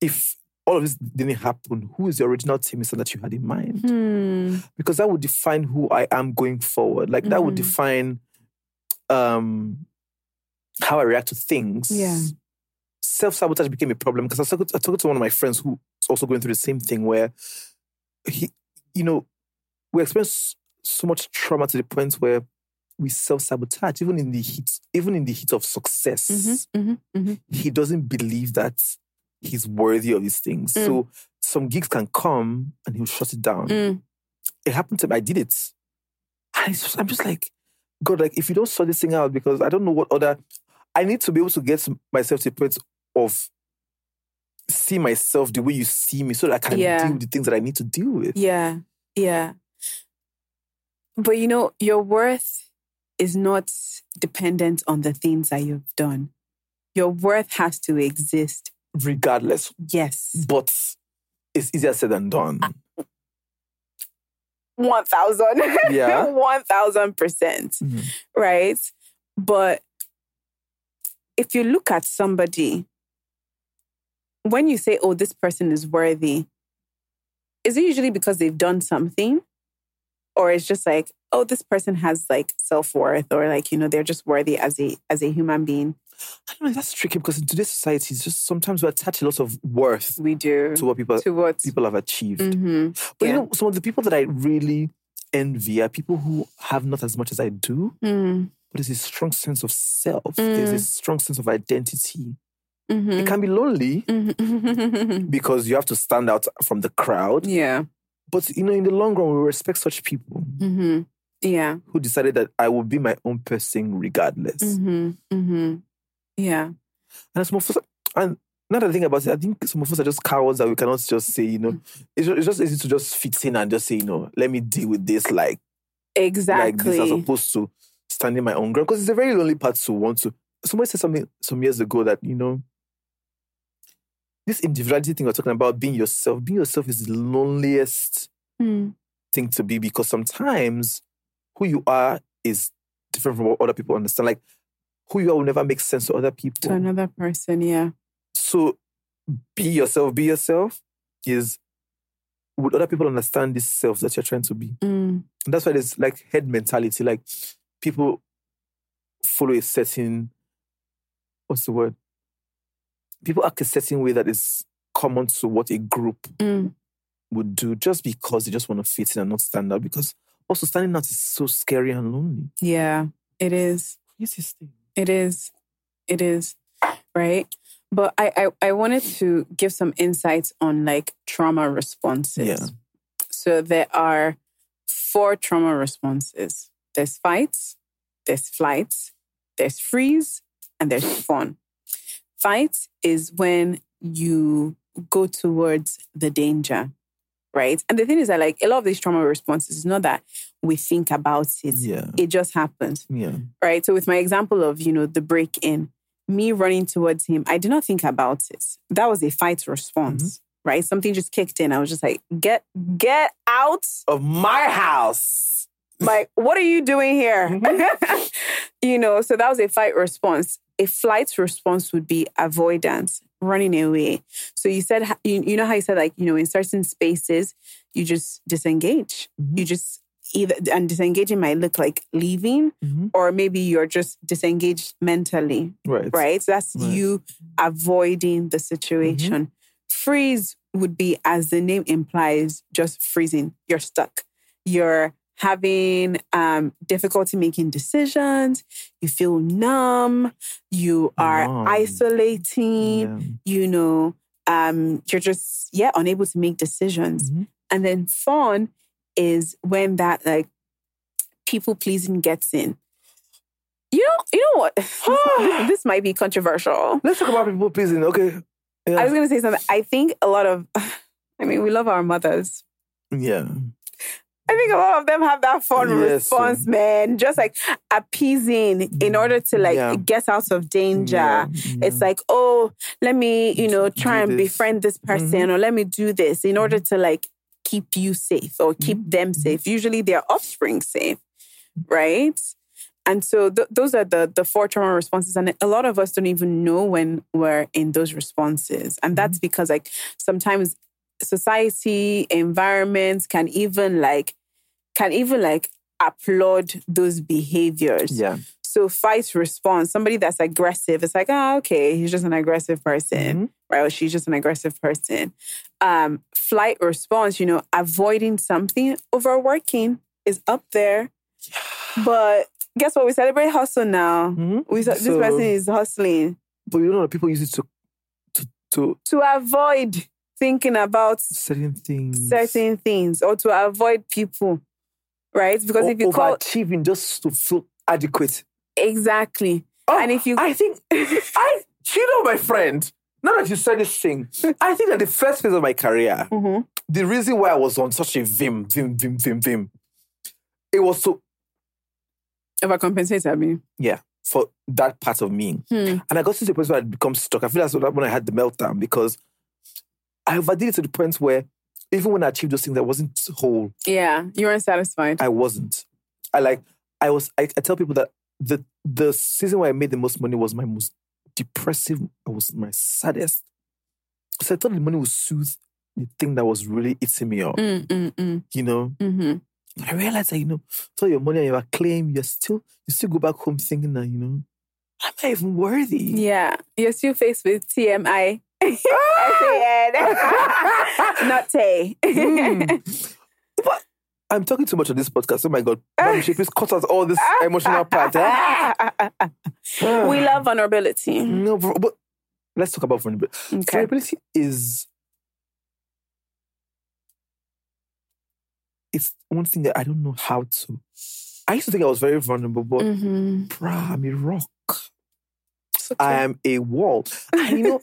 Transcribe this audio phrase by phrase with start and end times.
[0.02, 0.36] if
[0.70, 3.80] all of this didn't happen, who is the original Temisan that you had in mind?
[3.82, 4.58] Hmm.
[4.78, 7.10] Because that would define who I am going forward.
[7.10, 7.58] Like that would Mhm.
[7.58, 8.20] define
[9.10, 9.86] um
[10.82, 11.90] how I react to things.
[11.92, 12.18] Yeah.
[13.02, 15.22] Self sabotage became a problem because I was talking, I was talking to one of
[15.22, 15.78] my friends who's
[16.10, 17.34] also going through the same thing where
[18.28, 18.50] he,
[18.94, 19.26] you know,
[19.92, 22.46] we experience so much trauma to the point where
[22.98, 26.30] we self sabotage, even in the heat, even in the heat of success.
[26.30, 26.80] Mm-hmm.
[26.80, 27.20] Mm-hmm.
[27.20, 27.34] Mm-hmm.
[27.56, 28.80] He doesn't believe that
[29.42, 30.74] he's worthy of these things.
[30.74, 30.86] Mm.
[30.86, 31.08] So
[31.42, 33.68] some gigs can come and he'll shut it down.
[33.68, 34.02] Mm.
[34.66, 35.16] It happened to me.
[35.16, 35.54] I did it.
[36.56, 37.52] And it's just, I'm just like,
[38.04, 40.38] God, like if you don't sort this thing out, because I don't know what other
[40.96, 42.78] I need to be able to get myself to a point
[43.16, 43.50] of
[44.70, 47.04] see myself the way you see me so that I can Yeah.
[47.04, 48.38] deal with the things that I need to deal with.
[48.38, 48.80] Yeah.
[49.16, 49.54] Yeah.
[51.16, 52.70] But you know, your worth
[53.18, 53.72] is not
[54.18, 56.30] dependent on the things that you've done.
[56.96, 58.72] Your worth has to exist.
[58.94, 59.74] Regardless.
[59.92, 60.46] Yes.
[60.48, 60.74] But
[61.54, 62.60] it's easier said than done.
[64.76, 65.46] 1000.
[65.92, 66.26] Yeah.
[66.30, 67.80] 1000%.
[67.84, 68.04] Mhm.
[68.36, 68.80] Right?
[69.38, 69.82] But
[71.38, 72.86] if you look at somebody,
[74.44, 76.46] when you say, oh, this person is worthy,
[77.64, 79.42] is it usually because they've done something?
[80.36, 84.04] Or it's just like, oh, this person has like self-worth or like, you know, they're
[84.04, 85.96] just worthy as a as a human being.
[86.50, 89.26] I don't know, that's tricky because in today's society, it's just sometimes we attach a
[89.26, 90.76] lot of worth We do.
[90.76, 91.62] to what people To what?
[91.62, 92.42] people have achieved.
[92.42, 92.94] Mhm.
[93.20, 93.32] But Yeah.
[93.32, 94.90] you know, some of the people that I really
[95.34, 98.50] envy are people who have not as much as I do, Mm.
[98.72, 100.36] but there's a strong sense of self.
[100.36, 100.80] There's a Mm.
[100.80, 102.36] strong sense of identity.
[102.90, 103.28] It Mhm.
[103.28, 104.36] can be lonely Mhm.
[105.30, 107.46] because you have to stand out from the crowd.
[107.46, 107.84] yeah.
[108.32, 111.02] But you know, in the long run, we respect such people hmm
[111.42, 111.78] Yeah.
[111.88, 114.62] who decided that I will be my own person regardless.
[114.78, 115.76] hmm hmm
[116.40, 116.72] Yeah.
[117.36, 117.78] And some of us,
[118.16, 118.38] and
[118.70, 120.68] now that I think about it, I think some of us are just cowards that
[120.68, 121.80] we cannot just say, you know,
[122.16, 124.90] it's just easy to just fit in and just say, you know, let me deal
[124.90, 125.60] with this like
[126.16, 126.66] Exactly.
[126.72, 127.70] like this as opposed to
[128.10, 128.88] standing my own ground.
[128.88, 130.34] Because it's a very lonely part to want to.
[130.66, 132.62] Somebody said something some years ago that, you know,
[134.46, 138.30] this individuality thing we're talking about, being yourself, being yourself is the loneliest
[138.62, 138.94] Mm.
[139.34, 141.02] thing to be because sometimes
[141.58, 142.72] who you are is
[143.14, 144.26] different from what other people understand.
[144.26, 144.42] Like
[145.12, 146.60] who you are will never make sense to other people.
[146.70, 147.90] To another person, yeah.
[148.34, 148.78] So
[149.56, 150.82] be yourself, be yourself
[151.26, 151.58] is
[152.58, 154.76] would other people understand this self that you're trying to be?
[154.82, 155.24] Mm.
[155.46, 157.04] And that's why there's like head mentality.
[157.04, 157.22] Like
[157.82, 158.22] people
[159.26, 160.30] follow a certain
[161.48, 161.96] what's the word?
[163.24, 166.74] People act a certain way that is common to what a group Mm.
[167.32, 169.82] would do just because they just want to fit in and not stand out.
[169.82, 170.14] Because
[170.48, 172.50] also standing out is so scary and lonely.
[172.62, 173.08] Yeah,
[173.40, 173.98] it is.
[174.18, 174.72] Craziest thing.
[175.00, 175.52] It is.
[176.10, 176.56] It is.
[177.16, 177.48] Right.
[177.90, 182.48] But I, I, I wanted to give some insights on like trauma responses.
[182.48, 182.68] Yeah.
[183.32, 184.36] So there are
[184.88, 186.70] four trauma responses.
[186.96, 187.78] There's fights,
[188.26, 189.14] there's flights,
[189.58, 190.42] there's freeze,
[190.82, 191.56] and there's fawn.
[192.38, 194.76] Fight is when you
[195.10, 196.92] go towards the danger,
[197.54, 197.84] right?
[197.90, 200.24] And the thing is that like a lot of these trauma responses is not that
[200.62, 201.76] we think about it.
[201.76, 202.06] Yeah.
[202.18, 203.38] It just happens Yeah.
[203.64, 203.86] right?
[203.86, 205.90] So with my example of, you know, the break in,
[206.28, 208.64] me running towards him, I did not think about it.
[208.90, 210.70] That was a fight response, mm-hmm.
[210.70, 210.86] right?
[210.86, 211.72] Something just kicked in.
[211.72, 212.64] I was just like, get
[212.98, 213.86] get out.
[214.08, 215.68] Of my house.
[216.00, 217.50] Like, what are you doing here?
[217.50, 218.24] Mm-hmm.
[218.88, 220.60] you know, so that was a fight response.
[220.78, 224.22] A flight response would be avoidance, running away.
[224.56, 227.56] So you said, you, you know how you said, like, you know, in certain spaces,
[227.94, 229.30] you just disengage.
[229.56, 230.02] You just
[230.34, 233.10] either, and disengaging might look like leaving, Mhm.
[233.14, 236.10] or maybe you're just disengaged mentally, Right.
[236.14, 236.44] right?
[236.44, 236.92] So that's Right.
[236.92, 237.24] you
[237.58, 239.52] avoiding the situation.
[239.90, 243.56] Freeze would be, as the name implies, just freezing.
[243.68, 244.24] You're stuck.
[244.66, 248.64] You're having um, difficulty making decisions.
[249.02, 250.34] You feel numb.
[250.72, 251.68] You are Numb.
[251.68, 253.40] isolating.
[253.46, 253.54] Yeah.
[253.60, 254.16] You know,
[254.48, 257.32] um, you're just yeah unable to make decisions.
[257.32, 257.48] Mhm.
[257.72, 258.70] And then fawn
[259.16, 260.48] is when that like
[261.48, 262.78] people pleasing gets in.
[263.92, 264.76] You know, you know what?
[264.76, 265.02] this,
[265.68, 267.02] this might be controversial.
[267.04, 268.04] Let's talk about people pleasing.
[268.04, 268.38] Okay.
[268.88, 268.96] Yeah.
[269.00, 269.62] I was gonna say something.
[269.70, 272.64] I think a lot of, I mean, we love our mothers.
[273.12, 273.46] yeah.
[274.50, 276.10] I think a lot of them have that fun Yes.
[276.12, 277.20] response, man.
[277.20, 277.56] Just like
[277.92, 279.96] appeasing in order to like Yeah.
[279.96, 281.16] get out of danger.
[281.18, 281.48] Yeah.
[281.84, 285.08] It's like, oh, let me, you know, try and befriend this mm-hmm.
[285.08, 287.28] person or let me do this in order to like
[287.64, 289.10] keep you safe or keep mm-hmm.
[289.10, 289.42] them mm-hmm.
[289.42, 289.68] safe.
[289.68, 291.20] Usually their offspring safe,
[291.88, 292.40] right?
[293.06, 296.12] And so th- those are the the four trauma responses, and a lot of us
[296.12, 300.76] don't even know when we're in those responses, and that's because like sometimes
[301.24, 304.36] society, environments can even like
[304.96, 305.70] can even like
[306.02, 308.12] applaud those behaviors.
[308.12, 308.38] Yeah.
[308.62, 313.50] So fight response, somebody that's aggressive, it's like, oh, okay, he's just an aggressive person,
[313.70, 313.82] right?
[313.82, 315.34] Or she's just an aggressive person.
[315.82, 321.10] Um, flight response, you know, avoiding something, overworking is up there.
[322.06, 322.46] But
[322.78, 323.06] guess what?
[323.08, 324.32] We celebrate hustle now.
[324.32, 324.66] Mhm.
[324.70, 326.38] We this person is hustling
[326.68, 327.64] But you know, people use it to
[328.36, 330.06] to to to avoid
[330.38, 332.30] thinking about certain things.
[332.30, 334.62] certain things or to avoid people,
[335.34, 335.60] right?
[335.66, 338.44] Because if you call overachieving just to feel adequate.
[338.78, 341.62] exactly, Oh, and if you I think I
[341.96, 342.92] you know my friend.
[343.22, 344.30] Now that you said this thing,
[344.62, 346.66] I think that the first phase of my career, Mhm.
[346.88, 349.72] the reason why I was on such a vim, vim, vim, vim, vim,
[350.72, 351.22] it was so
[352.64, 355.64] overcompensate, I mean, yeah for that part of me.
[355.70, 355.98] Hmm.
[356.08, 357.44] And I got to the point where I become stuck.
[357.44, 359.18] I feel that's when I had the meltdown because
[360.28, 361.46] I overdid it to the point where
[361.92, 363.74] even when I achieved those things, I wasn't whole.
[363.86, 365.22] yeah, you weren't satisfied.
[365.22, 365.86] I wasn't.
[366.34, 366.62] I like
[367.02, 370.22] I was I, I tell people that the the season where I made the most
[370.22, 370.94] money was my most
[371.36, 373.44] depressive, I was my saddest.
[374.42, 375.50] So I thought the money would soothe
[375.96, 378.94] the thing that was really eating me up, Mm, mm, mm, you know.
[379.00, 379.34] hmm
[379.78, 380.62] But I realized that, you know,
[380.98, 384.08] so your money and your claim, you're still you still go back home thinking that,
[384.08, 384.42] you know,
[385.04, 385.98] am I even worthy?
[385.98, 388.42] Yeah, you're still faced with TMI.
[388.62, 389.94] S-A-N.
[391.30, 391.96] Not Tay.
[392.04, 393.16] Mm.
[393.64, 393.84] But
[394.30, 395.46] I'm talking too much on this podcast.
[395.46, 395.82] Oh my god.
[396.24, 398.14] She please cut out all this emotional part.
[398.16, 398.22] we
[400.22, 401.22] love vulnerability.
[401.26, 401.94] No, but
[402.56, 403.38] let's talk about vulnerability.
[403.54, 403.64] Okay.
[403.72, 404.88] Vulnerability is
[408.92, 410.80] it's one thing that I don't know how to.
[411.48, 413.44] I used to think I was very vulnerable, but Mm-hmm.
[413.46, 414.50] bruh, I'm a rock.
[416.00, 417.06] I am a wall.
[417.34, 417.82] And you know,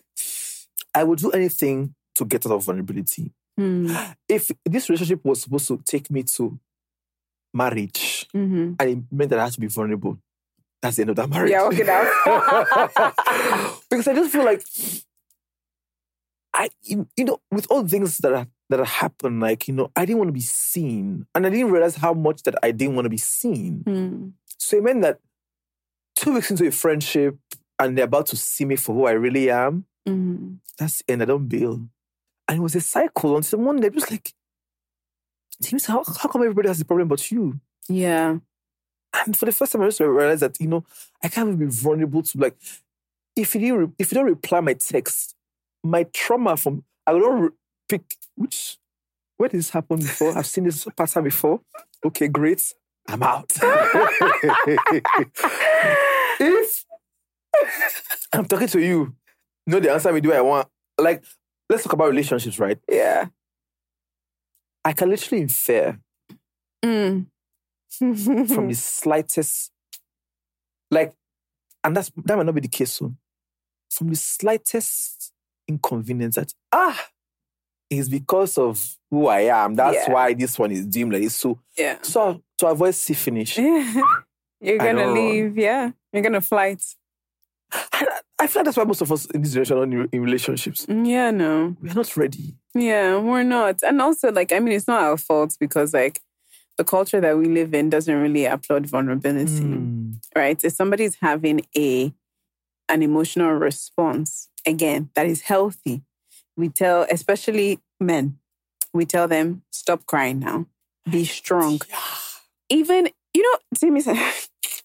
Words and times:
I 0.97 1.05
would 1.05 1.19
do 1.19 1.31
anything 1.31 1.95
to 2.15 2.25
get 2.25 2.47
out 2.47 2.53
of 2.53 2.65
vulnerability. 2.65 3.33
Mm-hmm. 3.61 4.13
If 4.29 4.51
this 4.65 4.89
relationship 4.89 5.25
was 5.25 5.43
supposed 5.43 5.69
to 5.69 5.83
take 5.87 6.11
me 6.11 6.23
to 6.23 6.59
marriage 7.53 8.27
Mm-hmm. 8.35 8.75
and 8.79 8.91
it 8.91 8.99
meant 9.11 9.31
that 9.31 9.39
I 9.39 9.45
had 9.45 9.53
to 9.53 9.61
be 9.61 9.67
vulnerable, 9.67 10.19
that's 10.83 10.97
the 10.97 11.03
end 11.03 11.11
of 11.11 11.17
that 11.17 11.29
marriage. 11.29 11.51
Yeah, 11.51 11.63
okay, 11.65 11.85
now. 11.85 12.03
because 13.91 14.09
I 14.09 14.15
just 14.15 14.33
feel 14.33 14.45
like 14.45 14.63
I, 16.55 16.71
you 16.83 17.07
you 17.17 17.25
know, 17.25 17.41
with 17.51 17.67
all 17.71 17.83
the 17.83 17.89
things 17.89 18.19
that 18.19 18.33
are, 18.33 18.47
that 18.71 18.85
happened, 18.87 19.41
like 19.41 19.69
you 19.69 19.75
know, 19.75 19.91
I 19.95 20.07
didn't 20.07 20.19
want 20.19 20.29
to 20.29 20.33
be 20.33 20.41
seen, 20.41 21.27
and 21.35 21.47
I 21.47 21.51
didn't 21.51 21.71
realize 21.71 21.97
how 21.97 22.15
much 22.15 22.43
that 22.45 22.57
I 22.63 22.73
didn't 22.73 22.95
want 22.95 23.05
to 23.05 23.11
be 23.11 23.19
seen. 23.19 23.85
Mm. 23.87 24.33
So 24.59 24.79
it 24.79 24.83
meant 24.83 25.03
that 25.03 25.21
two 26.15 26.35
weeks 26.35 26.51
into 26.51 26.67
a 26.67 26.71
friendship, 26.71 27.37
and 27.79 27.97
they're 27.97 28.07
about 28.07 28.27
to 28.29 28.37
see 28.37 28.65
me 28.65 28.77
for 28.77 28.95
who 28.95 29.07
I 29.07 29.13
really 29.13 29.51
am. 29.51 29.85
Mm. 30.07 30.59
That's 30.79 30.99
the 31.03 31.13
end. 31.13 31.23
I 31.23 31.25
don't 31.27 31.49
bail, 31.49 31.81
and 32.49 32.59
it 32.59 32.61
was 32.61 32.77
a 32.77 32.81
cycle 32.81 33.37
until 33.37 33.59
one 33.61 33.81
day 33.81 33.89
it 33.89 33.95
was 33.95 34.11
like, 34.11 34.33
James, 35.61 35.87
how 35.87 36.05
how 36.05 36.29
come 36.29 36.43
everybody 36.43 36.69
has 36.69 36.81
a 36.81 36.85
problem 36.85 37.09
but 37.09 37.31
you? 37.31 37.61
Yeah. 37.89 38.39
And 39.25 39.37
for 39.37 39.47
the 39.47 39.53
first 39.53 39.73
time, 39.73 39.83
I 39.83 39.87
just 39.87 40.01
realized 40.01 40.43
that 40.43 40.61
you 40.61 40.69
know 40.69 40.85
I 41.23 41.29
can't 41.29 41.49
even 41.49 41.59
be 41.59 41.73
vulnerable 41.73 42.23
to 42.23 42.39
like 42.39 42.57
if 43.35 43.55
you 43.55 43.61
didn't 43.61 43.79
re- 43.79 43.93
if 43.99 44.13
you 44.13 44.17
don't 44.17 44.27
reply 44.27 44.61
my 44.61 44.75
text, 44.75 45.35
my 45.83 46.05
trauma 46.13 46.57
from 46.57 46.85
I 47.07 47.13
don't 47.13 47.41
re- 47.41 47.51
pick 47.89 48.17
which 48.37 48.79
where 49.37 49.49
did 49.49 49.59
this 49.59 49.71
happen 49.71 49.99
before? 49.99 50.37
I've 50.37 50.47
seen 50.47 50.65
this 50.65 50.87
pattern 50.97 51.25
before. 51.25 51.61
Okay, 52.05 52.29
great. 52.29 52.75
I'm 53.09 53.23
out. 53.23 53.53
if 56.41 56.85
I'm 58.33 58.45
talking 58.47 58.69
to 58.69 58.81
you 58.81 59.15
know 59.67 59.81
the 59.81 59.91
answer 59.93 60.13
me 60.13 60.21
do 60.21 60.33
I 60.33 60.41
want. 60.41 60.69
Like, 60.99 61.25
let's 61.69 61.83
talk 61.85 61.93
about 61.93 62.09
relationships, 62.11 62.59
right? 62.59 62.79
Yeah. 62.89 63.27
I 64.85 64.93
can 64.93 65.11
literally 65.11 65.43
infer 65.43 65.99
Mm. 66.85 67.27
from 67.99 68.69
the 68.69 68.75
slightest, 68.77 69.73
like, 70.91 71.15
and 71.83 71.97
that's 71.97 72.11
that 72.25 72.37
might 72.37 72.47
not 72.47 72.55
be 72.55 72.61
the 72.61 72.69
case. 72.69 72.93
So, 72.93 73.15
from 73.91 74.09
the 74.11 74.17
slightest 74.17 75.33
inconvenience 75.67 76.37
that 76.37 76.53
ah, 76.73 77.09
is 77.91 78.09
because 78.09 78.59
of 78.59 78.97
who 79.11 79.27
I 79.27 79.41
am. 79.43 79.75
That's 79.75 79.97
Yeah. 80.07 80.13
why 80.13 80.35
this 80.35 80.59
one 80.59 80.71
is 80.73 80.85
dim 80.87 81.11
like 81.11 81.23
this. 81.23 81.35
So, 81.37 81.59
yeah. 81.77 81.99
so 82.03 82.43
to 82.59 82.67
avoid 82.67 82.95
see 82.95 83.15
finish, 83.15 83.59
Yeah. 83.59 84.03
You're 84.61 84.79
gonna 84.79 85.05
don't 85.05 85.15
run. 85.15 85.15
leave. 85.15 85.59
Yeah. 85.59 85.91
You're 86.13 86.23
gonna 86.23 86.41
flight. 86.41 86.83
I, 87.73 88.07
I 88.39 88.47
feel 88.47 88.61
like 88.61 88.65
that's 88.67 88.77
why 88.77 88.85
most 88.85 89.01
of 89.01 89.11
us 89.13 89.27
in 89.27 89.43
this 89.43 89.53
generation 89.53 89.79
are 89.79 90.09
in, 90.13 90.23
relationships. 90.23 90.87
Yeah, 90.89 91.31
no. 91.31 91.77
We 91.81 91.91
are 91.91 91.95
not 91.95 92.17
ready. 92.17 92.55
Yeah, 92.75 93.19
we're 93.19 93.43
not. 93.43 93.83
And 93.83 94.01
also, 94.03 94.31
like, 94.31 94.53
I 94.53 94.61
mean, 94.61 94.75
it's 94.75 94.87
not 94.87 95.03
our 95.03 95.17
fault 95.17 95.57
because, 95.59 95.95
like, 95.95 96.21
the 96.79 96.85
culture 96.85 97.21
that 97.21 97.39
we 97.39 97.47
live 97.47 97.73
in 97.75 97.89
doesn't 97.91 98.15
really 98.15 98.45
applaud 98.45 98.87
vulnerability, 98.87 99.63
Mm. 99.63 100.19
right? 100.37 100.63
If 100.63 100.73
somebody's 100.75 101.17
having 101.21 101.63
a 101.77 102.13
an 102.89 103.03
emotional 103.03 103.51
response, 103.53 104.49
again, 104.65 105.11
that 105.15 105.27
is 105.27 105.41
healthy, 105.43 106.03
we 106.57 106.69
tell, 106.69 107.05
especially 107.11 107.81
men, 107.99 108.39
we 108.93 109.05
tell 109.05 109.27
them, 109.27 109.63
stop 109.73 110.07
crying 110.07 110.39
now, 110.39 110.67
be 111.11 111.25
strong. 111.25 111.81
Even, 112.69 113.09
you 113.35 113.43
know, 113.43 113.59
Timmy 113.77 114.01
said, 114.03 114.17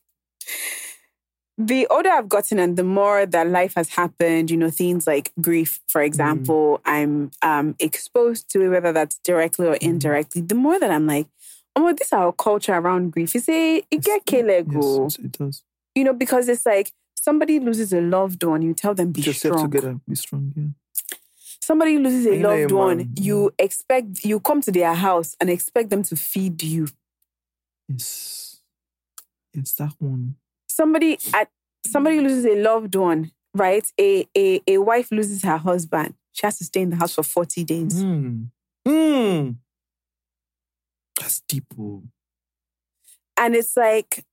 the 1.57 1.87
older 1.87 2.09
I've 2.09 2.29
gotten 2.29 2.59
and 2.59 2.77
the 2.77 2.83
more 2.83 3.25
that 3.25 3.47
life 3.47 3.73
has 3.75 3.89
happened, 3.89 4.49
you 4.49 4.57
know, 4.57 4.69
things 4.69 5.05
like 5.05 5.31
grief, 5.39 5.79
for 5.87 6.01
example, 6.01 6.81
I'm 6.85 7.31
um, 7.41 7.75
exposed 7.79 8.49
to 8.51 8.61
it, 8.61 8.69
whether 8.69 8.91
that's 8.91 9.19
directly 9.19 9.67
or 9.67 9.75
indirectly, 9.75 10.41
the 10.41 10.55
more 10.55 10.79
that 10.79 10.91
I'm 10.91 11.07
like, 11.07 11.27
oh, 11.75 11.83
well, 11.83 11.93
this 11.93 12.07
is 12.07 12.13
our 12.13 12.31
culture 12.31 12.73
around 12.73 13.11
grief. 13.11 13.33
You 13.33 13.41
say, 13.41 13.83
it 13.89 14.03
get 14.03 14.25
kelego. 14.25 15.03
Yes, 15.03 15.19
it 15.19 15.31
does. 15.33 15.63
You 15.93 16.03
know, 16.03 16.13
because 16.13 16.47
it's 16.47 16.65
like 16.65 16.91
somebody 17.15 17.59
loses 17.59 17.93
a 17.93 18.01
loved 18.01 18.43
one, 18.43 18.61
you 18.61 18.73
tell 18.73 18.93
them 18.93 19.11
be 19.11 19.21
yourself 19.21 19.55
strong. 19.55 19.71
together. 19.71 19.99
Be 20.07 20.15
strong. 20.15 20.53
Yeah. 20.55 21.17
Somebody 21.61 21.99
loses 21.99 22.25
a 22.25 22.39
loved 22.39 22.71
one, 22.71 22.97
man. 22.97 23.13
you 23.17 23.53
expect, 23.59 24.25
you 24.25 24.39
come 24.39 24.61
to 24.61 24.71
their 24.71 24.95
house 24.95 25.35
and 25.39 25.49
expect 25.49 25.89
them 25.89 26.03
to 26.03 26.15
feed 26.15 26.63
you. 26.63 26.87
Yes. 27.87 28.61
It's 29.53 29.73
that 29.73 29.93
one. 29.99 30.37
Somebody 30.71 31.17
at 31.33 31.49
somebody 31.85 32.19
loses 32.19 32.45
a 32.45 32.55
loved 32.61 32.95
one, 32.95 33.31
right? 33.53 33.85
A, 33.99 34.27
a 34.37 34.61
a 34.67 34.77
wife 34.79 35.11
loses 35.11 35.43
her 35.43 35.57
husband. 35.57 36.15
She 36.33 36.45
has 36.45 36.57
to 36.59 36.63
stay 36.65 36.81
in 36.81 36.91
the 36.91 36.95
house 36.95 37.15
for 37.15 37.23
40 37.23 37.63
days. 37.65 38.01
Hmm. 38.01 38.43
Hmm. 38.87 39.49
That's 41.19 41.41
deep. 41.47 41.65
oh. 41.79 42.03
And 43.37 43.55
it's 43.55 43.75
like, 43.75 44.23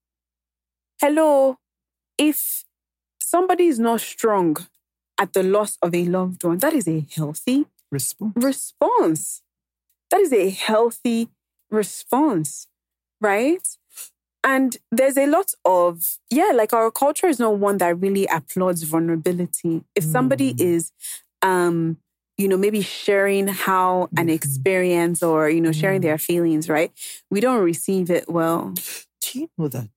hello, 1.00 1.58
if 2.16 2.64
somebody 3.22 3.66
is 3.66 3.78
not 3.78 4.00
strong 4.00 4.56
at 5.18 5.32
the 5.32 5.42
loss 5.42 5.76
of 5.82 5.94
a 5.94 6.04
loved 6.04 6.44
one, 6.44 6.58
that 6.58 6.72
is 6.74 6.86
a 6.88 7.04
healthy 7.14 7.66
Response. 7.90 8.32
response. 8.36 9.42
That 10.10 10.20
is 10.20 10.32
a 10.32 10.50
healthy 10.50 11.28
response, 11.70 12.66
right? 13.20 13.66
And 14.44 14.76
there's 14.92 15.18
a 15.18 15.26
lot 15.26 15.52
of, 15.64 16.18
yeah, 16.30 16.52
like 16.54 16.72
our 16.72 16.90
culture 16.90 17.26
is 17.26 17.38
not 17.38 17.58
one 17.58 17.78
that 17.78 17.98
really 17.98 18.26
applauds 18.26 18.82
vulnerability. 18.84 19.84
If 19.94 20.04
somebody 20.04 20.52
hmm. 20.52 20.62
is, 20.62 20.92
um, 21.42 21.98
you 22.38 22.46
know, 22.46 22.56
maybe 22.56 22.80
sharing 22.80 23.48
how 23.48 24.08
an 24.16 24.26
mm-hmm. 24.26 24.28
experience 24.30 25.22
or, 25.22 25.50
you 25.50 25.60
know, 25.60 25.72
sharing 25.72 26.00
their 26.00 26.16
mm. 26.16 26.20
feelings, 26.20 26.68
right? 26.68 26.92
We 27.30 27.40
don't 27.40 27.62
receive 27.64 28.10
it 28.10 28.30
well. 28.30 28.74
Do 29.20 29.40
you 29.40 29.50
know 29.58 29.66
that? 29.66 29.88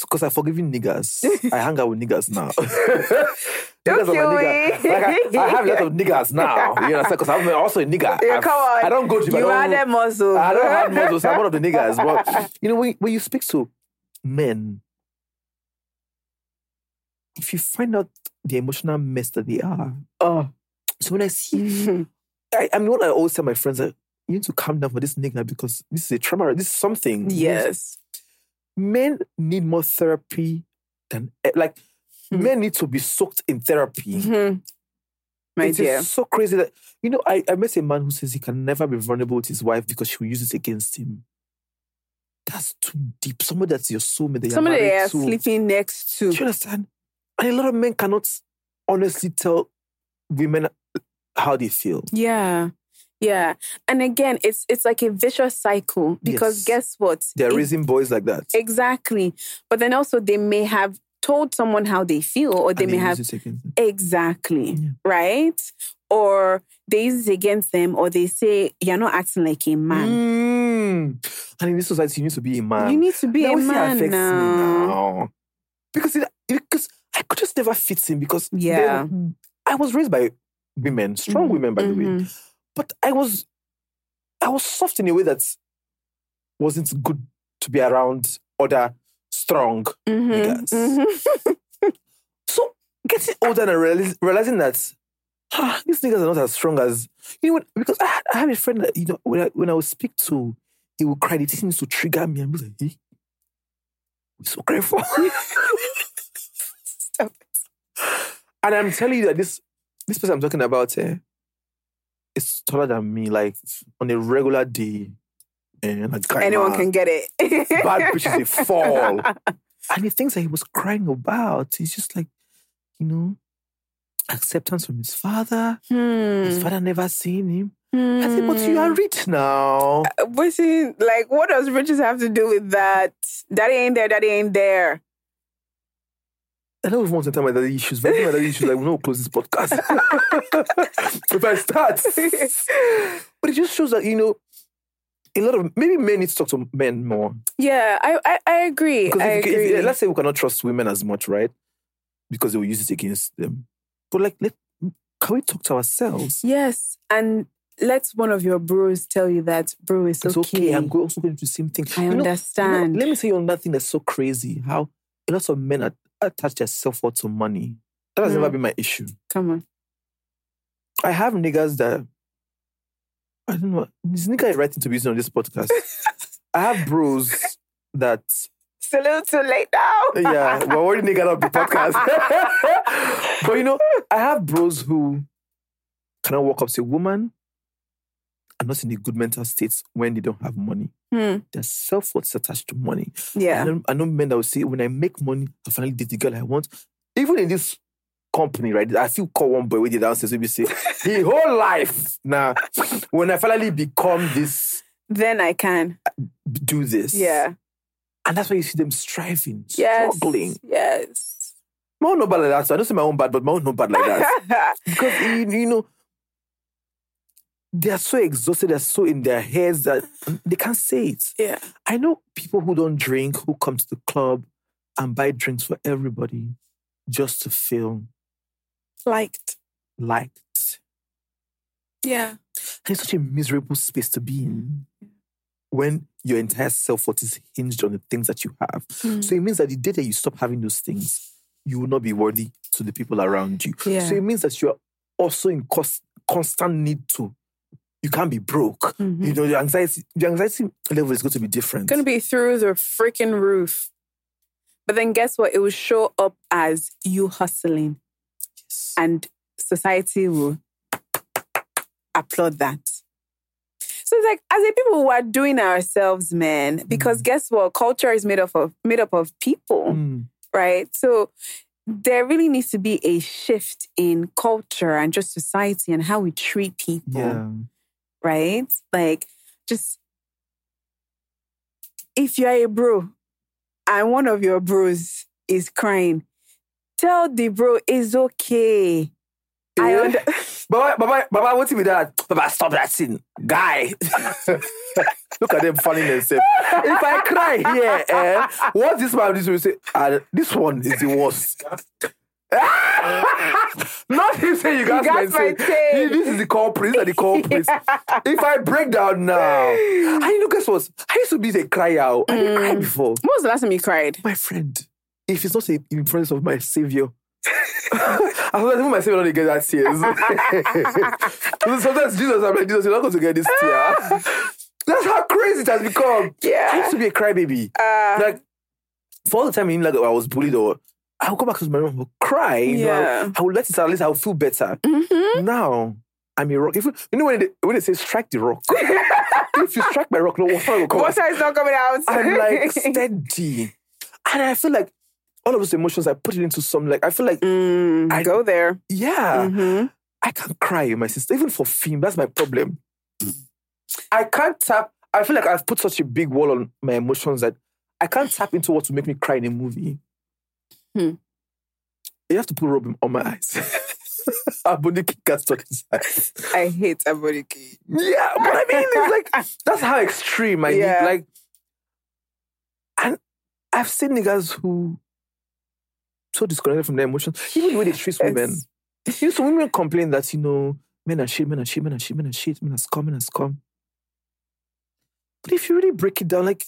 Because 0.00 0.22
I've 0.22 0.32
forgiven 0.32 0.72
niggas. 0.72 1.52
I 1.52 1.58
hang 1.58 1.80
out 1.80 1.88
with 1.88 2.00
niggas 2.00 2.30
now. 2.30 2.52
Don't 3.86 4.00
Niggas 4.00 4.08
are 4.16 4.34
my 4.34 4.42
kill 4.42 4.82
me. 4.82 4.90
Like 4.90 5.36
I, 5.36 5.44
I 5.44 5.48
have 5.48 5.64
a 5.66 5.68
lot 5.72 5.82
of 5.82 5.92
niggas 5.94 6.32
now. 6.32 6.74
You 6.88 6.96
understand? 6.96 7.08
Because 7.18 7.28
I'm 7.28 7.48
also 7.54 7.80
a 7.80 7.86
nigga. 7.86 8.18
Yeah, 8.22 8.40
come 8.40 8.52
on. 8.52 8.84
I 8.84 8.88
don't 8.88 9.06
go 9.06 9.24
to 9.24 9.30
You 9.30 9.48
I 9.48 9.66
had 9.68 9.70
don't- 9.70 9.90
muscle. 9.90 10.36
I 10.36 10.52
don't 10.52 10.66
have 10.66 10.92
muscles. 10.92 11.24
I'm 11.24 11.36
one 11.38 11.46
of 11.46 11.52
the 11.52 11.60
niggas. 11.60 11.96
But 11.96 12.50
you 12.60 12.68
know, 12.68 12.74
when, 12.76 12.94
when 12.98 13.12
you 13.12 13.20
speak 13.20 13.42
to 13.48 13.70
men, 14.24 14.80
if 17.36 17.52
you 17.52 17.58
find 17.58 17.94
out 17.96 18.08
the 18.44 18.56
emotional 18.58 18.98
mess 18.98 19.30
that 19.30 19.46
they 19.46 19.60
are, 19.60 19.92
Oh. 20.20 20.48
so 21.00 21.12
when 21.12 21.22
I 21.22 21.28
see, 21.28 22.06
I, 22.54 22.68
I 22.72 22.78
mean, 22.78 22.90
what 22.90 23.02
I 23.04 23.08
always 23.08 23.34
tell 23.34 23.44
my 23.44 23.54
friends 23.54 23.78
that 23.78 23.94
you 24.28 24.34
need 24.34 24.42
to 24.44 24.52
calm 24.52 24.80
down 24.80 24.90
for 24.90 25.00
this 25.00 25.14
nigga 25.14 25.46
because 25.46 25.84
this 25.90 26.06
is 26.06 26.12
a 26.12 26.18
trauma. 26.18 26.54
This 26.54 26.66
is 26.66 26.72
something. 26.72 27.30
Yes. 27.30 27.98
men 28.76 29.18
need 29.38 29.64
more 29.64 29.82
therapy 29.82 30.64
than 31.10 31.30
eh, 31.44 31.50
like 32.30 32.40
men 32.40 32.60
need 32.60 32.74
to 32.74 32.86
be 32.86 32.98
soaked 32.98 33.42
in 33.48 33.60
therapy. 33.60 34.14
Mhm. 34.22 34.62
My 35.56 35.66
It 35.66 35.70
is 35.70 35.76
dear. 35.78 36.02
so 36.02 36.24
crazy 36.24 36.56
that 36.56 36.72
you 37.02 37.10
know 37.10 37.20
I, 37.26 37.42
I 37.48 37.54
met 37.56 37.76
a 37.76 37.82
man 37.82 38.02
who 38.02 38.10
says 38.10 38.32
he 38.32 38.38
can 38.38 38.64
never 38.64 38.86
be 38.86 38.96
vulnerable 38.98 39.36
with 39.36 39.46
his 39.46 39.62
wife 39.62 39.86
because 39.86 40.08
she 40.08 40.16
will 40.20 40.26
use 40.28 40.42
it 40.42 40.54
against 40.54 40.96
him. 40.96 41.24
That's 42.44 42.74
too 42.80 42.98
deep. 43.20 43.42
Somebody 43.42 43.70
that's 43.70 43.90
your 43.90 44.00
soulmate 44.00 44.42
that 44.42 44.52
Somebody 44.52 44.76
they 44.76 44.96
are 44.98 45.08
to. 45.08 45.22
sleeping 45.22 45.66
next 45.66 46.16
to. 46.18 46.30
Do 46.30 46.36
you 46.38 46.44
understand? 46.46 46.86
And 47.38 47.48
a 47.48 47.52
lot 47.52 47.66
of 47.66 47.74
men 47.74 47.94
cannot 47.94 48.28
honestly 48.88 49.30
tell 49.30 49.70
women 50.30 50.68
how 51.36 51.56
they 51.56 51.68
feel. 51.68 52.04
Yeah. 52.12 52.70
Yeah. 53.20 53.54
And 53.88 54.02
again, 54.02 54.38
it's 54.44 54.64
it's 54.68 54.84
like 54.84 55.02
a 55.02 55.10
vicious 55.10 55.56
cycle 55.56 56.18
because 56.22 56.58
Yes. 56.58 56.64
guess 56.64 56.94
what? 56.98 57.24
They're 57.34 57.50
It- 57.50 57.56
raising 57.56 57.84
boys 57.84 58.10
like 58.10 58.26
that. 58.26 58.44
Exactly. 58.54 59.34
But 59.70 59.78
then 59.80 59.92
also 59.94 60.20
they 60.20 60.36
may 60.36 60.64
have 60.64 61.00
told 61.26 61.54
someone 61.54 61.84
how 61.86 62.02
they 62.04 62.20
feel 62.20 62.52
or 62.64 62.72
they 62.74 62.86
may 62.86 62.96
have 63.08 63.18
use 63.18 63.32
it 63.32 63.36
against 63.40 63.62
them. 63.64 63.72
exactly, 63.90 64.70
Yeah. 64.72 64.88
right? 65.04 65.60
Or 66.08 66.62
they 66.90 67.06
use 67.10 67.28
it 67.28 67.32
against 67.40 67.72
them 67.72 67.96
or 68.00 68.06
they 68.10 68.26
say 68.40 68.70
you're 68.80 68.96
not 69.06 69.14
acting 69.20 69.44
like 69.44 69.66
a 69.66 69.74
man. 69.76 70.08
Mm. 70.08 71.26
And 71.60 71.70
in 71.70 71.76
this 71.76 71.88
society, 71.88 72.20
you 72.20 72.24
need 72.26 72.34
to 72.34 72.40
be 72.40 72.58
a 72.58 72.62
man. 72.62 72.90
You 72.92 72.98
need 72.98 73.14
to 73.16 73.26
be 73.28 73.44
a 73.44 73.52
we 73.52 73.62
see 73.62 73.68
it 73.68 73.72
man 73.72 74.10
now. 74.10 74.86
now. 74.86 75.28
Because 75.92 76.14
it, 76.16 76.28
because 76.48 76.88
I 77.18 77.22
could 77.22 77.38
just 77.38 77.56
never 77.56 77.74
fit 77.74 78.08
in 78.10 78.20
because 78.20 78.48
Yeah. 78.52 79.06
they- 79.10 79.34
I 79.66 79.74
was 79.74 79.94
raised 79.94 80.10
by 80.12 80.30
women, 80.76 81.16
strong 81.16 81.48
Mhm, 81.48 81.52
women 81.54 81.74
by 81.74 81.82
the 81.82 81.94
way. 81.94 82.04
mhm. 82.04 82.42
But 82.76 82.92
I 83.02 83.12
was 83.12 83.46
I 84.46 84.48
was 84.48 84.62
soft 84.62 85.00
in 85.00 85.08
a 85.08 85.14
way 85.14 85.24
that 85.24 85.42
wasn't 86.60 87.02
good 87.02 87.20
to 87.62 87.70
be 87.70 87.80
around 87.80 88.38
other 88.60 88.94
strong 89.30 89.84
Mhm, 90.08 90.30
niggas. 90.30 90.70
mhm. 90.72 91.56
So 92.48 92.74
getting 93.08 93.34
older 93.42 93.62
and 93.62 94.16
realizing 94.22 94.58
that 94.58 94.92
ah, 95.54 95.82
these 95.86 96.00
niggas 96.00 96.20
are 96.22 96.34
not 96.34 96.38
as 96.38 96.52
strong 96.52 96.78
as 96.78 97.08
you 97.42 97.54
know 97.54 97.60
because 97.74 97.98
I, 98.00 98.20
I 98.34 98.38
have 98.40 98.50
a 98.50 98.56
friend 98.56 98.82
that 98.82 98.96
you 98.96 99.06
know 99.06 99.18
when 99.24 99.40
I, 99.42 99.50
when 99.54 99.70
I 99.70 99.74
would 99.74 99.84
speak 99.84 100.16
to, 100.28 100.56
he 100.98 101.04
would 101.04 101.20
cry. 101.20 101.38
Thing 101.38 101.68
used 101.68 101.80
to 101.80 101.86
trigger 101.86 102.26
me. 102.26 102.40
I'm 102.42 102.52
like, 102.52 102.72
hey, 102.78 102.96
what's 104.38 104.52
so 104.52 104.62
grateful. 104.62 105.02
Stop 106.84 107.32
and 108.62 108.74
I'm 108.74 108.92
telling 108.92 109.18
you 109.18 109.26
that 109.26 109.36
this 109.36 109.60
this 110.06 110.18
person 110.18 110.34
I'm 110.34 110.40
talking 110.40 110.62
about 110.62 110.96
eh, 110.98 111.16
is 112.34 112.62
taller 112.66 112.86
than 112.86 113.12
me. 113.12 113.26
Like 113.26 113.56
on 114.00 114.10
a 114.10 114.18
regular 114.18 114.64
day, 114.64 115.10
and 115.82 116.32
Anyone 116.36 116.74
can 116.74 116.90
get 116.90 117.08
it. 117.08 117.28
bad 117.68 118.12
bitches 118.12 118.38
they 118.38 118.44
fall. 118.64 119.20
And 119.94 120.04
the 120.04 120.10
things 120.10 120.34
that 120.34 120.40
he 120.40 120.46
was 120.46 120.64
crying 120.64 121.06
about, 121.08 121.74
he's 121.76 121.94
just 121.94 122.16
like, 122.16 122.26
you 122.98 123.06
know, 123.06 123.36
acceptance 124.28 124.86
from 124.86 124.98
his 124.98 125.14
father. 125.14 125.80
Hmm. 125.88 126.44
His 126.44 126.62
father 126.62 126.80
never 126.80 127.08
seen 127.08 127.48
him. 127.48 127.72
I 127.92 128.28
said, 128.28 128.46
but 128.46 128.58
you 128.58 128.78
are 128.78 128.92
rich 128.92 129.26
now. 129.26 130.02
But 130.28 130.52
see, 130.52 130.86
like, 130.98 131.30
what 131.30 131.48
does 131.48 131.70
riches 131.70 131.98
have 131.98 132.18
to 132.20 132.28
do 132.28 132.48
with 132.48 132.70
that? 132.70 133.14
Daddy 133.52 133.74
ain't 133.74 133.94
there, 133.94 134.08
daddy 134.08 134.26
ain't 134.26 134.52
there. 134.52 135.00
I 136.84 136.88
don't 136.88 137.02
even 137.02 137.14
want 137.14 137.24
to 137.24 137.32
tell 137.32 137.42
my 137.42 137.52
daddy 137.52 137.74
issues, 137.74 138.00
but 138.00 138.12
my 138.12 138.30
daddy 138.32 138.48
issues 138.48 138.68
like, 138.68 138.78
know 138.78 138.98
close 138.98 139.18
this 139.18 139.28
podcast. 139.28 139.72
if 141.32 141.44
I 141.44 141.54
start. 141.56 142.00
but 143.40 143.50
it 143.50 143.54
just 143.54 143.74
shows 143.74 143.90
that, 143.90 144.04
you 144.04 144.14
know, 144.16 144.36
a 145.36 145.40
lot 145.40 145.54
of 145.54 145.72
maybe 145.76 145.96
men 145.96 146.20
need 146.20 146.28
to 146.30 146.34
talk 146.34 146.48
to 146.48 146.68
men 146.72 147.04
more. 147.04 147.34
Yeah, 147.58 147.98
I 148.02 148.18
I, 148.24 148.38
I 148.46 148.56
agree. 148.66 149.04
Because 149.06 149.22
I 149.22 149.28
if, 149.32 149.46
if- 149.46 149.54
agree. 149.54 149.82
let's 149.82 149.98
say 149.98 150.06
we 150.06 150.14
cannot 150.14 150.34
trust 150.36 150.64
women 150.64 150.86
as 150.88 151.04
much, 151.04 151.28
right? 151.28 151.50
Because 152.30 152.52
they 152.52 152.58
will 152.58 152.64
use 152.66 152.80
it 152.82 152.90
against 152.92 153.36
them. 153.36 153.66
But 154.10 154.20
like, 154.20 154.36
let, 154.40 154.54
can 155.20 155.34
we 155.36 155.40
talk 155.42 155.62
to 155.64 155.74
ourselves? 155.74 156.42
yes, 156.44 156.96
and 157.10 157.46
let 157.80 158.06
one 158.14 158.32
of 158.32 158.42
your 158.42 158.58
bros 158.58 159.06
tell 159.06 159.28
you 159.28 159.42
that, 159.42 159.74
bro, 159.84 160.06
it's, 160.06 160.24
It's 160.24 160.36
okay. 160.36 160.72
I'm 160.72 160.90
also 160.90 161.20
going 161.20 161.36
through 161.36 161.46
the 161.46 161.46
same 161.46 161.68
thing. 161.68 161.86
I 161.96 162.00
You 162.04 162.10
you 162.10 162.14
know, 162.16 162.22
understand. 162.24 162.96
let 162.96 163.08
me 163.08 163.14
say 163.14 163.28
another 163.30 163.58
thing 163.58 163.72
that's 163.72 163.84
so 163.84 164.00
crazy. 164.00 164.62
How 164.66 164.88
a 165.28 165.32
lot 165.32 165.48
of 165.48 165.58
men 165.58 165.82
are, 165.82 165.94
attach 166.20 166.54
their 166.54 166.66
self 166.66 167.02
worth 167.02 167.14
to 167.16 167.28
money. 167.28 167.76
That 168.14 168.22
has 168.24 168.32
Mm. 168.32 168.36
never 168.36 168.50
been 168.50 168.60
my 168.62 168.74
issue. 168.78 169.06
Come 169.28 169.50
on. 169.50 169.64
I 171.04 171.10
have 171.10 171.34
niggas 171.34 171.76
that 171.76 172.06
I 173.48 173.56
don't 173.56 173.72
know. 173.72 173.88
This 174.04 174.26
nigga 174.26 174.50
is 174.50 174.56
writing 174.56 174.80
to 174.82 174.88
be 174.88 174.96
used 174.96 175.06
on 175.06 175.16
this 175.16 175.28
podcast. 175.28 175.70
I 176.52 176.60
have 176.74 176.86
bros 176.88 177.30
that 177.94 178.22
It's 178.24 178.92
a 178.92 178.98
little 179.00 179.22
too 179.22 179.42
late 179.42 179.68
now. 179.72 180.02
yeah, 180.16 180.64
we're 180.66 180.76
already 180.76 181.06
nigga 181.14 181.26
up 181.26 181.40
the 181.40 181.48
podcast. 181.48 181.92
but 183.46 183.54
you 183.56 183.62
know, 183.62 183.78
I 184.10 184.16
have 184.18 184.44
bros 184.46 184.82
who 184.82 185.24
cannot 186.24 186.44
walk 186.44 186.62
up 186.62 186.68
to 186.70 186.80
a 186.80 186.84
woman 186.84 187.32
and 188.58 188.68
not 188.68 188.82
in 188.82 188.90
a 188.92 188.96
good 188.96 189.16
mental 189.16 189.44
state 189.44 189.82
when 189.92 190.14
they 190.14 190.20
don't 190.20 190.40
have 190.42 190.56
money. 190.56 190.88
Hmm. 191.12 191.36
Their 191.52 191.62
self 191.62 192.14
worth 192.14 192.24
is 192.24 192.34
attached 192.34 192.68
to 192.68 192.74
money. 192.74 193.12
I 193.36 193.38
Yeah. 193.38 193.64
know, 193.64 193.82
I 193.88 193.92
know 193.94 194.06
men 194.06 194.28
that 194.30 194.36
will 194.36 194.42
say, 194.42 194.64
when 194.64 194.80
I 194.80 194.88
make 194.88 195.20
money, 195.22 195.46
I 195.66 195.70
finally 195.70 195.92
date 195.92 196.08
the 196.08 196.16
girl 196.16 196.34
I 196.34 196.42
want. 196.42 196.68
Even 197.14 197.38
in 197.38 197.48
this 197.48 197.76
company, 198.36 198.72
right? 198.72 198.94
I 198.96 199.08
feel 199.08 199.26
call 199.28 199.50
one 199.50 199.66
boy 199.66 199.80
with 199.80 199.92
the 199.92 199.98
downstairs, 199.98 200.36
we 200.36 200.46
say, 200.46 200.64
the 201.04 201.22
whole 201.22 201.56
life. 201.56 202.18
Now, 202.24 202.54
when 203.10 203.30
I 203.30 203.36
finally 203.38 203.70
become 203.70 204.28
this, 204.34 204.82
Then 205.08 205.40
I 205.40 205.52
can. 205.54 205.98
do 206.52 206.84
this. 206.84 207.14
Yeah. 207.14 207.54
And 208.26 208.36
that's 208.36 208.50
why 208.50 208.56
you 208.56 208.62
see 208.62 208.76
them 208.76 208.90
striving, 208.90 209.64
Yes. 209.76 210.16
struggling. 210.16 210.56
Yes. 210.62 211.54
My 212.00 212.10
own 212.10 212.18
not 212.18 212.28
bad 212.28 212.40
like 212.40 212.50
that. 212.50 212.66
So 212.66 212.74
I 212.74 212.76
don't 212.76 212.86
say 212.86 212.94
my 212.94 213.02
own 213.02 213.16
bad, 213.16 213.32
but 213.32 213.42
my 213.44 213.52
own 213.52 213.64
not 213.64 213.76
bad 213.76 213.90
like 213.92 214.04
that. 214.48 214.74
because 214.84 215.20
you, 215.22 215.58
you 215.60 215.66
know, 215.66 215.86
they 217.72 217.90
are 217.90 217.98
so 217.98 218.18
exhausted, 218.18 218.70
they're 218.70 218.78
so 218.78 219.04
in 219.04 219.22
their 219.22 219.40
heads 219.40 219.82
that 219.84 220.04
they 220.44 220.56
can't 220.56 220.76
say 220.76 221.08
it. 221.08 221.24
yeah. 221.38 221.58
I 221.86 221.96
know 221.98 222.20
people 222.34 222.60
who 222.60 222.74
don't 222.74 222.96
drink 222.96 223.36
who 223.46 223.54
come 223.54 223.76
to 223.76 223.88
the 223.88 224.00
club 224.06 224.44
and 224.98 225.14
buy 225.14 225.30
drinks 225.30 225.64
for 225.64 225.78
everybody 225.84 226.48
just 227.08 227.42
to 227.42 227.50
feel 227.50 228.02
Liked. 229.06 229.56
liked. 229.98 230.80
Yeah. 232.04 232.30
And 232.30 232.38
it's 232.90 233.00
such 233.00 233.14
a 233.14 233.18
miserable 233.18 233.76
space 233.76 234.08
to 234.10 234.20
be 234.20 234.44
in 234.44 234.86
when 235.70 236.06
your 236.22 236.38
entire 236.38 236.70
self 236.70 237.06
worth 237.06 237.22
is 237.22 237.40
hinged 237.54 237.84
on 237.84 237.92
the 237.92 238.00
things 238.10 238.26
that 238.26 238.44
you 238.44 238.56
have. 238.60 238.84
Hmm. 239.00 239.20
So 239.20 239.34
it 239.34 239.40
means 239.40 239.58
that 239.58 239.68
the 239.68 239.76
day 239.76 239.92
that 239.92 240.04
you 240.04 240.12
stop 240.12 240.38
having 240.38 240.60
those 240.60 240.80
things, 240.80 241.32
you 241.64 241.80
will 241.80 241.88
not 241.88 242.02
be 242.02 242.12
worthy 242.12 242.50
to 242.72 242.82
the 242.82 242.92
people 242.92 243.20
around 243.20 243.64
you. 243.64 243.74
Yeah. 243.84 244.00
So 244.08 244.14
it 244.14 244.22
means 244.22 244.42
that 244.42 244.60
you're 244.60 244.78
also 245.18 245.48
in 245.48 245.64
cost, 245.64 246.02
constant 246.28 246.74
need 246.74 247.08
to. 247.10 247.34
You 248.02 248.10
can't 248.10 248.30
be 248.30 248.38
broke. 248.38 248.94
You 248.98 249.34
know, 249.34 249.46
the 249.48 249.58
anxiety, 249.58 250.04
the 250.14 250.26
anxiety 250.28 250.70
level 250.90 251.12
is 251.12 251.22
going 251.22 251.32
to 251.32 251.40
be 251.40 251.48
different. 251.48 251.84
It's 251.84 251.90
Gonna 251.90 252.04
be 252.04 252.20
through 252.20 252.58
the 252.58 252.66
freaking 252.66 253.32
roof. 253.32 253.90
But 254.86 254.94
then 254.94 255.12
guess 255.12 255.36
what? 255.36 255.52
It 255.54 255.58
will 255.58 255.70
show 255.70 256.12
up 256.16 256.36
as 256.50 256.92
you 257.04 257.28
hustling. 257.28 257.98
And 258.96 259.26
society 259.58 260.28
will 260.28 260.58
applaud 262.14 262.58
that. 262.58 262.80
So 263.80 264.16
it's 264.16 264.24
like 264.26 264.40
as 264.52 264.62
a 264.62 264.72
people 264.72 265.02
who 265.02 265.10
are 265.10 265.22
doing 265.22 265.58
ourselves, 265.58 266.32
man, 266.32 266.84
because 266.86 267.22
guess 267.22 267.50
what? 267.50 267.74
Culture 267.74 268.12
is 268.12 268.24
made 268.24 268.38
up 268.38 268.50
of 268.54 268.72
made 268.84 269.00
up 269.00 269.12
of 269.12 269.36
people, 269.40 269.94
Mm. 269.94 270.26
right? 270.54 270.88
So 270.94 271.30
there 271.88 272.24
really 272.24 272.48
needs 272.48 272.70
to 272.70 272.78
be 272.78 273.04
a 273.04 273.18
shift 273.20 273.88
in 273.96 274.30
culture 274.36 274.96
and 274.96 275.12
just 275.12 275.32
society 275.32 275.92
and 275.92 276.04
how 276.04 276.20
we 276.20 276.30
treat 276.30 276.78
people 276.78 277.20
Yeah. 277.22 277.48
right? 278.22 278.66
Like, 278.92 279.26
just 279.68 279.98
if 282.16 282.38
you're 282.38 282.50
a 282.50 282.66
bro 282.66 283.08
and 283.88 284.10
one 284.10 284.26
of 284.26 284.42
your 284.42 284.60
bros 284.60 285.26
is 285.48 285.68
crying, 285.68 286.24
tell 286.98 287.28
the 287.32 287.48
bro 287.48 287.78
it's 287.86 288.14
okay. 288.14 289.10
I 289.78 289.90
Yeah. 289.92 290.00
under- 290.02 290.24
Baba, 290.70 290.96
Baba, 290.98 291.26
Baba, 291.30 291.56
what's 291.56 291.72
with 291.72 291.86
that? 291.86 292.12
Baba, 292.28 292.48
stop 292.50 292.72
that 292.72 292.90
scene. 292.90 293.20
Guy. 293.46 293.92
Look 295.40 295.52
at 295.52 295.60
them 295.62 295.76
falling 295.76 296.06
themselves. 296.06 296.42
If 296.72 297.02
I 297.02 297.20
cry 297.20 297.56
here, 297.74 298.04
eh, 298.08 298.46
what 298.72 298.98
this 298.98 299.12
man 299.12 299.34
this 299.34 299.46
will 299.46 299.58
say, 299.58 299.74
ah, 299.94 300.18
this 300.32 300.54
one 300.54 300.78
is 300.80 300.98
the 300.98 301.14
worst. 301.14 301.62
Not 304.08 304.36
him 304.36 304.56
saying 304.56 304.80
you 304.80 304.86
my 304.86 305.02
my 305.02 305.26
say. 305.26 305.54
This 306.08 306.28
is 306.28 306.38
the 306.38 306.46
culprit. 306.46 306.92
These 306.92 307.02
are 307.02 307.04
the 307.04 307.12
culprits. 307.14 307.68
If 308.24 308.40
I 308.40 308.58
break 308.58 308.90
down 308.92 309.26
now, 309.26 309.36
I 309.68 310.30
you 310.32 310.38
know, 310.40 310.48
guess 310.48 310.68
what? 310.68 310.88
I 311.10 311.14
used 311.16 311.30
to 311.30 311.38
be 311.38 311.50
a 311.50 311.66
cry 311.66 311.98
out. 311.98 312.24
I 312.28 312.36
didn't 312.36 312.56
cry 312.56 312.74
before. 312.76 313.08
when 313.10 313.16
was 313.36 313.42
the 313.42 313.48
last 313.48 313.60
time 313.62 313.72
you 313.72 313.80
cried? 313.80 314.18
My 314.24 314.34
friend, 314.34 314.78
if 315.28 315.44
it's 315.44 315.54
not 315.54 315.68
in 315.68 316.04
presence 316.04 316.30
of 316.30 316.42
my 316.42 316.58
savior, 316.58 317.08
I 317.92 318.60
was 318.62 318.78
even 318.78 318.90
my 318.90 319.00
savior 319.00 319.16
not 319.18 319.24
to 319.24 319.32
get 319.32 319.44
that 319.46 319.64
tears. 319.64 320.00
Sometimes 321.82 322.16
Jesus, 322.16 322.42
I'm 322.42 322.54
like, 322.54 322.68
Jesus, 322.68 322.84
you're 322.84 322.94
not 322.94 323.00
going 323.02 323.12
to 323.12 323.20
get 323.20 323.34
this 323.34 323.46
tear. 323.60 323.96
That's 324.86 325.04
how 325.04 325.22
crazy 325.24 325.60
it 325.62 325.66
has 325.66 325.82
become. 325.82 326.34
Yeah. 326.42 326.70
I 326.72 326.76
used 326.78 326.90
to 326.92 326.98
be 326.98 327.06
a 327.06 327.10
crybaby. 327.10 327.70
Uh, 327.78 328.22
like, 328.22 328.40
for 329.28 329.40
all 329.40 329.46
the 329.46 329.52
time 329.52 329.68
in 329.70 329.82
like 329.82 329.94
I 329.96 330.08
was 330.10 330.28
bullied 330.28 330.54
or 330.54 330.78
I 331.20 331.30
would 331.30 331.38
go 331.38 331.46
back 331.46 331.58
to 331.58 331.68
my 331.68 331.78
room, 331.78 331.94
I 331.94 331.98
would 331.98 332.08
cry. 332.20 332.58
You 332.58 332.76
know, 332.86 332.92
I, 332.92 333.00
Yeah. 333.00 333.22
would- 333.24 333.38
I 333.38 333.42
would 333.42 333.54
let 333.56 333.68
it 333.70 333.78
out, 333.78 333.84
at 333.86 333.90
least 333.90 334.02
I 334.02 334.08
would 334.08 334.18
feel 334.18 334.34
better. 334.34 334.78
mhm. 334.84 335.42
Now, 335.42 335.96
I'm 336.36 336.50
a 336.50 336.56
rock. 336.60 336.76
If 336.76 336.84
you, 336.84 336.94
you 337.12 337.18
know 337.18 337.24
when 337.24 337.40
they, 337.40 337.48
when 337.62 337.74
they 337.74 337.80
say 337.80 337.94
strike 337.94 338.30
the 338.30 338.38
rock, 338.38 338.62
if 338.70 339.74
you 339.74 339.82
strike 339.90 340.10
my 340.10 340.18
rock, 340.18 340.38
no 340.38 340.44
water 340.44 340.78
will 340.78 340.86
come 340.86 341.00
out. 341.00 341.04
Water 341.16 341.24
is 341.32 341.38
not 341.40 341.54
coming 341.54 341.74
out. 341.74 342.00
I'm 342.08 342.36
like 342.38 342.70
steady. 342.72 343.74
And 344.32 344.42
I 344.42 344.54
feel 344.54 344.70
like 344.72 344.92
all 345.46 345.54
of 345.54 345.60
those 345.60 345.72
emotions, 345.74 346.06
I 346.06 346.14
put 346.14 346.36
it 346.36 346.42
into 346.42 346.60
some, 346.60 346.88
like, 346.88 347.04
I 347.04 347.10
feel 347.10 347.24
like, 347.26 347.40
Mm, 347.40 348.12
I- 348.12 348.22
go 348.24 348.42
there. 348.42 348.80
yeah, 348.88 349.46
Mhm. 349.48 349.92
I 350.22 350.32
can't 350.32 350.58
cry, 350.58 350.94
my 350.96 351.06
sister, 351.06 351.34
even 351.34 351.50
for 351.50 351.64
film. 351.64 352.00
That's 352.00 352.16
my 352.16 352.26
problem. 352.26 352.78
I 354.10 354.24
can't 354.24 354.58
tap, 354.60 354.92
I 355.14 355.22
feel 355.22 355.36
like 355.36 355.46
I've 355.46 355.64
put 355.66 355.78
such 355.78 356.00
a 356.00 356.04
big 356.04 356.28
wall 356.28 356.50
on 356.50 356.72
my 356.82 356.94
emotions 356.94 357.40
that 357.42 357.54
I 358.00 358.08
can't 358.08 358.30
tap 358.30 358.52
into 358.54 358.72
what 358.72 358.88
will 358.88 358.96
make 358.96 359.06
me 359.06 359.14
cry 359.14 359.36
in 359.36 359.44
a 359.46 359.50
movie. 359.50 359.98
Hmm. 360.94 361.12
You 362.28 362.36
have 362.36 362.46
to 362.46 362.54
put 362.54 362.66
rub 362.66 362.94
on 363.00 363.12
my 363.12 363.22
eyes. 363.22 363.52
Aboniki 364.66 365.16
can't 365.24 365.46
touch 365.46 365.62
his 365.68 365.84
eyes. 365.92 366.32
I 366.54 366.66
hate 366.68 367.04
Aboniki. 367.06 367.78
Yeah, 367.88 368.32
but 368.36 368.48
I 368.56 368.64
mean, 368.68 368.84
it's 368.90 369.10
like 369.10 369.30
that's 369.64 369.80
how 369.80 370.00
extreme 370.00 370.64
I 370.64 370.70
Yeah. 370.70 371.00
need. 371.00 371.06
Like, 371.06 371.24
and 373.02 373.18
I've 373.72 373.88
seen 373.88 374.10
niggas 374.10 374.52
who 374.60 374.98
so 376.36 376.46
disconnected 376.46 376.86
from 376.86 376.96
their 376.96 377.06
emotions, 377.06 377.40
even 377.56 377.70
the 377.72 377.76
way 377.78 377.84
they 377.84 377.92
treat 377.92 378.18
women. 378.22 378.56
Know, 379.22 379.30
some 379.30 379.46
women 379.46 379.68
complain 379.70 380.10
that 380.10 380.32
you 380.32 380.40
know 380.40 380.76
men 381.06 381.20
are 381.20 381.26
shit, 381.26 381.48
men 381.48 381.60
are 381.60 381.64
shit, 381.64 381.82
men 381.82 381.92
are 381.94 381.98
shit, 381.98 382.16
men 382.16 382.26
are 382.26 382.32
shit, 382.32 382.62
men 382.62 382.72
are 382.74 382.78
scum, 382.78 383.06
men 383.06 383.14
are 383.14 383.20
scum. 383.20 383.60
But 385.42 385.52
if 385.52 385.68
you 385.68 385.76
really 385.76 385.92
break 385.92 386.20
it 386.20 386.28
down, 386.28 386.44
like 386.44 386.64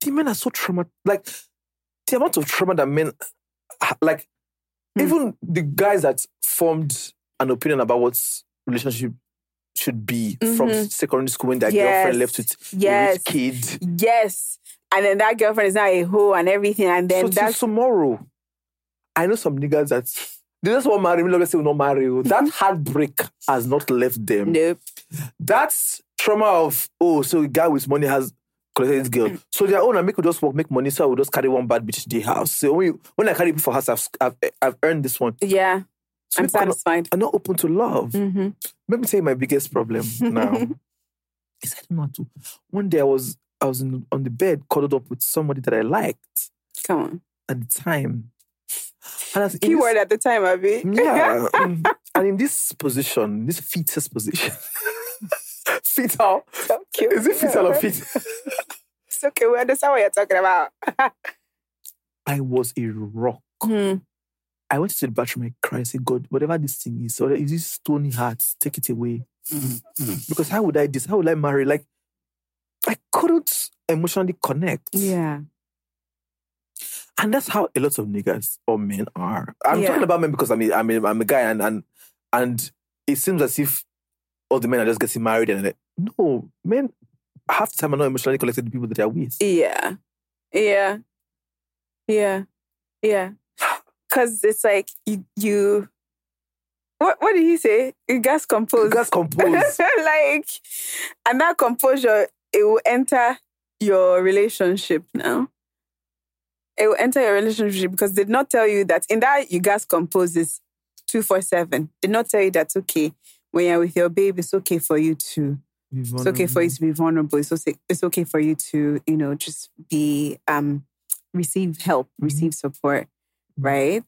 the 0.00 0.10
men 0.10 0.28
are 0.28 0.34
so 0.34 0.50
trauma, 0.50 0.86
like 1.04 1.26
the 2.06 2.16
amount 2.16 2.36
of 2.38 2.46
trauma 2.46 2.74
that 2.74 2.88
men, 2.88 3.12
like 4.00 4.28
Hmm. 4.96 5.02
even 5.04 5.36
the 5.42 5.62
guys 5.62 6.02
that 6.02 6.24
formed 6.42 7.12
an 7.40 7.50
opinion 7.50 7.80
about 7.80 8.00
what 8.00 8.20
relationship 8.66 9.12
should 9.74 10.04
be 10.04 10.36
from 10.56 10.68
Mhm. 10.68 10.90
secondary 10.92 11.28
school 11.28 11.48
when 11.48 11.58
their 11.60 11.70
Yes. 11.70 11.82
girlfriend 11.82 12.18
left 12.18 12.36
with 12.36 12.52
a 12.52 12.76
Yes. 12.76 13.14
rich 13.14 13.24
kid. 13.24 14.00
Yes. 14.00 14.58
And 14.94 15.04
then 15.06 15.16
that 15.18 15.38
girlfriend 15.38 15.68
is 15.68 15.74
now 15.74 15.86
a 15.86 16.02
hoe 16.02 16.34
and 16.34 16.46
everything. 16.46 16.88
And 16.88 17.08
then 17.08 17.24
so 17.32 17.40
that's 17.40 17.58
tomorrow, 17.58 18.26
I 19.16 19.26
know 19.26 19.34
some 19.34 19.58
niggas 19.58 19.88
that 19.88 20.06
they 20.62 20.70
just 20.70 20.86
want 20.86 21.02
marry 21.02 21.22
me, 21.24 21.30
let's 21.36 21.50
say 21.50 21.58
we 21.58 21.64
not 21.64 21.76
marry 21.76 22.04
you. 22.04 22.22
That 22.22 22.48
heartbreak 22.50 23.18
has 23.48 23.66
not 23.66 23.90
left 23.90 24.24
them. 24.24 24.52
nope. 24.52 24.78
That's 25.40 26.00
trauma 26.18 26.44
of 26.44 26.88
oh, 27.00 27.22
so 27.22 27.42
a 27.42 27.48
guy 27.48 27.68
with 27.68 27.88
money 27.88 28.06
has 28.06 28.32
collected 28.74 29.00
this 29.00 29.08
girl. 29.08 29.36
So 29.50 29.66
their 29.66 29.80
own, 29.82 29.96
I 29.96 30.02
make 30.02 30.16
we 30.16 30.22
just 30.22 30.40
work, 30.40 30.54
make 30.54 30.70
money, 30.70 30.88
so 30.90 31.04
I 31.04 31.06
will 31.08 31.16
just 31.16 31.32
carry 31.32 31.48
one 31.48 31.66
bad 31.66 31.84
bitch 31.84 32.04
to 32.04 32.08
the 32.08 32.20
house. 32.20 32.52
So 32.52 32.72
when, 32.72 32.86
you, 32.86 33.00
when 33.16 33.28
I 33.28 33.34
carry 33.34 33.50
people 33.52 33.62
for 33.62 33.74
house, 33.74 33.88
I've, 33.88 34.08
I've, 34.20 34.36
I've 34.62 34.76
earned 34.82 35.04
this 35.04 35.18
one. 35.20 35.36
Yeah. 35.40 35.82
I'm 36.38 36.48
satisfied. 36.48 36.62
are 36.62 36.66
not- 36.66 36.74
satisfied. 36.76 37.08
Are 37.12 37.18
not 37.18 37.34
open 37.34 37.56
to 37.56 37.68
love. 37.68 38.12
hmm 38.12 38.48
Let 38.88 39.00
me 39.00 39.06
tell 39.06 39.18
you 39.18 39.22
my 39.24 39.34
biggest 39.34 39.70
problem 39.72 40.06
now. 40.20 40.54
is 41.62 41.74
I 41.74 41.82
don't 41.90 41.98
know 41.98 42.08
to. 42.14 42.26
One 42.70 42.88
day 42.88 43.00
I 43.00 43.04
was 43.04 43.36
I 43.60 43.66
was 43.66 43.80
in, 43.82 44.06
on 44.10 44.22
the 44.24 44.30
bed 44.30 44.62
cuddled 44.70 44.94
up 44.94 45.08
with 45.10 45.22
somebody 45.22 45.60
that 45.60 45.74
I 45.74 45.82
liked 45.82 46.50
Come 46.86 46.98
on. 47.00 47.20
at 47.48 47.60
the 47.60 47.66
time. 47.66 48.31
And 49.34 49.44
as 49.44 49.54
in 49.54 49.60
Keyword 49.60 49.96
this, 49.96 50.02
at 50.02 50.10
the 50.10 50.18
time, 50.18 50.44
Abby. 50.44 50.82
yeah, 50.84 51.46
mm, 51.54 51.84
and 52.14 52.26
in 52.26 52.36
this 52.36 52.72
position, 52.72 53.46
this 53.46 53.60
fetus 53.60 54.08
position, 54.08 54.52
fetal. 55.84 56.44
so 56.52 56.84
cute. 56.92 57.12
Is 57.12 57.26
it 57.26 57.36
fetal 57.36 57.66
or 57.68 57.74
feet? 57.74 58.02
It's 59.06 59.24
okay. 59.24 59.46
We 59.46 59.58
understand 59.58 59.92
what 59.92 60.00
you're 60.00 60.10
talking 60.10 60.38
about. 60.38 60.70
I 62.26 62.40
was 62.40 62.72
a 62.76 62.86
rock. 62.88 63.42
Hmm. 63.62 63.96
I 64.70 64.78
went 64.78 64.92
to 64.92 65.06
the 65.06 65.12
bathroom 65.12 65.44
and 65.46 65.54
cried. 65.62 65.80
I 65.80 65.82
said, 65.84 66.04
God, 66.04 66.26
whatever 66.30 66.56
this 66.58 66.76
thing 66.76 67.04
is, 67.04 67.20
or 67.20 67.30
is 67.32 67.50
this 67.50 67.66
stony 67.66 68.10
heart, 68.10 68.42
take 68.58 68.78
it 68.78 68.88
away. 68.88 69.24
Because 70.28 70.48
how 70.48 70.62
would 70.62 70.76
I 70.76 70.86
this? 70.86 71.04
How 71.06 71.18
would 71.18 71.28
I 71.28 71.34
marry? 71.34 71.64
Like, 71.64 71.84
I 72.88 72.96
couldn't 73.12 73.70
emotionally 73.88 74.34
connect. 74.42 74.88
Yeah. 74.92 75.40
And 77.18 77.32
that's 77.32 77.48
how 77.48 77.68
a 77.76 77.80
lot 77.80 77.98
of 77.98 78.06
niggas 78.06 78.58
or 78.66 78.78
men 78.78 79.06
are. 79.16 79.54
I'm 79.64 79.80
Yeah. 79.80 79.88
talking 79.88 80.02
about 80.02 80.20
men 80.20 80.30
because 80.30 80.50
I'm 80.50 80.62
a, 80.62 80.72
I'm 80.72 80.90
a, 80.90 81.06
I'm 81.06 81.20
a 81.20 81.24
guy 81.24 81.40
and, 81.40 81.62
and 81.62 81.84
and 82.32 82.70
it 83.06 83.16
seems 83.16 83.42
as 83.42 83.58
if 83.58 83.84
all 84.48 84.60
the 84.60 84.68
men 84.68 84.80
are 84.80 84.86
just 84.86 85.00
getting 85.00 85.22
married 85.22 85.50
and 85.50 85.62
like, 85.64 85.76
no, 86.18 86.48
men 86.64 86.92
half 87.50 87.70
the 87.72 87.76
time 87.76 87.94
are 87.94 87.96
not 87.98 88.04
emotionally 88.06 88.38
connected 88.38 88.64
to 88.64 88.70
people 88.70 88.86
that 88.86 88.94
they're 88.94 89.08
with. 89.08 89.36
Yeah. 89.40 89.94
Yeah. 90.52 90.98
Yeah. 92.08 92.44
Yeah. 93.02 93.30
Cause 94.10 94.40
it's 94.44 94.64
like 94.64 94.88
you 95.06 95.24
you 95.36 95.88
what 96.98 97.16
what 97.20 97.32
did 97.34 97.42
he 97.42 97.56
say? 97.56 97.94
You 98.08 98.20
gas 98.20 98.46
compose. 98.46 98.92
Gas 98.92 99.10
compose. 99.10 99.44
like 100.04 100.48
and 101.28 101.40
that 101.40 101.56
composure 101.58 102.28
it 102.52 102.62
will 102.64 102.80
enter 102.86 103.38
your 103.80 104.22
relationship 104.22 105.02
now. 105.14 105.48
It 106.76 106.88
will 106.88 106.96
enter 106.98 107.20
your 107.20 107.34
relationship 107.34 107.90
because 107.90 108.14
they 108.14 108.22
did 108.22 108.30
not 108.30 108.50
tell 108.50 108.66
you 108.66 108.84
that 108.86 109.04
in 109.08 109.20
that 109.20 109.52
you 109.52 109.60
guys 109.60 109.84
compose 109.84 110.34
this 110.34 110.60
two 111.06 111.22
four 111.22 111.40
seven. 111.42 111.90
Did 112.00 112.10
not 112.10 112.28
tell 112.28 112.42
you 112.42 112.50
that 112.52 112.72
okay, 112.76 113.12
when 113.50 113.66
you're 113.66 113.78
with 113.80 113.94
your 113.96 114.08
babe, 114.08 114.38
it's 114.38 114.54
okay 114.54 114.78
for 114.78 114.96
you 114.96 115.14
to 115.14 115.58
it's 115.94 116.26
okay 116.26 116.46
for 116.46 116.62
you 116.62 116.70
to 116.70 116.80
be 116.80 116.90
vulnerable. 116.90 117.38
It's 117.38 117.52
okay, 117.52 117.76
it's 117.88 118.02
okay 118.02 118.24
for 118.24 118.40
you 118.40 118.54
to, 118.54 119.00
you 119.06 119.16
know, 119.16 119.34
just 119.34 119.68
be 119.90 120.38
um 120.48 120.84
receive 121.34 121.80
help, 121.82 122.08
receive 122.18 122.54
support, 122.54 123.08
right? 123.58 124.04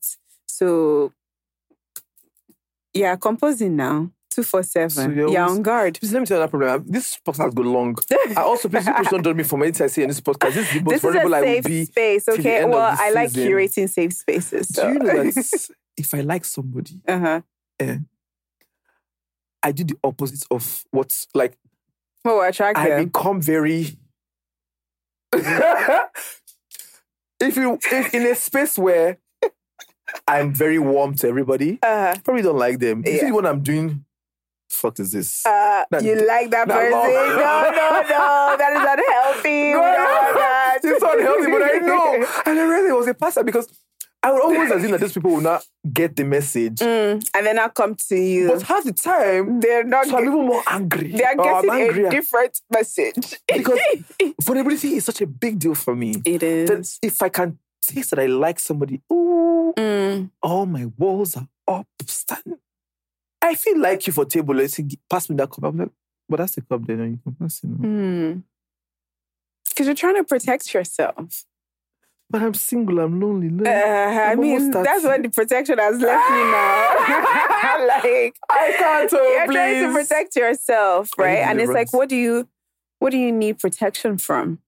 So 0.47 1.13
yeah, 2.95 3.17
composing 3.17 3.77
now. 3.77 4.11
Two 4.35 4.43
four 4.43 4.65
seven. 4.65 4.91
So 4.91 5.09
you're 5.11 5.29
you're 5.29 5.43
on 5.43 5.63
guard. 5.63 5.97
Please 6.01 6.13
let 6.13 6.19
me 6.19 6.27
tell 6.27 6.39
you 6.39 6.43
that 6.43 6.51
problem. 6.51 6.85
This 6.89 7.17
podcast 7.25 7.55
go 7.55 7.63
long. 7.63 7.97
I 8.37 8.43
also 8.43 8.69
please, 8.69 8.85
please 8.97 9.09
don't 9.09 9.23
judge 9.23 9.37
me 9.37 9.45
for 9.45 9.63
I 9.65 9.71
say 9.71 10.03
in 10.03 10.09
this 10.09 10.21
podcast. 10.21 10.55
This 10.55 10.67
is 10.69 10.75
the 10.75 10.81
most 10.81 11.03
This 11.03 11.05
is 11.05 11.15
a 11.15 11.37
I 11.37 11.41
safe 11.41 11.65
be. 11.65 11.85
space, 11.85 12.29
okay? 12.29 12.65
Well, 12.65 12.97
I 12.99 13.13
like 13.13 13.31
season. 13.31 13.53
curating 13.53 13.89
safe 13.89 14.13
spaces. 14.13 14.67
Do 14.69 14.89
you 14.89 14.95
know 14.95 15.07
that 15.07 15.69
if 15.97 16.13
I 16.15 16.23
like 16.23 16.45
somebody, 16.45 17.01
uh-huh. 17.07 17.43
eh, 17.79 17.99
I 19.63 19.71
do 19.71 19.85
the 19.85 19.97
opposite 20.03 20.45
of 20.51 20.85
what's 20.91 21.29
like 21.33 21.57
Oh, 22.25 22.41
attractive. 22.41 22.93
I 22.93 23.05
become 23.05 23.41
very. 23.41 23.97
if 25.33 26.11
you 27.57 27.79
if 27.93 28.15
in 28.15 28.27
a 28.27 28.35
space 28.35 28.77
where 28.79 29.19
I'm 30.27 30.53
very 30.53 30.81
warm 30.81 31.15
to 31.17 31.29
everybody, 31.29 31.79
uh, 31.85 32.17
probably 32.25 32.43
don't 32.43 32.59
like 32.59 32.81
them. 32.81 33.05
You 33.07 33.19
see 33.19 33.27
Yeah. 33.27 33.33
what 33.33 33.47
I'm 33.47 33.63
doing? 33.63 34.05
Fuck 34.75 35.01
is 35.01 35.13
this? 35.13 35.47
uh, 35.47 35.85
you 36.03 36.15
like 36.27 36.51
that 36.51 36.69
person? 36.69 36.91
no. 36.91 37.07
No, 37.07 37.71
no, 37.71 38.03
no. 38.03 38.57
That 38.59 38.73
is 38.77 38.85
unhealthy. 38.95 39.73
No, 39.75 39.81
no. 39.81 40.35
that. 40.41 40.79
it's 40.83 41.03
unhealthy, 41.03 41.51
but 41.51 41.63
I 41.63 41.79
know. 41.79 42.27
And 42.47 42.59
I 42.59 42.63
realized 42.69 42.91
it 42.91 42.97
was 42.97 43.09
a 43.09 43.15
pastor 43.15 43.45
because 43.45 43.69
I 44.23 44.33
would 44.33 44.43
always 44.43 44.71
assume 44.71 44.91
that 44.93 45.01
these 45.01 45.13
people 45.13 45.33
will 45.33 45.41
not 45.43 45.65
get 45.93 46.17
the 46.17 46.25
message. 46.25 46.79
Mm, 46.79 47.23
and 47.37 47.47
then 47.47 47.59
I 47.59 47.69
come 47.69 47.95
to 48.09 48.17
you. 48.17 48.49
But 48.53 48.63
half 48.63 48.85
the 48.85 48.93
time, 48.95 49.61
they're 49.61 49.85
not. 49.85 50.07
so 50.07 50.17
I'm 50.17 50.25
even 50.25 50.47
more 50.47 50.63
angry. 50.67 51.13
they 51.13 51.25
are 51.25 51.37
getting 51.37 51.71
angrier. 51.71 52.07
a 52.07 52.11
different 52.11 52.59
message. 52.73 53.35
because 53.47 53.79
vulnerability 54.43 54.95
is 54.97 55.05
such 55.05 55.21
a 55.21 55.27
big 55.27 55.59
deal 55.59 55.75
for 55.75 55.95
me. 55.95 56.23
It 56.25 56.43
is. 56.43 56.69
That 56.71 56.99
if 57.07 57.21
I 57.23 57.29
can 57.29 57.59
taste 57.83 58.11
that 58.11 58.19
I 58.19 58.27
like 58.27 58.59
somebody, 58.59 59.03
ooh, 59.13 59.75
Mm, 59.77 60.31
all 60.43 60.67
my 60.67 60.87
walls 60.97 61.37
are 61.37 61.49
up. 61.67 61.87
Stand. 62.07 62.57
I 63.45 63.55
feel 63.55 63.79
like 63.79 64.07
you 64.07 64.13
for 64.13 64.25
table. 64.25 64.55
Let's 64.55 64.75
see, 64.75 64.87
pass 65.09 65.29
me 65.29 65.37
that 65.37 65.51
cup. 65.51 65.65
I'm 65.65 65.77
like, 65.79 65.91
but 66.29 66.39
that's 66.39 66.55
the 66.55 66.63
cup 66.63 66.87
then. 66.87 66.99
You 67.13 67.19
can 67.23 67.35
pass 67.35 67.61
it. 67.63 67.69
now." 67.71 67.89
mm. 67.89 68.43
Because 69.69 69.87
you're 69.87 69.95
trying 69.95 70.17
to 70.17 70.25
protect 70.25 70.73
yourself. 70.73 71.45
But 72.31 72.43
I'm 72.43 72.55
single. 72.55 73.01
I'm 73.01 73.21
lonely. 73.21 73.51
Uh, 73.69 73.71
I 73.71 74.33
I'm 74.33 74.41
mean, 74.41 74.71
that's 74.71 75.03
30. 75.03 75.09
when 75.09 75.23
the 75.23 75.29
protection 75.29 75.79
has 75.79 76.01
left 76.01 76.31
me 76.31 76.37
now. 76.37 77.87
like, 77.87 78.37
I 78.49 78.75
can't. 78.79 79.11
Oh, 79.13 79.33
you're 79.37 79.47
trying 79.53 79.83
to 79.87 79.93
protect 79.93 80.37
yourself, 80.37 81.11
right? 81.19 81.39
And 81.39 81.61
it's 81.61 81.71
like, 81.71 81.93
what 81.93 82.09
do 82.09 82.17
you, 82.17 82.49
what 82.99 83.11
do 83.11 83.19
you 83.19 83.31
need 83.31 83.59
protection 83.59 84.17
from? 84.19 84.61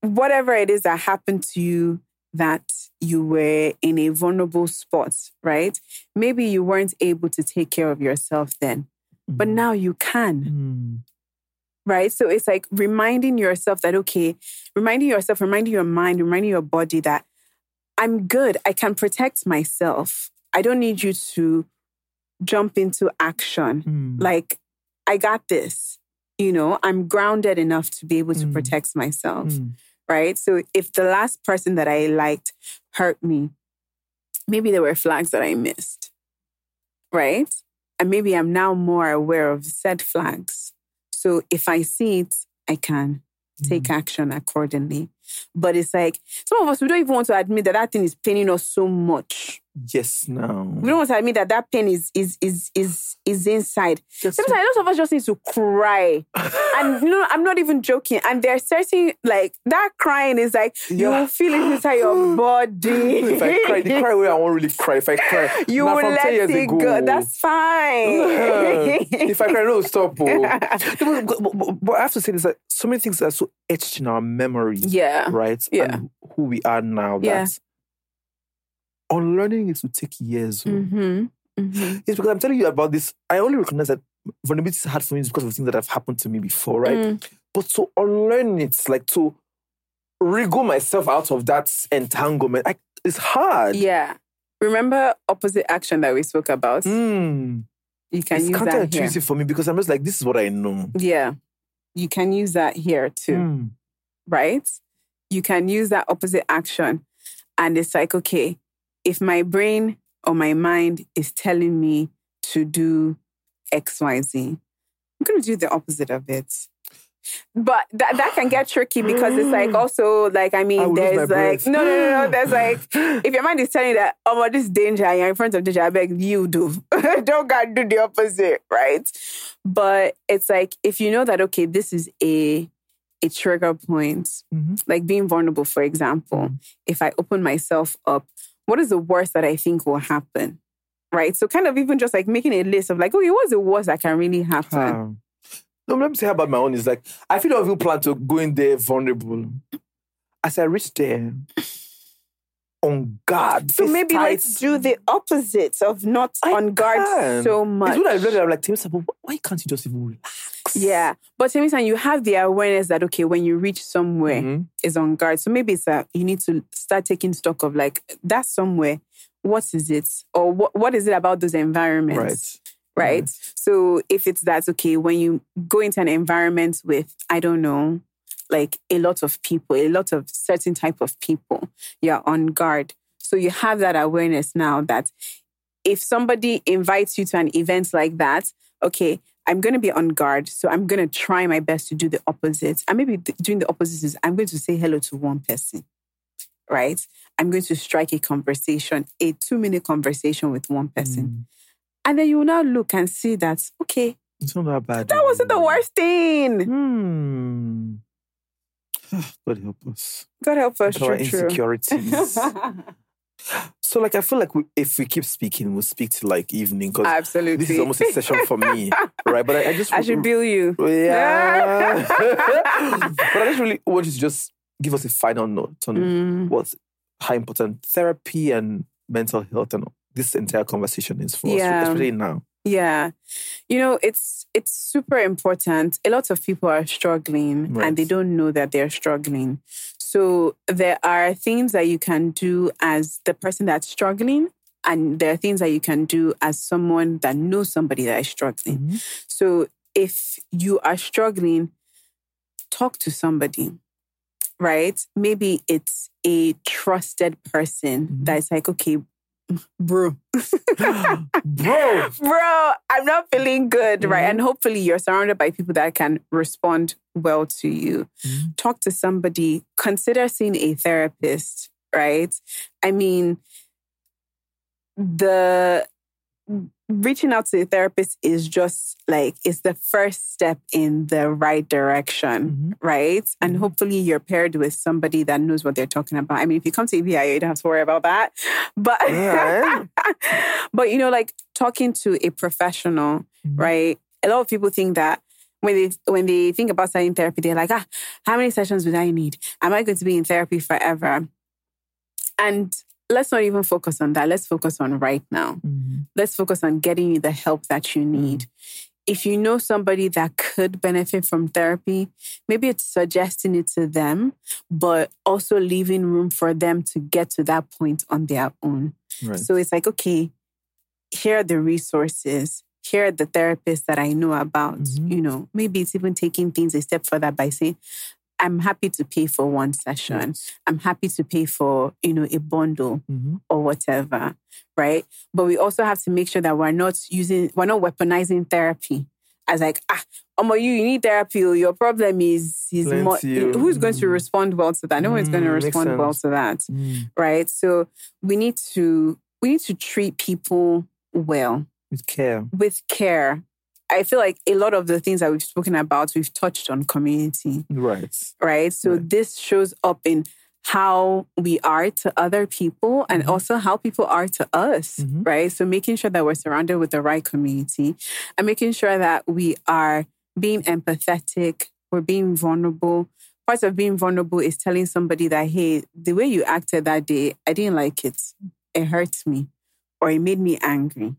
Whatever 0.00 0.54
it 0.54 0.70
is 0.70 0.82
that 0.82 1.00
happened 1.00 1.42
to 1.54 1.60
you, 1.60 2.00
that 2.38 2.72
you 3.00 3.24
were 3.24 3.72
in 3.82 3.98
a 3.98 4.08
vulnerable 4.08 4.66
spot, 4.66 5.14
right? 5.42 5.78
Maybe 6.16 6.44
you 6.46 6.64
weren't 6.64 6.94
able 7.00 7.28
to 7.30 7.42
take 7.42 7.70
care 7.70 7.90
of 7.90 8.00
yourself 8.00 8.58
then, 8.60 8.86
but 9.28 9.46
now 9.48 9.72
you 9.72 9.94
can. 9.94 10.36
Mm. 10.44 10.94
right? 11.86 12.12
So 12.12 12.28
it's 12.28 12.46
like 12.46 12.66
reminding 12.70 13.38
yourself 13.38 13.80
that, 13.80 13.94
okay, 13.94 14.36
reminding 14.76 15.08
yourself, 15.08 15.40
reminding 15.40 15.72
your 15.72 15.84
mind, 15.84 16.20
reminding 16.20 16.50
your 16.50 16.60
body 16.62 17.00
that 17.00 17.24
I'm 17.96 18.26
good. 18.26 18.58
I 18.66 18.72
can 18.74 18.94
protect 18.94 19.46
myself. 19.46 20.30
I 20.52 20.60
don't 20.62 20.78
need 20.80 21.02
you 21.02 21.12
to 21.34 21.64
jump 22.44 22.76
into 22.78 23.10
action. 23.18 23.82
Mm. 23.82 24.22
Like, 24.22 24.58
I 25.06 25.16
got 25.16 25.48
this. 25.48 25.98
You 26.36 26.52
know, 26.52 26.78
I'm 26.82 27.08
grounded 27.08 27.58
enough 27.58 27.90
to 27.98 28.06
be 28.06 28.18
able 28.18 28.34
to 28.34 28.46
Mm. 28.46 28.52
protect 28.52 28.94
myself, 28.94 29.48
Mm. 29.48 29.72
Right? 30.08 30.38
So 30.38 30.62
if 30.74 30.92
the 30.92 31.04
last 31.04 31.44
person 31.44 31.74
that 31.76 31.88
I 31.88 32.06
liked 32.06 32.52
hurt 32.94 33.22
me, 33.22 33.50
maybe 34.46 34.70
there 34.70 34.82
were 34.82 34.94
flags 34.94 35.30
that 35.30 35.42
I 35.42 35.54
missed, 35.54 36.10
right? 37.12 37.52
And 37.98 38.10
maybe 38.10 38.34
I'm 38.34 38.52
now 38.52 38.74
more 38.74 39.10
aware 39.10 39.50
of 39.50 39.64
said 39.64 40.00
flags. 40.00 40.72
So 41.12 41.42
if 41.50 41.68
I 41.68 41.82
see 41.82 42.20
it, 42.20 42.34
I 42.68 42.76
can 42.76 43.22
take 43.62 43.84
mm. 43.84 43.94
action 43.94 44.32
accordingly. 44.32 45.08
But 45.54 45.76
it's 45.76 45.92
like 45.92 46.20
some 46.24 46.62
of 46.62 46.68
us, 46.68 46.80
we 46.80 46.88
don't 46.88 47.00
even 47.00 47.14
want 47.14 47.26
to 47.26 47.36
admit 47.36 47.64
that 47.66 47.72
that 47.72 47.92
thing 47.92 48.04
is 48.04 48.14
paining 48.14 48.48
us 48.50 48.64
so 48.64 48.86
much. 48.86 49.60
Yes, 49.92 50.26
now. 50.28 50.62
We 50.62 50.88
don't 50.88 50.98
want 50.98 51.08
to 51.10 51.16
admit 51.18 51.34
that 51.36 51.48
that 51.50 51.70
pain 51.70 51.88
is 51.88 52.10
is 52.14 52.38
is 52.40 52.70
is 52.74 53.16
is 53.24 53.46
inside. 53.46 54.00
Sometimes 54.08 54.48
a 54.48 54.52
lot 54.54 54.76
of 54.80 54.88
us 54.88 54.96
just 54.96 55.12
need 55.12 55.22
to 55.24 55.36
cry, 55.52 56.24
and 56.76 57.02
you 57.02 57.08
know, 57.10 57.26
I'm 57.30 57.44
not 57.44 57.58
even 57.58 57.82
joking. 57.82 58.20
And 58.26 58.42
there's 58.42 58.64
certain 58.66 59.12
like 59.24 59.54
that 59.66 59.90
crying 59.98 60.38
is 60.38 60.54
like 60.54 60.76
you 60.90 60.96
Yeah. 61.10 61.20
will 61.20 61.26
feel 61.26 61.52
it 61.54 61.72
inside 61.74 61.94
your 61.96 62.36
body. 62.36 62.88
if 62.90 63.42
I 63.42 63.58
cry, 63.66 63.80
the 63.82 64.00
cry 64.00 64.14
where 64.14 64.30
I 64.30 64.34
won't 64.34 64.54
really 64.54 64.70
cry. 64.70 64.96
If 64.96 65.08
I 65.08 65.16
cry, 65.16 65.64
you 65.68 65.84
now 65.84 65.96
will 65.96 66.10
let 66.10 66.20
10 66.22 66.32
years 66.34 66.50
it 66.50 66.62
ago, 66.64 66.78
go. 66.78 67.04
That's 67.04 67.38
fine. 67.38 68.08
if 69.30 69.40
I 69.40 69.46
cry, 69.52 69.62
no, 69.64 69.80
stop. 69.82 70.16
Oh. 70.20 70.42
But, 70.42 71.42
but- 71.42 71.58
but- 71.58 71.78
but 71.80 71.92
I 71.96 72.02
have 72.02 72.12
to 72.12 72.20
say 72.20 72.32
this: 72.32 72.42
that 72.42 72.56
so 72.68 72.88
many 72.88 73.00
things 73.00 73.20
are 73.22 73.30
so 73.30 73.50
etched 73.68 74.00
in 74.00 74.06
our 74.06 74.20
memory, 74.20 74.78
yeah. 74.78 75.28
right? 75.30 75.62
Yeah. 75.70 75.84
And 75.94 76.10
who 76.34 76.44
we 76.44 76.62
are 76.62 76.80
now. 76.82 77.20
Yeah. 77.22 77.44
That 77.44 77.58
unlearning 79.10 79.68
it 79.68 79.80
will 79.82 79.90
take 79.90 80.14
years. 80.20 80.64
oh. 80.66 80.70
Mm-hmm. 80.70 81.26
Mm-hmm. 81.58 81.96
It's 82.06 82.16
because 82.16 82.28
I'm 82.28 82.38
telling 82.38 82.58
you 82.60 82.66
about 82.66 82.92
this. 82.92 83.14
I 83.28 83.38
only 83.38 83.56
recognize 83.58 83.88
that 83.88 84.00
vulnerability 84.46 84.76
is 84.76 84.84
hard 84.84 85.02
for 85.02 85.14
me 85.14 85.22
because 85.22 85.44
of 85.44 85.52
things 85.54 85.66
that 85.66 85.74
have 85.74 85.88
happened 85.88 86.18
to 86.20 86.28
me 86.28 86.38
before, 86.38 86.80
right? 86.82 86.96
Mm. 86.96 87.28
But 87.52 87.66
to 87.70 87.90
unlearn 87.96 88.60
it, 88.60 88.76
like 88.88 89.06
to 89.06 89.34
wriggle 90.20 90.62
myself 90.64 91.08
out 91.08 91.30
of 91.30 91.46
that 91.46 91.86
entanglement, 91.90 92.66
I, 92.66 92.76
it's 93.04 93.16
hard. 93.16 93.74
Yeah. 93.76 94.16
Remember 94.60 95.14
opposite 95.28 95.70
action 95.70 96.00
that 96.02 96.14
we 96.14 96.22
spoke 96.22 96.48
about? 96.48 96.84
Mm. 96.84 97.64
You 98.10 98.22
can 98.22 98.36
It's 98.38 98.48
use 98.50 98.58
that 98.60 98.92
here. 98.94 99.02
counterintuitive 99.08 99.22
for 99.24 99.34
me 99.36 99.44
because 99.44 99.68
I'm 99.68 99.76
just 99.76 99.88
like, 99.88 100.02
this 100.04 100.16
is 100.20 100.24
what 100.24 100.36
I 100.36 100.48
know. 100.48 100.90
Yeah. 100.96 101.34
You 101.94 102.08
can 102.08 102.32
use 102.32 102.52
that 102.52 102.76
here 102.76 103.08
too, 103.10 103.32
Mm. 103.34 103.70
right? 104.28 104.68
You 105.30 105.42
can 105.42 105.68
use 105.68 105.88
that 105.90 106.04
opposite 106.08 106.44
action. 106.48 107.04
And 107.56 107.76
it's 107.76 107.94
like, 107.94 108.14
okay, 108.14 108.58
if 109.08 109.20
my 109.20 109.42
brain 109.42 109.96
or 110.26 110.34
my 110.34 110.52
mind 110.54 111.06
is 111.14 111.32
telling 111.32 111.80
me 111.80 112.08
to 112.52 112.64
do 112.64 113.16
XYZ, 113.72 114.34
I'm 114.52 114.58
going 115.24 115.40
to 115.40 115.46
do 115.46 115.56
the 115.56 115.70
opposite 115.70 116.10
of 116.10 116.28
it. 116.28 116.52
but 117.54 117.84
that 117.92 118.16
that 118.16 118.32
can 118.34 118.48
get 118.48 118.68
tricky 118.68 119.02
because 119.02 119.34
it's 119.36 119.50
like 119.50 119.74
also 119.74 120.30
like 120.30 120.54
I 120.54 120.60
I 120.60 120.64
mean 120.64 120.80
lose 120.94 120.96
there's 120.96 121.30
like 121.30 121.66
no 121.66 121.84
no 121.84 121.84
no 121.84 122.24
no 122.24 122.30
there's 122.30 122.50
like 122.62 122.78
if 123.26 123.34
your 123.34 123.42
mind 123.42 123.60
is 123.60 123.68
telling 123.68 123.90
you 123.90 123.94
that 123.96 124.16
oh 124.24 124.38
well, 124.40 124.50
this 124.50 124.64
is 124.64 124.70
danger 124.70 125.12
you're 125.14 125.28
in 125.28 125.34
front 125.34 125.54
of 125.54 125.62
danger 125.64 125.82
I 125.82 125.90
beg 125.90 126.18
you 126.20 126.46
do 126.48 126.72
don't 127.24 127.46
gotta 127.48 127.74
do 127.74 127.86
the 127.86 127.98
opposite 127.98 128.62
right 128.70 129.06
but 129.64 130.14
it's 130.26 130.48
like 130.48 130.76
if 130.82 131.00
you 131.02 131.10
know 131.10 131.24
that 131.26 131.40
okay 131.42 131.66
this 131.66 131.92
is 131.92 132.08
a 132.22 132.70
a 133.22 133.28
trigger 133.28 133.74
point 133.74 134.26
Mhm. 134.54 134.80
like 134.86 135.04
being 135.06 135.28
vulnerable 135.28 135.64
for 135.66 135.82
example 135.82 136.50
if 136.86 137.02
I 137.02 137.12
open 137.18 137.42
myself 137.42 137.96
up 138.06 138.24
what 138.68 138.78
is 138.78 138.90
the 138.90 138.98
worst 138.98 139.32
that 139.32 139.44
I 139.44 139.56
think 139.56 139.86
will 139.86 139.98
happen 139.98 140.58
right 141.12 141.34
so 141.34 141.48
kind 141.48 141.66
of 141.66 141.78
even 141.78 141.98
just 141.98 142.12
like 142.12 142.28
making 142.28 142.52
a 142.52 142.62
list 142.64 142.90
of 142.90 142.98
like 142.98 143.14
okay 143.14 143.30
what's 143.30 143.50
the 143.50 143.58
worst 143.60 143.86
that 143.86 144.00
can 144.00 144.18
really 144.18 144.42
happen 144.42 144.78
Um, 144.78 145.18
no, 145.88 145.94
let 145.94 146.10
me 146.10 146.16
say 146.16 146.26
about 146.26 146.50
my 146.50 146.58
own. 146.58 146.74
Is 146.74 146.86
like 146.86 147.02
I 147.30 147.38
feel 147.38 147.54
I 147.56 147.66
you 147.66 147.74
plan 147.74 147.98
to 148.00 148.14
go 148.14 148.36
in 148.36 148.54
there 148.54 148.76
vulnerable. 148.76 149.46
As 150.44 150.58
I 150.58 150.64
reach 150.64 150.92
there, 150.92 151.32
on 152.82 153.18
guard. 153.26 153.70
So 153.70 153.86
maybe 153.86 154.14
let's 154.14 154.54
do 154.56 154.78
the 154.78 154.98
opposite 155.08 155.76
of 155.82 156.04
not 156.04 156.36
I 156.44 156.52
on 156.52 156.74
guard 156.74 157.44
so 157.44 157.64
much. 157.64 157.96
It's 157.96 157.98
what 157.98 158.06
I 158.12 158.16
read. 158.16 158.36
I'm 158.36 158.50
like, 158.50 159.06
but 159.06 159.16
why 159.22 159.36
can't 159.38 159.64
you 159.64 159.68
just 159.68 159.86
even 159.86 160.06
relax? 160.06 160.76
yeah, 160.76 161.14
but 161.38 161.50
Timmy, 161.50 161.68
you 161.84 161.96
have 161.96 162.24
the 162.24 162.34
awareness 162.36 162.88
that 162.88 163.02
okay, 163.04 163.24
when 163.24 163.44
you 163.44 163.56
reach 163.56 163.82
somewhere, 163.82 164.42
Mhm. 164.42 164.66
is 164.82 164.96
on 164.96 165.16
guard. 165.16 165.40
So 165.40 165.50
maybe 165.50 165.72
it's 165.72 165.84
that 165.84 166.08
you 166.14 166.24
need 166.24 166.40
to 166.40 166.64
start 166.72 167.04
taking 167.04 167.32
stock 167.32 167.62
of 167.62 167.74
like 167.74 168.02
that 168.24 168.46
somewhere. 168.46 169.00
What 169.42 169.64
is 169.72 169.90
it, 169.90 170.08
or 170.34 170.52
what 170.52 170.76
what 170.76 170.94
is 170.94 171.06
it 171.06 171.12
about 171.12 171.40
those 171.40 171.54
environments? 171.54 172.60
Right. 172.96 173.20
right? 173.20 173.28
So 173.54 174.02
if 174.08 174.26
it's 174.26 174.40
that, 174.42 174.68
okay, 174.68 174.96
when 174.96 175.18
you 175.18 175.40
go 175.68 175.78
into 175.80 176.00
an 176.00 176.08
environment 176.08 176.82
with, 176.84 177.14
I 177.30 177.38
don't 177.40 177.62
know, 177.62 178.00
like 178.50 178.78
a 178.90 178.98
lot 178.98 179.22
of 179.22 179.40
people, 179.42 179.76
a 179.76 179.88
lot 179.88 180.12
of 180.12 180.28
certain 180.30 180.74
type 180.74 181.00
of 181.00 181.18
people, 181.20 181.68
you're 182.00 182.22
on 182.28 182.46
guard. 182.48 182.94
So 183.18 183.36
you 183.36 183.50
have 183.50 183.78
that 183.80 183.96
awareness 183.96 184.54
now 184.54 184.80
that 184.82 185.10
if 185.84 185.98
somebody 186.00 186.62
invites 186.66 187.18
you 187.18 187.24
to 187.26 187.36
an 187.38 187.54
event 187.56 187.92
like 187.92 188.16
that, 188.18 188.52
okay, 188.82 189.20
I'm 189.46 189.60
going 189.60 189.72
to 189.74 189.78
be 189.78 189.90
on 189.92 190.08
guard. 190.08 190.48
So 190.48 190.68
I'm 190.68 190.86
going 190.86 191.06
to 191.08 191.18
try 191.18 191.46
my 191.46 191.60
best 191.60 191.88
to 191.88 191.94
do 191.94 192.08
the 192.08 192.20
opposite. 192.26 192.82
And 192.88 192.98
maybe 192.98 193.16
doing 193.16 193.58
the 193.60 193.68
opposite 193.68 194.04
is 194.04 194.16
I'm 194.22 194.36
going 194.36 194.48
to 194.48 194.58
say 194.58 194.76
hello 194.76 194.98
to 194.98 195.16
one 195.16 195.40
person, 195.40 195.84
right? 196.70 197.00
I'm 197.38 197.50
going 197.50 197.62
to 197.64 197.76
strike 197.76 198.12
a 198.12 198.18
conversation, 198.18 199.06
a 199.20 199.32
two 199.32 199.58
minute 199.58 199.84
conversation 199.84 200.50
with 200.50 200.68
one 200.68 200.88
person. 200.88 201.46
And 202.04 202.18
then 202.18 202.28
you 202.28 202.38
will 202.38 202.44
now 202.44 202.62
look 202.62 202.92
and 202.94 203.08
see 203.08 203.36
that, 203.36 203.62
okay, 203.82 204.16
It's 204.40 204.54
not 204.56 204.64
that 204.66 204.86
bad. 204.86 205.08
that 205.08 205.22
wasn't 205.22 205.48
the 205.50 205.60
worst 205.60 205.94
thing. 205.94 206.60
Hmm. 206.64 207.94
God 209.46 209.58
help 209.62 209.76
us. 209.90 210.26
God 210.44 210.56
help 210.58 210.80
us, 210.80 210.80
our 211.02 211.16
true, 211.16 211.26
true. 211.26 211.40
insecurities. 211.46 212.38
so, 213.82 214.00
like, 214.00 214.14
I 214.14 214.20
feel 214.20 214.38
like 214.38 214.54
we, 214.54 214.64
if 214.76 214.98
we 214.98 215.06
keep 215.06 215.24
speaking, 215.24 215.72
we'll 215.72 215.82
speak 215.82 216.10
to 216.10 216.26
like 216.26 216.52
evening 216.52 216.90
because 216.90 217.06
Absolutely. 217.06 217.56
this 217.56 217.70
is 217.70 217.78
almost 217.78 218.00
a 218.00 218.12
session 218.12 218.44
for 218.46 218.58
me, 218.58 218.90
right? 219.26 219.46
But 219.46 219.56
I, 219.56 219.70
I 219.70 219.72
just 219.76 219.92
I 219.92 220.00
should 220.02 220.22
bill 220.22 220.42
you. 220.42 220.74
Yeah. 220.78 222.04
but 222.08 223.42
I 223.42 223.44
just 223.46 223.60
really 223.60 223.80
want 223.86 224.06
you 224.06 224.12
to 224.12 224.18
just 224.18 224.52
give 224.82 224.94
us 224.94 225.04
a 225.04 225.08
final 225.08 225.46
note 225.46 225.76
on 225.88 225.96
Mm. 225.96 226.48
what's 226.48 226.74
how 227.20 227.34
important 227.34 227.82
therapy 227.84 228.52
and 228.52 228.84
mental 229.08 229.42
health 229.50 229.74
and 229.74 229.84
this 230.14 230.34
entire 230.34 230.64
conversation 230.64 231.20
is 231.20 231.34
for 231.34 231.48
Yeah. 231.56 231.82
us, 231.82 231.88
especially 231.88 232.10
now. 232.12 232.42
Yeah. 232.68 233.10
You 233.68 233.78
know, 233.78 233.98
it's 234.02 234.46
it's 234.54 234.72
super 234.72 235.18
important. 235.18 235.98
A 236.04 236.10
lot 236.10 236.30
of 236.30 236.42
people 236.42 236.68
are 236.68 236.86
struggling 236.86 237.74
Right. 237.74 237.86
and 237.86 237.96
they 237.96 238.04
don't 238.04 238.36
know 238.36 238.50
that 238.52 238.72
they're 238.72 238.90
struggling. 238.90 239.60
So 239.98 240.56
there 240.66 240.98
are 241.02 241.34
things 241.34 241.72
that 241.72 241.86
you 241.86 241.98
can 241.98 242.30
do 242.30 242.70
as 242.80 243.20
the 243.24 243.34
person 243.34 243.66
that's 243.66 243.88
struggling 243.88 244.48
and 244.84 245.18
there 245.20 245.32
are 245.32 245.36
things 245.36 245.60
that 245.60 245.70
you 245.70 245.80
can 245.80 246.06
do 246.06 246.34
as 246.40 246.58
someone 246.58 247.18
that 247.18 247.36
knows 247.36 247.70
somebody 247.70 248.04
that 248.06 248.20
is 248.20 248.28
struggling. 248.28 248.78
Mm-hmm. 248.78 248.96
So 249.26 249.68
if 249.94 250.38
you 250.50 250.78
are 250.80 250.96
struggling, 250.96 251.72
talk 252.70 252.98
to 252.98 253.10
somebody. 253.10 253.72
Right? 254.60 255.00
Maybe 255.14 255.62
it's 255.68 256.10
a 256.26 256.54
trusted 256.66 257.40
person 257.44 258.06
mm-hmm. 258.06 258.24
that 258.24 258.38
is 258.38 258.50
like, 258.50 258.68
okay, 258.68 258.98
bro, 259.80 260.16
Bro, 261.44 262.10
bro, 262.18 262.72
I'm 262.90 263.04
not 263.04 263.28
feeling 263.32 263.68
good, 263.68 264.04
right? 264.04 264.22
Mm-hmm. 264.22 264.30
And 264.30 264.40
hopefully 264.40 264.80
you're 264.80 264.98
surrounded 264.98 265.38
by 265.38 265.50
people 265.50 265.74
that 265.74 265.94
can 265.94 266.20
respond 266.30 266.94
well 267.14 267.46
to 267.46 267.68
you. 267.68 268.08
Mm-hmm. 268.26 268.50
Talk 268.56 268.80
to 268.80 268.90
somebody, 268.90 269.62
consider 269.76 270.28
seeing 270.28 270.56
a 270.56 270.74
therapist, 270.74 271.70
right? 271.94 272.34
I 272.82 272.90
mean, 272.92 273.38
the 274.96 275.86
reaching 276.88 277.32
out 277.32 277.46
to 277.46 277.60
a 277.60 277.64
therapist 277.66 278.16
is 278.22 278.48
just 278.48 278.96
like 279.06 279.36
it's 279.44 279.60
the 279.60 279.74
first 279.74 280.32
step 280.32 280.58
in 280.72 281.06
the 281.08 281.30
right 281.30 281.68
direction, 281.68 282.50
Mm-hmm. 282.50 282.86
right? 282.86 283.28
And 283.40 283.56
hopefully 283.58 283.98
you're 283.98 284.20
paired 284.20 284.54
with 284.56 284.72
somebody 284.74 285.22
that 285.24 285.40
knows 285.40 285.64
what 285.64 285.74
they're 285.74 285.86
talking 285.86 286.18
about. 286.18 286.38
I 286.38 286.46
mean, 286.46 286.56
if 286.58 286.64
you 286.66 286.72
come 286.72 286.86
to 286.86 286.96
Ibi 286.96 287.12
Ayo, 287.12 287.34
you 287.34 287.40
don't 287.40 287.48
have 287.48 287.60
to 287.60 287.68
worry 287.68 287.82
about 287.82 288.02
that. 288.04 288.32
But 288.76 288.98
Yeah. 289.08 289.84
but 290.72 290.90
you 290.90 290.98
know, 290.98 291.10
like 291.10 291.32
talking 291.54 291.92
to 292.04 292.18
a 292.26 292.30
professional, 292.30 293.24
right? 293.44 293.98
A 294.24 294.28
lot 294.28 294.40
of 294.40 294.48
people 294.48 294.70
think 294.70 294.94
that 294.96 295.20
when 295.60 295.74
they 295.74 295.90
when 296.06 296.26
they 296.26 296.52
think 296.52 296.70
about 296.70 296.88
starting 296.90 297.14
therapy, 297.14 297.40
they're 297.40 297.54
like, 297.54 297.70
ah, 297.70 297.84
how 298.24 298.36
many 298.36 298.50
sessions 298.50 298.86
would 298.86 298.94
I 298.94 299.10
need? 299.10 299.36
Am 299.60 299.72
I 299.72 299.82
going 299.82 299.98
to 299.98 300.04
be 300.04 300.16
in 300.16 300.24
therapy 300.24 300.58
forever? 300.60 301.26
And 302.38 302.72
let's 303.10 303.32
not 303.32 303.42
even 303.42 303.62
focus 303.62 304.00
on 304.00 304.12
that. 304.14 304.28
Let's 304.28 304.46
focus 304.46 304.80
on 304.80 304.98
right 304.98 305.22
now. 305.30 305.54
Mm-hmm. 305.54 306.00
Let's 306.16 306.34
focus 306.34 306.62
on 306.62 306.80
getting 306.80 307.14
you 307.14 307.20
the 307.20 307.30
help 307.30 307.66
that 307.66 307.94
you 307.94 308.02
mm-hmm. 308.02 308.22
need. 308.22 308.46
If 309.06 309.24
you 309.24 309.38
know 309.38 309.56
somebody 309.56 310.08
that 310.08 310.36
could 310.36 310.82
benefit 310.82 311.24
from 311.24 311.48
therapy, 311.48 312.08
maybe 312.46 312.68
it's 312.68 312.84
suggesting 312.84 313.54
it 313.54 313.68
to 313.68 313.86
them, 313.86 314.34
but 314.70 315.10
also 315.24 315.58
leaving 315.58 316.04
room 316.04 316.28
for 316.28 316.52
them 316.52 316.82
to 316.82 316.98
get 316.98 317.30
to 317.30 317.44
that 317.44 317.70
point 317.70 318.04
on 318.10 318.26
their 318.26 318.52
own. 318.62 318.94
Right. 319.24 319.38
So 319.38 319.56
it's 319.56 319.72
like, 319.72 319.86
okay, 319.86 320.30
here 321.10 321.38
are 321.38 321.44
the 321.44 321.58
resources. 321.58 322.62
Here 322.82 323.06
are 323.06 323.10
the 323.10 323.26
therapists 323.26 323.86
that 323.86 323.98
I 323.98 324.12
know 324.12 324.34
about. 324.34 324.80
Mm-hmm. 324.80 325.12
You 325.12 325.22
know, 325.22 325.48
maybe 325.54 325.80
it's 325.80 325.94
even 325.94 326.12
taking 326.12 326.52
things 326.52 326.74
a 326.74 326.82
step 326.82 327.06
further 327.06 327.30
by 327.30 327.48
saying, 327.48 327.78
I'm 328.40 328.60
happy 328.60 328.88
to 328.90 329.04
pay 329.04 329.26
for 329.26 329.46
one 329.46 329.72
session. 329.72 330.34
I'm 330.66 330.78
happy 330.78 331.08
to 331.08 331.24
pay 331.24 331.44
for, 331.44 331.92
you 332.02 332.14
know, 332.14 332.26
a 332.30 332.38
bundle 332.38 333.02
or 333.50 333.62
whatever. 333.62 334.36
Right. 334.76 335.04
But 335.34 335.44
we 335.44 335.56
also 335.56 335.84
have 335.84 336.00
to 336.04 336.10
make 336.10 336.28
sure 336.28 336.42
that 336.42 336.56
we're 336.56 336.70
not 336.72 336.98
using, 337.10 337.50
we're 337.54 337.66
not 337.66 337.80
weaponizing 337.80 338.48
therapy 338.48 339.06
as 339.48 339.60
like, 339.60 339.80
ah, 339.90 340.02
Omo, 340.38 340.54
you, 340.60 340.70
you 340.72 340.84
need 340.84 341.02
therapy. 341.02 341.44
oh, 341.44 341.52
Your 341.52 341.72
problem 341.72 342.20
is, 342.20 342.66
is 342.70 342.86
more, 342.92 343.18
oh. 343.24 343.52
who's 343.58 343.78
going 343.78 343.94
to 343.94 344.06
respond 344.08 344.54
well 344.54 344.72
to 344.74 344.86
that? 344.86 345.02
No 345.02 345.10
one's 345.12 345.28
going 345.30 345.44
to 345.44 345.50
Mm, 345.50 345.54
respond 345.64 345.98
well 345.98 346.14
to 346.14 346.28
that 346.28 346.60
right? 347.16 347.48
So 347.50 347.88
we 348.22 348.36
need 348.36 348.56
to 348.74 349.18
we 349.40 349.50
need 349.50 349.60
to 349.60 349.74
treat 349.74 350.18
people 350.18 350.86
well 351.12 351.64
With 351.90 352.06
care. 352.06 352.44
with 352.56 352.82
care. 352.88 353.42
I 353.90 354.02
feel 354.02 354.18
like 354.18 354.38
a 354.46 354.54
lot 354.54 354.74
of 354.74 354.86
the 354.86 355.00
things 355.00 355.20
that 355.20 355.30
we've 355.30 355.42
spoken 355.42 355.74
about, 355.74 356.12
we've 356.14 356.32
touched 356.32 356.70
on 356.70 356.84
community, 356.84 357.64
Right. 357.70 358.14
right? 358.40 358.72
So 358.72 358.96
this 358.98 359.38
shows 359.38 359.74
up 359.82 360.00
in 360.04 360.24
how 360.64 361.26
we 361.36 361.58
are 361.60 361.90
to 361.90 362.12
other 362.16 362.46
people 362.46 363.06
and 363.08 363.22
mm-hmm. 363.22 363.30
also 363.30 363.56
how 363.56 363.78
people 363.78 364.04
are 364.04 364.28
to 364.28 364.46
us, 364.52 364.96
mm-hmm. 364.98 365.22
right? 365.22 365.50
So 365.50 365.64
making 365.64 365.96
sure 365.96 366.10
that 366.10 366.24
we're 366.24 366.34
surrounded 366.34 366.78
with 366.78 366.90
the 366.90 367.00
right 367.00 367.24
community 367.24 367.96
and 368.36 368.46
making 368.46 368.72
sure 368.72 368.98
that 368.98 369.26
we 369.26 369.56
are 369.66 370.04
being 370.38 370.62
empathetic, 370.64 371.68
we're 371.90 372.02
being 372.02 372.36
vulnerable. 372.36 373.08
Part 373.46 373.62
of 373.62 373.76
being 373.76 373.96
vulnerable 373.96 374.40
is 374.40 374.58
telling 374.58 374.84
somebody 374.84 375.26
that, 375.28 375.48
hey, 375.48 375.84
the 375.94 376.12
way 376.12 376.26
you 376.26 376.44
acted 376.44 376.84
that 376.84 377.06
day, 377.06 377.34
I 377.46 377.54
didn't 377.54 377.74
like 377.74 378.04
it. 378.04 378.20
It 378.74 378.84
hurt 378.86 379.16
me 379.24 379.48
or 380.02 380.10
it 380.10 380.20
made 380.20 380.38
me 380.38 380.58
angry, 380.60 381.14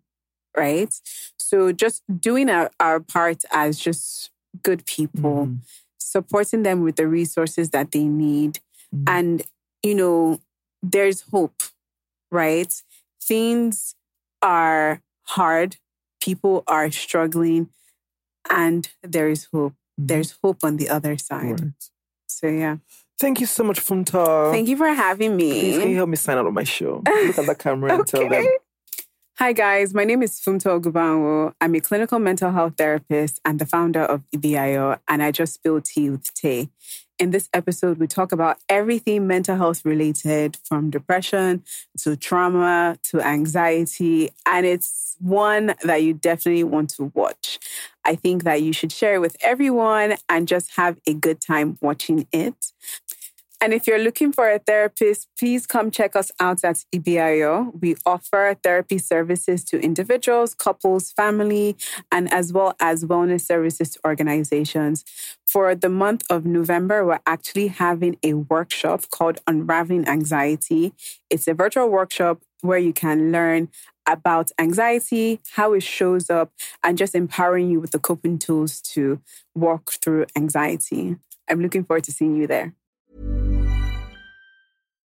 right? 0.58 0.94
So 1.38 1.72
just 1.72 2.04
doing 2.20 2.50
our, 2.50 2.72
our 2.80 3.00
part 3.00 3.44
as 3.52 3.80
just 3.80 4.32
good 4.64 4.86
people, 4.86 5.48
mm-hmm. 5.48 5.56
supporting 6.00 6.64
them 6.64 6.82
with 6.84 6.96
the 6.96 7.08
resources 7.08 7.70
that 7.70 7.92
they 7.92 8.04
need. 8.04 8.60
Mm-hmm. 8.94 9.04
And, 9.08 9.44
you 9.84 9.96
know, 9.96 10.40
there's 10.82 11.22
hope, 11.32 11.62
right? 12.32 12.74
Things 13.22 13.96
are 14.42 15.02
hard, 15.24 15.78
people 16.22 16.64
are 16.68 16.92
struggling, 16.92 17.70
and 18.50 18.90
there 19.04 19.30
is 19.30 19.48
hope. 19.54 19.74
Mm-hmm. 19.74 20.06
There's 20.08 20.38
hope 20.44 20.64
on 20.64 20.78
the 20.78 20.90
other 20.90 21.18
side. 21.18 21.60
Right. 21.60 21.74
So, 22.28 22.48
yeah. 22.48 22.78
Thank 23.20 23.42
you 23.42 23.46
so 23.46 23.66
much, 23.66 23.82
Funmto. 23.82 24.52
Thank 24.52 24.70
you 24.70 24.78
for 24.78 24.88
having 24.88 25.38
Please, 25.38 25.78
can 25.78 25.90
you 25.90 25.98
help 25.98 26.08
me 26.08 26.16
sign 26.16 26.38
out 26.38 26.46
of 26.46 26.54
my 26.54 26.64
show? 26.64 27.04
Look 27.08 27.38
at 27.38 27.46
the 27.46 27.56
camera 27.56 27.96
and 27.96 28.08
tell 28.08 28.30
them. 28.30 28.46
Hi, 29.40 29.54
guys. 29.54 29.94
My 29.94 30.04
name 30.04 30.22
is 30.22 30.38
Funmto 30.38 30.82
Ogunbanwo. 30.82 31.54
I'm 31.62 31.74
a 31.74 31.80
clinical 31.80 32.20
mental 32.20 32.52
health 32.52 32.74
therapist 32.78 33.40
and 33.46 33.58
the 33.58 33.66
founder 33.66 34.02
of 34.02 34.22
Ibi 34.34 34.52
Ayo, 34.52 35.00
and 35.08 35.24
I 35.24 35.32
just 35.32 35.54
spilled 35.54 35.86
tea 35.86 36.10
with 36.10 36.34
Tay. 36.34 36.68
In 37.18 37.32
this 37.32 37.48
episode, 37.54 38.00
we 38.00 38.08
talk 38.08 38.34
about 38.34 38.58
everything 38.68 39.28
mental 39.28 39.56
health 39.56 39.86
related 39.86 40.58
from 40.66 40.90
depression 40.90 41.64
to 42.00 42.18
trauma 42.18 42.98
to 43.04 43.22
anxiety. 43.22 44.30
And 44.46 44.66
it's 44.66 45.16
one 45.20 45.74
that 45.84 46.04
you 46.04 46.16
definitely 46.16 46.66
want 46.66 46.90
to 46.96 47.10
watch. 47.14 47.60
I 48.04 48.16
think 48.16 48.44
that 48.44 48.62
you 48.62 48.74
should 48.74 48.92
share 48.92 49.16
it 49.16 49.22
with 49.22 49.38
everyone 49.42 50.16
and 50.28 50.50
just 50.50 50.76
have 50.76 51.00
a 51.08 51.14
good 51.14 51.40
time 51.40 51.78
watching 51.82 52.28
it. 52.34 52.74
And 53.62 53.74
if 53.74 53.88
you're 53.88 54.00
looking 54.00 54.32
for 54.32 54.50
a 54.50 54.58
therapist, 54.58 55.28
please 55.38 55.68
come 55.68 55.92
check 55.92 56.16
us 56.16 56.32
out 56.40 56.64
at 56.64 56.86
Ibi 56.94 57.16
Ayo. 57.16 57.82
We 57.82 57.98
offer 58.06 58.56
therapy 58.64 58.98
services 58.98 59.66
to 59.66 59.82
individuals, 59.82 60.56
couples, 60.56 61.12
family, 61.12 61.76
and 62.10 62.32
as 62.34 62.54
well 62.54 62.76
as 62.80 63.04
wellness 63.04 63.42
services 63.42 63.92
to 63.92 64.00
organizations. 64.06 65.04
For 65.46 65.76
the 65.76 65.90
month 65.90 66.24
of 66.30 66.46
November, 66.46 67.06
we're 67.06 67.20
actually 67.26 67.68
having 67.68 68.16
a 68.24 68.36
workshop 68.36 69.10
called 69.10 69.40
Unraveling 69.46 70.08
Anxiety. 70.08 70.94
It's 71.30 71.48
a 71.48 71.54
virtual 71.54 71.90
workshop 71.90 72.42
where 72.62 72.80
you 72.80 72.94
can 72.94 73.34
learn 73.34 73.68
about 74.08 74.52
anxiety, 74.58 75.42
how 75.52 75.74
it 75.74 75.84
shows 75.84 76.30
up, 76.30 76.52
and 76.82 76.98
just 76.98 77.14
empowering 77.14 77.70
you 77.70 77.82
with 77.82 77.92
the 77.92 78.00
coping 78.00 78.40
tools 78.40 78.80
to 78.82 79.20
walk 79.54 79.92
through 79.92 80.28
anxiety. 80.36 81.18
I'm 81.50 81.62
looking 81.62 81.84
forward 81.84 82.06
to 82.06 82.14
seeing 82.14 82.38
you 82.38 82.48
there. 82.48 82.74